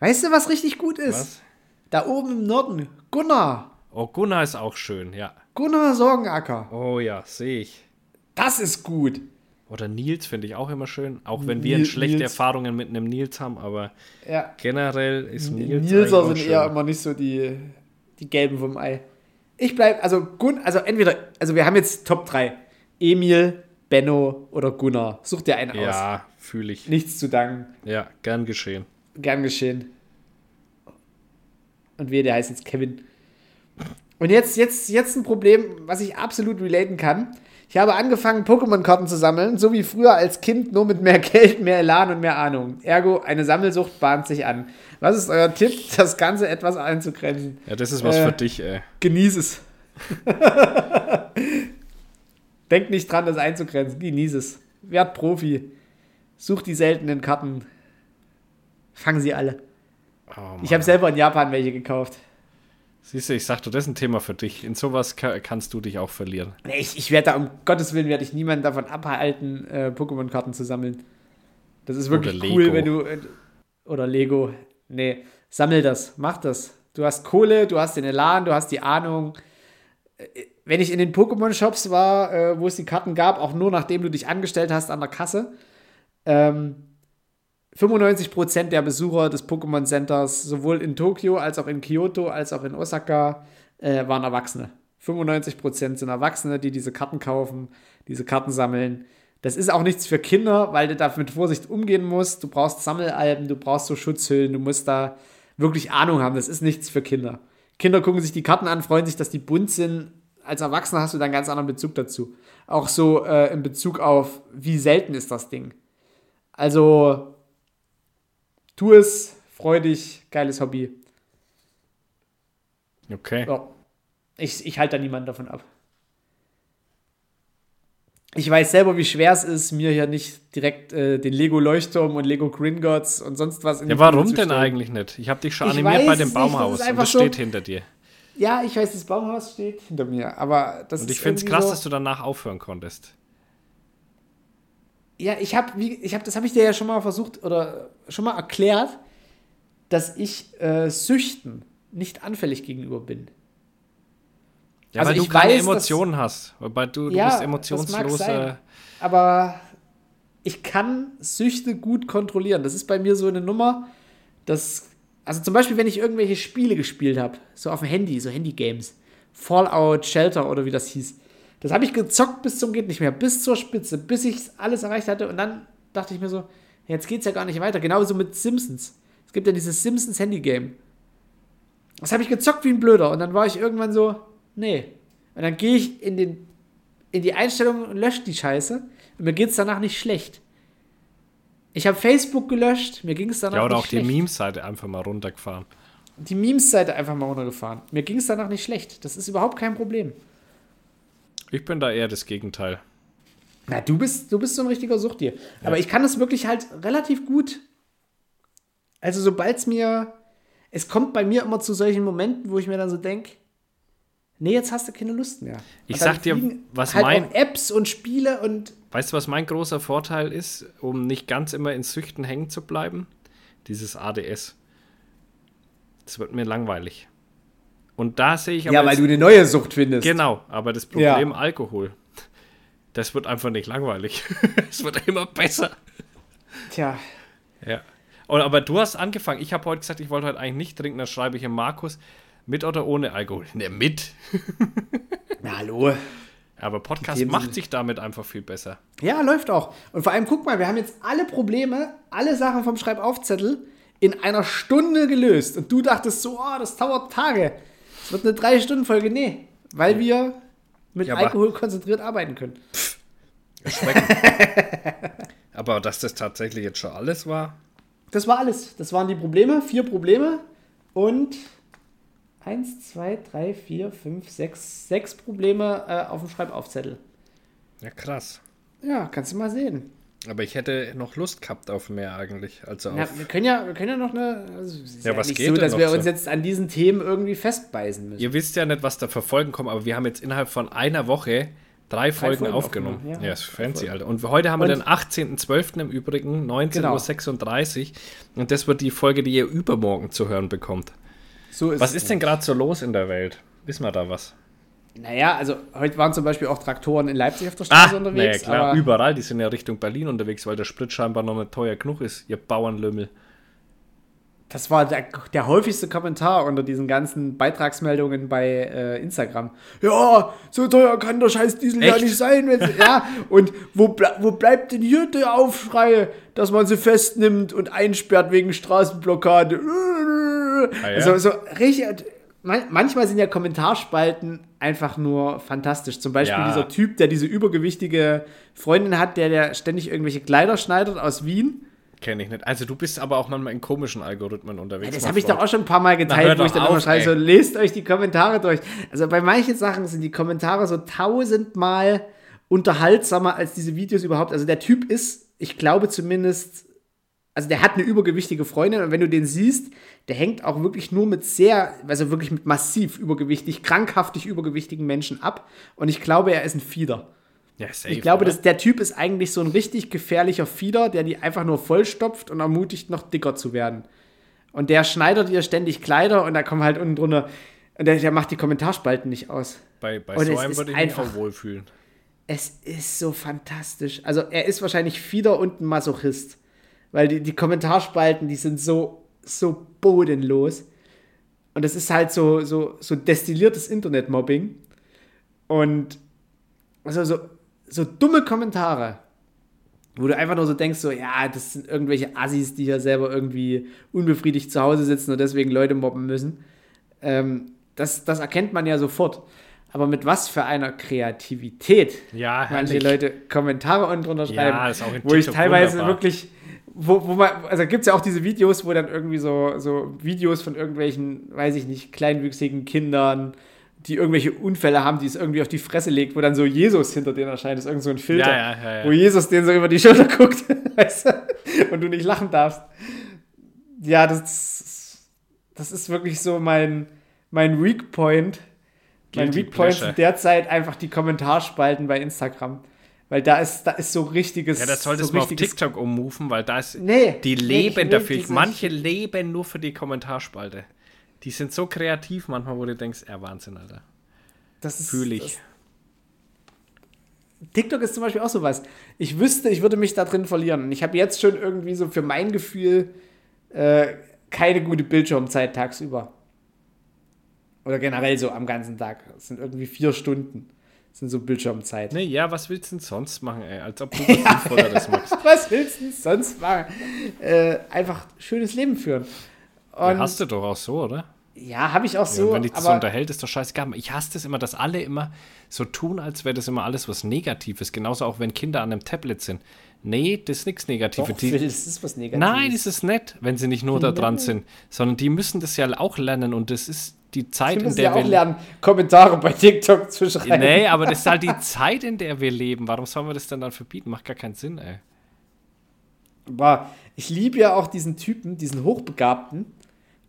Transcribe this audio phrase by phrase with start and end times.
[0.00, 1.14] Weißt du, was richtig gut ist?
[1.14, 1.42] Was?
[1.90, 2.88] Da oben im Norden.
[3.12, 3.70] Gunnar.
[3.92, 5.32] Oh, Gunnar ist auch schön, ja.
[5.54, 6.68] Gunnar Sorgenacker.
[6.72, 7.84] Oh ja, sehe ich.
[8.34, 9.20] Das ist gut.
[9.68, 11.20] Oder Nils finde ich auch immer schön.
[11.24, 12.32] Auch wenn wir schlechte Nils.
[12.32, 13.92] Erfahrungen mit einem Nils haben, aber
[14.28, 14.52] Ja.
[14.60, 15.88] generell ist Nils.
[15.88, 16.50] Nilser auch sind schön.
[16.50, 17.56] eher immer nicht so die,
[18.18, 19.00] die Gelben vom Ei.
[19.58, 22.56] Ich bleib, also Gun, also entweder, also wir haben jetzt Top 3.
[23.00, 25.20] Emil, Benno oder Gunnar.
[25.22, 25.78] Such dir einen aus.
[25.78, 26.88] Ja, fühle ich.
[26.88, 27.66] Nichts zu danken.
[27.84, 28.84] Ja, gern geschehen.
[29.14, 29.92] Gern geschehen.
[31.98, 33.02] Und wehe, der heißt jetzt Kevin.
[34.18, 37.36] Und jetzt, jetzt, jetzt ein Problem, was ich absolut relaten kann.
[37.68, 41.60] Ich habe angefangen, Pokémon-Karten zu sammeln, so wie früher als Kind, nur mit mehr Geld,
[41.60, 42.78] mehr Elan und mehr Ahnung.
[42.82, 44.68] Ergo, eine Sammelsucht bahnt sich an.
[45.00, 47.58] Was ist euer Tipp, das Ganze etwas einzugrenzen?
[47.66, 48.24] Ja, das ist was Äh.
[48.26, 48.80] für dich, ey.
[49.00, 49.60] Genieß es.
[52.70, 53.98] Denk nicht dran, das einzugrenzen.
[53.98, 54.60] Genieß es.
[54.82, 55.70] Werd Profi.
[56.36, 57.64] Such die seltenen Karten.
[58.94, 59.58] Fang sie alle.
[60.36, 60.58] Oh.
[60.62, 62.18] Ich habe selber in Japan welche gekauft.
[63.08, 64.64] Siehst du, ich sagte, das ist ein Thema für dich.
[64.64, 66.54] In sowas ka kannst du dich auch verlieren.
[66.66, 70.52] Nee, Ich, ich werde da, um Gottes Willen, werde ich niemanden davon abhalten, äh, Pokémon-Karten
[70.52, 71.04] zu sammeln.
[71.84, 72.74] Das ist wirklich Oder cool, Lego.
[72.74, 73.00] wenn du.
[73.02, 73.18] Äh,
[73.84, 74.52] oder Lego.
[74.88, 76.14] Nee, sammel das.
[76.16, 76.74] Mach das.
[76.94, 79.34] Du hast Kohle, du hast den Elan, du hast die Ahnung.
[80.18, 80.26] Äh,
[80.64, 84.02] Wenn ich in den Pokémon-Shops war, äh, wo es die Karten gab, auch nur nachdem
[84.02, 85.52] du dich angestellt hast an der Kasse,
[86.24, 86.95] ähm,
[87.76, 92.64] 95% der Besucher des Pokémon Centers, sowohl in Tokio als auch in Kyoto als auch
[92.64, 93.44] in Osaka,
[93.78, 94.70] äh, waren Erwachsene.
[95.04, 97.68] 95% sind Erwachsene, die diese Karten kaufen,
[98.08, 99.04] diese Karten sammeln.
[99.42, 102.42] Das ist auch nichts für Kinder, weil du da mit Vorsicht umgehen musst.
[102.42, 105.16] Du brauchst Sammelalben, du brauchst so Schutzhüllen, du musst da
[105.56, 106.34] wirklich Ahnung haben.
[106.34, 107.40] Das ist nichts für Kinder.
[107.78, 110.12] Kinder gucken sich die Karten an, freuen sich, dass die bunt sind.
[110.42, 112.34] Als Erwachsener hast du da einen ganz anderen Bezug dazu.
[112.66, 115.74] Auch so äh, in Bezug auf, wie selten ist das Ding.
[116.52, 117.35] Also,
[118.76, 120.90] tu es, freu dich, geiles Hobby.
[123.12, 123.46] Okay.
[123.48, 123.68] Ja.
[124.36, 125.64] Ich, ich halte da niemanden davon ab.
[128.34, 132.16] Ich weiß selber, wie schwer es ist, mir hier nicht direkt äh, den Lego Leuchtturm
[132.16, 135.18] und Lego Gringotts und sonst was in Ja, warum denn eigentlich nicht?
[135.18, 137.36] Ich habe dich schon Ich animiert bei dem nicht, Baumhaus und einfach das so- steht
[137.36, 137.82] hinter dir.
[138.36, 141.64] Ja, ich weiß, das Baumhaus steht hinter mir, aber das Und ich finde es krass,
[141.64, 143.14] so, dass du danach aufhören konntest.
[145.18, 148.24] Ja, ich habe, ich habe, das habe ich dir ja schon mal versucht oder schon
[148.26, 148.90] mal erklärt,
[149.88, 153.28] dass ich äh, Süchten nicht anfällig gegenüber bin.
[154.92, 156.54] Ja, Also weil du ich keine weiß, dass- Emotionen hast.
[156.58, 157.42] Weil du, du Ja, bist
[158.18, 158.58] sein.
[159.00, 159.60] Aber
[160.42, 162.62] ich kann Süchte gut kontrollieren.
[162.62, 163.88] Das ist bei mir so eine Nummer,
[164.44, 164.90] dass,
[165.24, 168.94] also zum Beispiel, wenn ich irgendwelche Spiele gespielt habe, so auf dem Handy, so Handy-Games,
[169.32, 171.14] Fallout, Shelter oder wie das hieß,
[171.66, 174.82] das habe ich gezockt bis zum geht nicht mehr, bis zur Spitze, bis ich alles
[174.82, 176.44] erreicht hatte und dann dachte ich mir so,
[176.88, 177.80] jetzt geht's ja gar nicht weiter.
[177.80, 178.94] Genauso mit Simpsons.
[179.26, 180.72] Es gibt ja dieses Simpsons Handy-Game.
[182.00, 184.16] Das habe ich gezockt wie ein Blöder und dann war ich irgendwann so,
[184.54, 184.92] nee.
[185.34, 186.46] Und dann gehe ich in, den,
[187.12, 188.82] in die Einstellungen und lösche die Scheiße
[189.18, 190.40] und mir geht es danach nicht schlecht.
[191.72, 194.06] Ich habe Facebook gelöscht, mir ging es danach Ja, oder nicht auch schlecht.
[194.06, 195.66] die Memes-Seite einfach mal runtergefahren.
[196.18, 197.82] die Memes-Seite einfach mal runtergefahren.
[197.92, 199.04] Mir ging es danach nicht schlecht.
[199.04, 200.12] Das ist überhaupt kein Problem.
[201.50, 202.80] Ich bin da eher das Gegenteil.
[203.68, 205.34] Na, du bist, du bist so ein richtiger Suchtier.
[205.64, 207.60] Aber ich kann das wirklich halt relativ gut.
[209.00, 210.12] Also, sobald es mir.
[210.70, 213.30] Es kommt bei mir immer zu solchen Momenten, wo ich mir dann so denke,
[214.38, 215.56] nee, jetzt hast du keine Lust mehr.
[215.86, 219.26] Ich Und dann sag dir, was halt mein- Apps und Spiele und Weißt du, was
[219.26, 223.06] mein großer Vorteil ist, um nicht ganz immer in Süchten hängen zu bleiben?
[223.68, 224.54] Dieses ADS.
[226.04, 227.08] Das wird mir langweilig.
[227.96, 228.74] Und da sehe ich aber.
[228.74, 230.06] ja, weil jetzt- du eine neue Sucht findest.
[230.06, 231.92] Genau, aber das Problem Alkohol.
[232.92, 234.22] Das wird einfach nicht langweilig.
[234.70, 235.70] es wird immer besser.
[236.70, 236.98] Tja,
[237.66, 237.80] Ja.
[238.26, 239.40] Und, aber du hast angefangen.
[239.40, 240.98] Ich habe heute gesagt, ich wollte heute eigentlich nicht trinken.
[240.98, 241.98] Dann schreibe ich ihm Markus,
[242.46, 243.46] mit oder ohne Alkohol?
[243.54, 244.12] Ne, mit.
[245.42, 245.94] na hallo.
[246.58, 248.78] Aber Podcast macht sich damit einfach viel besser.
[249.02, 249.74] Ja, läuft auch.
[249.92, 253.58] Und vor allem, guck mal, wir haben jetzt alle Probleme, alle Sachen vom Schreibaufzettel
[254.00, 255.56] in einer Stunde gelöst.
[255.58, 257.52] Und du dachtest so, oh, das dauert Tage.
[258.06, 259.10] Es wird eine Drei-Stunden-Folge.
[259.10, 260.40] Nee, weil wir
[260.94, 262.56] mit Ja, Alkohol konzentriert arbeiten können.
[265.52, 267.56] aber dass das tatsächlich jetzt schon alles war.
[268.12, 268.76] Das war alles.
[268.76, 269.60] Das waren die Probleme.
[269.60, 270.38] Vier Probleme.
[270.94, 271.34] Und
[272.44, 276.98] eins, zwei, drei, vier, fünf, sechs, sechs Probleme äh, auf dem Schreibaufzettel.
[277.80, 278.40] Ja, krass.
[278.82, 279.90] Ja, kannst du mal sehen.
[280.30, 282.62] Aber ich hätte noch Lust gehabt auf mehr eigentlich.
[282.66, 284.44] Also Na, auf, wir, können ja, wir können ja noch eine.
[284.58, 285.96] Also, es ist Ja, was nicht geht so, denn dass noch wir so?
[285.96, 288.20] uns jetzt an diesen Themen irgendwie festbeißen müssen.
[288.20, 291.06] ihr wisst ja nicht, was da verfolgen kommt, aber wir haben jetzt innerhalb von einer
[291.06, 291.48] Woche
[291.88, 292.96] drei Folgen, Folgen aufgenommen.
[292.96, 293.32] aufgenommen, Ja, ja.
[293.34, 294.06] ist fancy, Alter.
[294.06, 295.78] Und heute haben wir Und- den 18.12.
[295.80, 296.54] im Übrigen, Genau.
[296.60, 298.40] 19.36 Uhr.
[298.42, 300.92] Und das wird die Folge, die ihr übermorgen zu hören bekommt.
[301.52, 303.38] So ist Was es ist denn gerade so los in der Welt?
[303.66, 304.34] Wissen wir da was?
[305.00, 308.42] Naja, also heute waren zum Beispiel auch Traktoren in Leipzig auf der Straße naja, unterwegs.
[308.42, 309.14] klar, aber überall.
[309.14, 312.28] Die sind ja Richtung Berlin unterwegs, weil der Sprit scheinbar noch nicht teuer genug ist,
[312.28, 313.08] ihr Bauernlümmel.
[314.48, 319.50] das war der, der häufigste Kommentar unter diesen ganzen Beitragsmeldungen bei äh, Instagram.
[319.82, 322.04] Ja, so teuer kann der scheiß Diesel ja Echt?
[322.04, 322.48] nicht sein.
[322.78, 327.72] ja, und wo, ble wo bleibt denn hier der Aufschrei, dass man sie festnimmt und
[327.72, 329.60] einsperrt wegen Straßenblockade?
[330.82, 330.94] Ah, ja?
[330.94, 332.04] Also so richtig.
[332.46, 336.00] Man- Manchmal sind ja Kommentarspalten einfach nur fantastisch.
[336.00, 336.48] Zum Beispiel Ja.
[336.48, 338.24] dieser Typ, der diese übergewichtige
[338.54, 341.66] Freundin hat, der, der ständig irgendwelche Kleider schneidet aus Wien.
[342.00, 342.46] Kenne ich nicht.
[342.46, 344.94] Also du bist aber auch manchmal in komischen Algorithmen unterwegs.
[344.94, 346.52] Das mein habe ich doch auch schon ein paar Mal Na, geteilt, wo doch ich
[346.52, 348.60] dann auf, immer schreibe, so lest euch die Kommentare durch.
[348.92, 352.02] Also bei manchen Sachen sind die Kommentare so tausendmal
[352.48, 354.32] unterhaltsamer als diese Videos überhaupt.
[354.32, 356.65] Also der Typ ist, ich glaube zumindest,
[357.36, 359.70] also der hat eine übergewichtige Freundin und wenn du den siehst,
[360.08, 365.22] der hängt auch wirklich nur mit sehr, also wirklich mit massiv übergewichtig, krankhaftig übergewichtigen Menschen
[365.22, 365.46] ab.
[365.74, 367.08] Und ich glaube, er ist ein Fieder.
[367.58, 371.04] Ja, safe, Ich glaube, dass der Typ ist eigentlich so ein richtig gefährlicher Fieder, der
[371.04, 373.84] die einfach nur vollstopft und ermutigt, noch dicker zu werden.
[374.52, 377.28] Und der schneidert ihr ständig Kleider und da kommen halt unten drunter.
[377.78, 379.58] Und der, der macht die Kommentarspalten nicht aus.
[379.80, 381.64] bei, bei und so einem würde ich mich einfach- auch wohlfühlen.
[382.26, 384.00] Es ist so fantastisch.
[384.04, 386.38] Also er ist wahrscheinlich Fieder und ein Masochist.
[386.96, 390.64] Weil die, die Kommentarspalten, die sind so, so bodenlos.
[391.52, 394.54] Und das ist halt so, so, so destilliertes Internetmobbing.
[395.46, 395.98] Und
[396.84, 397.18] also so,
[397.68, 398.98] so dumme Kommentare,
[399.96, 403.10] wo du einfach nur so denkst, so, ja, das sind irgendwelche Assis, die hier selber
[403.12, 406.44] irgendwie unbefriedigt zu Hause sitzen und deswegen Leute mobben müssen.
[407.02, 409.20] Ähm, das, das erkennt man ja sofort.
[409.70, 412.78] Aber mit was für einer Kreativität Ja, manche.
[412.78, 414.72] Leute Kommentare unten drunter schreiben, Ja,
[415.02, 415.94] wo ich teilweise wunderbar.
[415.94, 416.30] wirklich,
[416.78, 419.94] wo, wo man, also gibt es ja auch diese Videos, wo dann irgendwie so, so
[419.98, 423.32] Videos von irgendwelchen, weiß ich nicht, kleinwüchsigen Kindern,
[423.86, 426.92] die irgendwelche Unfälle haben, die es irgendwie auf die Fresse legt, wo dann so Jesus
[426.92, 429.52] hinter denen erscheint, ist irgend so ein Filter, Ja, ja, ja, wo Jesus den so
[429.52, 430.44] über die Schulter guckt,
[430.76, 432.60] weißt du, und du nicht lachen darfst.
[433.80, 435.08] Ja, das,
[435.54, 436.88] das ist wirklich so mein,
[437.30, 438.40] mein Weak Point.
[439.14, 442.60] Mein Weak Point sind derzeit einfach die Kommentarspalten bei Instagram.
[443.08, 444.58] Weil da ist, da ist so richtiges.
[444.58, 446.78] Ja, das solltest so du mal auf TikTok ummoven, weil da ist.
[446.78, 448.22] Nee, die leben dafür.
[448.28, 450.64] Manche leben nur für die Kommentarspalte.
[451.22, 453.82] Die sind so kreativ manchmal, wo du denkst, ja, Wahnsinn, Alter.
[454.60, 455.22] Das ist, Fühle ich.
[455.22, 455.40] Das,
[457.52, 458.62] TikTok ist zum Beispiel auch sowas.
[458.98, 460.64] Ich wüsste, ich würde mich da drin verlieren.
[460.64, 462.94] Und ich habe jetzt schon irgendwie so für mein Gefühl
[463.50, 463.94] äh,
[464.30, 466.12] keine gute Bildschirmzeit tagsüber.
[467.64, 469.04] Oder generell so am ganzen Tag.
[469.12, 470.48] Das sind irgendwie vier Stunden.
[470.98, 471.92] Sind so Bildschirmzeit.
[471.92, 473.60] Nee, ja, was willst du denn sonst machen, ey?
[473.60, 473.98] Als ob du
[474.72, 475.12] das machst.
[475.24, 476.64] Was willst du denn sonst machen?
[477.20, 479.04] Äh, einfach schönes Leben führen.
[479.76, 481.04] Ja, Und hast du doch auch so, oder?
[481.34, 482.32] ja, habe ich auch Ja, so.
[482.32, 483.72] wenn dich das so unterhält, ist doch scheißegal.
[483.74, 485.12] Ich hasse das immer, dass alle immer
[485.50, 487.72] so tun, als wäre das immer alles was Negatives.
[487.72, 489.42] Genauso auch wenn Kinder an einem Tablet sind.
[489.82, 491.08] Nee, das ist nichts Negatives.
[491.10, 492.26] doch, Phil, das ist was Negatives.
[492.26, 495.58] Nein, das ist nett, wenn sie nicht nur da dran sind, sondern die müssen das
[495.58, 498.36] ja auch lernen und das ist die Zeit, in müssen der ja auch wir lernen,
[498.60, 500.40] Kommentare bei TikTok zu schreiben.
[500.40, 502.68] Nee, aber das ist halt die Zeit, in der wir leben.
[502.68, 503.90] Warum sollen wir das denn dann verbieten?
[503.90, 504.78] Macht gar keinen Sinn, ey.
[506.28, 509.46] Aber ich liebe ja auch diesen Typen, diesen Hochbegabten,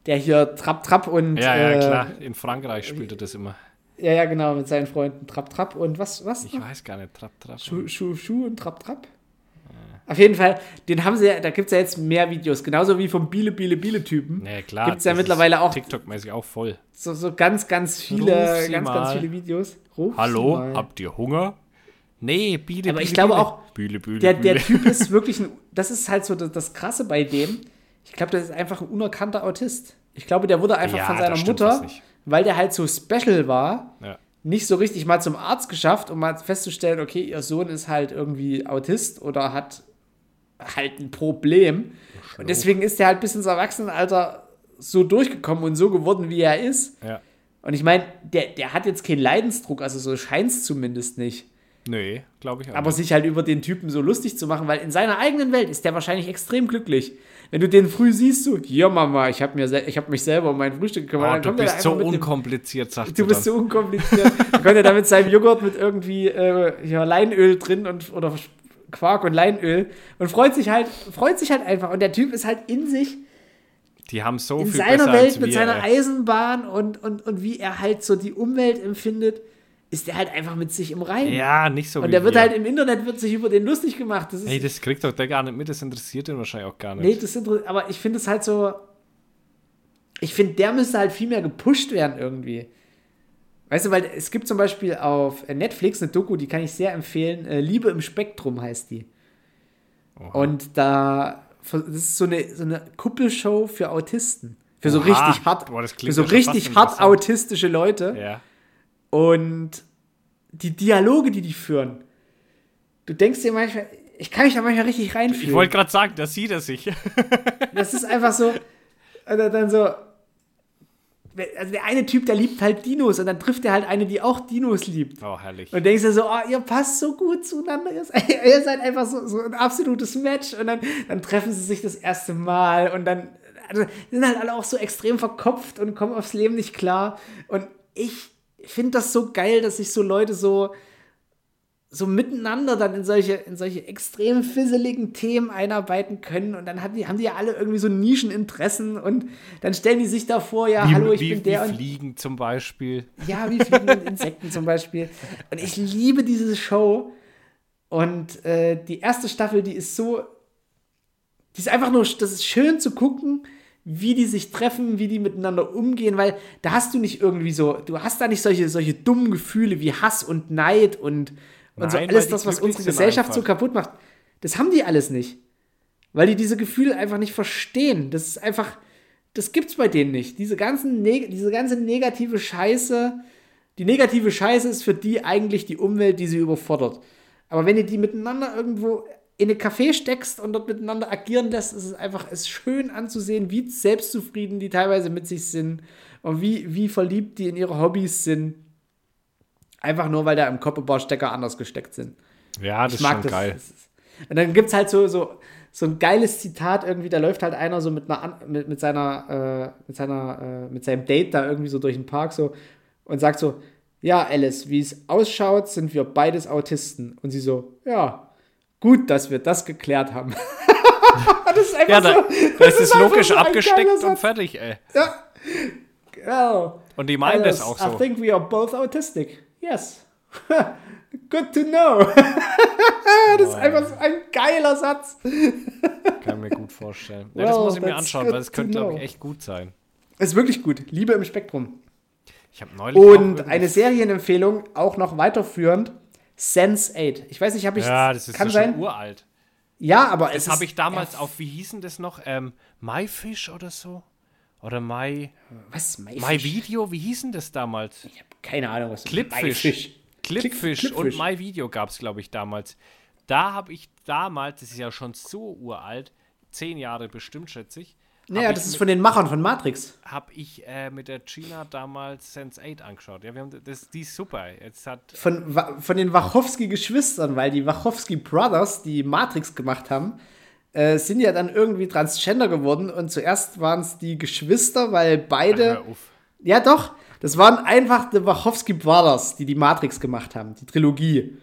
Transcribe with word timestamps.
der 0.05 0.18
hier 0.18 0.55
Trap 0.55 0.84
Trap 0.84 1.08
und 1.08 1.38
Ja, 1.38 1.55
ja, 1.55 1.72
äh, 1.72 1.80
klar. 1.80 2.08
In 2.20 2.34
Frankreich 2.34 2.88
spielt 2.88 3.12
er 3.12 3.18
das 3.18 3.36
immer. 3.36 3.55
Ja, 3.97 4.14
ja, 4.14 4.26
genau, 4.26 4.53
mit 4.53 4.68
seinen 4.68 4.88
Freunden 4.88 5.26
Trap 5.28 5.49
Trap 5.49 5.76
und 5.76 5.97
was, 5.97 6.24
was? 6.26 6.45
Ich 6.45 6.53
noch? 6.53 6.62
weiß 6.62 6.84
gar 6.84 6.97
nicht. 6.97 7.14
Trapp, 7.14 7.32
trapp. 7.39 7.60
Schuh, 7.60 7.88
Schuh, 7.88 8.16
Schuh 8.16 8.45
und 8.45 8.58
Trap 8.58 8.80
Trap. 8.80 9.08
Auf 10.08 10.18
jeden 10.18 10.36
Fall, 10.36 10.60
den 10.88 11.03
haben 11.03 11.18
sie 11.18 11.28
ja, 11.28 11.39
da 11.41 11.49
gibt 11.49 11.68
es 11.68 11.72
ja 11.74 11.80
jetzt 11.80 11.97
mehr 11.97 12.30
Videos, 12.30 12.64
genauso 12.64 12.97
wie 12.97 13.08
vom 13.10 13.30
Biele 13.30 13.51
Biele 13.51 13.76
Biele 13.76 14.03
Typen. 14.03 14.41
Nee, 14.43 14.62
klar. 14.64 14.86
Gibt's 14.89 15.03
ja 15.03 15.12
das 15.12 15.20
ist 15.20 15.24
mittlerweile 15.24 15.60
auch- 15.62 15.74
TikTok-mäßig 15.74 16.32
auch 16.32 16.45
voll. 16.45 16.78
So, 16.93 17.14
so 17.14 17.34
ganz, 17.34 17.68
ganz 17.68 18.01
viele, 18.01 18.68
ganz, 18.72 18.88
ganz 18.88 19.12
viele 19.14 19.32
Videos. 19.32 19.76
Ruf 19.97 20.16
Hallo, 20.18 20.58
habt 20.74 20.99
ihr 20.99 21.18
Hunger? 21.18 21.55
Nee, 22.20 22.58
Biele, 22.58 22.89
Aber 22.89 22.97
Biele, 22.99 23.03
ich 23.08 23.14
glaube 23.14 23.34
Biele. 23.34 23.45
auch, 23.45 23.60
Bühle, 23.74 23.99
Bühle, 23.99 24.20
Der, 24.20 24.34
der. 24.34 24.55
Typ 24.55 24.86
ist 24.86 25.12
wirklich 25.12 25.39
ein, 25.39 25.49
das 25.72 25.91
ist 25.91 26.10
halt 26.10 26.26
so 26.26 26.36
das, 26.36 26.51
das 26.51 26.74
Krasse 26.74 27.05
bei 27.05 27.24
dem. 27.24 27.62
Ich 28.05 28.14
glaube, 28.14 28.32
das 28.32 28.43
ist 28.45 28.51
einfach 28.51 28.82
ein 28.82 28.88
unerkannter 28.88 29.43
Autist. 29.43 29.95
Ich 30.14 30.26
glaube, 30.26 30.47
der 30.47 30.62
wurde 30.62 30.78
einfach 30.78 30.97
Ja, 30.97 31.05
von 31.05 31.18
seiner 31.18 31.38
Mutter, 31.38 31.86
weil 32.26 32.43
der 32.43 32.55
halt 32.55 32.74
so 32.74 32.88
special 32.88 33.47
war, 33.47 33.95
Ja. 34.01 34.18
nicht 34.43 34.66
so 34.66 34.78
richtig 34.78 35.05
mal 35.05 35.20
zum 35.22 35.36
Arzt 35.36 35.70
geschafft, 35.70 36.10
um 36.10 36.18
mal 36.20 36.38
festzustellen, 36.38 36.99
okay, 37.01 37.22
ihr 37.22 37.41
Sohn 37.43 37.68
ist 37.68 37.88
halt 37.88 38.12
irgendwie 38.14 38.66
Autist 38.66 39.22
oder 39.22 39.53
hat 39.53 39.84
halt 40.60 40.99
ein 40.99 41.12
Problem. 41.12 41.91
Und 42.38 42.49
deswegen 42.49 42.82
ist 42.82 42.99
er 42.99 43.08
halt 43.08 43.20
bis 43.22 43.36
ins 43.36 43.45
Erwachsenenalter 43.45 44.47
so 44.80 45.03
durchgekommen 45.03 45.64
und 45.64 45.76
so 45.76 45.89
geworden, 45.89 46.30
wie 46.30 46.41
er 46.41 46.60
ist. 46.60 46.97
ja. 47.03 47.22
Und 47.64 47.74
ich 47.74 47.84
meine, 47.84 48.05
der, 48.24 48.45
der 48.58 48.72
hat 48.74 48.86
jetzt 48.86 49.03
keinen 49.03 49.20
Leidensdruck, 49.20 49.82
also 49.82 49.99
so 49.99 50.16
scheint 50.16 50.51
es 50.51 50.64
zumindest 50.64 51.18
nicht. 51.18 51.47
Nee, 51.89 52.22
glaube 52.39 52.62
ich 52.64 52.72
auch. 52.72 52.76
Aber 52.76 52.88
nicht. 52.88 52.95
sich 52.97 53.12
halt 53.12 53.26
über 53.26 53.43
den 53.43 53.62
Typen 53.62 53.89
so 53.89 53.99
lustig 54.01 54.38
zu 54.38 54.47
machen, 54.47 54.68
weil 54.70 54.80
in 54.80 54.91
seiner 54.91 55.18
eigenen 55.20 55.51
Welt 55.51 55.70
ist 55.70 55.84
der 55.84 55.93
wahrscheinlich 55.93 56.30
extrem 56.30 56.68
glücklich. 56.68 57.14
Wenn 57.51 57.60
du 57.60 57.68
den 57.68 57.88
früh 57.88 58.14
siehst, 58.14 58.43
so, 58.45 58.58
hier 58.58 58.88
Mama, 58.88 59.28
ich 59.30 59.41
habe 59.41 59.62
hab 59.62 60.10
mich 60.10 60.24
selber 60.24 60.51
um 60.51 60.58
mein 60.58 60.74
Frühstück 60.74 61.05
gekümmert. 61.08 61.45
oh, 61.45 61.49
du 61.49 61.55
bist 61.58 61.82
so 61.82 61.95
mit 61.95 62.05
dem- 62.05 62.14
unkompliziert, 62.14 62.91
sagt 62.91 63.10
Du 63.18 63.24
sie 63.24 63.28
bist 63.28 63.43
so 63.43 63.55
unkompliziert. 63.55 64.32
dann 64.51 64.64
kommt 64.64 64.76
er 64.76 64.84
da 64.84 64.93
mit 64.93 65.08
seinem 65.08 65.30
Joghurt 65.30 65.62
mit 65.62 65.76
irgendwie 65.76 66.28
äh, 66.28 66.74
ja, 66.88 67.03
Leinöl 67.03 67.58
drin 67.58 67.86
und 67.88 68.14
oder 68.14 68.34
Quark 68.97 69.23
und 69.23 69.33
Leinöl 69.33 69.89
und 70.19 70.29
freut 70.29 70.55
sich 70.55 70.69
halt, 70.69 70.87
freut 70.87 71.39
sich 71.39 71.51
halt 71.51 71.65
einfach. 71.65 71.91
Und 71.91 71.99
der 72.01 72.11
Typ 72.11 72.33
ist 72.33 72.45
halt 72.45 72.59
in 72.67 72.87
sich, 72.87 73.17
Die 74.11 74.23
haben 74.23 74.39
so 74.39 74.59
in 74.59 74.67
viel 74.67 74.75
seiner 74.77 75.11
Welt 75.13 75.39
mit 75.39 75.47
wir, 75.49 75.53
seiner 75.53 75.83
ey. 75.83 75.97
Eisenbahn 75.97 76.67
und, 76.67 77.01
und, 77.03 77.25
und 77.25 77.43
wie 77.43 77.59
er 77.59 77.79
halt 77.79 78.03
so 78.03 78.15
die 78.15 78.33
Umwelt 78.33 78.81
empfindet, 78.83 79.41
ist 79.89 80.07
er 80.09 80.15
halt 80.17 80.31
einfach 80.33 80.55
mit 80.55 80.71
sich 80.71 80.91
im 80.91 81.01
Reinen. 81.01 81.31
Ja, 81.33 81.69
nicht 81.69 81.89
so 81.89 82.01
und 82.01 82.11
der 82.11 82.23
wird 82.25 82.35
wir. 82.35 82.41
halt 82.41 82.53
im 82.53 82.65
Internet 82.65 83.05
wird 83.05 83.19
sich 83.21 83.31
über 83.33 83.47
den 83.47 83.63
lustig 83.65 83.97
gemacht. 83.97 84.33
Das 84.33 84.45
Hey, 84.45 84.59
das 84.59 84.81
kriegt 84.81 85.03
doch 85.03 85.13
der 85.13 85.27
gar 85.29 85.43
nicht 85.43 85.55
mit, 85.55 85.69
das 85.69 85.81
interessiert 85.81 86.27
ihn 86.27 86.37
wahrscheinlich 86.37 86.69
auch 86.71 86.77
gar 86.77 86.95
nicht. 86.95 87.05
nee, 87.05 87.13
das 87.15 87.23
ist 87.23 87.35
inter- 87.37 87.63
aber 87.65 87.89
ich 87.89 87.97
finde 87.99 88.17
es 88.17 88.27
halt 88.27 88.43
so. 88.43 88.73
Ich 90.19 90.33
finde, 90.33 90.53
der 90.55 90.73
müsste 90.73 90.97
halt 90.97 91.11
viel 91.11 91.27
mehr 91.27 91.41
gepusht 91.41 91.91
werden 91.91 92.17
irgendwie. 92.19 92.67
Weißt 93.70 93.86
du, 93.86 93.91
weil 93.91 94.05
es 94.15 94.32
gibt 94.32 94.47
zum 94.47 94.57
Beispiel 94.57 94.95
auf 94.95 95.47
Netflix 95.47 96.01
eine 96.01 96.11
Doku, 96.11 96.38
die 96.38 96.47
kann 96.47 96.61
ich 96.61 96.72
sehr 96.72 96.93
empfehlen. 96.93 97.45
Äh, 97.45 97.59
Liebe 97.59 97.89
im 97.89 98.01
Spektrum 98.01 98.61
heißt 98.61 98.91
die. 98.91 99.05
Oha. 100.20 100.39
Und 100.39 100.78
da, 100.78 101.47
das 101.72 101.84
ist 101.88 102.18
so 102.18 102.26
eine, 102.26 102.47
so 102.55 102.63
eine 102.63 102.82
Kuppelshow 102.95 103.68
für 103.68 103.91
Autisten. 103.91 104.57
Für 104.80 104.89
so 104.89 104.99
Oha. 104.99 105.05
richtig 105.05 105.45
hart, 105.45 105.65
Boah, 105.65 105.82
das 105.82 105.93
für 105.93 106.11
so 106.11 106.24
richtig 106.24 106.76
hart 106.76 107.01
autistische 107.01 107.68
Leute. 107.68 108.15
Ja. 108.18 108.41
Und 109.09 109.84
die 110.51 110.72
Dialoge, 110.76 111.32
die 111.32 111.41
die 111.41 111.53
führen. 111.53 112.03
Du 113.05 113.13
denkst 113.13 113.41
dir 113.41 113.51
manchmal, 113.51 113.88
ich 114.18 114.32
kann 114.32 114.45
mich 114.45 114.53
da 114.53 114.61
manchmal 114.61 114.86
richtig 114.86 115.13
reinfühlen. 115.13 115.49
Ich 115.49 115.53
wollte 115.53 115.72
gerade 115.72 115.89
sagen, 115.89 116.13
da 116.15 116.26
sieht 116.26 116.51
er 116.51 116.61
sich. 116.61 116.89
Das 117.74 117.93
ist 117.93 118.05
einfach 118.05 118.32
so, 118.32 118.53
dann 119.26 119.70
so, 119.70 119.89
also 121.57 121.71
der 121.71 121.83
eine 121.83 122.05
Typ, 122.05 122.25
der 122.25 122.35
liebt 122.35 122.61
halt 122.61 122.85
Dinos 122.85 123.19
und 123.19 123.25
dann 123.25 123.39
trifft 123.39 123.65
er 123.65 123.73
halt 123.73 123.88
eine, 123.88 124.05
die 124.05 124.21
auch 124.21 124.39
Dinos 124.41 124.88
liebt. 124.88 125.21
Oh, 125.23 125.39
herrlich. 125.39 125.71
Und 125.73 125.85
denkst 125.85 126.03
dir 126.03 126.11
so, 126.11 126.25
oh, 126.25 126.49
ihr 126.49 126.59
passt 126.59 126.99
so 126.99 127.15
gut 127.15 127.45
zueinander, 127.45 127.91
ihr 127.93 128.05
seid, 128.05 128.29
ihr 128.45 128.61
seid 128.61 128.81
einfach 128.81 129.05
so, 129.05 129.27
so 129.27 129.41
ein 129.41 129.53
absolutes 129.53 130.15
Match 130.15 130.53
und 130.53 130.67
dann, 130.67 130.79
dann 131.07 131.21
treffen 131.21 131.51
sie 131.53 131.63
sich 131.63 131.81
das 131.81 131.95
erste 131.95 132.33
Mal 132.33 132.91
und 132.91 133.05
dann 133.05 133.29
also, 133.69 133.85
sind 134.11 134.25
halt 134.25 134.38
alle 134.38 134.53
auch 134.53 134.63
so 134.63 134.77
extrem 134.77 135.19
verkopft 135.19 135.79
und 135.79 135.95
kommen 135.95 136.13
aufs 136.13 136.33
Leben 136.33 136.55
nicht 136.55 136.73
klar. 136.73 137.19
Und 137.47 137.67
ich 137.93 138.29
finde 138.63 138.91
das 138.91 139.13
so 139.13 139.31
geil, 139.31 139.61
dass 139.61 139.77
sich 139.77 139.91
so 139.91 140.01
Leute 140.01 140.33
so, 140.33 140.73
so 141.89 142.05
miteinander 142.05 142.75
dann 142.75 142.93
in 142.95 143.03
solche, 143.05 143.33
in 143.33 143.55
solche 143.55 143.88
extrem 143.88 144.43
fisseligen 144.43 145.13
Themen 145.13 145.49
einarbeiten 145.49 146.19
können. 146.19 146.53
Und 146.55 146.65
dann 146.65 146.83
haben 146.83 146.95
die, 146.95 147.07
haben 147.07 147.17
die 147.17 147.23
ja 147.23 147.35
alle 147.35 147.53
irgendwie 147.53 147.77
so 147.77 147.88
Nischeninteressen 147.88 148.97
und 148.97 149.25
dann 149.61 149.73
stellen 149.73 149.99
die 149.99 150.05
sich 150.05 150.25
da 150.25 150.41
vor, 150.41 150.67
ja, 150.67 150.88
wie, 150.88 150.93
hallo, 150.93 151.13
ich 151.13 151.21
wie, 151.21 151.29
bin 151.35 151.43
der 151.43 151.63
wie 151.63 151.69
und 151.69 151.75
Fliegen 151.75 152.17
zum 152.17 152.35
Beispiel. 152.35 153.05
ja, 153.25 153.49
wie 153.49 153.59
Fliegen 153.59 153.89
und 153.89 154.03
Insekten 154.03 154.51
zum 154.51 154.65
Beispiel. 154.65 155.09
Und 155.49 155.63
ich 155.63 155.77
liebe 155.77 156.23
diese 156.23 156.55
Show. 156.55 157.13
Und 157.89 158.43
äh, 158.43 158.83
die 158.83 158.99
erste 158.99 159.29
Staffel, 159.29 159.63
die 159.63 159.73
ist 159.73 159.95
so. 159.95 160.23
Die 161.55 161.61
ist 161.61 161.69
einfach 161.69 161.91
nur. 161.91 162.03
Das 162.03 162.33
ist 162.33 162.45
schön 162.45 162.81
zu 162.81 162.91
gucken, 162.91 163.47
wie 163.85 164.13
die 164.13 164.25
sich 164.25 164.51
treffen, 164.51 164.99
wie 164.99 165.07
die 165.07 165.19
miteinander 165.19 165.73
umgehen, 165.73 166.17
weil 166.17 166.35
da 166.61 166.71
hast 166.71 166.93
du 166.93 166.99
nicht 166.99 167.21
irgendwie 167.21 167.53
so. 167.53 167.77
Du 167.85 168.01
hast 168.01 168.19
da 168.19 168.27
nicht 168.27 168.41
solche, 168.41 168.67
solche 168.67 168.93
dummen 168.93 169.31
Gefühle 169.31 169.79
wie 169.79 169.93
Hass 169.93 170.23
und 170.23 170.51
Neid 170.51 170.97
und, 170.97 171.31
und 171.78 171.91
so 171.91 171.97
alles 171.97 172.28
das, 172.28 172.45
was 172.45 172.59
unsere 172.59 172.84
Gesellschaft 172.84 173.34
so 173.34 173.41
einfach. 173.41 173.55
kaputt 173.55 173.73
macht. 173.73 173.91
Das 174.41 174.57
haben 174.57 174.71
die 174.71 174.84
alles 174.84 175.09
nicht. 175.09 175.38
Weil 176.13 176.28
die 176.28 176.36
diese 176.36 176.57
Gefühle 176.57 176.95
einfach 176.95 177.17
nicht 177.17 177.34
verstehen. 177.34 178.09
Das 178.09 178.28
ist 178.28 178.41
einfach. 178.41 178.78
Das 179.34 179.51
gibt's 179.51 179.75
bei 179.75 179.88
denen 179.88 180.11
nicht. 180.11 180.39
Diese, 180.39 180.55
ganzen 180.55 181.03
neg 181.03 181.30
diese 181.30 181.51
ganze 181.51 181.75
negative 181.75 182.39
Scheiße. 182.39 183.19
Die 183.78 183.86
negative 183.86 184.32
Scheiße 184.32 184.67
ist 184.67 184.84
für 184.84 184.95
die 184.95 185.23
eigentlich 185.23 185.65
die 185.65 185.78
Umwelt, 185.78 186.19
die 186.19 186.25
sie 186.25 186.38
überfordert. 186.38 186.99
Aber 187.49 187.65
wenn 187.65 187.75
du 187.75 187.84
die 187.84 187.99
miteinander 187.99 188.55
irgendwo 188.55 189.05
in 189.38 189.49
eine 189.49 189.59
Café 189.59 189.93
steckst 189.93 190.39
und 190.39 190.53
dort 190.53 190.67
miteinander 190.67 191.11
agieren 191.11 191.51
lässt, 191.51 191.73
ist 191.73 191.86
es 191.86 191.93
einfach 191.93 192.25
es 192.32 192.41
ist 192.41 192.49
schön 192.49 192.89
anzusehen, 192.89 193.51
wie 193.51 193.69
selbstzufrieden 193.69 194.59
die 194.59 194.69
teilweise 194.69 195.11
mit 195.11 195.28
sich 195.28 195.45
sind 195.45 195.84
und 196.23 196.41
wie, 196.41 196.73
wie 196.73 196.89
verliebt 196.89 197.37
die 197.37 197.47
in 197.47 197.55
ihre 197.55 197.79
Hobbys 197.79 198.24
sind. 198.24 198.55
Einfach 199.88 200.09
nur, 200.09 200.26
weil 200.26 200.36
da 200.36 200.47
im 200.47 200.59
Koppebarstecker 200.59 201.32
anders 201.32 201.58
gesteckt 201.58 201.93
sind. 201.93 202.18
Ja, 202.62 202.84
das 202.84 202.93
Ich 202.96 203.00
ist 203.00 203.04
mag 203.04 203.14
schon 203.14 203.22
das. 203.24 203.32
geil. 203.32 203.51
Das 203.54 203.64
ist- 203.64 203.89
Und 204.30 204.36
dann 204.36 204.54
gibt 204.54 204.68
es 204.68 204.74
halt 204.74 204.89
so, 204.89 205.08
so, 205.08 205.36
so 205.72 205.86
ein 205.86 205.97
geiles 206.00 206.39
Zitat 206.42 206.84
irgendwie, 206.84 207.08
da 207.09 207.20
läuft 207.20 207.42
halt 207.43 207.54
einer 207.54 207.80
so 207.82 207.89
mit, 207.92 208.09
einer, 208.09 208.39
mit, 208.47 208.68
mit 208.68 208.80
seiner, 208.80 209.74
äh, 209.78 209.82
mit 209.88 209.96
seiner, 209.96 210.39
äh, 210.70 210.74
mit 210.74 210.84
seinem 210.84 211.05
Date 211.05 211.34
da 211.34 211.46
irgendwie 211.47 211.70
so 211.70 211.80
durch 211.80 211.96
den 211.96 212.05
Park 212.05 212.34
so 212.34 212.54
und 213.05 213.20
sagt 213.20 213.39
so, 213.39 213.62
ja, 214.01 214.26
Alice, 214.28 214.68
wie 214.70 214.80
es 214.80 215.04
ausschaut, 215.08 215.68
sind 215.70 215.93
wir 215.93 216.04
beides 216.04 216.47
Autisten. 216.47 217.18
Und 217.22 217.32
sie 217.32 217.39
so, 217.39 217.78
ja, 217.86 218.30
gut, 218.80 219.09
dass 219.09 219.30
wir 219.30 219.39
das 219.39 219.66
geklärt 219.66 220.14
haben. 220.14 220.36
das 221.55 221.58
ist 221.68 221.76
einfach 221.76 221.89
Ja, 221.89 222.01
da, 222.01 222.14
so, 222.14 222.22
da 222.59 222.66
ist 222.66 222.80
es 222.82 222.92
einfach 222.92 223.09
logisch 223.09 223.28
so 223.30 223.36
abgesteckt 223.36 224.04
und 224.04 224.18
fertig, 224.20 224.59
ey. 224.59 224.76
Genau. 226.12 226.82
Und 226.96 227.08
die 227.08 227.18
meinen 227.18 227.43
das 227.43 227.62
Alice, 227.62 227.82
auch 227.82 227.88
I 227.88 227.92
so. 227.92 227.97
think 227.97 228.20
we 228.22 228.34
are 228.34 228.43
both 228.43 228.74
autistic. 228.74 229.43
Yes. 229.69 230.05
Good 231.29 231.53
to 231.53 231.63
know. 231.63 232.03
das 233.37 233.49
ist 233.49 233.55
einfach 233.55 233.87
so 233.87 233.95
ein 233.95 234.13
geiler 234.31 234.75
Satz. 234.75 235.17
Kann 236.23 236.39
mir 236.39 236.49
gut 236.49 236.71
vorstellen. 236.71 237.31
Ja, 237.33 237.45
das 237.45 237.57
muss 237.57 237.75
ich 237.75 237.81
mir 237.81 237.95
anschauen, 237.95 238.27
weil 238.31 238.39
es 238.39 238.51
könnte, 238.51 238.71
glaube 238.77 238.95
ich, 238.95 239.01
echt 239.01 239.19
gut 239.19 239.41
sein. 239.41 239.73
Ist 240.19 240.35
wirklich 240.35 240.63
gut. 240.63 240.91
Liebe 240.91 241.13
im 241.13 241.23
Spektrum. 241.23 241.81
Ich 242.53 242.61
habe 242.61 242.75
neulich. 242.75 242.97
Und 242.97 243.47
eine 243.47 243.67
Serienempfehlung, 243.67 244.69
auch 244.73 244.97
noch 244.97 245.17
weiterführend. 245.17 245.91
Sense 246.35 246.93
8. 246.93 247.25
Ich 247.29 247.41
weiß 247.41 247.53
nicht, 247.55 247.65
habe 247.65 247.79
ich. 247.79 247.85
Ja, 247.85 248.13
das 248.13 248.27
ist 248.27 248.35
kann 248.35 248.47
ja 248.47 248.53
sein. 248.53 248.71
schon 248.73 248.81
uralt. 248.81 249.25
Ja, 249.79 250.07
aber 250.07 250.33
es 250.33 250.45
Das 250.45 250.53
habe 250.53 250.65
ich 250.65 250.75
damals 250.75 251.15
auf, 251.15 251.39
wie 251.39 251.45
hießen 251.45 251.81
das 251.81 251.99
noch? 251.99 252.19
Ähm, 252.25 252.53
MyFish 252.79 253.49
oder 253.49 253.69
so? 253.69 254.03
Oder 254.61 254.81
My, 254.81 255.31
Was? 255.71 255.97
Maifisch? 255.99 256.27
My 256.27 256.43
Video? 256.43 256.91
Wie 256.91 256.97
hießen 256.97 257.31
das 257.31 257.51
damals? 257.51 258.05
Ich 258.05 258.19
habe 258.19 258.29
keine 258.47 258.69
Ahnung, 258.69 258.91
was 258.91 259.03
Clipfish. 259.03 259.41
Maifisch. 259.41 259.89
Clipfish, 260.24 260.79
Clip- 260.79 260.93
und. 260.95 261.17
My 261.17 261.37
Video 261.39 261.69
gab 261.69 261.89
es, 261.89 261.97
glaube 261.97 262.19
ich, 262.21 262.29
damals. 262.32 262.78
Da 263.28 263.53
habe 263.53 263.74
ich 263.74 263.89
damals, 264.05 264.61
das 264.61 264.71
ist 264.71 264.78
ja 264.78 264.91
schon 264.91 265.13
so 265.13 265.53
uralt, 265.59 266.11
zehn 266.51 266.78
Jahre 266.78 267.09
bestimmt, 267.09 267.49
schätze 267.51 267.82
ich, 267.82 267.95
Naja, 268.29 268.51
das 268.53 268.63
ich 268.63 268.67
ist 268.67 268.71
mit- 268.74 268.78
von 268.79 268.87
den 268.87 269.01
Machern 269.01 269.28
von 269.28 269.41
Matrix. 269.41 269.97
habe 270.05 270.32
ich 270.33 270.63
äh, 270.67 270.89
mit 270.89 271.07
der 271.09 271.19
Gina 271.19 271.65
damals 271.69 272.33
Sense 272.33 272.61
8 272.61 272.82
angeschaut. 272.82 273.24
Ja, 273.24 273.33
wir 273.33 273.41
haben 273.41 273.63
das, 273.63 273.89
die 273.89 274.01
ist 274.01 274.15
super. 274.15 274.45
Jetzt 274.61 274.87
hat 274.87 275.11
Von, 275.13 275.53
von 275.79 275.97
den 275.97 276.11
Wachowski-Geschwistern, 276.13 277.36
weil 277.36 277.51
die 277.51 277.65
Wachowski 277.65 278.15
Brothers, 278.17 278.83
die 278.83 279.03
Matrix 279.03 279.55
gemacht 279.55 279.89
haben, 279.89 280.19
äh, 280.74 280.97
sind 280.97 281.19
ja 281.19 281.32
dann 281.32 281.49
irgendwie 281.49 281.87
Transgender 281.87 282.47
geworden 282.47 282.89
und 282.89 283.09
zuerst 283.11 283.59
waren 283.59 283.82
es 283.82 283.97
die 283.97 284.17
Geschwister, 284.17 284.91
weil 284.91 285.17
beide. 285.17 285.63
hör 285.65 285.82
auf. 285.82 285.97
Ja, 286.39 286.59
doch. 286.59 286.93
Das 287.19 287.37
waren 287.37 287.57
einfach 287.65 288.09
die 288.09 288.25
Wachowski 288.25 288.73
Brothers, 288.73 289.35
die 289.35 289.45
die 289.45 289.55
Matrix 289.55 289.99
gemacht 289.99 290.35
haben, 290.35 290.55
die 290.55 290.65
Trilogie. 290.65 291.37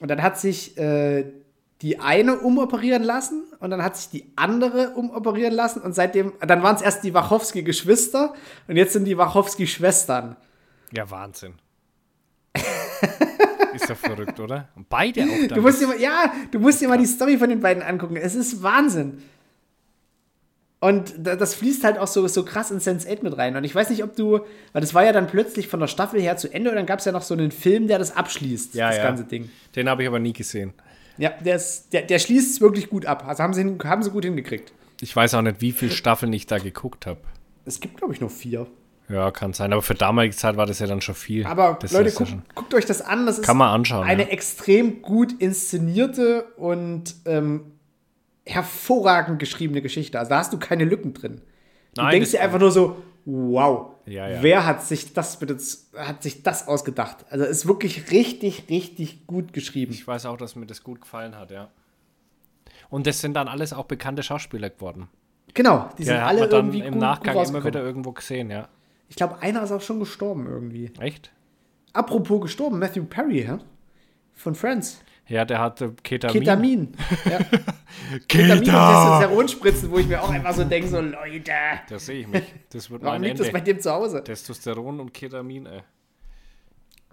Und 0.00 0.08
dann 0.08 0.22
hat 0.22 0.38
sich 0.38 0.76
äh, 0.78 1.32
die 1.82 2.00
eine 2.00 2.38
umoperieren 2.38 3.02
lassen 3.02 3.44
und 3.60 3.70
dann 3.70 3.82
hat 3.82 3.96
sich 3.96 4.10
die 4.10 4.32
andere 4.36 4.90
umoperieren 4.90 5.54
lassen 5.54 5.80
und 5.80 5.94
seitdem, 5.94 6.32
dann 6.40 6.62
waren 6.62 6.76
es 6.76 6.82
erst 6.82 7.04
die 7.04 7.14
Wachowski 7.14 7.62
Geschwister 7.62 8.34
und 8.66 8.76
jetzt 8.76 8.92
sind 8.92 9.04
die 9.04 9.16
Wachowski 9.16 9.66
Schwestern. 9.66 10.36
Ja, 10.92 11.08
Wahnsinn. 11.10 11.54
ist 13.74 13.90
doch 13.90 13.96
verrückt, 13.96 14.40
oder? 14.40 14.68
Und 14.74 14.88
beide 14.88 15.22
auch. 15.22 15.54
Du 15.54 15.60
musst 15.60 15.80
dir 15.80 15.86
mal, 15.86 16.00
ja, 16.00 16.32
du 16.50 16.58
musst 16.58 16.80
dir 16.80 16.88
mal 16.88 16.98
die 16.98 17.06
Story 17.06 17.38
von 17.38 17.48
den 17.48 17.60
beiden 17.60 17.82
angucken. 17.82 18.16
Es 18.16 18.34
ist 18.34 18.62
Wahnsinn. 18.62 19.22
Und 20.80 21.14
da- 21.18 21.34
das 21.34 21.54
fließt 21.56 21.82
halt 21.82 21.98
auch 21.98 22.06
so, 22.06 22.26
so 22.28 22.44
krass 22.44 22.70
in 22.70 22.78
Sense 22.78 23.08
8 23.10 23.22
mit 23.24 23.36
rein. 23.36 23.56
Und 23.56 23.64
ich 23.64 23.74
weiß 23.74 23.90
nicht, 23.90 24.04
ob 24.04 24.14
du, 24.14 24.40
weil 24.72 24.80
das 24.80 24.94
war 24.94 25.04
ja 25.04 25.12
dann 25.12 25.26
plötzlich 25.26 25.66
von 25.66 25.80
der 25.80 25.88
Staffel 25.88 26.20
her 26.20 26.36
zu 26.36 26.52
Ende 26.52 26.70
und 26.70 26.76
dann 26.76 26.86
gab 26.86 27.00
es 27.00 27.04
ja 27.04 27.10
noch 27.12 27.22
so 27.22 27.34
einen 27.34 27.50
Film, 27.50 27.88
der 27.88 27.98
das 27.98 28.16
abschließt, 28.16 28.74
Ja, 28.74 28.88
das 28.88 28.98
ja. 28.98 29.02
ganze 29.02 29.24
Ding. 29.24 29.50
Den 29.74 29.88
habe 29.88 30.02
ich 30.02 30.08
aber 30.08 30.20
nie 30.20 30.32
gesehen. 30.32 30.72
Ja, 31.16 31.30
der, 31.30 31.56
ist, 31.56 31.92
der, 31.92 32.02
der 32.02 32.20
schließt 32.20 32.52
es 32.54 32.60
wirklich 32.60 32.88
gut 32.88 33.06
ab. 33.06 33.24
Also 33.26 33.42
haben 33.42 33.54
sie, 33.54 33.76
haben 33.84 34.02
sie 34.04 34.10
gut 34.10 34.24
hingekriegt. 34.24 34.72
Ich 35.00 35.14
weiß 35.16 35.34
auch 35.34 35.42
nicht, 35.42 35.60
wie 35.60 35.72
viele 35.72 35.90
Staffeln 35.90 36.32
ich 36.32 36.46
da 36.46 36.58
geguckt 36.58 37.06
habe. 37.06 37.18
Es 37.64 37.80
gibt, 37.80 37.96
glaube 37.96 38.14
ich, 38.14 38.20
noch 38.20 38.30
vier. 38.30 38.66
Ja, 39.08 39.30
kann 39.32 39.52
sein. 39.54 39.72
Aber 39.72 39.82
für 39.82 39.94
damalige 39.94 40.36
Zeit 40.36 40.56
war 40.56 40.66
das 40.66 40.78
ja 40.78 40.86
dann 40.86 41.00
schon 41.00 41.14
viel. 41.16 41.44
Aber 41.46 41.76
das 41.80 41.92
Leute, 41.92 42.12
guckt, 42.12 42.28
schon- 42.30 42.42
guckt 42.54 42.74
euch 42.74 42.84
das 42.86 43.00
an. 43.02 43.26
Das 43.26 43.38
ist 43.38 43.44
Kann 43.44 43.56
man 43.56 43.70
anschauen, 43.70 44.06
eine 44.06 44.24
ja. 44.24 44.28
extrem 44.28 45.02
gut 45.02 45.32
inszenierte 45.40 46.44
und 46.56 47.14
ähm, 47.24 47.72
hervorragend 48.48 49.38
geschriebene 49.38 49.82
Geschichte. 49.82 50.18
Also 50.18 50.30
da 50.30 50.38
hast 50.38 50.52
du 50.52 50.58
keine 50.58 50.84
Lücken 50.84 51.14
drin. 51.14 51.40
Du 51.94 52.02
Nein, 52.02 52.12
denkst 52.12 52.32
dir 52.32 52.40
einfach 52.40 52.58
nur 52.58 52.70
so, 52.70 52.96
wow, 53.24 53.92
Ja, 54.06 54.28
ja. 54.28 54.42
wer 54.42 54.66
hat 54.66 54.82
sich 54.82 55.12
das 55.12 55.38
bitte, 55.38 55.58
hat 55.96 56.22
sich 56.22 56.42
das 56.42 56.66
ausgedacht? 56.66 57.26
Also 57.30 57.44
ist 57.44 57.66
wirklich 57.66 58.10
richtig, 58.10 58.64
richtig 58.70 59.26
gut 59.26 59.52
geschrieben. 59.52 59.92
Ich 59.92 60.06
weiß 60.06 60.26
auch, 60.26 60.36
dass 60.36 60.56
mir 60.56 60.66
das 60.66 60.82
gut 60.82 61.00
gefallen 61.00 61.36
hat, 61.36 61.50
ja. 61.50 61.68
Und 62.90 63.06
das 63.06 63.20
sind 63.20 63.34
dann 63.34 63.48
alles 63.48 63.72
auch 63.72 63.84
bekannte 63.84 64.22
Schauspieler 64.22 64.70
geworden. 64.70 65.08
Genau, 65.54 65.88
die 65.98 66.04
sind 66.04 66.14
Ja, 66.14 66.22
hat 66.22 66.28
alle 66.28 66.40
man 66.40 66.50
dann 66.50 66.66
irgendwie 66.66 66.86
im 66.86 66.94
gut, 66.94 67.02
Nachgang 67.02 67.36
gut 67.36 67.48
immer 67.48 67.64
wieder 67.64 67.82
irgendwo 67.82 68.12
gesehen, 68.12 68.50
ja. 68.50 68.68
Ich 69.08 69.16
glaube, 69.16 69.40
einer 69.40 69.62
ist 69.62 69.72
auch 69.72 69.80
schon 69.80 69.98
gestorben 70.00 70.46
irgendwie. 70.46 70.92
Echt? 71.00 71.30
Apropos 71.92 72.40
gestorben, 72.42 72.78
Matthew 72.78 73.04
Perry, 73.04 73.42
hä? 73.42 73.58
Von 74.34 74.54
Friends. 74.54 75.00
Ja, 75.28 75.44
der 75.44 75.58
hatte 75.60 75.92
Ketamin. 76.02 76.40
Ketamin. 76.40 76.92
Ja. 77.30 77.38
Ketamin 78.28 78.52
und 78.60 78.64
Testosteronspritzen, 78.64 79.90
wo 79.90 79.98
ich 79.98 80.06
mir 80.06 80.22
auch 80.22 80.30
einfach 80.30 80.54
so 80.54 80.64
denke, 80.64 80.88
so 80.88 81.00
Leute, 81.00 81.42
Da 81.88 81.98
sehe 81.98 82.20
ich 82.20 82.26
mich. 82.26 82.42
Das 82.70 82.90
wird 82.90 83.02
warum 83.02 83.20
mein 83.20 83.22
liegt 83.28 83.40
das 83.40 83.50
bei 83.52 83.58
Ende. 83.58 83.74
dem 83.74 83.80
zu 83.80 83.90
Hause? 83.92 84.24
Testosteron 84.24 85.00
und 85.00 85.12
Ketamin, 85.12 85.66
ey. 85.66 85.80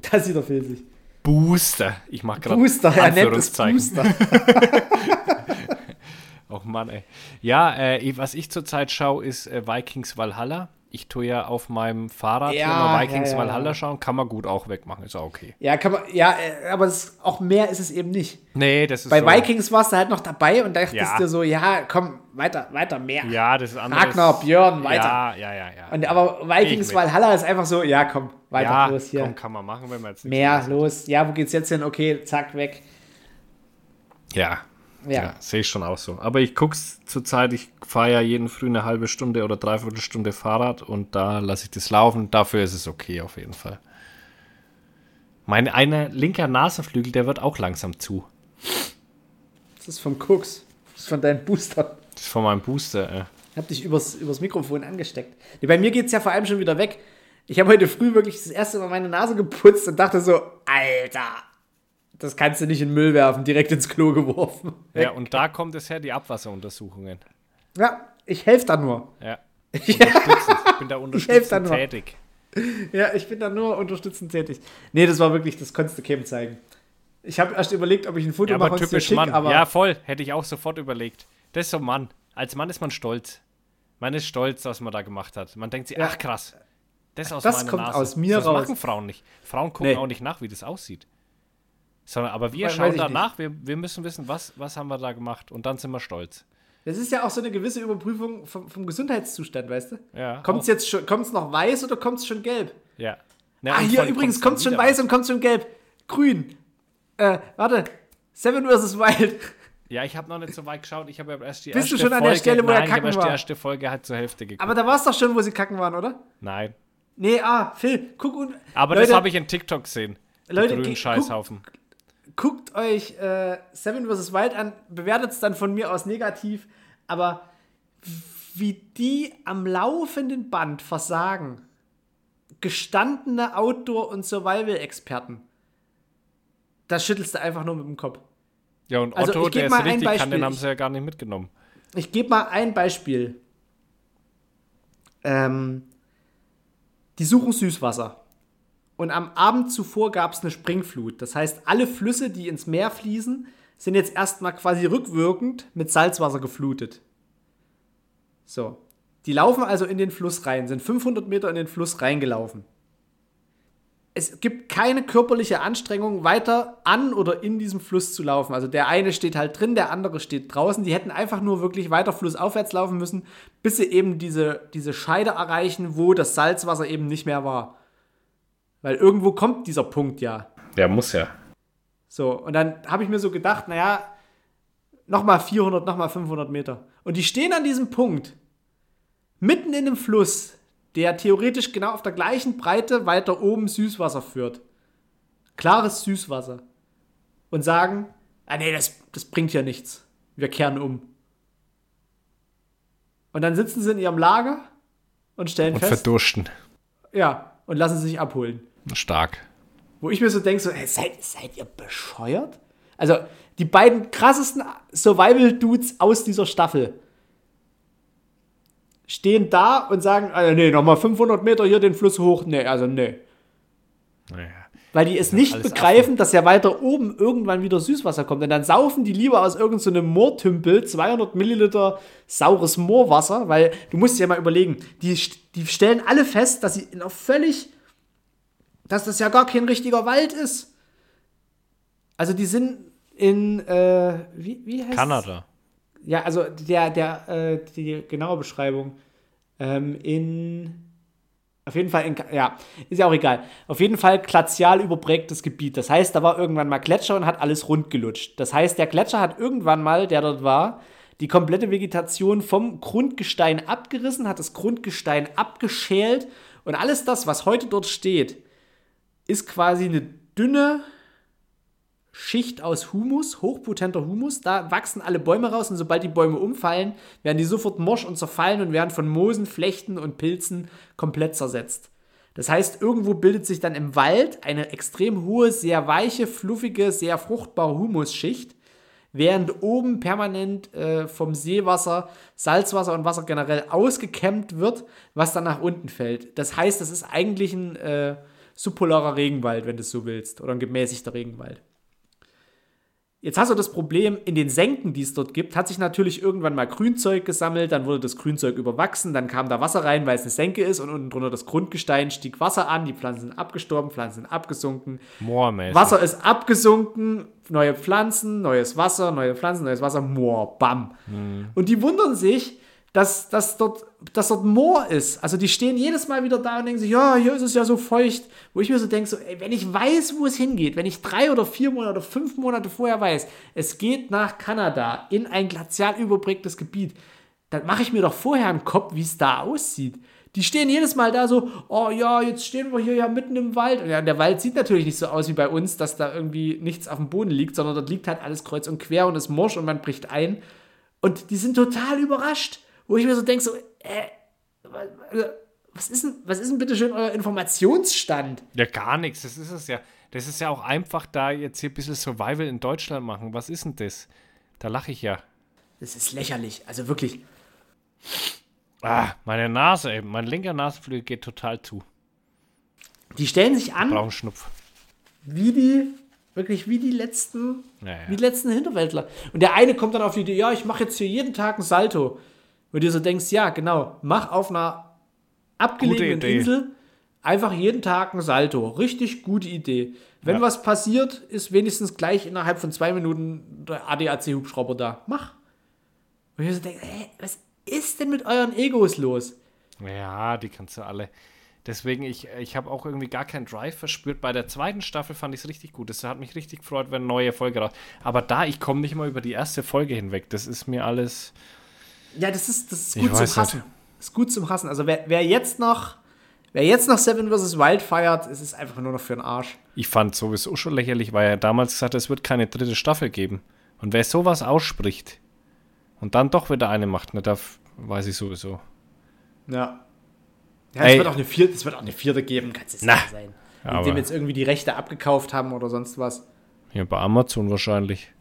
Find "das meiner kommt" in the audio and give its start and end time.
87.44-87.84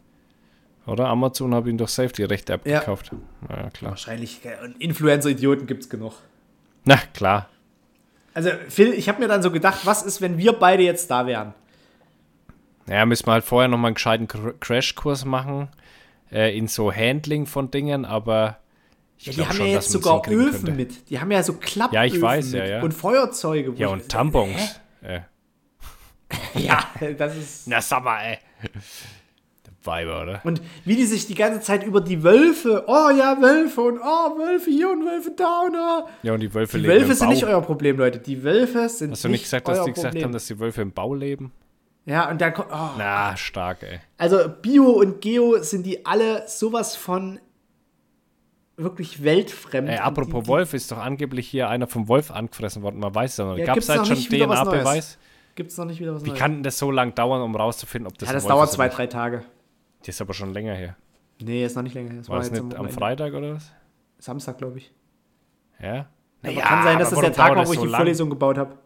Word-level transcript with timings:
Oder? 0.87 1.07
Amazon 1.07 1.53
hat 1.55 1.65
ihn 1.65 1.77
doch 1.77 1.87
safe 1.87 2.09
die 2.13 2.23
Rechte 2.23 2.53
abgekauft. 2.53 3.11
Ja, 3.49 3.57
ja 3.63 3.69
klar. 3.71 3.91
Wahrscheinlich. 3.91 4.41
äh, 4.45 4.63
Und 4.63 4.79
Influencer-Idioten 4.81 5.65
gibt 5.67 5.83
es 5.83 5.89
genug. 5.89 6.13
Na, 6.83 6.97
klar. 7.13 7.49
Also, 8.33 8.51
Phil, 8.69 8.93
ich 8.93 9.09
habe 9.09 9.19
mir 9.21 9.27
dann 9.27 9.41
so 9.41 9.49
gedacht, 9.49 9.85
was 9.85 10.03
ist, 10.03 10.21
wenn 10.21 10.37
wir 10.37 10.53
beide 10.53 10.83
jetzt 10.83 11.09
da 11.09 11.25
wären? 11.25 11.53
Naja, 12.85 13.05
müssen 13.05 13.25
wir 13.25 13.31
halt 13.33 13.43
vorher 13.45 13.67
nochmal 13.67 13.89
einen 13.89 13.95
gescheiten 13.95 14.27
Cr- 14.27 14.53
Crashkurs 14.59 15.25
machen. 15.25 15.69
Äh, 16.31 16.55
in 16.57 16.67
so 16.67 16.93
Handling 16.93 17.45
von 17.47 17.71
Dingen, 17.71 18.05
aber. 18.05 18.59
Ich 19.17 19.27
Ja, 19.27 19.33
die 19.33 19.45
haben 19.47 19.55
schon, 19.55 19.65
ja 19.67 19.71
jetzt 19.73 19.89
sogar 19.89 20.27
Öfen 20.27 20.51
könnte. 20.65 20.71
mit. 20.73 21.09
Die 21.09 21.19
haben 21.19 21.31
ja 21.31 21.41
so 21.41 21.53
Klappöfen 21.53 21.95
Ja, 21.95 22.03
ich 22.03 22.21
weiß, 22.21 22.45
mit 22.51 22.55
ja, 22.59 22.65
ja. 22.65 22.81
und 22.83 22.91
Feuerzeuge. 22.93 23.73
Ja, 23.77 23.87
und 23.87 24.07
Tampons. 24.09 24.79
Äh, 25.01 25.21
Ja, 26.55 26.83
das 27.17 27.35
ist. 27.37 27.67
Na, 27.67 27.81
sag 27.81 28.03
mal, 28.03 28.19
ey. 28.21 28.37
Weiber, 29.85 30.21
oder? 30.21 30.41
Und 30.43 30.61
wie 30.83 30.95
die 30.95 31.05
sich 31.05 31.27
die 31.27 31.35
ganze 31.35 31.61
Zeit 31.61 31.83
über 31.83 32.01
die 32.01 32.23
Wölfe, 32.23 32.83
oh 32.87 33.09
ja, 33.09 33.41
Wölfe 33.41 33.81
und 33.81 33.99
oh, 33.99 34.37
Wölfe 34.37 34.69
hier 34.69 34.89
und 34.89 35.05
Wölfe 35.05 35.31
da 35.35 35.61
und 35.61 35.75
oh. 35.75 36.07
Ja, 36.23 36.33
und 36.33 36.39
die 36.39 36.53
Wölfe 36.53 36.79
Die 36.79 36.87
Wölfe 36.87 37.13
sind 37.15 37.27
Bau. 37.27 37.33
nicht 37.33 37.45
euer 37.45 37.61
Problem, 37.61 37.97
Leute. 37.97 38.19
Die 38.19 38.43
Wölfe 38.43 38.89
sind 38.89 39.11
Hast 39.11 39.23
du 39.23 39.27
nicht 39.27 39.35
nicht 39.39 39.43
gesagt, 39.43 39.67
dass 39.67 39.83
die 39.83 39.91
gesagt 39.91 40.07
Problem. 40.13 40.23
haben, 40.25 40.31
dass 40.33 40.45
die 40.47 40.59
Wölfe 40.59 40.81
im 40.81 40.91
Bau 40.91 41.13
leben? 41.13 41.51
Ja, 42.05 42.29
und 42.29 42.39
dann 42.39 42.53
kommt. 42.53 42.69
Oh. 42.71 42.89
Na, 42.97 43.35
stark, 43.35 43.81
ey. 43.83 43.99
Also 44.17 44.37
Bio 44.61 44.89
und 44.91 45.21
Geo 45.21 45.57
sind 45.61 45.85
die 45.85 46.05
alle 46.05 46.47
sowas 46.47 46.95
von 46.95 47.39
wirklich 48.77 49.23
weltfremd. 49.23 49.89
Ey, 49.89 49.97
apropos 49.97 50.43
die, 50.43 50.47
Wolf, 50.49 50.73
ist 50.73 50.91
doch 50.91 50.97
angeblich 50.97 51.47
hier 51.47 51.69
einer 51.69 51.87
vom 51.87 52.07
Wolf 52.07 52.31
angefressen 52.31 52.81
worden. 52.83 52.99
Man 52.99 53.15
weiß 53.15 53.31
es 53.31 53.37
Ja, 53.39 53.53
nicht. 53.53 53.65
Gab 53.65 53.77
es 53.77 53.87
noch 53.87 53.95
halt 53.97 54.07
schon 54.07 54.17
nicht? 54.17 54.29
DNA-Beweis? 54.31 55.17
Gibt 55.55 55.71
es 55.71 55.77
noch 55.77 55.85
nicht 55.85 55.99
wieder 56.01 56.13
was 56.13 56.25
Wie 56.25 56.29
Neues? 56.29 56.39
kann 56.39 56.53
denn 56.55 56.63
das 56.63 56.77
so 56.77 56.91
lang 56.91 57.15
dauern, 57.15 57.41
um 57.41 57.55
rauszufinden, 57.55 58.07
ob 58.11 58.17
das 58.17 58.27
ja, 58.29 58.33
das 58.33 58.45
dauert 58.45 58.71
zwei, 58.71 58.87
nicht? 58.87 58.97
drei 58.97 59.07
Tage. 59.07 59.43
Das 60.05 60.15
ist 60.15 60.21
aber 60.21 60.33
schon 60.33 60.53
länger 60.53 60.73
her. 60.73 60.95
Nee, 61.41 61.65
ist 61.65 61.75
noch 61.75 61.83
nicht 61.83 61.95
länger. 61.95 62.09
her. 62.11 62.19
Das 62.19 62.29
War 62.29 62.37
das 62.39 62.49
jetzt 62.49 62.63
nicht 62.63 62.77
am. 62.77 62.89
Freitag 62.89 63.33
oder 63.33 63.55
was? 63.55 63.71
Samstag, 64.19 64.57
glaube 64.57 64.77
ich. 64.77 64.93
Ja? 65.81 66.07
Aber 66.43 66.53
kann 66.61 66.83
sein, 66.83 66.99
dass 66.99 67.09
das 67.09 67.19
der 67.19 67.33
Tag 67.33 67.55
war, 67.55 67.67
wo 67.67 67.71
ich 67.73 67.79
so 67.79 67.85
die 67.85 67.91
lang? 67.91 67.99
Vorlesung 67.99 68.29
gebaut 68.29 68.57
habe. 68.57 68.77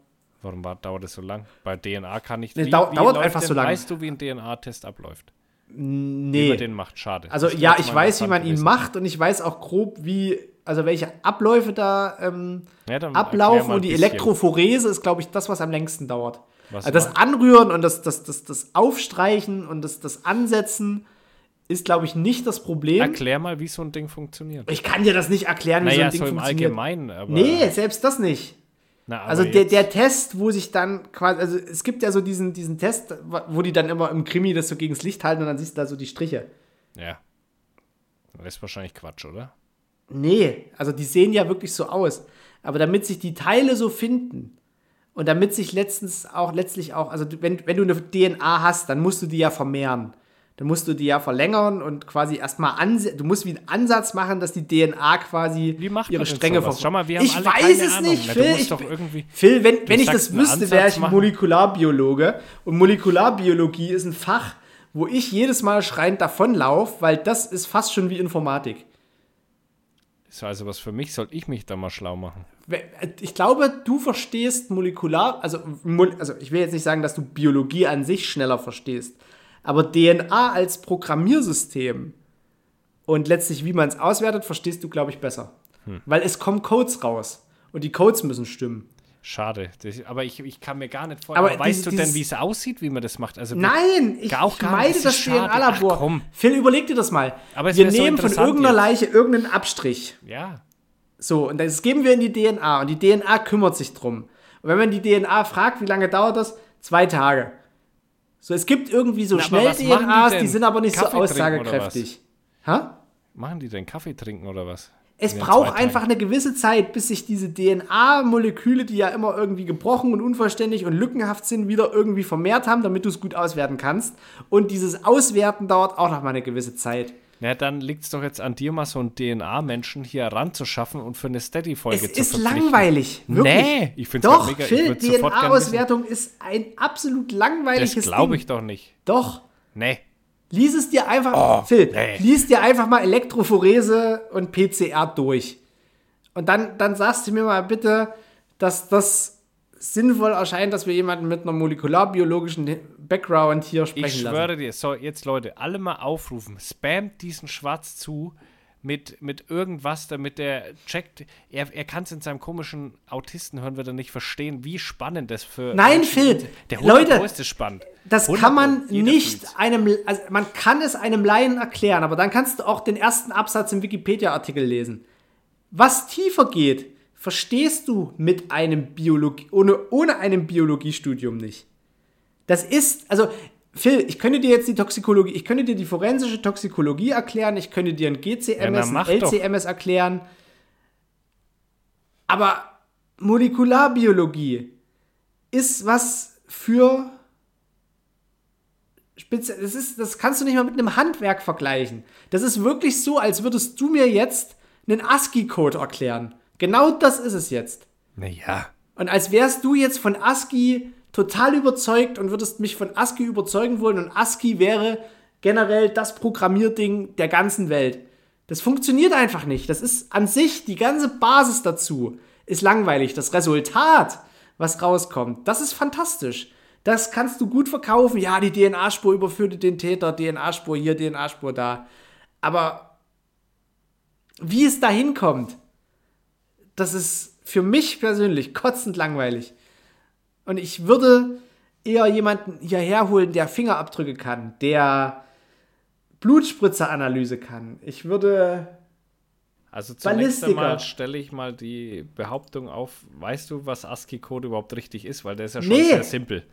Warum 0.41 0.63
war, 0.63 0.75
dauert 0.77 1.03
das 1.03 1.13
so 1.13 1.21
lang? 1.21 1.45
Bei 1.65 1.75
DNA 1.75 2.19
kann 2.21 2.41
ich 2.43 2.55
wie, 2.55 2.69
dau- 2.69 2.91
wie 2.91 2.95
dauert 2.95 3.17
einfach 3.17 3.41
denn, 3.41 3.47
so 3.49 3.53
lang. 3.53 3.67
Weißt 3.67 3.89
du, 3.91 3.99
wie 3.99 4.07
ein 4.09 4.17
DNA-Test 4.17 4.85
abläuft? 4.85 5.33
Wie 5.67 5.75
Nee. 5.81 6.49
man 6.49 6.57
den 6.57 6.73
macht? 6.73 6.97
Schade. 6.97 7.29
Also 7.31 7.49
Das 7.49 7.59
ja, 7.59 7.75
ich 7.77 7.93
weiß, 7.93 8.21
wie 8.23 8.27
man 8.27 8.45
ihn 8.45 8.59
macht 8.61 8.95
und 8.95 9.03
ich 9.05 9.19
weiß 9.19 9.41
auch 9.41 9.59
grob, 9.59 9.97
wie, 9.99 10.39
also 10.63 10.85
welche 10.85 11.11
Abläufe 11.23 11.73
da 11.73 12.17
ähm, 12.21 12.63
Ja, 12.89 12.97
ablaufen 13.13 13.71
und 13.73 13.83
die 13.83 13.89
bisschen. 13.89 14.05
Elektrophorese 14.05 14.87
ist, 14.89 15.01
glaube 15.01 15.21
ich, 15.21 15.29
das, 15.29 15.49
was 15.49 15.59
am 15.61 15.69
längsten 15.71 16.07
dauert. 16.07 16.39
Was 16.71 16.85
also 16.85 16.99
das? 16.99 17.15
Anrühren 17.15 17.71
und 17.71 17.81
das, 17.81 18.01
das, 18.01 18.23
das, 18.23 18.43
das 18.43 18.69
Aufstreichen 18.73 19.67
und 19.67 19.81
das, 19.81 19.99
das 19.99 20.25
Ansetzen 20.25 21.05
ist, 21.67 21.85
glaube 21.85 22.05
ich, 22.05 22.15
nicht 22.15 22.47
das 22.47 22.63
Problem. 22.63 23.01
Erklär 23.01 23.39
mal, 23.39 23.59
wie 23.59 23.67
so 23.67 23.81
ein 23.81 23.91
Ding 23.91 24.07
funktioniert. 24.07 24.69
ich 24.71 24.83
kann 24.83 25.03
dir 25.03 25.13
das 25.13 25.29
nicht 25.29 25.47
erklären, 25.47 25.85
wie 25.85 25.95
so 25.95 26.01
ein 26.01 26.11
Ding 26.11 26.19
so 26.19 26.25
im 26.25 26.35
funktioniert. 26.35 26.65
Allgemeinen. 26.65 27.11
Aber, 27.11 27.31
Nee, 27.31 27.69
selbst 27.69 28.03
das 28.03 28.19
nicht. 28.19 28.55
Na, 29.05 29.23
Also 29.23 29.43
der, 29.43 29.65
der 29.65 29.89
Test, 29.89 30.37
wo 30.37 30.51
sich 30.51 30.71
dann 30.71 31.11
quasi, 31.11 31.39
also 31.39 31.57
es 31.57 31.83
gibt 31.83 32.03
ja 32.03 32.11
so 32.11 32.21
diesen, 32.21 32.53
diesen 32.53 32.77
Test, 32.77 33.15
wo 33.47 33.61
die 33.61 33.71
dann 33.71 33.89
immer 33.89 34.11
im 34.11 34.23
Krimi 34.23 34.53
das 34.53 34.67
so 34.67 34.75
gegens 34.75 35.03
Licht 35.03 35.23
halten 35.23 35.41
und 35.41 35.47
dann 35.47 35.57
siehst 35.57 35.77
du 35.77 35.81
da 35.81 35.87
so 35.87 35.95
die 35.95 36.05
Striche. 36.05 36.45
Ja. 36.95 37.19
Das 38.37 38.55
ist 38.55 38.61
wahrscheinlich 38.61 38.93
Quatsch, 38.93 39.25
oder? 39.25 39.53
Nee, 40.09 40.71
also 40.77 40.91
die 40.91 41.03
sehen 41.03 41.33
ja 41.33 41.47
wirklich 41.47 41.73
so 41.73 41.87
aus. 41.87 42.23
Aber 42.61 42.77
damit 42.79 43.05
sich 43.05 43.19
die 43.19 43.33
Teile 43.33 43.75
so 43.75 43.89
finden 43.89 44.59
und 45.14 45.27
damit 45.27 45.53
sich 45.53 45.73
letztens 45.73 46.26
auch 46.26 46.53
letztlich 46.53 46.94
auch, 46.94 47.11
also 47.11 47.26
wenn, 47.41 47.65
wenn 47.68 47.77
du 47.77 47.84
eine 47.84 47.95
DNA 47.95 48.61
hast, 48.61 48.90
dann 48.90 48.99
musst 49.02 49.22
du 49.22 49.27
die 49.27 49.38
ja 49.38 49.49
vermehren. 49.52 50.14
Dann 50.57 50.68
musst 50.68 50.90
du 50.90 50.94
die 50.94 51.06
ja 51.06 51.22
verlängern 51.22 51.81
und 51.81 52.06
quasi 52.06 52.36
erstmal 52.36 52.73
anse 52.81 53.15
du 53.15 53.23
musst 53.23 53.45
wie 53.45 53.56
einen 53.56 53.68
Ansatz 53.69 54.14
machen, 54.14 54.41
dass 54.41 54.52
die 54.52 54.68
DNA 54.68 55.18
quasi 55.19 55.76
Wie 55.80 55.88
macht 55.88 56.11
ihre 56.11 56.26
Stränge 56.26 56.60
sowas? 56.61 56.76
ver- 56.76 56.81
Schau 56.81 56.91
mal, 56.91 57.07
wir 57.07 57.19
haben 57.19 57.26
Ich 57.26 57.36
alle 57.38 57.45
weiß 57.45 57.81
es 57.81 57.94
Ahnung. 57.94 58.11
nicht, 58.11 58.30
Phil. 58.30 58.49
musst 58.49 58.61
Ich, 58.64 58.68
doch 58.68 58.81
irgendwie- 58.81 59.26
Phil, 59.30 59.64
wenn, 59.64 59.77
wenn 59.88 59.99
ich 60.02 60.07
das 60.10 60.34
wüsste, 60.34 60.69
wäre 60.69 60.90
ich 60.90 60.98
machen. 60.98 61.14
Molekularbiologe. 61.14 62.41
Und 62.65 62.77
Molekularbiologie 62.77 63.90
ist 63.91 64.03
ein 64.03 64.11
Fach, 64.11 64.56
wo 64.91 65.07
ich 65.07 65.31
jedes 65.31 65.61
Mal 65.64 65.81
schreiend 65.81 66.19
davonlaufe, 66.19 66.95
weil 66.99 67.15
das 67.15 67.45
ist 67.45 67.65
fast 67.65 67.94
schon 67.94 68.10
wie 68.10 68.18
Informatik. 68.19 68.86
Ist 70.30 70.44
also 70.44 70.65
was 70.65 70.77
für 70.77 70.91
mich, 70.91 71.14
sollte 71.14 71.36
ich 71.36 71.48
mich 71.48 71.65
da 71.65 71.77
mal 71.77 71.90
schlau 71.90 72.18
machen. 72.18 72.44
Ich 73.21 73.33
glaube, 73.33 73.81
du 73.85 73.99
verstehst 73.99 74.69
molekular, 74.69 75.39
also, 75.43 75.59
also 76.19 76.33
ich 76.39 76.51
will 76.51 76.59
jetzt 76.61 76.73
nicht 76.73 76.83
sagen, 76.83 77.01
dass 77.01 77.15
du 77.15 77.21
Biologie 77.23 77.87
an 77.87 78.03
sich 78.03 78.29
schneller 78.29 78.59
verstehst, 78.59 79.15
aber 79.63 79.91
DNA 79.91 80.51
als 80.51 80.81
Programmiersystem 80.81 82.13
und 83.05 83.27
letztlich, 83.27 83.65
wie 83.65 83.73
man 83.73 83.89
es 83.89 83.99
auswertet, 83.99 84.45
verstehst 84.45 84.83
du, 84.83 84.89
glaube 84.89 85.11
ich, 85.11 85.19
besser. 85.19 85.53
Hm. 85.85 86.01
Weil 86.05 86.21
es 86.21 86.37
kommen 86.37 86.61
Codes 86.61 87.03
raus 87.03 87.45
und 87.71 87.83
die 87.83 87.91
Codes 87.91 88.23
müssen 88.23 88.45
stimmen. 88.45 88.87
Schade. 89.21 89.69
Das, 89.81 89.95
aber 90.05 90.23
ich, 90.23 90.39
ich 90.39 90.61
kann 90.61 90.77
mir 90.77 90.87
gar 90.87 91.05
nicht 91.07 91.25
vorstellen. 91.25 91.45
Aber 91.45 91.55
Aber 91.55 91.65
weißt 91.65 91.79
dieses- 91.85 91.91
du 91.91 91.97
denn, 91.97 92.13
wie 92.13 92.21
es 92.21 92.33
aussieht, 92.33 92.81
wie 92.81 92.89
man 92.89 93.01
das 93.01 93.19
macht? 93.19 93.37
Also, 93.37 93.55
Nein, 93.55 94.17
ich, 94.21 94.35
Auch 94.37 94.55
ich 94.55 94.61
meide 94.61 94.93
das 94.93 95.03
das. 95.03 95.23
DNA-Labor. 95.23 96.21
Phil, 96.31 96.53
überleg 96.55 96.87
dir 96.87 96.95
das 96.95 97.11
mal. 97.11 97.33
Aber 97.53 97.75
wir 97.75 97.85
wär 97.85 97.91
so 97.91 98.01
nehmen 98.01 98.17
von 98.17 98.31
irgendeiner 98.31 98.69
jetzt. 98.69 98.75
Leiche 99.01 99.05
irgendeinen 99.07 99.47
Abstrich. 99.47 100.15
Ja. 100.25 100.61
So, 101.19 101.49
und 101.49 101.59
das 101.59 101.81
geben 101.81 102.03
wir 102.03 102.13
in 102.13 102.21
die 102.21 102.31
DNA 102.31 102.81
und 102.81 102.87
die 102.87 102.97
DNA 102.97 103.39
kümmert 103.39 103.75
sich 103.75 103.93
drum. 103.93 104.23
Und 104.61 104.69
wenn 104.69 104.77
man 104.77 104.91
die 104.91 105.01
DNA 105.01 105.43
fragt, 105.43 105.81
wie 105.81 105.85
lange 105.85 106.09
dauert 106.09 106.37
das? 106.37 106.57
Zwei 106.79 107.05
Tage. 107.05 107.51
So, 108.39 108.53
es 108.53 108.65
gibt 108.65 108.89
irgendwie 108.89 109.25
so 109.25 109.35
Na, 109.35 109.43
was 109.65 109.83
machen 109.83 110.31
die 110.31 110.39
die, 110.39 110.47
sind 110.47 110.63
aber 110.63 110.79
nicht 110.81 110.95
Kaffee 110.95 111.17
so 111.17 111.23
aussagekräftig. 111.23 112.21
Ha? 112.65 112.97
Machen 113.33 113.59
die 113.59 113.67
denn 113.67 113.85
Kaffee 113.85 114.13
trinken 114.13 114.47
oder 114.47 114.65
was? 114.65 114.91
Es 115.21 115.37
braucht 115.37 115.75
einfach 115.75 116.03
eine 116.03 116.15
gewisse 116.15 116.55
Zeit, 116.55 116.93
bis 116.93 117.09
sich 117.09 117.25
diese 117.25 117.53
DNA-Moleküle, 117.53 118.85
die 118.85 118.95
ja 118.95 119.09
immer 119.09 119.35
irgendwie 119.35 119.65
gebrochen 119.65 120.13
und 120.13 120.21
unvollständig 120.21 120.85
und 120.85 120.93
lückenhaft 120.93 121.45
sind, 121.45 121.67
wieder 121.67 121.91
irgendwie 121.91 122.23
vermehrt 122.23 122.67
haben, 122.67 122.83
damit 122.83 123.03
du 123.03 123.09
es 123.09 123.19
gut 123.19 123.35
auswerten 123.35 123.75
kannst. 123.75 124.15
Und 124.49 124.71
dieses 124.71 125.03
Auswerten 125.03 125.67
dauert 125.67 125.97
auch 125.97 126.09
noch 126.09 126.23
mal 126.23 126.29
eine 126.29 126.41
gewisse 126.41 126.73
Zeit. 126.75 127.13
Na, 127.41 127.55
dann 127.55 127.79
liegt 127.79 128.03
es 128.03 128.09
doch 128.09 128.21
jetzt 128.21 128.41
an 128.41 128.55
dir, 128.55 128.71
mal 128.73 128.85
so 128.85 128.99
einen 128.99 129.15
DNA-Menschen 129.15 130.03
hier 130.03 130.27
ranzuschaffen 130.27 130.99
und 130.99 131.15
für 131.15 131.27
eine 131.27 131.39
Steady-Folge 131.39 132.05
Es 132.05 132.13
zu 132.13 132.19
ist 132.19 132.31
verpflichten. 132.31 132.63
langweilig. 132.63 133.23
Wirklich. 133.27 133.53
Nee, 133.55 133.93
ich 133.95 134.07
find's 134.09 134.27
Doch, 134.27 134.47
grad 134.47 134.57
mega. 134.59 134.65
Phil, 134.65 134.95
DNA-Auswertung 134.97 136.03
ist 136.03 136.33
ein 136.39 136.65
absolut 136.75 137.31
langweiliges 137.31 137.95
Das 137.95 138.03
glaube 138.05 138.33
Ding. 138.33 138.39
ich 138.41 138.45
doch 138.45 138.61
nicht. 138.61 138.93
Doch. 139.05 139.41
Nee. 139.73 139.99
Lies 140.51 140.73
es 140.75 140.89
dir 140.89 141.07
einfach, 141.07 141.65
Phil, 141.67 141.89
Oh, 141.91 141.95
nee. 141.95 142.17
lies 142.17 142.47
dir 142.47 142.61
einfach 142.61 142.87
mal 142.87 143.03
Elektrophorese 143.03 144.23
und 144.31 144.51
PCR 144.51 145.05
durch. 145.07 145.59
Und 146.33 146.49
dann, 146.49 146.77
dann 146.77 146.95
sagst 146.95 147.27
du 147.27 147.31
mir 147.31 147.43
mal 147.43 147.61
bitte, 147.63 148.13
dass 148.57 148.89
das 148.89 149.38
sinnvoll 149.80 150.31
erscheint, 150.31 150.73
dass 150.73 150.85
wir 150.85 150.93
jemanden 150.93 151.27
mit 151.27 151.41
einer 151.41 151.51
molekularbiologischen 151.53 152.77
Background 152.97 153.64
hier 153.64 153.85
sprechen 153.85 154.06
Ich 154.06 154.22
lassen. 154.22 154.35
schwöre 154.35 154.57
dir, 154.57 154.73
so, 154.73 154.93
jetzt 154.93 155.26
Leute, 155.26 155.57
alle 155.57 155.80
mal 155.80 155.95
aufrufen, 155.95 156.57
spamt 156.60 157.22
diesen 157.22 157.47
Schwarz 157.47 157.95
zu 157.95 158.34
mit, 158.81 159.22
mit 159.22 159.49
irgendwas, 159.49 160.07
damit 160.07 160.38
der 160.38 160.73
checkt. 160.85 161.26
Er, 161.49 161.73
er 161.73 161.84
kann 161.84 162.03
es 162.03 162.11
in 162.11 162.22
seinem 162.22 162.39
komischen 162.39 162.93
Autistenhirn 163.10 163.77
wieder 163.77 163.93
nicht 163.93 164.11
verstehen, 164.11 164.64
wie 164.64 164.80
spannend 164.80 165.31
das 165.31 165.43
für. 165.43 165.73
Nein, 165.73 166.03
Phil. 166.03 166.47
Der 166.69 166.80
Leute, 166.80 167.14
100 167.14 167.26
ist 167.26 167.39
es 167.39 167.47
spannend. 167.47 167.85
Das 168.06 168.23
100 168.30 168.41
kann 168.41 168.56
man 168.56 168.85
nicht 168.88 169.39
fühlt's. 169.39 169.56
einem, 169.57 169.97
also 170.06 170.22
man 170.30 170.51
kann 170.53 170.81
es 170.81 170.95
einem 170.95 171.26
Laien 171.26 171.57
erklären, 171.57 172.03
aber 172.03 172.15
dann 172.15 172.30
kannst 172.30 172.60
du 172.60 172.68
auch 172.68 172.81
den 172.81 172.95
ersten 172.95 173.31
Absatz 173.31 173.72
im 173.73 173.81
Wikipedia-Artikel 173.81 174.64
lesen. 174.64 175.03
Was 175.72 176.07
tiefer 176.07 176.49
geht, 176.49 176.95
verstehst 177.19 177.89
du 177.89 178.13
mit 178.17 178.49
einem 178.49 178.95
Biologie, 178.95 179.47
ohne, 179.51 179.77
ohne 179.91 180.17
einem 180.19 180.47
Biologiestudium 180.47 181.35
nicht. 181.35 181.67
Das 182.47 182.63
ist, 182.63 183.11
also, 183.11 183.27
Phil, 183.73 184.05
ich 184.07 184.17
könnte 184.17 184.39
dir 184.39 184.49
jetzt 184.49 184.69
die 184.69 184.73
Toxikologie, 184.73 185.33
ich 185.33 185.43
könnte 185.43 185.65
dir 185.65 185.75
die 185.75 185.85
forensische 185.85 186.41
Toxikologie 186.41 187.09
erklären, 187.09 187.57
ich 187.57 187.71
könnte 187.71 187.93
dir 187.93 188.07
ein 188.07 188.15
Ja, 188.15 188.21
GCMS, 188.21 188.69
na, 188.71 188.81
ein 188.81 188.93
mach 188.93 189.09
doch. 189.09 189.33
LCMS 189.33 189.65
erklären, 189.65 190.21
aber 192.25 192.63
Molekularbiologie 193.17 194.71
ist 195.51 195.85
was 195.85 196.37
für 196.47 197.11
Spezi 199.17 199.53
das, 199.59 199.75
ist, 199.75 199.99
das 199.99 200.17
kannst 200.17 200.39
du 200.39 200.45
nicht 200.45 200.55
mal 200.55 200.63
mit 200.63 200.75
einem 200.75 200.95
Handwerk 200.95 201.41
vergleichen. 201.41 202.03
Das 202.29 202.43
ist 202.43 202.63
wirklich 202.63 203.03
so, 203.03 203.17
als 203.17 203.43
würdest 203.43 203.79
du 203.81 203.89
mir 203.89 204.09
jetzt 204.09 204.55
einen 204.87 205.01
ASCII-Code 205.01 205.79
erklären. 205.79 206.33
Genau 206.60 206.91
das 206.91 207.19
ist 207.19 207.34
es 207.34 207.49
jetzt. 207.49 207.88
Naja. 208.15 208.68
Und 208.95 209.10
als 209.10 209.31
wärst 209.31 209.64
du 209.64 209.73
jetzt 209.73 209.98
von 209.98 210.15
ASCII 210.15 210.94
total 211.11 211.56
überzeugt 211.56 212.19
und 212.19 212.30
würdest 212.30 212.60
mich 212.60 212.76
von 212.76 212.95
ASCII 212.95 213.23
überzeugen 213.23 213.80
wollen 213.80 213.98
und 213.98 214.11
ASCII 214.11 214.60
wäre 214.60 214.99
generell 215.41 215.90
das 215.90 216.15
Programmierding 216.15 217.15
der 217.15 217.27
ganzen 217.27 217.69
Welt. 217.69 217.99
Das 218.48 218.61
funktioniert 218.61 219.14
einfach 219.14 219.45
nicht. 219.45 219.69
Das 219.69 219.81
ist 219.81 220.14
an 220.14 220.27
sich, 220.27 220.65
die 220.65 220.76
ganze 220.76 221.07
Basis 221.07 221.61
dazu 221.61 222.18
ist 222.45 222.61
langweilig. 222.61 223.14
Das 223.14 223.34
Resultat, 223.34 224.19
was 224.57 224.81
rauskommt, 224.81 225.48
das 225.48 225.61
ist 225.61 225.73
fantastisch. 225.73 226.52
Das 226.84 227.11
kannst 227.11 227.40
du 227.41 227.48
gut 227.48 227.69
verkaufen. 227.69 228.18
Ja, 228.18 228.40
die 228.40 228.52
DNA-Spur 228.52 229.14
überführte 229.14 229.57
den 229.57 229.77
Täter, 229.77 230.15
DNA-Spur 230.15 230.77
hier, 230.77 230.98
DNA-Spur 230.98 231.53
da. 231.53 231.88
Aber 232.41 232.98
wie 234.41 234.65
es 234.65 234.80
da 234.80 234.90
hinkommt, 234.90 235.57
das 236.80 236.93
ist 236.93 237.38
für 237.43 237.61
mich 237.61 237.99
persönlich 237.99 238.53
kotzend 238.53 238.95
langweilig. 238.97 239.53
Und 240.45 240.57
ich 240.57 240.85
würde 240.88 241.39
eher 241.84 242.06
jemanden 242.07 242.57
hierher 242.61 243.10
holen, 243.10 243.31
der 243.34 243.47
Fingerabdrücke 243.47 244.14
kann, 244.15 244.53
der 244.61 245.23
Blutspritzeranalyse 246.19 247.38
kann. 247.38 247.80
Ich 247.81 248.06
würde. 248.06 248.68
Also 249.72 249.93
zunächst 249.93 250.43
einmal 250.43 250.80
stelle 250.80 251.19
ich 251.19 251.31
mal 251.31 251.53
die 251.53 252.03
Behauptung 252.15 252.68
auf, 252.69 252.91
weißt 253.19 253.51
du, 253.51 253.68
was 253.68 253.85
ASCII-Code 253.85 254.47
überhaupt 254.47 254.76
richtig 254.76 255.06
ist? 255.06 255.23
Weil 255.23 255.35
der 255.35 255.45
ist 255.45 255.53
ja 255.56 255.61
schon 255.61 255.73
Nee. 255.73 255.84
sehr 255.84 256.03
simpel. 256.03 256.43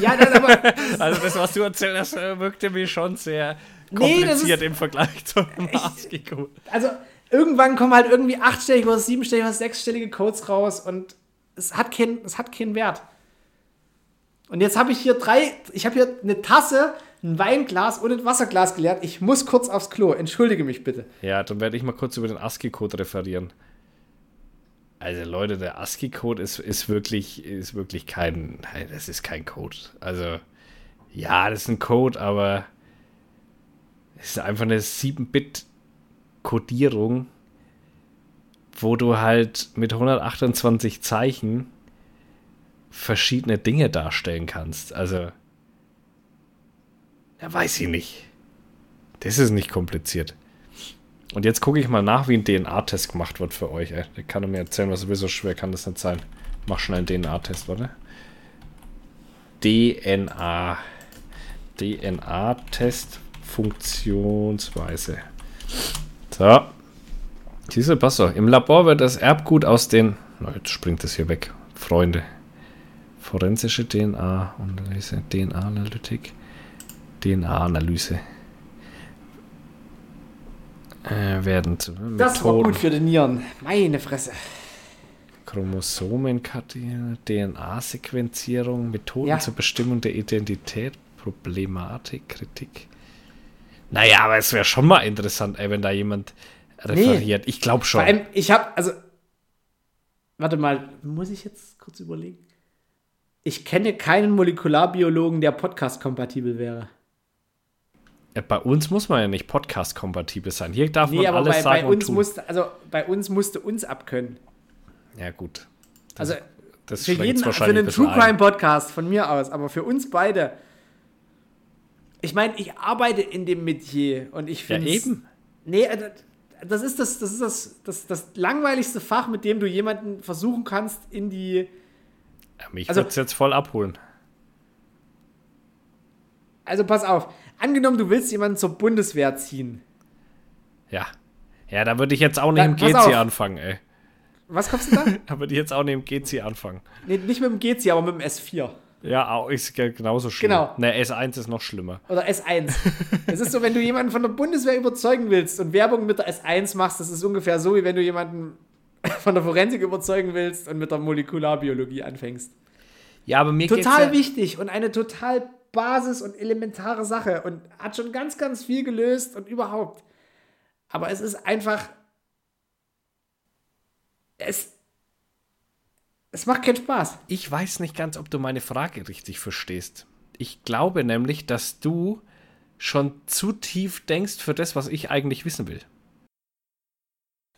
Ja, 0.00 0.16
das 0.16 0.32
aber. 0.32 0.60
Also 0.98 1.20
das, 1.22 1.36
was 1.36 1.52
du 1.54 1.60
erzählt 1.62 1.96
hast, 1.96 2.16
äh, 2.16 2.38
wirkte 2.40 2.70
mir 2.70 2.88
schon 2.88 3.14
sehr 3.16 3.56
Nee, 3.92 3.96
kompliziert 3.98 4.60
ist- 4.60 4.66
im 4.66 4.74
Vergleich 4.74 5.24
zum 5.26 5.46
ASCII-Code. 5.72 6.50
Also, 6.72 6.88
irgendwann 7.30 7.76
kommen 7.76 7.94
halt 7.94 8.10
irgendwie 8.10 8.36
achtstellige 8.36 8.88
oder 8.88 8.98
siebenstellige 8.98 9.46
oder 9.46 9.54
sechsstellige 9.54 10.10
Codes 10.10 10.48
raus 10.48 10.80
und 10.80 11.16
es 11.56 11.76
hat, 11.76 11.94
kein, 11.94 12.18
es 12.24 12.38
hat 12.38 12.52
keinen 12.52 12.74
Wert. 12.74 13.02
Und 14.48 14.60
jetzt 14.60 14.76
habe 14.76 14.90
ich 14.92 14.98
hier 14.98 15.14
drei, 15.14 15.52
ich 15.72 15.86
habe 15.86 15.94
hier 15.94 16.18
eine 16.22 16.42
Tasse, 16.42 16.94
ein 17.22 17.38
Weinglas 17.38 17.98
und 17.98 18.12
ein 18.12 18.24
Wasserglas 18.24 18.74
geleert. 18.74 19.04
Ich 19.04 19.20
muss 19.20 19.46
kurz 19.46 19.68
aufs 19.68 19.90
Klo. 19.90 20.12
Entschuldige 20.12 20.64
mich 20.64 20.82
bitte. 20.82 21.04
Ja, 21.22 21.42
dann 21.42 21.60
werde 21.60 21.76
ich 21.76 21.82
mal 21.82 21.92
kurz 21.92 22.16
über 22.16 22.26
den 22.26 22.38
ASCII-Code 22.38 22.98
referieren. 22.98 23.52
Also 24.98 25.30
Leute, 25.30 25.56
der 25.56 25.78
ASCII-Code 25.78 26.42
ist, 26.42 26.58
ist, 26.58 26.88
wirklich, 26.88 27.44
ist 27.44 27.74
wirklich 27.74 28.06
kein, 28.06 28.58
das 28.90 29.08
ist 29.08 29.22
kein 29.22 29.44
Code. 29.44 29.76
Also, 30.00 30.40
ja, 31.12 31.48
das 31.48 31.62
ist 31.62 31.68
ein 31.68 31.78
Code, 31.78 32.20
aber 32.20 32.64
es 34.16 34.30
ist 34.30 34.38
einfach 34.40 34.64
eine 34.64 34.80
7-Bit-Codierung, 36.42 37.26
wo 38.78 38.96
du 38.96 39.18
halt 39.18 39.70
mit 39.74 39.92
128 39.92 41.02
Zeichen 41.02 41.66
verschiedene 42.90 43.58
Dinge 43.58 43.90
darstellen 43.90 44.46
kannst. 44.46 44.92
Also, 44.92 45.30
ja, 47.40 47.52
weiß 47.52 47.80
ich 47.80 47.88
nicht. 47.88 48.24
Das 49.20 49.38
ist 49.38 49.50
nicht 49.50 49.70
kompliziert. 49.70 50.34
Und 51.34 51.44
jetzt 51.44 51.60
gucke 51.60 51.78
ich 51.78 51.88
mal 51.88 52.02
nach, 52.02 52.26
wie 52.26 52.36
ein 52.36 52.44
DNA-Test 52.44 53.12
gemacht 53.12 53.38
wird 53.38 53.54
für 53.54 53.70
euch. 53.70 53.92
Ey. 53.92 54.04
Der 54.16 54.24
kann 54.24 54.50
mir 54.50 54.58
erzählen, 54.58 54.90
was 54.90 55.02
sowieso 55.02 55.28
schwer 55.28 55.54
kann 55.54 55.70
das 55.70 55.86
nicht 55.86 55.98
sein. 55.98 56.20
Mach 56.66 56.78
schnell 56.78 56.98
einen 56.98 57.06
DNA-Test, 57.06 57.68
warte. 57.68 57.90
DNA. 59.62 60.78
DNA-Test 61.78 63.20
Funktionsweise. 63.42 65.18
So. 66.40 66.60
Diese 67.74 67.98
Passo. 67.98 68.28
Im 68.28 68.48
Labor 68.48 68.86
wird 68.86 69.02
das 69.02 69.18
Erbgut 69.18 69.66
aus 69.66 69.88
den. 69.88 70.16
Na, 70.40 70.50
jetzt 70.54 70.70
springt 70.70 71.04
das 71.04 71.16
hier 71.16 71.28
weg. 71.28 71.52
Freunde. 71.74 72.22
Forensische 73.20 73.86
DNA-Analyse. 73.86 75.22
DNA-Analytik. 75.30 76.32
DNA-Analyse. 77.20 78.20
Äh, 81.04 81.44
werden 81.44 81.78
zu 81.78 81.92
Das 82.16 82.42
war 82.42 82.54
gut 82.54 82.76
für 82.76 82.88
die 82.88 83.00
Nieren. 83.00 83.42
Meine 83.60 83.98
Fresse. 84.00 84.32
Chromosomenkarte, 85.44 86.78
DNA-Sequenzierung, 87.28 88.90
Methoden 88.90 89.28
Ja. 89.28 89.40
zur 89.40 89.52
Bestimmung 89.52 90.00
der 90.00 90.14
Identität, 90.14 90.94
Problematik, 91.18 92.30
Kritik. 92.30 92.88
Naja, 93.90 94.20
aber 94.20 94.36
es 94.38 94.52
wäre 94.52 94.64
schon 94.64 94.86
mal 94.86 95.00
interessant, 95.00 95.58
ey, 95.58 95.68
wenn 95.70 95.82
da 95.82 95.90
jemand 95.90 96.32
referiert. 96.80 97.46
Ich 97.48 97.60
glaube 97.60 97.84
schon. 97.84 98.00
Vor 98.00 98.06
allem, 98.06 98.26
ich 98.32 98.50
habe, 98.50 98.76
also, 98.76 98.92
warte 100.38 100.56
mal, 100.56 100.88
muss 101.02 101.30
ich 101.30 101.44
jetzt 101.44 101.78
kurz 101.78 102.00
überlegen? 102.00 102.38
Ich 103.42 103.64
kenne 103.64 103.94
keinen 103.94 104.30
Molekularbiologen, 104.32 105.40
der 105.40 105.52
podcast-kompatibel 105.52 106.58
wäre. 106.58 106.88
Äh, 108.34 108.42
Bei 108.42 108.58
uns 108.58 108.90
muss 108.90 109.08
man 109.08 109.22
ja 109.22 109.28
nicht 109.28 109.46
podcast-kompatibel 109.48 110.52
sein. 110.52 110.72
Hier 110.72 110.90
darf 110.92 111.10
Nee, 111.10 111.18
man 111.18 111.26
aber 111.26 111.38
alles 111.38 111.56
bei, 111.56 111.62
sagen 111.62 111.82
bei 111.82 111.86
und 111.88 111.94
uns 111.96 112.06
tun. 112.06 112.14
musste, 112.14 112.48
also 112.48 112.66
bei 112.90 113.04
uns 113.06 113.28
musste 113.28 113.60
uns 113.60 113.84
abkönnen. 113.84 114.38
ja, 115.18 115.30
gut. 115.30 115.66
Also 116.18 116.34
Das 116.86 117.06
für 117.06 117.12
jeden, 117.12 117.42
für 117.42 117.64
einen 117.64 117.88
True 117.88 118.12
Crime 118.12 118.36
Podcast 118.36 118.90
von 118.90 119.08
mir 119.08 119.30
aus, 119.30 119.50
aber 119.50 119.68
für 119.68 119.82
uns 119.82 120.10
beide. 120.10 120.52
Ich 122.22 122.34
meine, 122.34 122.54
ich 122.58 122.76
arbeite 122.76 123.22
in 123.22 123.46
dem 123.46 123.64
Metier 123.64 124.28
und 124.32 124.48
ich 124.48 124.60
Ja, 124.68 124.76
finde 124.76 124.90
eben. 124.90 125.26
Nee, 125.64 125.84
äh, 125.84 126.10
das 126.66 126.82
ist 126.82 126.98
das, 126.98 127.18
das 127.18 127.32
ist 127.32 127.40
das, 127.40 127.80
das, 127.84 128.06
das 128.06 128.26
langweiligste 128.34 129.00
Fach, 129.00 129.28
mit 129.28 129.44
dem 129.44 129.60
du 129.60 129.66
jemanden 129.66 130.22
versuchen 130.22 130.64
kannst, 130.64 131.00
in 131.10 131.30
die. 131.30 131.68
Ja, 132.60 132.66
mich 132.72 132.88
Also- 132.88 133.00
wird's 133.02 133.16
jetzt 133.16 133.32
voll 133.32 133.52
abholen. 133.52 133.96
Also 136.64 136.84
pass 136.84 137.04
auf. 137.04 137.32
Angenommen, 137.58 137.98
du 137.98 138.08
willst 138.10 138.30
jemanden 138.32 138.56
zur 138.56 138.76
Bundeswehr 138.78 139.36
ziehen. 139.36 139.82
Ja. 140.90 141.06
Ja, 141.68 141.84
da 141.84 141.98
würde 141.98 142.14
ich 142.14 142.20
jetzt 142.20 142.38
auch 142.38 142.52
nicht 142.52 142.64
im 142.64 142.76
GC 142.76 143.14
anfangen, 143.14 143.56
ey. 143.58 143.78
Was 144.48 144.68
kommst 144.70 144.90
du 144.92 144.96
da? 144.96 145.04
Da 145.26 145.38
würde 145.38 145.52
ich 145.54 145.58
jetzt 145.58 145.72
auch 145.72 145.84
nicht 145.84 145.94
im 145.94 146.04
GC 146.04 146.40
anfangen. 146.42 146.80
nee, 147.06 147.16
nicht 147.18 147.40
mit 147.40 147.50
dem 147.50 147.58
GC, 147.60 147.90
aber 147.92 148.02
mit 148.02 148.14
dem 148.20 148.20
S4. 148.26 148.70
Ja, 149.02 149.30
auch 149.30 149.48
ist 149.48 149.74
ge- 149.74 149.92
genauso 149.92 150.28
schlimm. 150.28 150.50
Genau. 150.50 150.74
Ne, 150.76 150.94
S1 151.02 151.38
ist 151.38 151.48
noch 151.48 151.60
schlimmer. 151.62 152.00
Oder 152.08 152.26
S1. 152.28 152.70
Es 153.26 153.40
ist 153.40 153.50
so, 153.52 153.62
wenn 153.62 153.72
du 153.72 153.80
jemanden 153.80 154.12
von 154.12 154.20
der 154.22 154.28
Bundeswehr 154.28 154.76
überzeugen 154.76 155.30
willst 155.30 155.58
und 155.58 155.72
Werbung 155.72 156.04
mit 156.04 156.18
der 156.18 156.28
S1 156.28 156.76
machst, 156.76 157.00
das 157.00 157.08
ist 157.10 157.24
ungefähr 157.24 157.58
so, 157.58 157.74
wie 157.76 157.82
wenn 157.84 157.96
du 157.96 158.02
jemanden 158.02 158.58
von 159.20 159.34
der 159.34 159.42
Forensik 159.42 159.80
überzeugen 159.80 160.34
willst 160.34 160.68
und 160.68 160.78
mit 160.78 160.90
der 160.90 160.98
Molekularbiologie 160.98 162.02
anfängst. 162.02 162.52
Ja, 163.24 163.40
aber 163.40 163.52
mir 163.52 163.68
Total 163.68 164.10
geht's 164.10 164.18
wichtig 164.18 164.58
und 164.58 164.68
eine 164.68 164.92
total 164.92 165.48
Basis- 165.72 166.20
und 166.20 166.34
elementare 166.36 167.04
Sache 167.04 167.42
und 167.42 167.62
hat 167.78 167.96
schon 167.96 168.12
ganz, 168.12 168.36
ganz 168.36 168.64
viel 168.64 168.82
gelöst 168.84 169.36
und 169.36 169.48
überhaupt. 169.48 170.04
Aber 170.88 171.10
es 171.10 171.20
ist 171.20 171.46
einfach. 171.46 171.88
Es. 174.38 174.72
Es 176.32 176.46
macht 176.46 176.62
keinen 176.62 176.76
Spaß. 176.76 177.18
Ich 177.26 177.50
weiß 177.50 177.80
nicht 177.80 177.96
ganz, 177.96 178.16
ob 178.16 178.30
du 178.30 178.38
meine 178.38 178.60
Frage 178.60 179.08
richtig 179.08 179.40
verstehst. 179.40 180.06
Ich 180.38 180.62
glaube 180.62 181.04
nämlich, 181.04 181.46
dass 181.46 181.80
du 181.80 182.22
schon 182.78 183.20
zu 183.26 183.52
tief 183.52 184.06
denkst 184.06 184.36
für 184.36 184.54
das, 184.54 184.74
was 184.76 184.88
ich 184.88 185.10
eigentlich 185.10 185.44
wissen 185.44 185.66
will. 185.68 185.80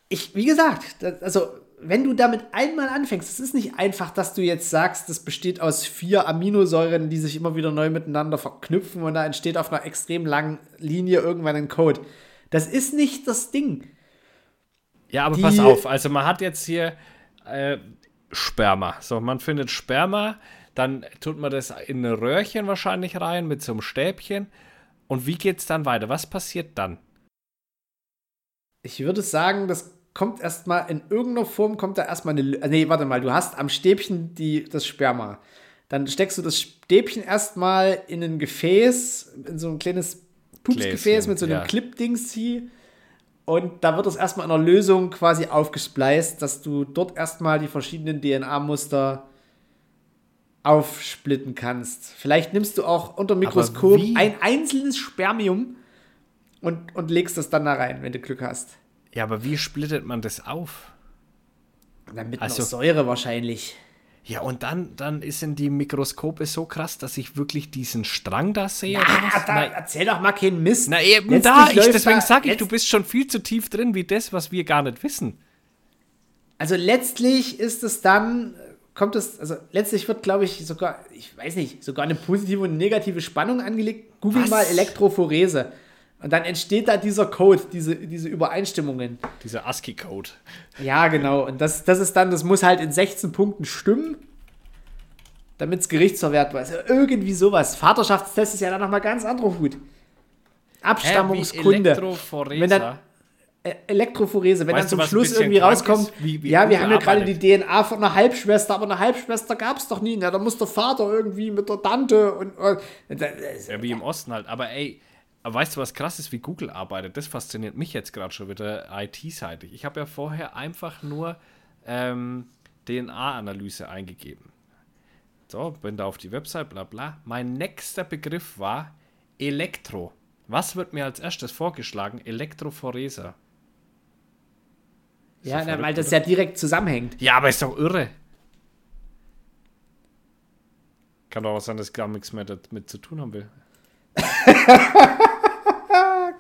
Ich, 0.09 0.35
wie 0.35 0.47
gesagt, 0.47 0.97
das, 1.01 1.23
also, 1.23 1.49
wenn 1.81 2.05
du 2.05 2.12
damit 2.15 2.44
einmal 2.53 2.89
anfängst, 2.89 3.28
es 3.31 3.40
ist 3.40 3.55
nicht 3.55 3.78
einfach, 3.78 4.11
dass 4.11 4.35
du 4.35 4.43
jetzt 4.43 4.70
sagst, 4.70 5.09
das 5.09 5.20
besteht 5.20 5.61
aus 5.61 5.85
vier 5.86 6.28
Aminosäuren, 6.28 7.09
die 7.11 7.19
sich 7.19 7.36
immer 7.36 7.57
wieder 7.57 7.70
neu 7.73 7.90
miteinander 7.90 8.39
verknüpfen 8.39 9.03
und 9.03 9.15
da 9.15 9.24
entsteht 9.24 9.57
auf 9.57 9.73
einer 9.73 9.85
extrem 9.85 10.27
langen 10.27 10.59
Linie 10.78 11.20
irgendwann 11.20 11.57
ein 11.57 11.69
Code. 11.69 12.01
Das 12.51 12.66
ist 12.66 12.94
nicht 12.94 13.27
das 13.27 13.51
Ding. 13.51 13.89
Ja, 15.11 15.27
aber 15.27 15.36
Die- 15.36 15.43
pass 15.43 15.59
auf. 15.59 15.86
Also 15.86 16.09
man 16.09 16.24
hat 16.27 16.40
jetzt 16.40 16.65
hier 16.65 16.97
äh, 17.47 17.78
Sperma. 18.33 18.97
So, 19.01 19.21
man 19.21 19.41
findet 19.41 19.71
Sperma, 19.71 20.41
dann 20.75 21.05
tut 21.21 21.39
man 21.39 21.51
das 21.51 21.71
in 21.87 22.05
ein 22.05 22.15
Röhrchen 22.15 22.67
wahrscheinlich 22.67 23.21
rein 23.21 23.47
mit 23.47 23.63
so 23.63 23.73
einem 23.73 23.83
Stäbchen. 23.83 24.47
Und 25.07 25.27
wie 25.27 25.37
geht's 25.37 25.67
dann 25.67 25.85
weiter? 25.85 26.09
Was 26.09 26.27
passiert 26.27 26.79
dann? 26.79 26.99
Ich 28.83 29.01
würde 29.01 29.23
sagen, 29.23 29.69
das 29.69 29.93
kommt 30.15 30.41
erstmal 30.41 30.91
in 30.91 31.03
irgendeiner 31.11 31.47
Form, 31.47 31.77
kommt 31.77 31.99
da 31.99 32.05
erstmal 32.05 32.33
eine. 32.33 32.43
Lö- 32.43 32.67
Nee, 32.67 32.89
warte 32.89 33.05
mal, 33.05 33.21
du 33.21 33.33
hast 33.33 33.59
am 33.59 33.69
Stäbchen 33.69 34.35
die, 34.35 34.65
das 34.65 34.87
Sperma. 34.87 35.39
Dann 35.89 36.07
steckst 36.07 36.39
du 36.39 36.43
das 36.43 36.59
Stäbchen 36.59 37.23
erstmal 37.23 38.03
in 38.09 38.23
ein 38.23 38.39
Gefäß, 38.39 39.35
in 39.47 39.59
so 39.59 39.69
ein 39.69 39.79
kleines 39.79 40.23
Pupsgefäß 40.65 41.27
mit 41.27 41.39
so 41.39 41.45
einem 41.45 41.57
ja. 41.57 41.65
Clip-Dings 41.65 42.33
hier. 42.33 42.63
Und 43.44 43.82
da 43.82 43.97
wird 43.97 44.06
es 44.06 44.16
erstmal 44.16 44.47
in 44.47 44.52
einer 44.52 44.62
Lösung 44.62 45.10
quasi 45.10 45.47
aufgespleist, 45.47 46.43
dass 46.43 46.62
du 46.62 46.85
dort 46.85 47.16
erstmal 47.16 47.59
die 47.59 47.66
verschiedenen 47.66 48.20
DNA-Muster 48.23 49.24
aufsplitten 50.62 51.55
kannst. 51.55 52.06
Vielleicht 52.06 52.52
nimmst 52.52 52.78
du 52.78 52.85
auch 52.85 53.16
unter 53.16 53.35
Mikroskop 53.35 54.01
ein 54.14 54.36
einzelnes 54.40 54.97
Spermium 54.97 55.77
und, 56.60 56.94
und 56.94 57.10
legst 57.10 57.36
das 57.36 57.51
dann 57.51 57.64
da 57.64 57.74
rein, 57.74 58.02
wenn 58.02 58.12
du 58.12 58.20
Glück 58.20 58.43
hast. 58.43 58.77
Ja, 59.12 59.24
aber 59.24 59.43
wie 59.44 59.59
splittet 59.59 60.06
man 60.06 60.23
das 60.23 60.47
auf? 60.47 60.93
Na, 62.14 62.23
mit 62.24 62.40
Also- 62.40 62.56
einer 62.62 62.66
Säure 62.66 63.06
wahrscheinlich. 63.06 63.77
Ja, 64.24 64.40
und 64.40 64.62
dann, 64.62 64.94
dann 64.97 65.20
sind 65.32 65.59
die 65.59 65.69
Mikroskope 65.69 66.47
so 66.47 66.65
krass, 66.65 66.97
dass 66.97 67.19
ich 67.19 67.36
wirklich 67.36 67.73
diesen 67.73 68.05
Strang 68.05 68.55
da 68.55 68.69
sehe. 68.69 68.99
was? 68.99 69.44
da, 69.47 69.55
Na, 69.55 69.65
erzähl 69.65 70.07
doch 70.07 70.20
mal 70.20 70.31
keinen 70.32 70.62
Mist. 70.62 70.89
na 70.89 71.03
eben 71.03 71.28
Letztlich 71.31 71.43
da, 71.43 71.70
ich, 71.70 71.90
deswegen 71.90 72.20
sage 72.20 72.51
ich, 72.51 72.57
du 72.57 72.66
bist 72.66 72.86
schon 72.86 73.05
viel 73.05 73.27
zu 73.27 73.40
tief 73.40 73.69
drin, 73.69 73.94
wie 73.94 74.05
das, 74.05 74.32
was 74.32 74.53
wir 74.53 74.62
gar 74.62 74.82
nicht 74.82 75.03
wissen. 75.03 75.39
Also 76.59 76.77
letztlich 76.77 77.59
ist 77.59 77.82
es 77.82 78.01
dann, 78.01 78.55
kommt 78.94 79.16
es, 79.16 79.40
also 79.40 79.57
letztlich 79.73 80.07
wird, 80.07 80.23
glaube 80.23 80.44
ich, 80.44 80.65
sogar, 80.65 81.05
ich 81.12 81.36
weiß 81.36 81.57
nicht, 81.57 81.82
sogar 81.82 82.05
eine 82.05 82.15
positive 82.15 82.61
und 82.61 82.77
negative 82.77 83.20
Spannung 83.20 83.61
angelegt. 83.61 84.20
Google 84.20 84.44
Was? 84.44 84.51
mal 84.51 84.62
Elektrophorese. 84.66 85.73
Und 86.23 86.32
dann 86.32 86.44
entsteht 86.44 86.86
da 86.89 86.97
dieser 86.97 87.27
Code, 87.27 87.62
diese, 87.73 87.97
diese 87.97 88.28
Übereinstimmungen. 88.28 89.19
Dieser 89.43 89.66
ASCII-Code. 89.66 90.31
Ja, 90.78 91.09
genau. 91.09 91.47
Und 91.47 91.61
das, 91.61 91.85
das 91.85 91.99
ist 91.99 92.15
dann, 92.15 92.31
das 92.31 92.44
muss 92.44 92.62
halt 92.62 92.81
in 92.81 92.93
16 92.93 93.32
Punkten 93.32 93.65
stimmen, 93.65 94.16
damit 95.59 95.81
es 95.81 95.89
gerichtsverwertbar 95.89 96.62
ist. 96.62 96.73
Irgendwie 96.89 97.32
sowas. 97.35 97.74
Vaterschaftstest 97.77 98.55
ist 98.55 98.61
ja 98.61 98.70
dann 98.70 98.81
nochmal 98.81 99.01
ganz 99.01 99.24
anderer 99.24 99.59
Hut. 99.59 99.77
Abstammungskunde. 100.81 101.97
Wenn 102.61 102.70
dann, 102.70 102.99
äh, 103.65 103.74
Elektrophorese, 103.86 104.66
wenn 104.66 104.74
Weißt 104.74 104.93
dann 104.93 104.99
zum 105.01 105.09
Schluss 105.09 105.32
irgendwie 105.39 105.59
rauskommt? 105.59 106.12
Wie- 106.19 106.43
wie 106.43 106.51
ja, 106.51 106.69
wir 106.69 106.81
haben 106.81 106.90
ja 106.90 106.97
gerade 106.99 107.24
die 107.24 107.39
DNA 107.39 107.85
von 107.85 107.99
einer 107.99 108.15
Halbschwester, 108.15 108.74
aber 108.74 108.85
eine 108.85 108.99
Halbschwester 108.99 109.55
gab 109.55 109.77
es 109.78 109.86
doch 109.89 110.01
nie. 110.01 110.16
Na, 110.16 110.31
da 110.31 110.39
muss 110.39 110.59
der 110.59 110.66
Vater 110.66 111.05
irgendwie 111.12 111.51
mit 111.53 111.69
der 111.69 111.81
Tante 111.81 112.32
und, 112.35 112.57
und 112.59 112.78
das- 113.09 113.69
Ja, 113.69 113.81
wie 113.82 113.93
im 113.93 114.03
Osten 114.03 114.32
halt. 114.32 114.47
Aber 114.49 114.69
ey, 114.70 115.01
aber 115.43 115.55
weißt 115.55 115.77
du, 115.77 115.81
was 115.81 115.94
krass 115.94 116.19
ist, 116.19 116.31
wie 116.31 116.39
Google 116.39 116.70
arbeitet? 116.70 117.16
Das 117.16 117.27
fasziniert 117.27 117.77
mich 117.77 117.93
jetzt 117.93 118.12
gerade 118.12 118.32
schon 118.32 118.48
wieder 118.48 118.89
IT-seitig. 118.93 119.73
Ich 119.73 119.85
habe 119.85 120.01
ja 120.01 120.06
vorher 120.06 120.55
einfach 120.56 121.02
nur 121.02 121.36
ähm, 121.85 122.47
DNA-Analyse 122.86 123.89
eingegeben. 123.89 124.52
So, 125.48 125.73
bin 125.82 125.97
da 125.97 126.05
auf 126.05 126.16
die 126.16 126.31
Website, 126.31 126.70
bla 126.70 126.85
bla. 126.85 127.19
Mein 127.24 127.55
nächster 127.55 128.05
Begriff 128.05 128.59
war 128.59 128.94
Elektro. 129.39 130.12
Was 130.47 130.77
wird 130.77 130.93
mir 130.93 131.05
als 131.05 131.19
erstes 131.19 131.51
vorgeschlagen? 131.51 132.20
Elektrophorese. 132.24 133.35
ja, 135.43 135.64
so 135.64 135.82
weil 135.82 135.94
das 135.94 136.09
oder? 136.09 136.19
ja 136.19 136.24
direkt 136.24 136.56
zusammenhängt. 136.59 137.20
Ja, 137.20 137.36
aber 137.36 137.48
ist 137.48 137.62
doch 137.62 137.77
irre. 137.77 138.10
Kann 141.31 141.43
doch 141.43 141.56
auch 141.56 141.60
sein, 141.60 141.77
dass 141.77 141.93
gar 141.93 142.09
nichts 142.09 142.32
mehr 142.32 142.44
damit 142.44 142.89
zu 142.89 142.98
tun 142.98 143.20
haben 143.20 143.32
will. 143.32 143.51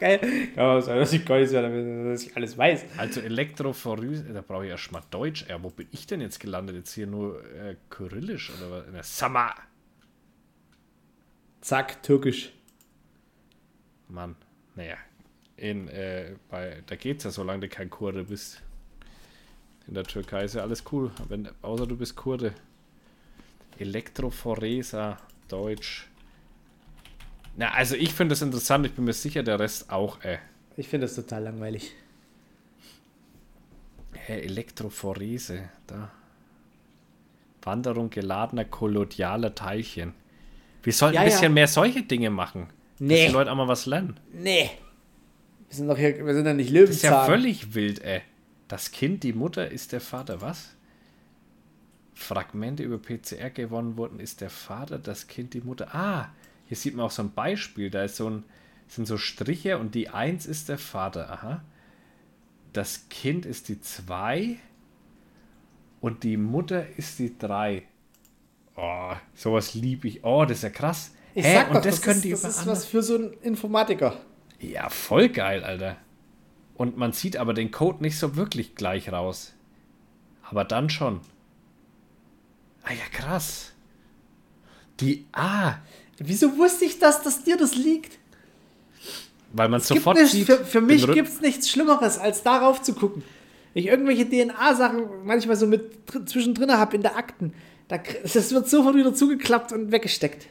Geil. 0.02 0.18
Kann 0.56 0.84
dass 0.84 1.12
ich 1.12 1.24
gar 1.24 1.38
nicht 1.38 1.52
mehr, 1.52 2.10
dass 2.10 2.24
ich 2.24 2.36
alles 2.36 2.58
weiß. 2.58 2.86
Also 2.96 3.20
Elektrophorese, 3.20 4.24
da 4.32 4.40
brauche 4.40 4.64
ich 4.64 4.70
erst 4.70 4.90
mal 4.90 5.02
Deutsch. 5.12 5.46
Ja, 5.48 5.62
wo 5.62 5.70
bin 5.70 5.86
ich 5.92 6.08
denn 6.08 6.20
jetzt 6.20 6.40
gelandet? 6.40 6.74
Jetzt 6.74 6.92
hier 6.92 7.06
nur 7.06 7.40
äh, 7.54 7.76
Kyrillisch 7.88 8.50
oder 8.50 8.70
was? 8.72 8.92
Der 8.92 9.02
Sama. 9.04 9.54
Zack, 11.60 12.02
türkisch. 12.02 12.52
Mann, 14.08 14.34
naja. 14.74 14.96
In, 15.56 15.86
äh, 15.86 16.34
bei, 16.50 16.82
da 16.84 16.96
geht's 16.96 17.22
ja, 17.22 17.30
solange 17.30 17.60
du 17.60 17.68
kein 17.68 17.88
Kurde 17.88 18.24
bist. 18.24 18.60
In 19.86 19.94
der 19.94 20.02
Türkei 20.02 20.42
ist 20.42 20.56
ja 20.56 20.62
alles 20.62 20.82
cool, 20.90 21.12
wenn, 21.28 21.48
außer 21.62 21.86
du 21.86 21.96
bist 21.96 22.16
Kurde. 22.16 22.54
Elektrophoresa, 23.78 25.18
Deutsch. 25.46 26.08
Na, 27.56 27.70
also 27.72 27.94
ich 27.96 28.14
finde 28.14 28.32
das 28.32 28.42
interessant, 28.42 28.86
ich 28.86 28.92
bin 28.92 29.04
mir 29.04 29.12
sicher, 29.12 29.42
der 29.42 29.58
Rest 29.60 29.90
auch, 29.90 30.22
äh. 30.22 30.38
Ich 30.76 30.88
finde 30.88 31.06
das 31.06 31.14
total 31.14 31.44
langweilig. 31.44 31.92
Hä, 34.14 34.40
Elektrophorese, 34.40 35.68
da. 35.86 36.10
Wanderung 37.62 38.10
geladener 38.10 38.64
kolodialer 38.64 39.54
Teilchen. 39.54 40.14
Wir 40.82 40.92
sollten 40.92 41.14
Ja, 41.16 41.20
ein 41.20 41.26
bisschen 41.26 41.42
ja. 41.44 41.48
mehr 41.50 41.68
solche 41.68 42.02
Dinge 42.02 42.30
machen. 42.30 42.68
Dass 42.98 43.08
Nee. 43.08 43.26
die 43.26 43.32
Leute 43.32 43.50
auch 43.52 43.56
mal 43.56 43.68
was 43.68 43.86
lernen. 43.86 44.18
Nee. 44.32 44.70
Wir 45.68 45.76
sind 45.76 45.88
doch 45.88 45.96
hier, 45.96 46.24
wir 46.24 46.34
sind 46.34 46.46
ja 46.46 46.54
nicht 46.54 46.74
Das 46.74 46.90
ist 46.90 47.02
ja 47.02 47.10
Löwenzahn. 47.10 47.26
völlig 47.26 47.74
wild, 47.74 48.00
ey. 48.02 48.22
Das 48.68 48.90
Kind, 48.90 49.22
die 49.22 49.32
Mutter 49.32 49.70
ist 49.70 49.92
der 49.92 50.00
Vater, 50.00 50.40
was? 50.40 50.74
Fragmente 52.14 52.82
über 52.82 52.98
PCR 52.98 53.50
gewonnen 53.50 53.96
wurden, 53.96 54.20
ist 54.20 54.40
der 54.40 54.50
Vater, 54.50 54.98
das 54.98 55.26
Kind, 55.26 55.54
die 55.54 55.60
Mutter. 55.60 55.94
Ah, 55.94 56.30
hier 56.72 56.76
sieht 56.78 56.96
man 56.96 57.04
auch 57.04 57.10
so 57.10 57.22
ein 57.22 57.34
Beispiel. 57.34 57.90
Da 57.90 58.02
ist 58.02 58.16
so 58.16 58.30
ein, 58.30 58.44
sind 58.88 59.06
so 59.06 59.18
Striche 59.18 59.76
und 59.76 59.94
die 59.94 60.08
1 60.08 60.46
ist 60.46 60.70
der 60.70 60.78
Vater. 60.78 61.30
Aha. 61.30 61.62
Das 62.72 63.10
Kind 63.10 63.44
ist 63.44 63.68
die 63.68 63.82
2 63.82 64.56
und 66.00 66.22
die 66.22 66.38
Mutter 66.38 66.86
ist 66.96 67.18
die 67.18 67.36
3. 67.36 67.82
Oh, 68.74 69.12
sowas 69.34 69.74
lieb 69.74 70.06
ich. 70.06 70.24
Oh, 70.24 70.46
das 70.46 70.58
ist 70.58 70.62
ja 70.62 70.70
krass. 70.70 71.14
Ich 71.34 71.44
Hä? 71.44 71.56
sag 71.56 71.68
und 71.68 71.76
doch, 71.76 71.82
das, 71.82 71.96
das, 71.96 72.02
können 72.02 72.16
ist, 72.16 72.24
die 72.24 72.30
das 72.30 72.44
ist 72.44 72.66
was 72.66 72.86
für 72.86 73.02
so 73.02 73.16
einen 73.16 73.34
Informatiker. 73.42 74.16
ja, 74.58 74.88
voll 74.88 75.28
geil, 75.28 75.64
Alter. 75.64 75.98
Und 76.72 76.96
man 76.96 77.12
sieht 77.12 77.36
aber 77.36 77.52
den 77.52 77.70
Code 77.70 78.02
nicht 78.02 78.18
so 78.18 78.34
wirklich 78.34 78.76
gleich 78.76 79.12
raus. 79.12 79.52
Aber 80.42 80.64
dann 80.64 80.88
schon. 80.88 81.20
Ah 82.82 82.92
ja, 82.94 83.04
krass. 83.12 83.74
Die 85.00 85.26
Ah, 85.32 85.76
Wieso 86.18 86.56
wusste 86.56 86.84
ich 86.84 86.98
das, 86.98 87.22
dass 87.22 87.44
dir 87.44 87.56
das 87.56 87.74
liegt? 87.74 88.18
weil 89.54 89.68
man 89.68 89.80
Es 89.80 89.88
sofort 89.88 90.16
nichts, 90.16 90.32
sieht. 90.32 90.46
für, 90.46 90.64
für 90.64 90.80
mich 90.80 91.06
gibt 91.12 91.28
es 91.28 91.42
nichts 91.42 91.68
Schlimmeres, 91.68 92.16
als 92.18 92.42
darauf 92.42 92.80
zu 92.80 92.94
gucken. 92.94 93.22
Wenn 93.74 93.82
ich 93.82 93.88
irgendwelche 93.90 94.26
DNA-Sachen 94.26 95.26
manchmal 95.26 95.56
so 95.56 95.66
mit 95.66 96.10
dr- 96.10 96.24
zwischendrin 96.24 96.72
habe 96.72 96.96
in 96.96 97.02
der 97.02 97.16
Akten, 97.18 97.52
da, 97.88 97.98
das 98.22 98.50
wird 98.52 98.68
sofort 98.70 98.94
wieder 98.96 99.14
zugeklappt 99.14 99.72
und 99.72 99.92
weggesteckt. 99.92 100.46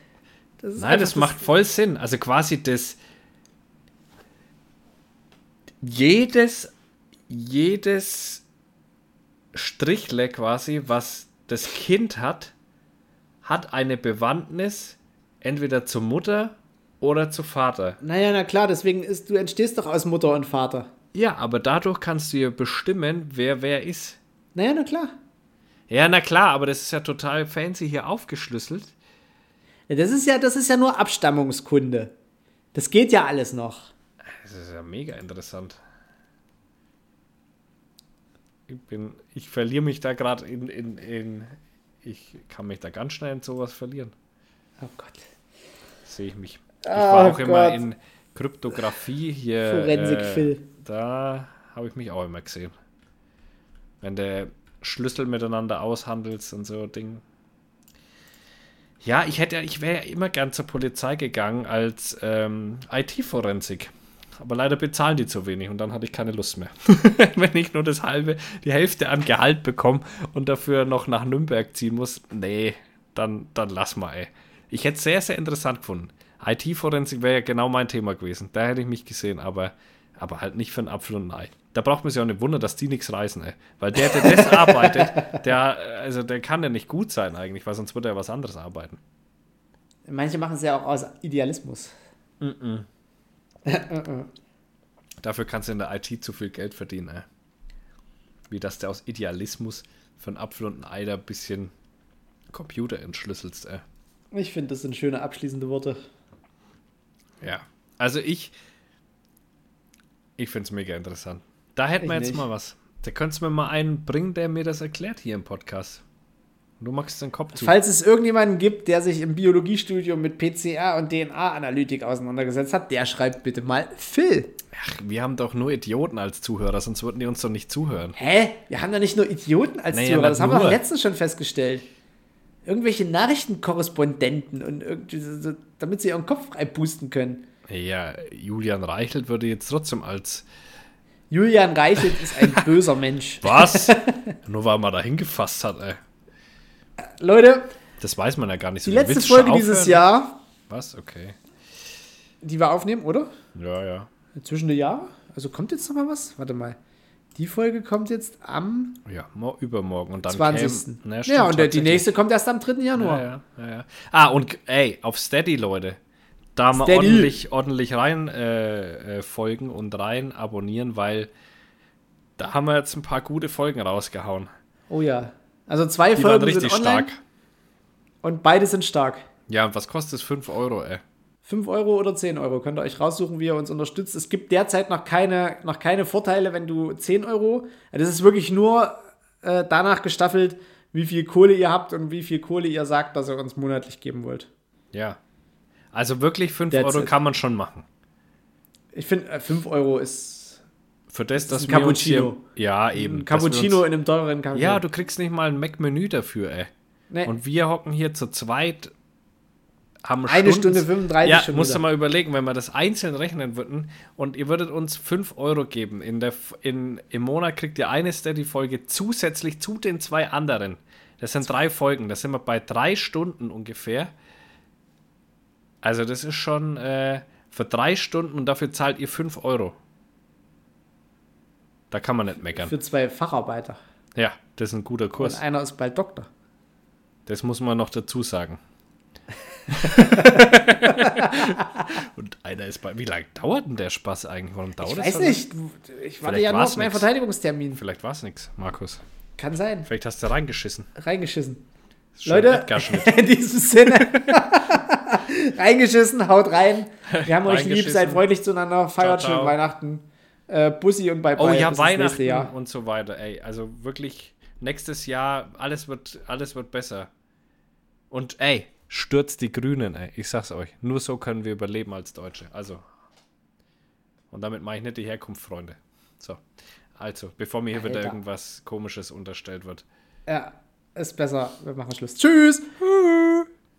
Das 0.62 0.76
Nein, 0.76 0.84
einfach 0.84 1.00
das 1.00 1.16
macht 1.16 1.40
voll 1.42 1.64
Sinn. 1.64 1.98
Also 1.98 2.20
quasi 2.20 2.62
das. 2.62 2.96
Jedes, 5.82 6.72
jedes 7.28 8.44
Strichle 9.56 10.30
quasi, 10.30 10.82
was 10.86 11.26
das 11.48 11.74
Kind 11.74 12.20
hat, 12.20 12.54
hat 13.42 13.74
eine 13.74 13.98
Bewandtnis 13.98 14.98
entweder 15.42 15.86
zur 15.86 16.02
Mutter 16.02 16.56
oder 17.00 17.30
zu 17.30 17.44
Vater. 17.44 17.98
Naja, 18.02 18.32
na 18.32 18.44
klar, 18.44 18.68
deswegen 18.68 19.04
ist, 19.04 19.30
du 19.30 19.36
entstehst 19.36 19.78
doch 19.78 19.88
aus 19.88 20.06
Mutter 20.06 20.34
und 20.34 20.46
Vater. 20.46 20.88
Ja, 21.14 21.36
aber 21.36 21.60
dadurch 21.60 22.00
kannst 22.00 22.32
du 22.32 22.38
ja 22.38 22.50
bestimmen, 22.50 23.30
wer 23.34 23.62
wer 23.62 23.84
ist. 23.84 24.18
Naja, 24.54 24.74
na 24.74 24.84
klar. 24.84 25.10
Ja, 25.90 26.08
na 26.08 26.22
klar, 26.22 26.50
aber 26.52 26.68
das 26.68 26.82
ist 26.84 26.92
ja 26.92 27.02
total 27.02 27.46
fancy 27.46 27.90
hier 27.90 28.08
aufgeschlüsselt. 28.08 28.84
Ja, 29.90 29.96
das, 29.98 30.12
ist 30.12 30.26
ja, 30.26 30.38
das 30.38 30.56
ist 30.56 30.70
ja 30.70 30.78
nur 30.78 30.98
Abstammungskunde. 30.98 32.12
Das 32.72 32.90
geht 32.90 33.12
ja 33.12 33.26
alles 33.26 33.52
noch. 33.52 33.92
Das 34.44 34.54
ist 34.54 34.72
ja 34.72 34.82
mega 34.84 35.16
interessant. 35.16 35.76
Ich 38.68 38.80
bin, 38.80 39.16
ich 39.36 39.50
verliere 39.50 39.84
mich 39.84 40.00
da 40.00 40.14
gerade 40.14 40.46
in, 40.46 40.70
in, 40.70 40.98
in, 40.98 41.48
ich 42.02 42.38
kann 42.48 42.68
mich 42.68 42.80
da 42.80 42.90
ganz 42.90 43.12
schnell 43.12 43.34
in 43.34 43.42
sowas 43.42 43.74
verlieren. 43.74 44.14
Oh 44.82 44.88
Gott. 44.98 45.20
Sehe 46.12 46.28
ich 46.28 46.36
mich. 46.36 46.60
Ich 46.84 46.90
Ah, 46.90 47.14
war 47.14 47.32
auch 47.32 47.40
immer 47.40 47.70
Gott. 47.70 47.76
in 47.80 47.96
Kryptographie 48.36 49.32
hier. 49.32 49.72
Forensik, 49.72 50.20
äh, 50.20 50.24
Phil. 50.34 50.68
Da 50.84 51.48
habe 51.76 51.88
ich 51.88 51.96
mich 51.96 52.12
auch 52.12 52.26
immer 52.26 52.42
gesehen. 52.42 52.72
Wenn 54.02 54.16
der 54.16 54.48
Schlüssel 54.82 55.26
miteinander 55.26 55.82
aushandelst 55.82 56.54
und 56.54 56.66
so 56.66 56.88
Ding. 56.88 57.22
Ja, 59.04 59.26
ich 59.28 59.40
hätte, 59.40 59.60
ich 59.62 59.82
wäre 59.82 59.98
ja 60.06 60.12
immer 60.12 60.30
gern 60.30 60.52
zur 60.54 60.68
Polizei 60.68 61.16
gegangen 61.16 61.66
als 61.66 62.18
ähm, 62.22 62.78
IT-Forensik. 62.92 63.90
Aber 64.40 64.56
leider 64.56 64.76
bezahlen 64.76 65.18
die 65.18 65.28
zu 65.28 65.46
wenig 65.46 65.70
und 65.70 65.78
dann 65.78 65.92
hatte 65.92 66.06
ich 66.06 66.12
keine 66.12 66.32
Lust 66.32 66.58
mehr. 66.58 66.70
Wenn 67.36 67.56
ich 67.56 67.74
nur 67.74 67.84
das 67.84 68.02
halbe, 68.02 68.38
die 68.64 68.72
Hälfte 68.74 69.10
an 69.10 69.24
Gehalt 69.24 69.62
bekomme 69.64 70.02
und 70.34 70.50
dafür 70.50 70.86
noch 70.86 71.06
nach 71.08 71.26
Nürnberg 71.26 71.76
ziehen 71.78 71.96
muss, 71.96 72.22
nee, 72.34 72.74
dann, 73.14 73.48
dann 73.54 73.70
lass 73.70 73.96
mal, 73.96 74.14
ey. 74.14 74.28
Ich 74.72 74.86
hätte 74.86 74.98
es 74.98 75.04
sehr, 75.04 75.22
sehr 75.22 75.38
interessant 75.38 75.80
gefunden. 75.80 76.08
IT-Forensik 76.44 77.22
wäre 77.22 77.36
ja 77.36 77.42
genau 77.42 77.70
mein 77.70 77.88
Thema 77.90 78.16
gewesen. 78.16 78.50
Da 78.54 78.66
hätte 78.66 78.82
ich 78.82 78.88
mich 78.88 79.06
gesehen, 79.06 79.40
aber, 79.40 79.74
aber 80.18 80.42
halt 80.42 80.56
nicht 80.56 80.72
für 80.72 80.80
einen 80.82 80.88
Apfel 80.88 81.18
und 81.18 81.28
ein 81.28 81.32
Ei. 81.32 81.50
Da 81.74 81.82
braucht 81.82 82.04
man 82.04 82.12
sich 82.12 82.22
auch 82.22 82.26
nicht 82.26 82.42
wundern, 82.42 82.62
dass 82.62 82.78
die 82.78 82.88
nichts 82.88 83.12
reißen, 83.12 83.44
ey. 83.44 83.54
Weil 83.80 83.92
der, 83.92 84.10
der 84.10 84.36
das 84.36 84.48
arbeitet, 84.54 85.46
der, 85.46 85.78
also 86.00 86.24
der 86.24 86.40
kann 86.40 86.64
ja 86.64 86.70
nicht 86.70 86.88
gut 86.88 87.12
sein 87.12 87.36
eigentlich, 87.36 87.66
weil 87.66 87.76
sonst 87.76 87.96
würde 87.96 88.10
er 88.10 88.16
was 88.16 88.30
anderes 88.30 88.56
arbeiten. 88.56 88.98
Manche 90.08 90.38
machen 90.38 90.56
es 90.56 90.62
ja 90.62 90.80
auch 90.80 90.86
aus 90.86 91.06
Idealismus. 91.22 91.92
Dafür 95.22 95.46
kannst 95.46 95.68
du 95.68 95.74
in 95.74 95.80
der 95.80 95.94
IT 95.94 96.24
zu 96.24 96.34
viel 96.34 96.50
Geld 96.50 96.74
verdienen, 96.74 97.10
ey. 97.10 97.22
Wie 98.50 98.60
dass 98.60 98.80
der 98.80 98.90
aus 98.90 99.04
Idealismus 99.06 99.84
für 100.18 100.30
einen 100.30 100.38
Apfel 100.38 100.68
und 100.68 100.84
ein 100.84 100.92
Ei 100.92 101.06
da 101.06 101.14
ein 101.16 101.24
bisschen 101.24 101.72
Computer 102.52 103.00
entschlüsselst, 103.00 103.66
ey. 103.66 103.80
Ich 104.32 104.54
finde, 104.54 104.70
das 104.70 104.82
sind 104.82 104.96
schöne 104.96 105.22
abschließende 105.22 105.68
Worte. 105.70 105.98
Ja. 107.46 107.62
Also 107.98 108.20
ich, 108.20 108.52
ich 110.38 110.50
finde 110.50 110.66
es 110.66 110.72
mega 110.72 110.96
interessant. 110.96 111.42
Da 111.76 111.88
hätten 111.88 112.08
wir 112.08 112.16
jetzt 112.16 112.28
nicht. 112.28 112.38
mal 112.38 112.50
was. 112.50 112.78
Da 113.04 113.12
könntest 113.12 113.42
du 113.42 113.46
mir 113.46 113.52
mal 113.52 113.70
einen 113.70 114.06
bringen, 114.06 114.34
der 114.34 114.48
mir 114.48 114.64
das 114.64 114.82
erklärt 114.82 115.20
hier 115.20 115.36
im 115.36 115.44
Podcast. 115.44 116.04
Und 116.80 116.86
du 116.86 116.92
machst 116.92 117.22
den 117.22 117.32
Kopf 117.32 117.54
zu. 117.54 117.66
Falls 117.66 117.88
es 117.88 118.02
irgendjemanden 118.02 118.58
gibt, 118.58 118.88
der 118.88 119.02
sich 119.02 119.22
im 119.22 119.36
Biologiestudium 119.36 120.22
mit 120.22 120.38
PCR 120.38 120.98
und 120.98 121.10
DNA-Analytik 121.10 122.04
auseinandergesetzt 122.04 122.74
hat, 122.74 122.90
der 122.90 123.06
schreibt 123.06 123.44
bitte 123.44 123.62
mal 123.62 123.88
Phil. 123.98 124.46
Ach, 124.84 124.98
wir 125.04 125.22
haben 125.22 125.36
doch 125.36 125.54
nur 125.54 125.72
Idioten 125.72 126.18
als 126.18 126.42
Zuhörer, 126.42 126.80
sonst 126.82 127.04
würden 127.04 127.20
die 127.20 127.26
uns 127.26 127.42
doch 127.42 127.50
nicht 127.50 127.72
zuhören. 127.72 128.14
Hä? 128.16 128.52
Wir 128.70 128.82
haben 128.82 128.92
doch 128.92 129.00
nicht 129.00 129.18
nur 129.18 129.30
Idioten 129.30 129.80
als 129.80 129.96
Naja, 129.96 130.10
Zuhörer, 130.10 130.30
das 130.30 130.40
haben 130.40 130.52
wir 130.54 130.70
letztens 130.70 131.02
schon 131.02 131.14
festgestellt. 131.14 131.82
Irgendwelche 132.66 133.06
Nachrichtenkorrespondenten 133.06 134.62
und 134.62 134.84
irgendwie 134.84 135.20
so, 135.20 135.54
damit 135.80 136.02
sie 136.02 136.10
ihren 136.10 136.26
Kopf 136.26 136.48
frei 136.50 136.66
pusten 136.66 137.10
können. 137.10 137.48
Ja, 137.70 138.14
Julian 138.32 138.84
Reichelt 138.84 139.30
würde 139.30 139.48
jetzt 139.48 139.68
trotzdem 139.70 140.04
als 140.04 140.46
Julian 141.30 141.74
Reichelt 141.76 142.22
ist 142.22 142.38
ein 142.42 142.54
böser 142.66 142.96
Mensch. 142.96 143.40
was? 143.42 143.88
Nur 144.48 144.66
weil 144.66 144.78
man 144.78 144.92
da 144.94 145.02
hingefasst 145.02 145.64
hat, 145.64 145.80
ey. 145.80 145.94
Leute, 147.20 147.64
Das 148.02 148.18
weiß 148.18 148.38
man 148.38 148.50
ja 148.50 148.58
gar 148.58 148.72
nicht 148.72 148.84
so. 148.84 148.92
die 148.92 148.96
letzte 148.98 149.16
Willst 149.16 149.28
Folge 149.30 149.52
dieses? 149.54 149.88
Jahr, 149.88 150.40
Was? 150.70 150.96
Okay. 150.96 151.34
die 152.42 152.60
wir 152.60 152.70
aufnehmen, 152.72 153.04
oder? 153.04 153.30
Ja, 153.56 153.84
ja. 153.84 154.08
Zwischen 154.44 154.68
den 154.68 154.78
Jahren? 154.78 155.08
Also 155.36 155.50
kommt 155.50 155.72
jetzt 155.72 155.88
noch 155.90 155.96
mal 155.96 156.08
was? 156.08 156.38
Warte 156.38 156.54
mal. 156.54 156.76
Die 157.42 157.48
Folge 157.48 157.82
kommt 157.82 158.12
jetzt 158.12 158.38
am 158.46 158.94
Ja, 159.12 159.26
mo- 159.34 159.58
übermorgen. 159.62 160.14
Und 160.14 160.28
dann 160.28 160.34
20. 160.34 160.86
Käm, 161.02 161.10
ne, 161.10 161.22
ja, 161.26 161.48
und 161.48 161.58
der, 161.58 161.70
die 161.70 161.82
nächste 161.82 162.14
kommt 162.14 162.30
erst 162.32 162.48
am 162.48 162.60
3. 162.60 162.74
Januar. 162.84 163.20
Ja, 163.58 163.68
ja. 163.68 163.86
Ah, 164.12 164.28
und 164.28 164.60
ey, 164.68 165.00
auf 165.02 165.18
Steady, 165.18 165.56
Leute. 165.56 165.96
Da 166.54 166.72
mal 166.72 166.88
ordentlich, 166.88 167.52
ordentlich 167.52 167.96
rein 167.96 168.28
äh, 168.28 169.18
äh, 169.18 169.22
folgen 169.24 169.72
und 169.72 169.98
rein 169.98 170.34
abonnieren, 170.34 170.96
weil 170.96 171.30
da 172.38 172.54
haben 172.54 172.68
wir 172.68 172.76
jetzt 172.78 172.96
ein 172.96 173.02
paar 173.02 173.22
gute 173.22 173.50
Folgen 173.50 173.82
rausgehauen. 173.82 174.48
Oh 174.90 175.02
ja. 175.02 175.32
Also 175.66 175.88
zwei 175.88 176.14
Die 176.14 176.24
waren 176.24 176.34
Folgen 176.34 176.46
richtig 176.46 176.72
sind 176.72 176.86
online 176.86 177.08
stark. 177.08 177.22
und 178.22 178.44
beide 178.44 178.68
sind 178.68 178.86
stark. 178.86 179.18
Ja, 179.48 179.66
und 179.66 179.74
was 179.74 179.88
kostet 179.88 180.14
es? 180.20 180.22
5 180.22 180.48
Euro, 180.50 180.84
ey. 180.84 181.00
5 181.44 181.68
Euro 181.68 181.98
oder 182.00 182.16
10 182.16 182.38
Euro. 182.38 182.60
Könnt 182.60 182.78
ihr 182.80 182.84
euch 182.84 183.00
raussuchen, 183.00 183.40
wie 183.40 183.46
ihr 183.48 183.56
uns 183.56 183.70
unterstützt. 183.72 184.16
Es 184.16 184.30
gibt 184.30 184.52
derzeit 184.52 184.90
noch 184.90 185.04
keine, 185.06 185.58
noch 185.64 185.80
keine 185.80 186.06
Vorteile, 186.06 186.54
wenn 186.54 186.68
du 186.68 186.94
10 186.94 187.26
Euro. 187.26 187.68
Das 187.92 188.08
ist 188.08 188.24
wirklich 188.24 188.52
nur 188.52 188.96
äh, 189.42 189.64
danach 189.68 190.02
gestaffelt, 190.02 190.56
wie 190.94 191.06
viel 191.06 191.24
Kohle 191.24 191.54
ihr 191.54 191.70
habt 191.72 191.94
und 191.94 192.12
wie 192.12 192.22
viel 192.24 192.40
Kohle 192.40 192.68
ihr 192.68 192.86
sagt, 192.86 193.16
dass 193.16 193.28
ihr 193.30 193.38
uns 193.38 193.58
monatlich 193.58 194.00
geben 194.00 194.24
wollt. 194.24 194.50
Ja. 194.92 195.18
Also 195.92 196.22
wirklich 196.22 196.54
5 196.54 196.72
That's 196.74 196.86
Euro 196.86 197.00
it. 197.04 197.06
kann 197.10 197.24
man 197.24 197.34
schon 197.34 197.56
machen. 197.56 197.84
Ich 198.94 199.06
finde, 199.06 199.30
äh, 199.30 199.40
5 199.40 199.66
Euro 199.68 199.98
ist 199.98 200.62
Für 201.08 201.26
das, 201.26 201.48
dass 201.48 201.64
ein 201.64 201.70
wir 201.70 201.78
uns 201.78 202.00
Cappuccino. 202.04 202.38
Hier, 202.56 202.64
ja, 202.66 202.92
eben. 202.92 203.20
ein 203.20 203.26
Cappuccino 203.26 203.78
Uns, 203.80 203.88
in 203.88 203.94
einem 203.94 204.06
teuren 204.06 204.42
Cappuccino. 204.42 204.72
ja, 204.72 204.80
du 204.80 204.90
kriegst 204.90 205.18
nicht 205.20 205.32
mal 205.32 205.48
ein 205.50 205.60
Mac-Menü 205.60 206.08
dafür, 206.08 206.52
ey. 206.52 206.66
nee, 207.10 207.26
Und 207.26 207.46
wir 207.46 207.68
hocken 207.68 207.92
hier 207.94 208.14
zu 208.14 208.28
zweit, 208.28 208.92
haben 210.04 210.26
eine 210.26 210.52
Stunden- 210.52 210.76
Stunde 210.80 210.82
35 210.84 211.30
Ja, 211.30 211.42
schon 211.42 211.56
musst 211.56 211.72
du 211.72 211.74
wieder. 211.76 211.82
mal 211.82 211.94
überlegen, 211.94 212.34
wenn 212.34 212.44
wir 212.44 212.54
das 212.54 212.74
einzeln 212.74 213.16
rechnen 213.16 213.56
würden 213.56 213.90
und 214.16 214.36
ihr 214.36 214.48
würdet 214.48 214.70
uns 214.72 214.98
5 214.98 215.38
Euro 215.38 215.66
geben. 215.66 216.02
In 216.02 216.20
der, 216.20 216.34
in, 216.62 217.00
Im 217.10 217.22
Monat 217.22 217.56
kriegt 217.58 217.78
ihr 217.78 217.90
eine 217.90 218.12
Steady-Folge 218.12 218.86
zusätzlich 218.88 219.60
zu 219.60 219.78
den 219.78 220.00
zwei 220.00 220.30
anderen. 220.30 220.78
Das 221.20 221.34
sind 221.34 221.48
drei 221.48 221.70
Folgen. 221.70 222.10
Da 222.10 222.16
sind 222.16 222.32
wir 222.32 222.40
bei 222.40 222.60
drei 222.60 222.96
Stunden 222.96 223.52
ungefähr. 223.52 224.10
Also, 225.82 226.04
das 226.06 226.24
ist 226.24 226.36
schon 226.36 226.78
äh, 226.78 227.22
für 227.52 227.66
drei 227.66 227.96
Stunden 227.96 228.38
und 228.40 228.46
dafür 228.48 228.72
zahlt 228.72 228.98
ihr 229.00 229.08
5 229.08 229.44
Euro. 229.44 229.74
Da 231.92 232.00
kann 232.00 232.16
man 232.16 232.26
nicht 232.28 232.42
meckern. 232.42 232.70
Für 232.70 232.80
zwei 232.80 233.10
Facharbeiter. 233.10 233.78
Ja, 234.16 234.32
das 234.56 234.70
ist 234.70 234.74
ein 234.74 234.84
guter 234.84 235.06
Und 235.06 235.12
Kurs. 235.12 235.40
einer 235.40 235.62
ist 235.62 235.74
bald 235.74 235.98
Doktor. 235.98 236.26
Das 237.26 237.44
muss 237.44 237.60
man 237.60 237.78
noch 237.78 237.90
dazu 237.90 238.24
sagen. 238.24 238.60
Und 242.16 242.38
einer 242.44 242.66
ist 242.66 242.80
bei. 242.80 242.98
Wie 242.98 243.06
lange 243.06 243.26
dauert 243.34 243.66
denn 243.66 243.76
der 243.76 243.90
Spaß 243.90 244.26
eigentlich? 244.26 244.56
Warum 244.56 244.76
dauert 244.76 244.92
Ich 244.92 244.98
das 244.98 245.06
weiß 245.08 245.14
so 245.14 245.20
nicht. 245.20 245.52
Ich 246.04 246.22
warte 246.22 246.36
Vielleicht 246.36 246.44
ja 246.44 246.52
nur 246.52 246.64
auf 246.64 246.78
meinen 246.78 246.88
nix. 246.88 247.00
Verteidigungstermin. 247.00 247.76
Vielleicht 247.76 248.04
war 248.04 248.12
es 248.12 248.24
nichts, 248.24 248.52
Markus. 248.58 249.00
Kann 249.38 249.56
sein. 249.56 249.86
Vielleicht 249.86 250.06
hast 250.06 250.22
du 250.22 250.28
reingeschissen. 250.28 250.86
Reingeschissen. 250.96 251.66
Leute, 252.26 252.66
in 253.18 253.26
diesem 253.26 253.60
Sinne. 253.60 253.96
Reingeschissen, 255.58 256.28
haut 256.28 256.52
rein. 256.52 256.88
Wir 257.26 257.36
haben 257.36 257.48
euch 257.48 257.66
lieb, 257.66 257.90
seid 257.90 258.12
freundlich 258.12 258.44
zueinander, 258.44 258.90
feiert 258.90 259.22
Ciao, 259.22 259.38
schön. 259.38 259.46
Weihnachten. 259.46 260.00
Äh, 260.48 260.72
Bussi 260.72 261.10
und 261.10 261.22
bye 261.22 261.36
bye. 261.36 261.46
Oh 261.46 261.54
ja, 261.54 261.76
Weihnachten 261.78 262.24
Jahr. 262.24 262.54
und 262.54 262.68
so 262.68 262.86
weiter. 262.86 263.18
Ey, 263.18 263.40
also 263.42 263.70
wirklich, 263.82 264.36
nächstes 264.60 265.06
Jahr, 265.06 265.50
alles 265.58 265.88
wird, 265.88 266.20
alles 266.28 266.56
wird 266.56 266.72
besser. 266.72 267.08
Und 268.10 268.40
ey, 268.40 268.68
stürzt 268.92 269.40
die 269.40 269.54
Grünen, 269.54 269.96
ey. 269.96 270.12
Ich 270.18 270.28
sag's 270.28 270.52
euch. 270.52 270.76
Nur 270.82 271.00
so 271.00 271.16
können 271.16 271.46
wir 271.46 271.54
überleben 271.54 271.94
als 271.94 272.12
Deutsche. 272.12 272.48
Also. 272.52 272.84
Und 274.32 274.42
damit 274.42 274.62
mache 274.62 274.78
ich 274.78 274.84
nicht 274.84 274.98
die 274.98 275.06
Herkunft, 275.06 275.42
Freunde. 275.42 275.78
So. 276.18 276.38
Also, 276.98 277.32
bevor 277.38 277.62
mir 277.62 277.72
hier 277.72 277.86
wieder 277.86 278.00
Alter. 278.00 278.10
irgendwas 278.10 278.62
Komisches 278.66 279.10
unterstellt 279.10 279.64
wird. 279.64 279.86
Ja, 280.28 280.52
ist 280.94 281.16
besser. 281.16 281.52
Wir 281.64 281.74
machen 281.74 281.96
Schluss. 281.96 282.16
Tschüss. 282.16 282.62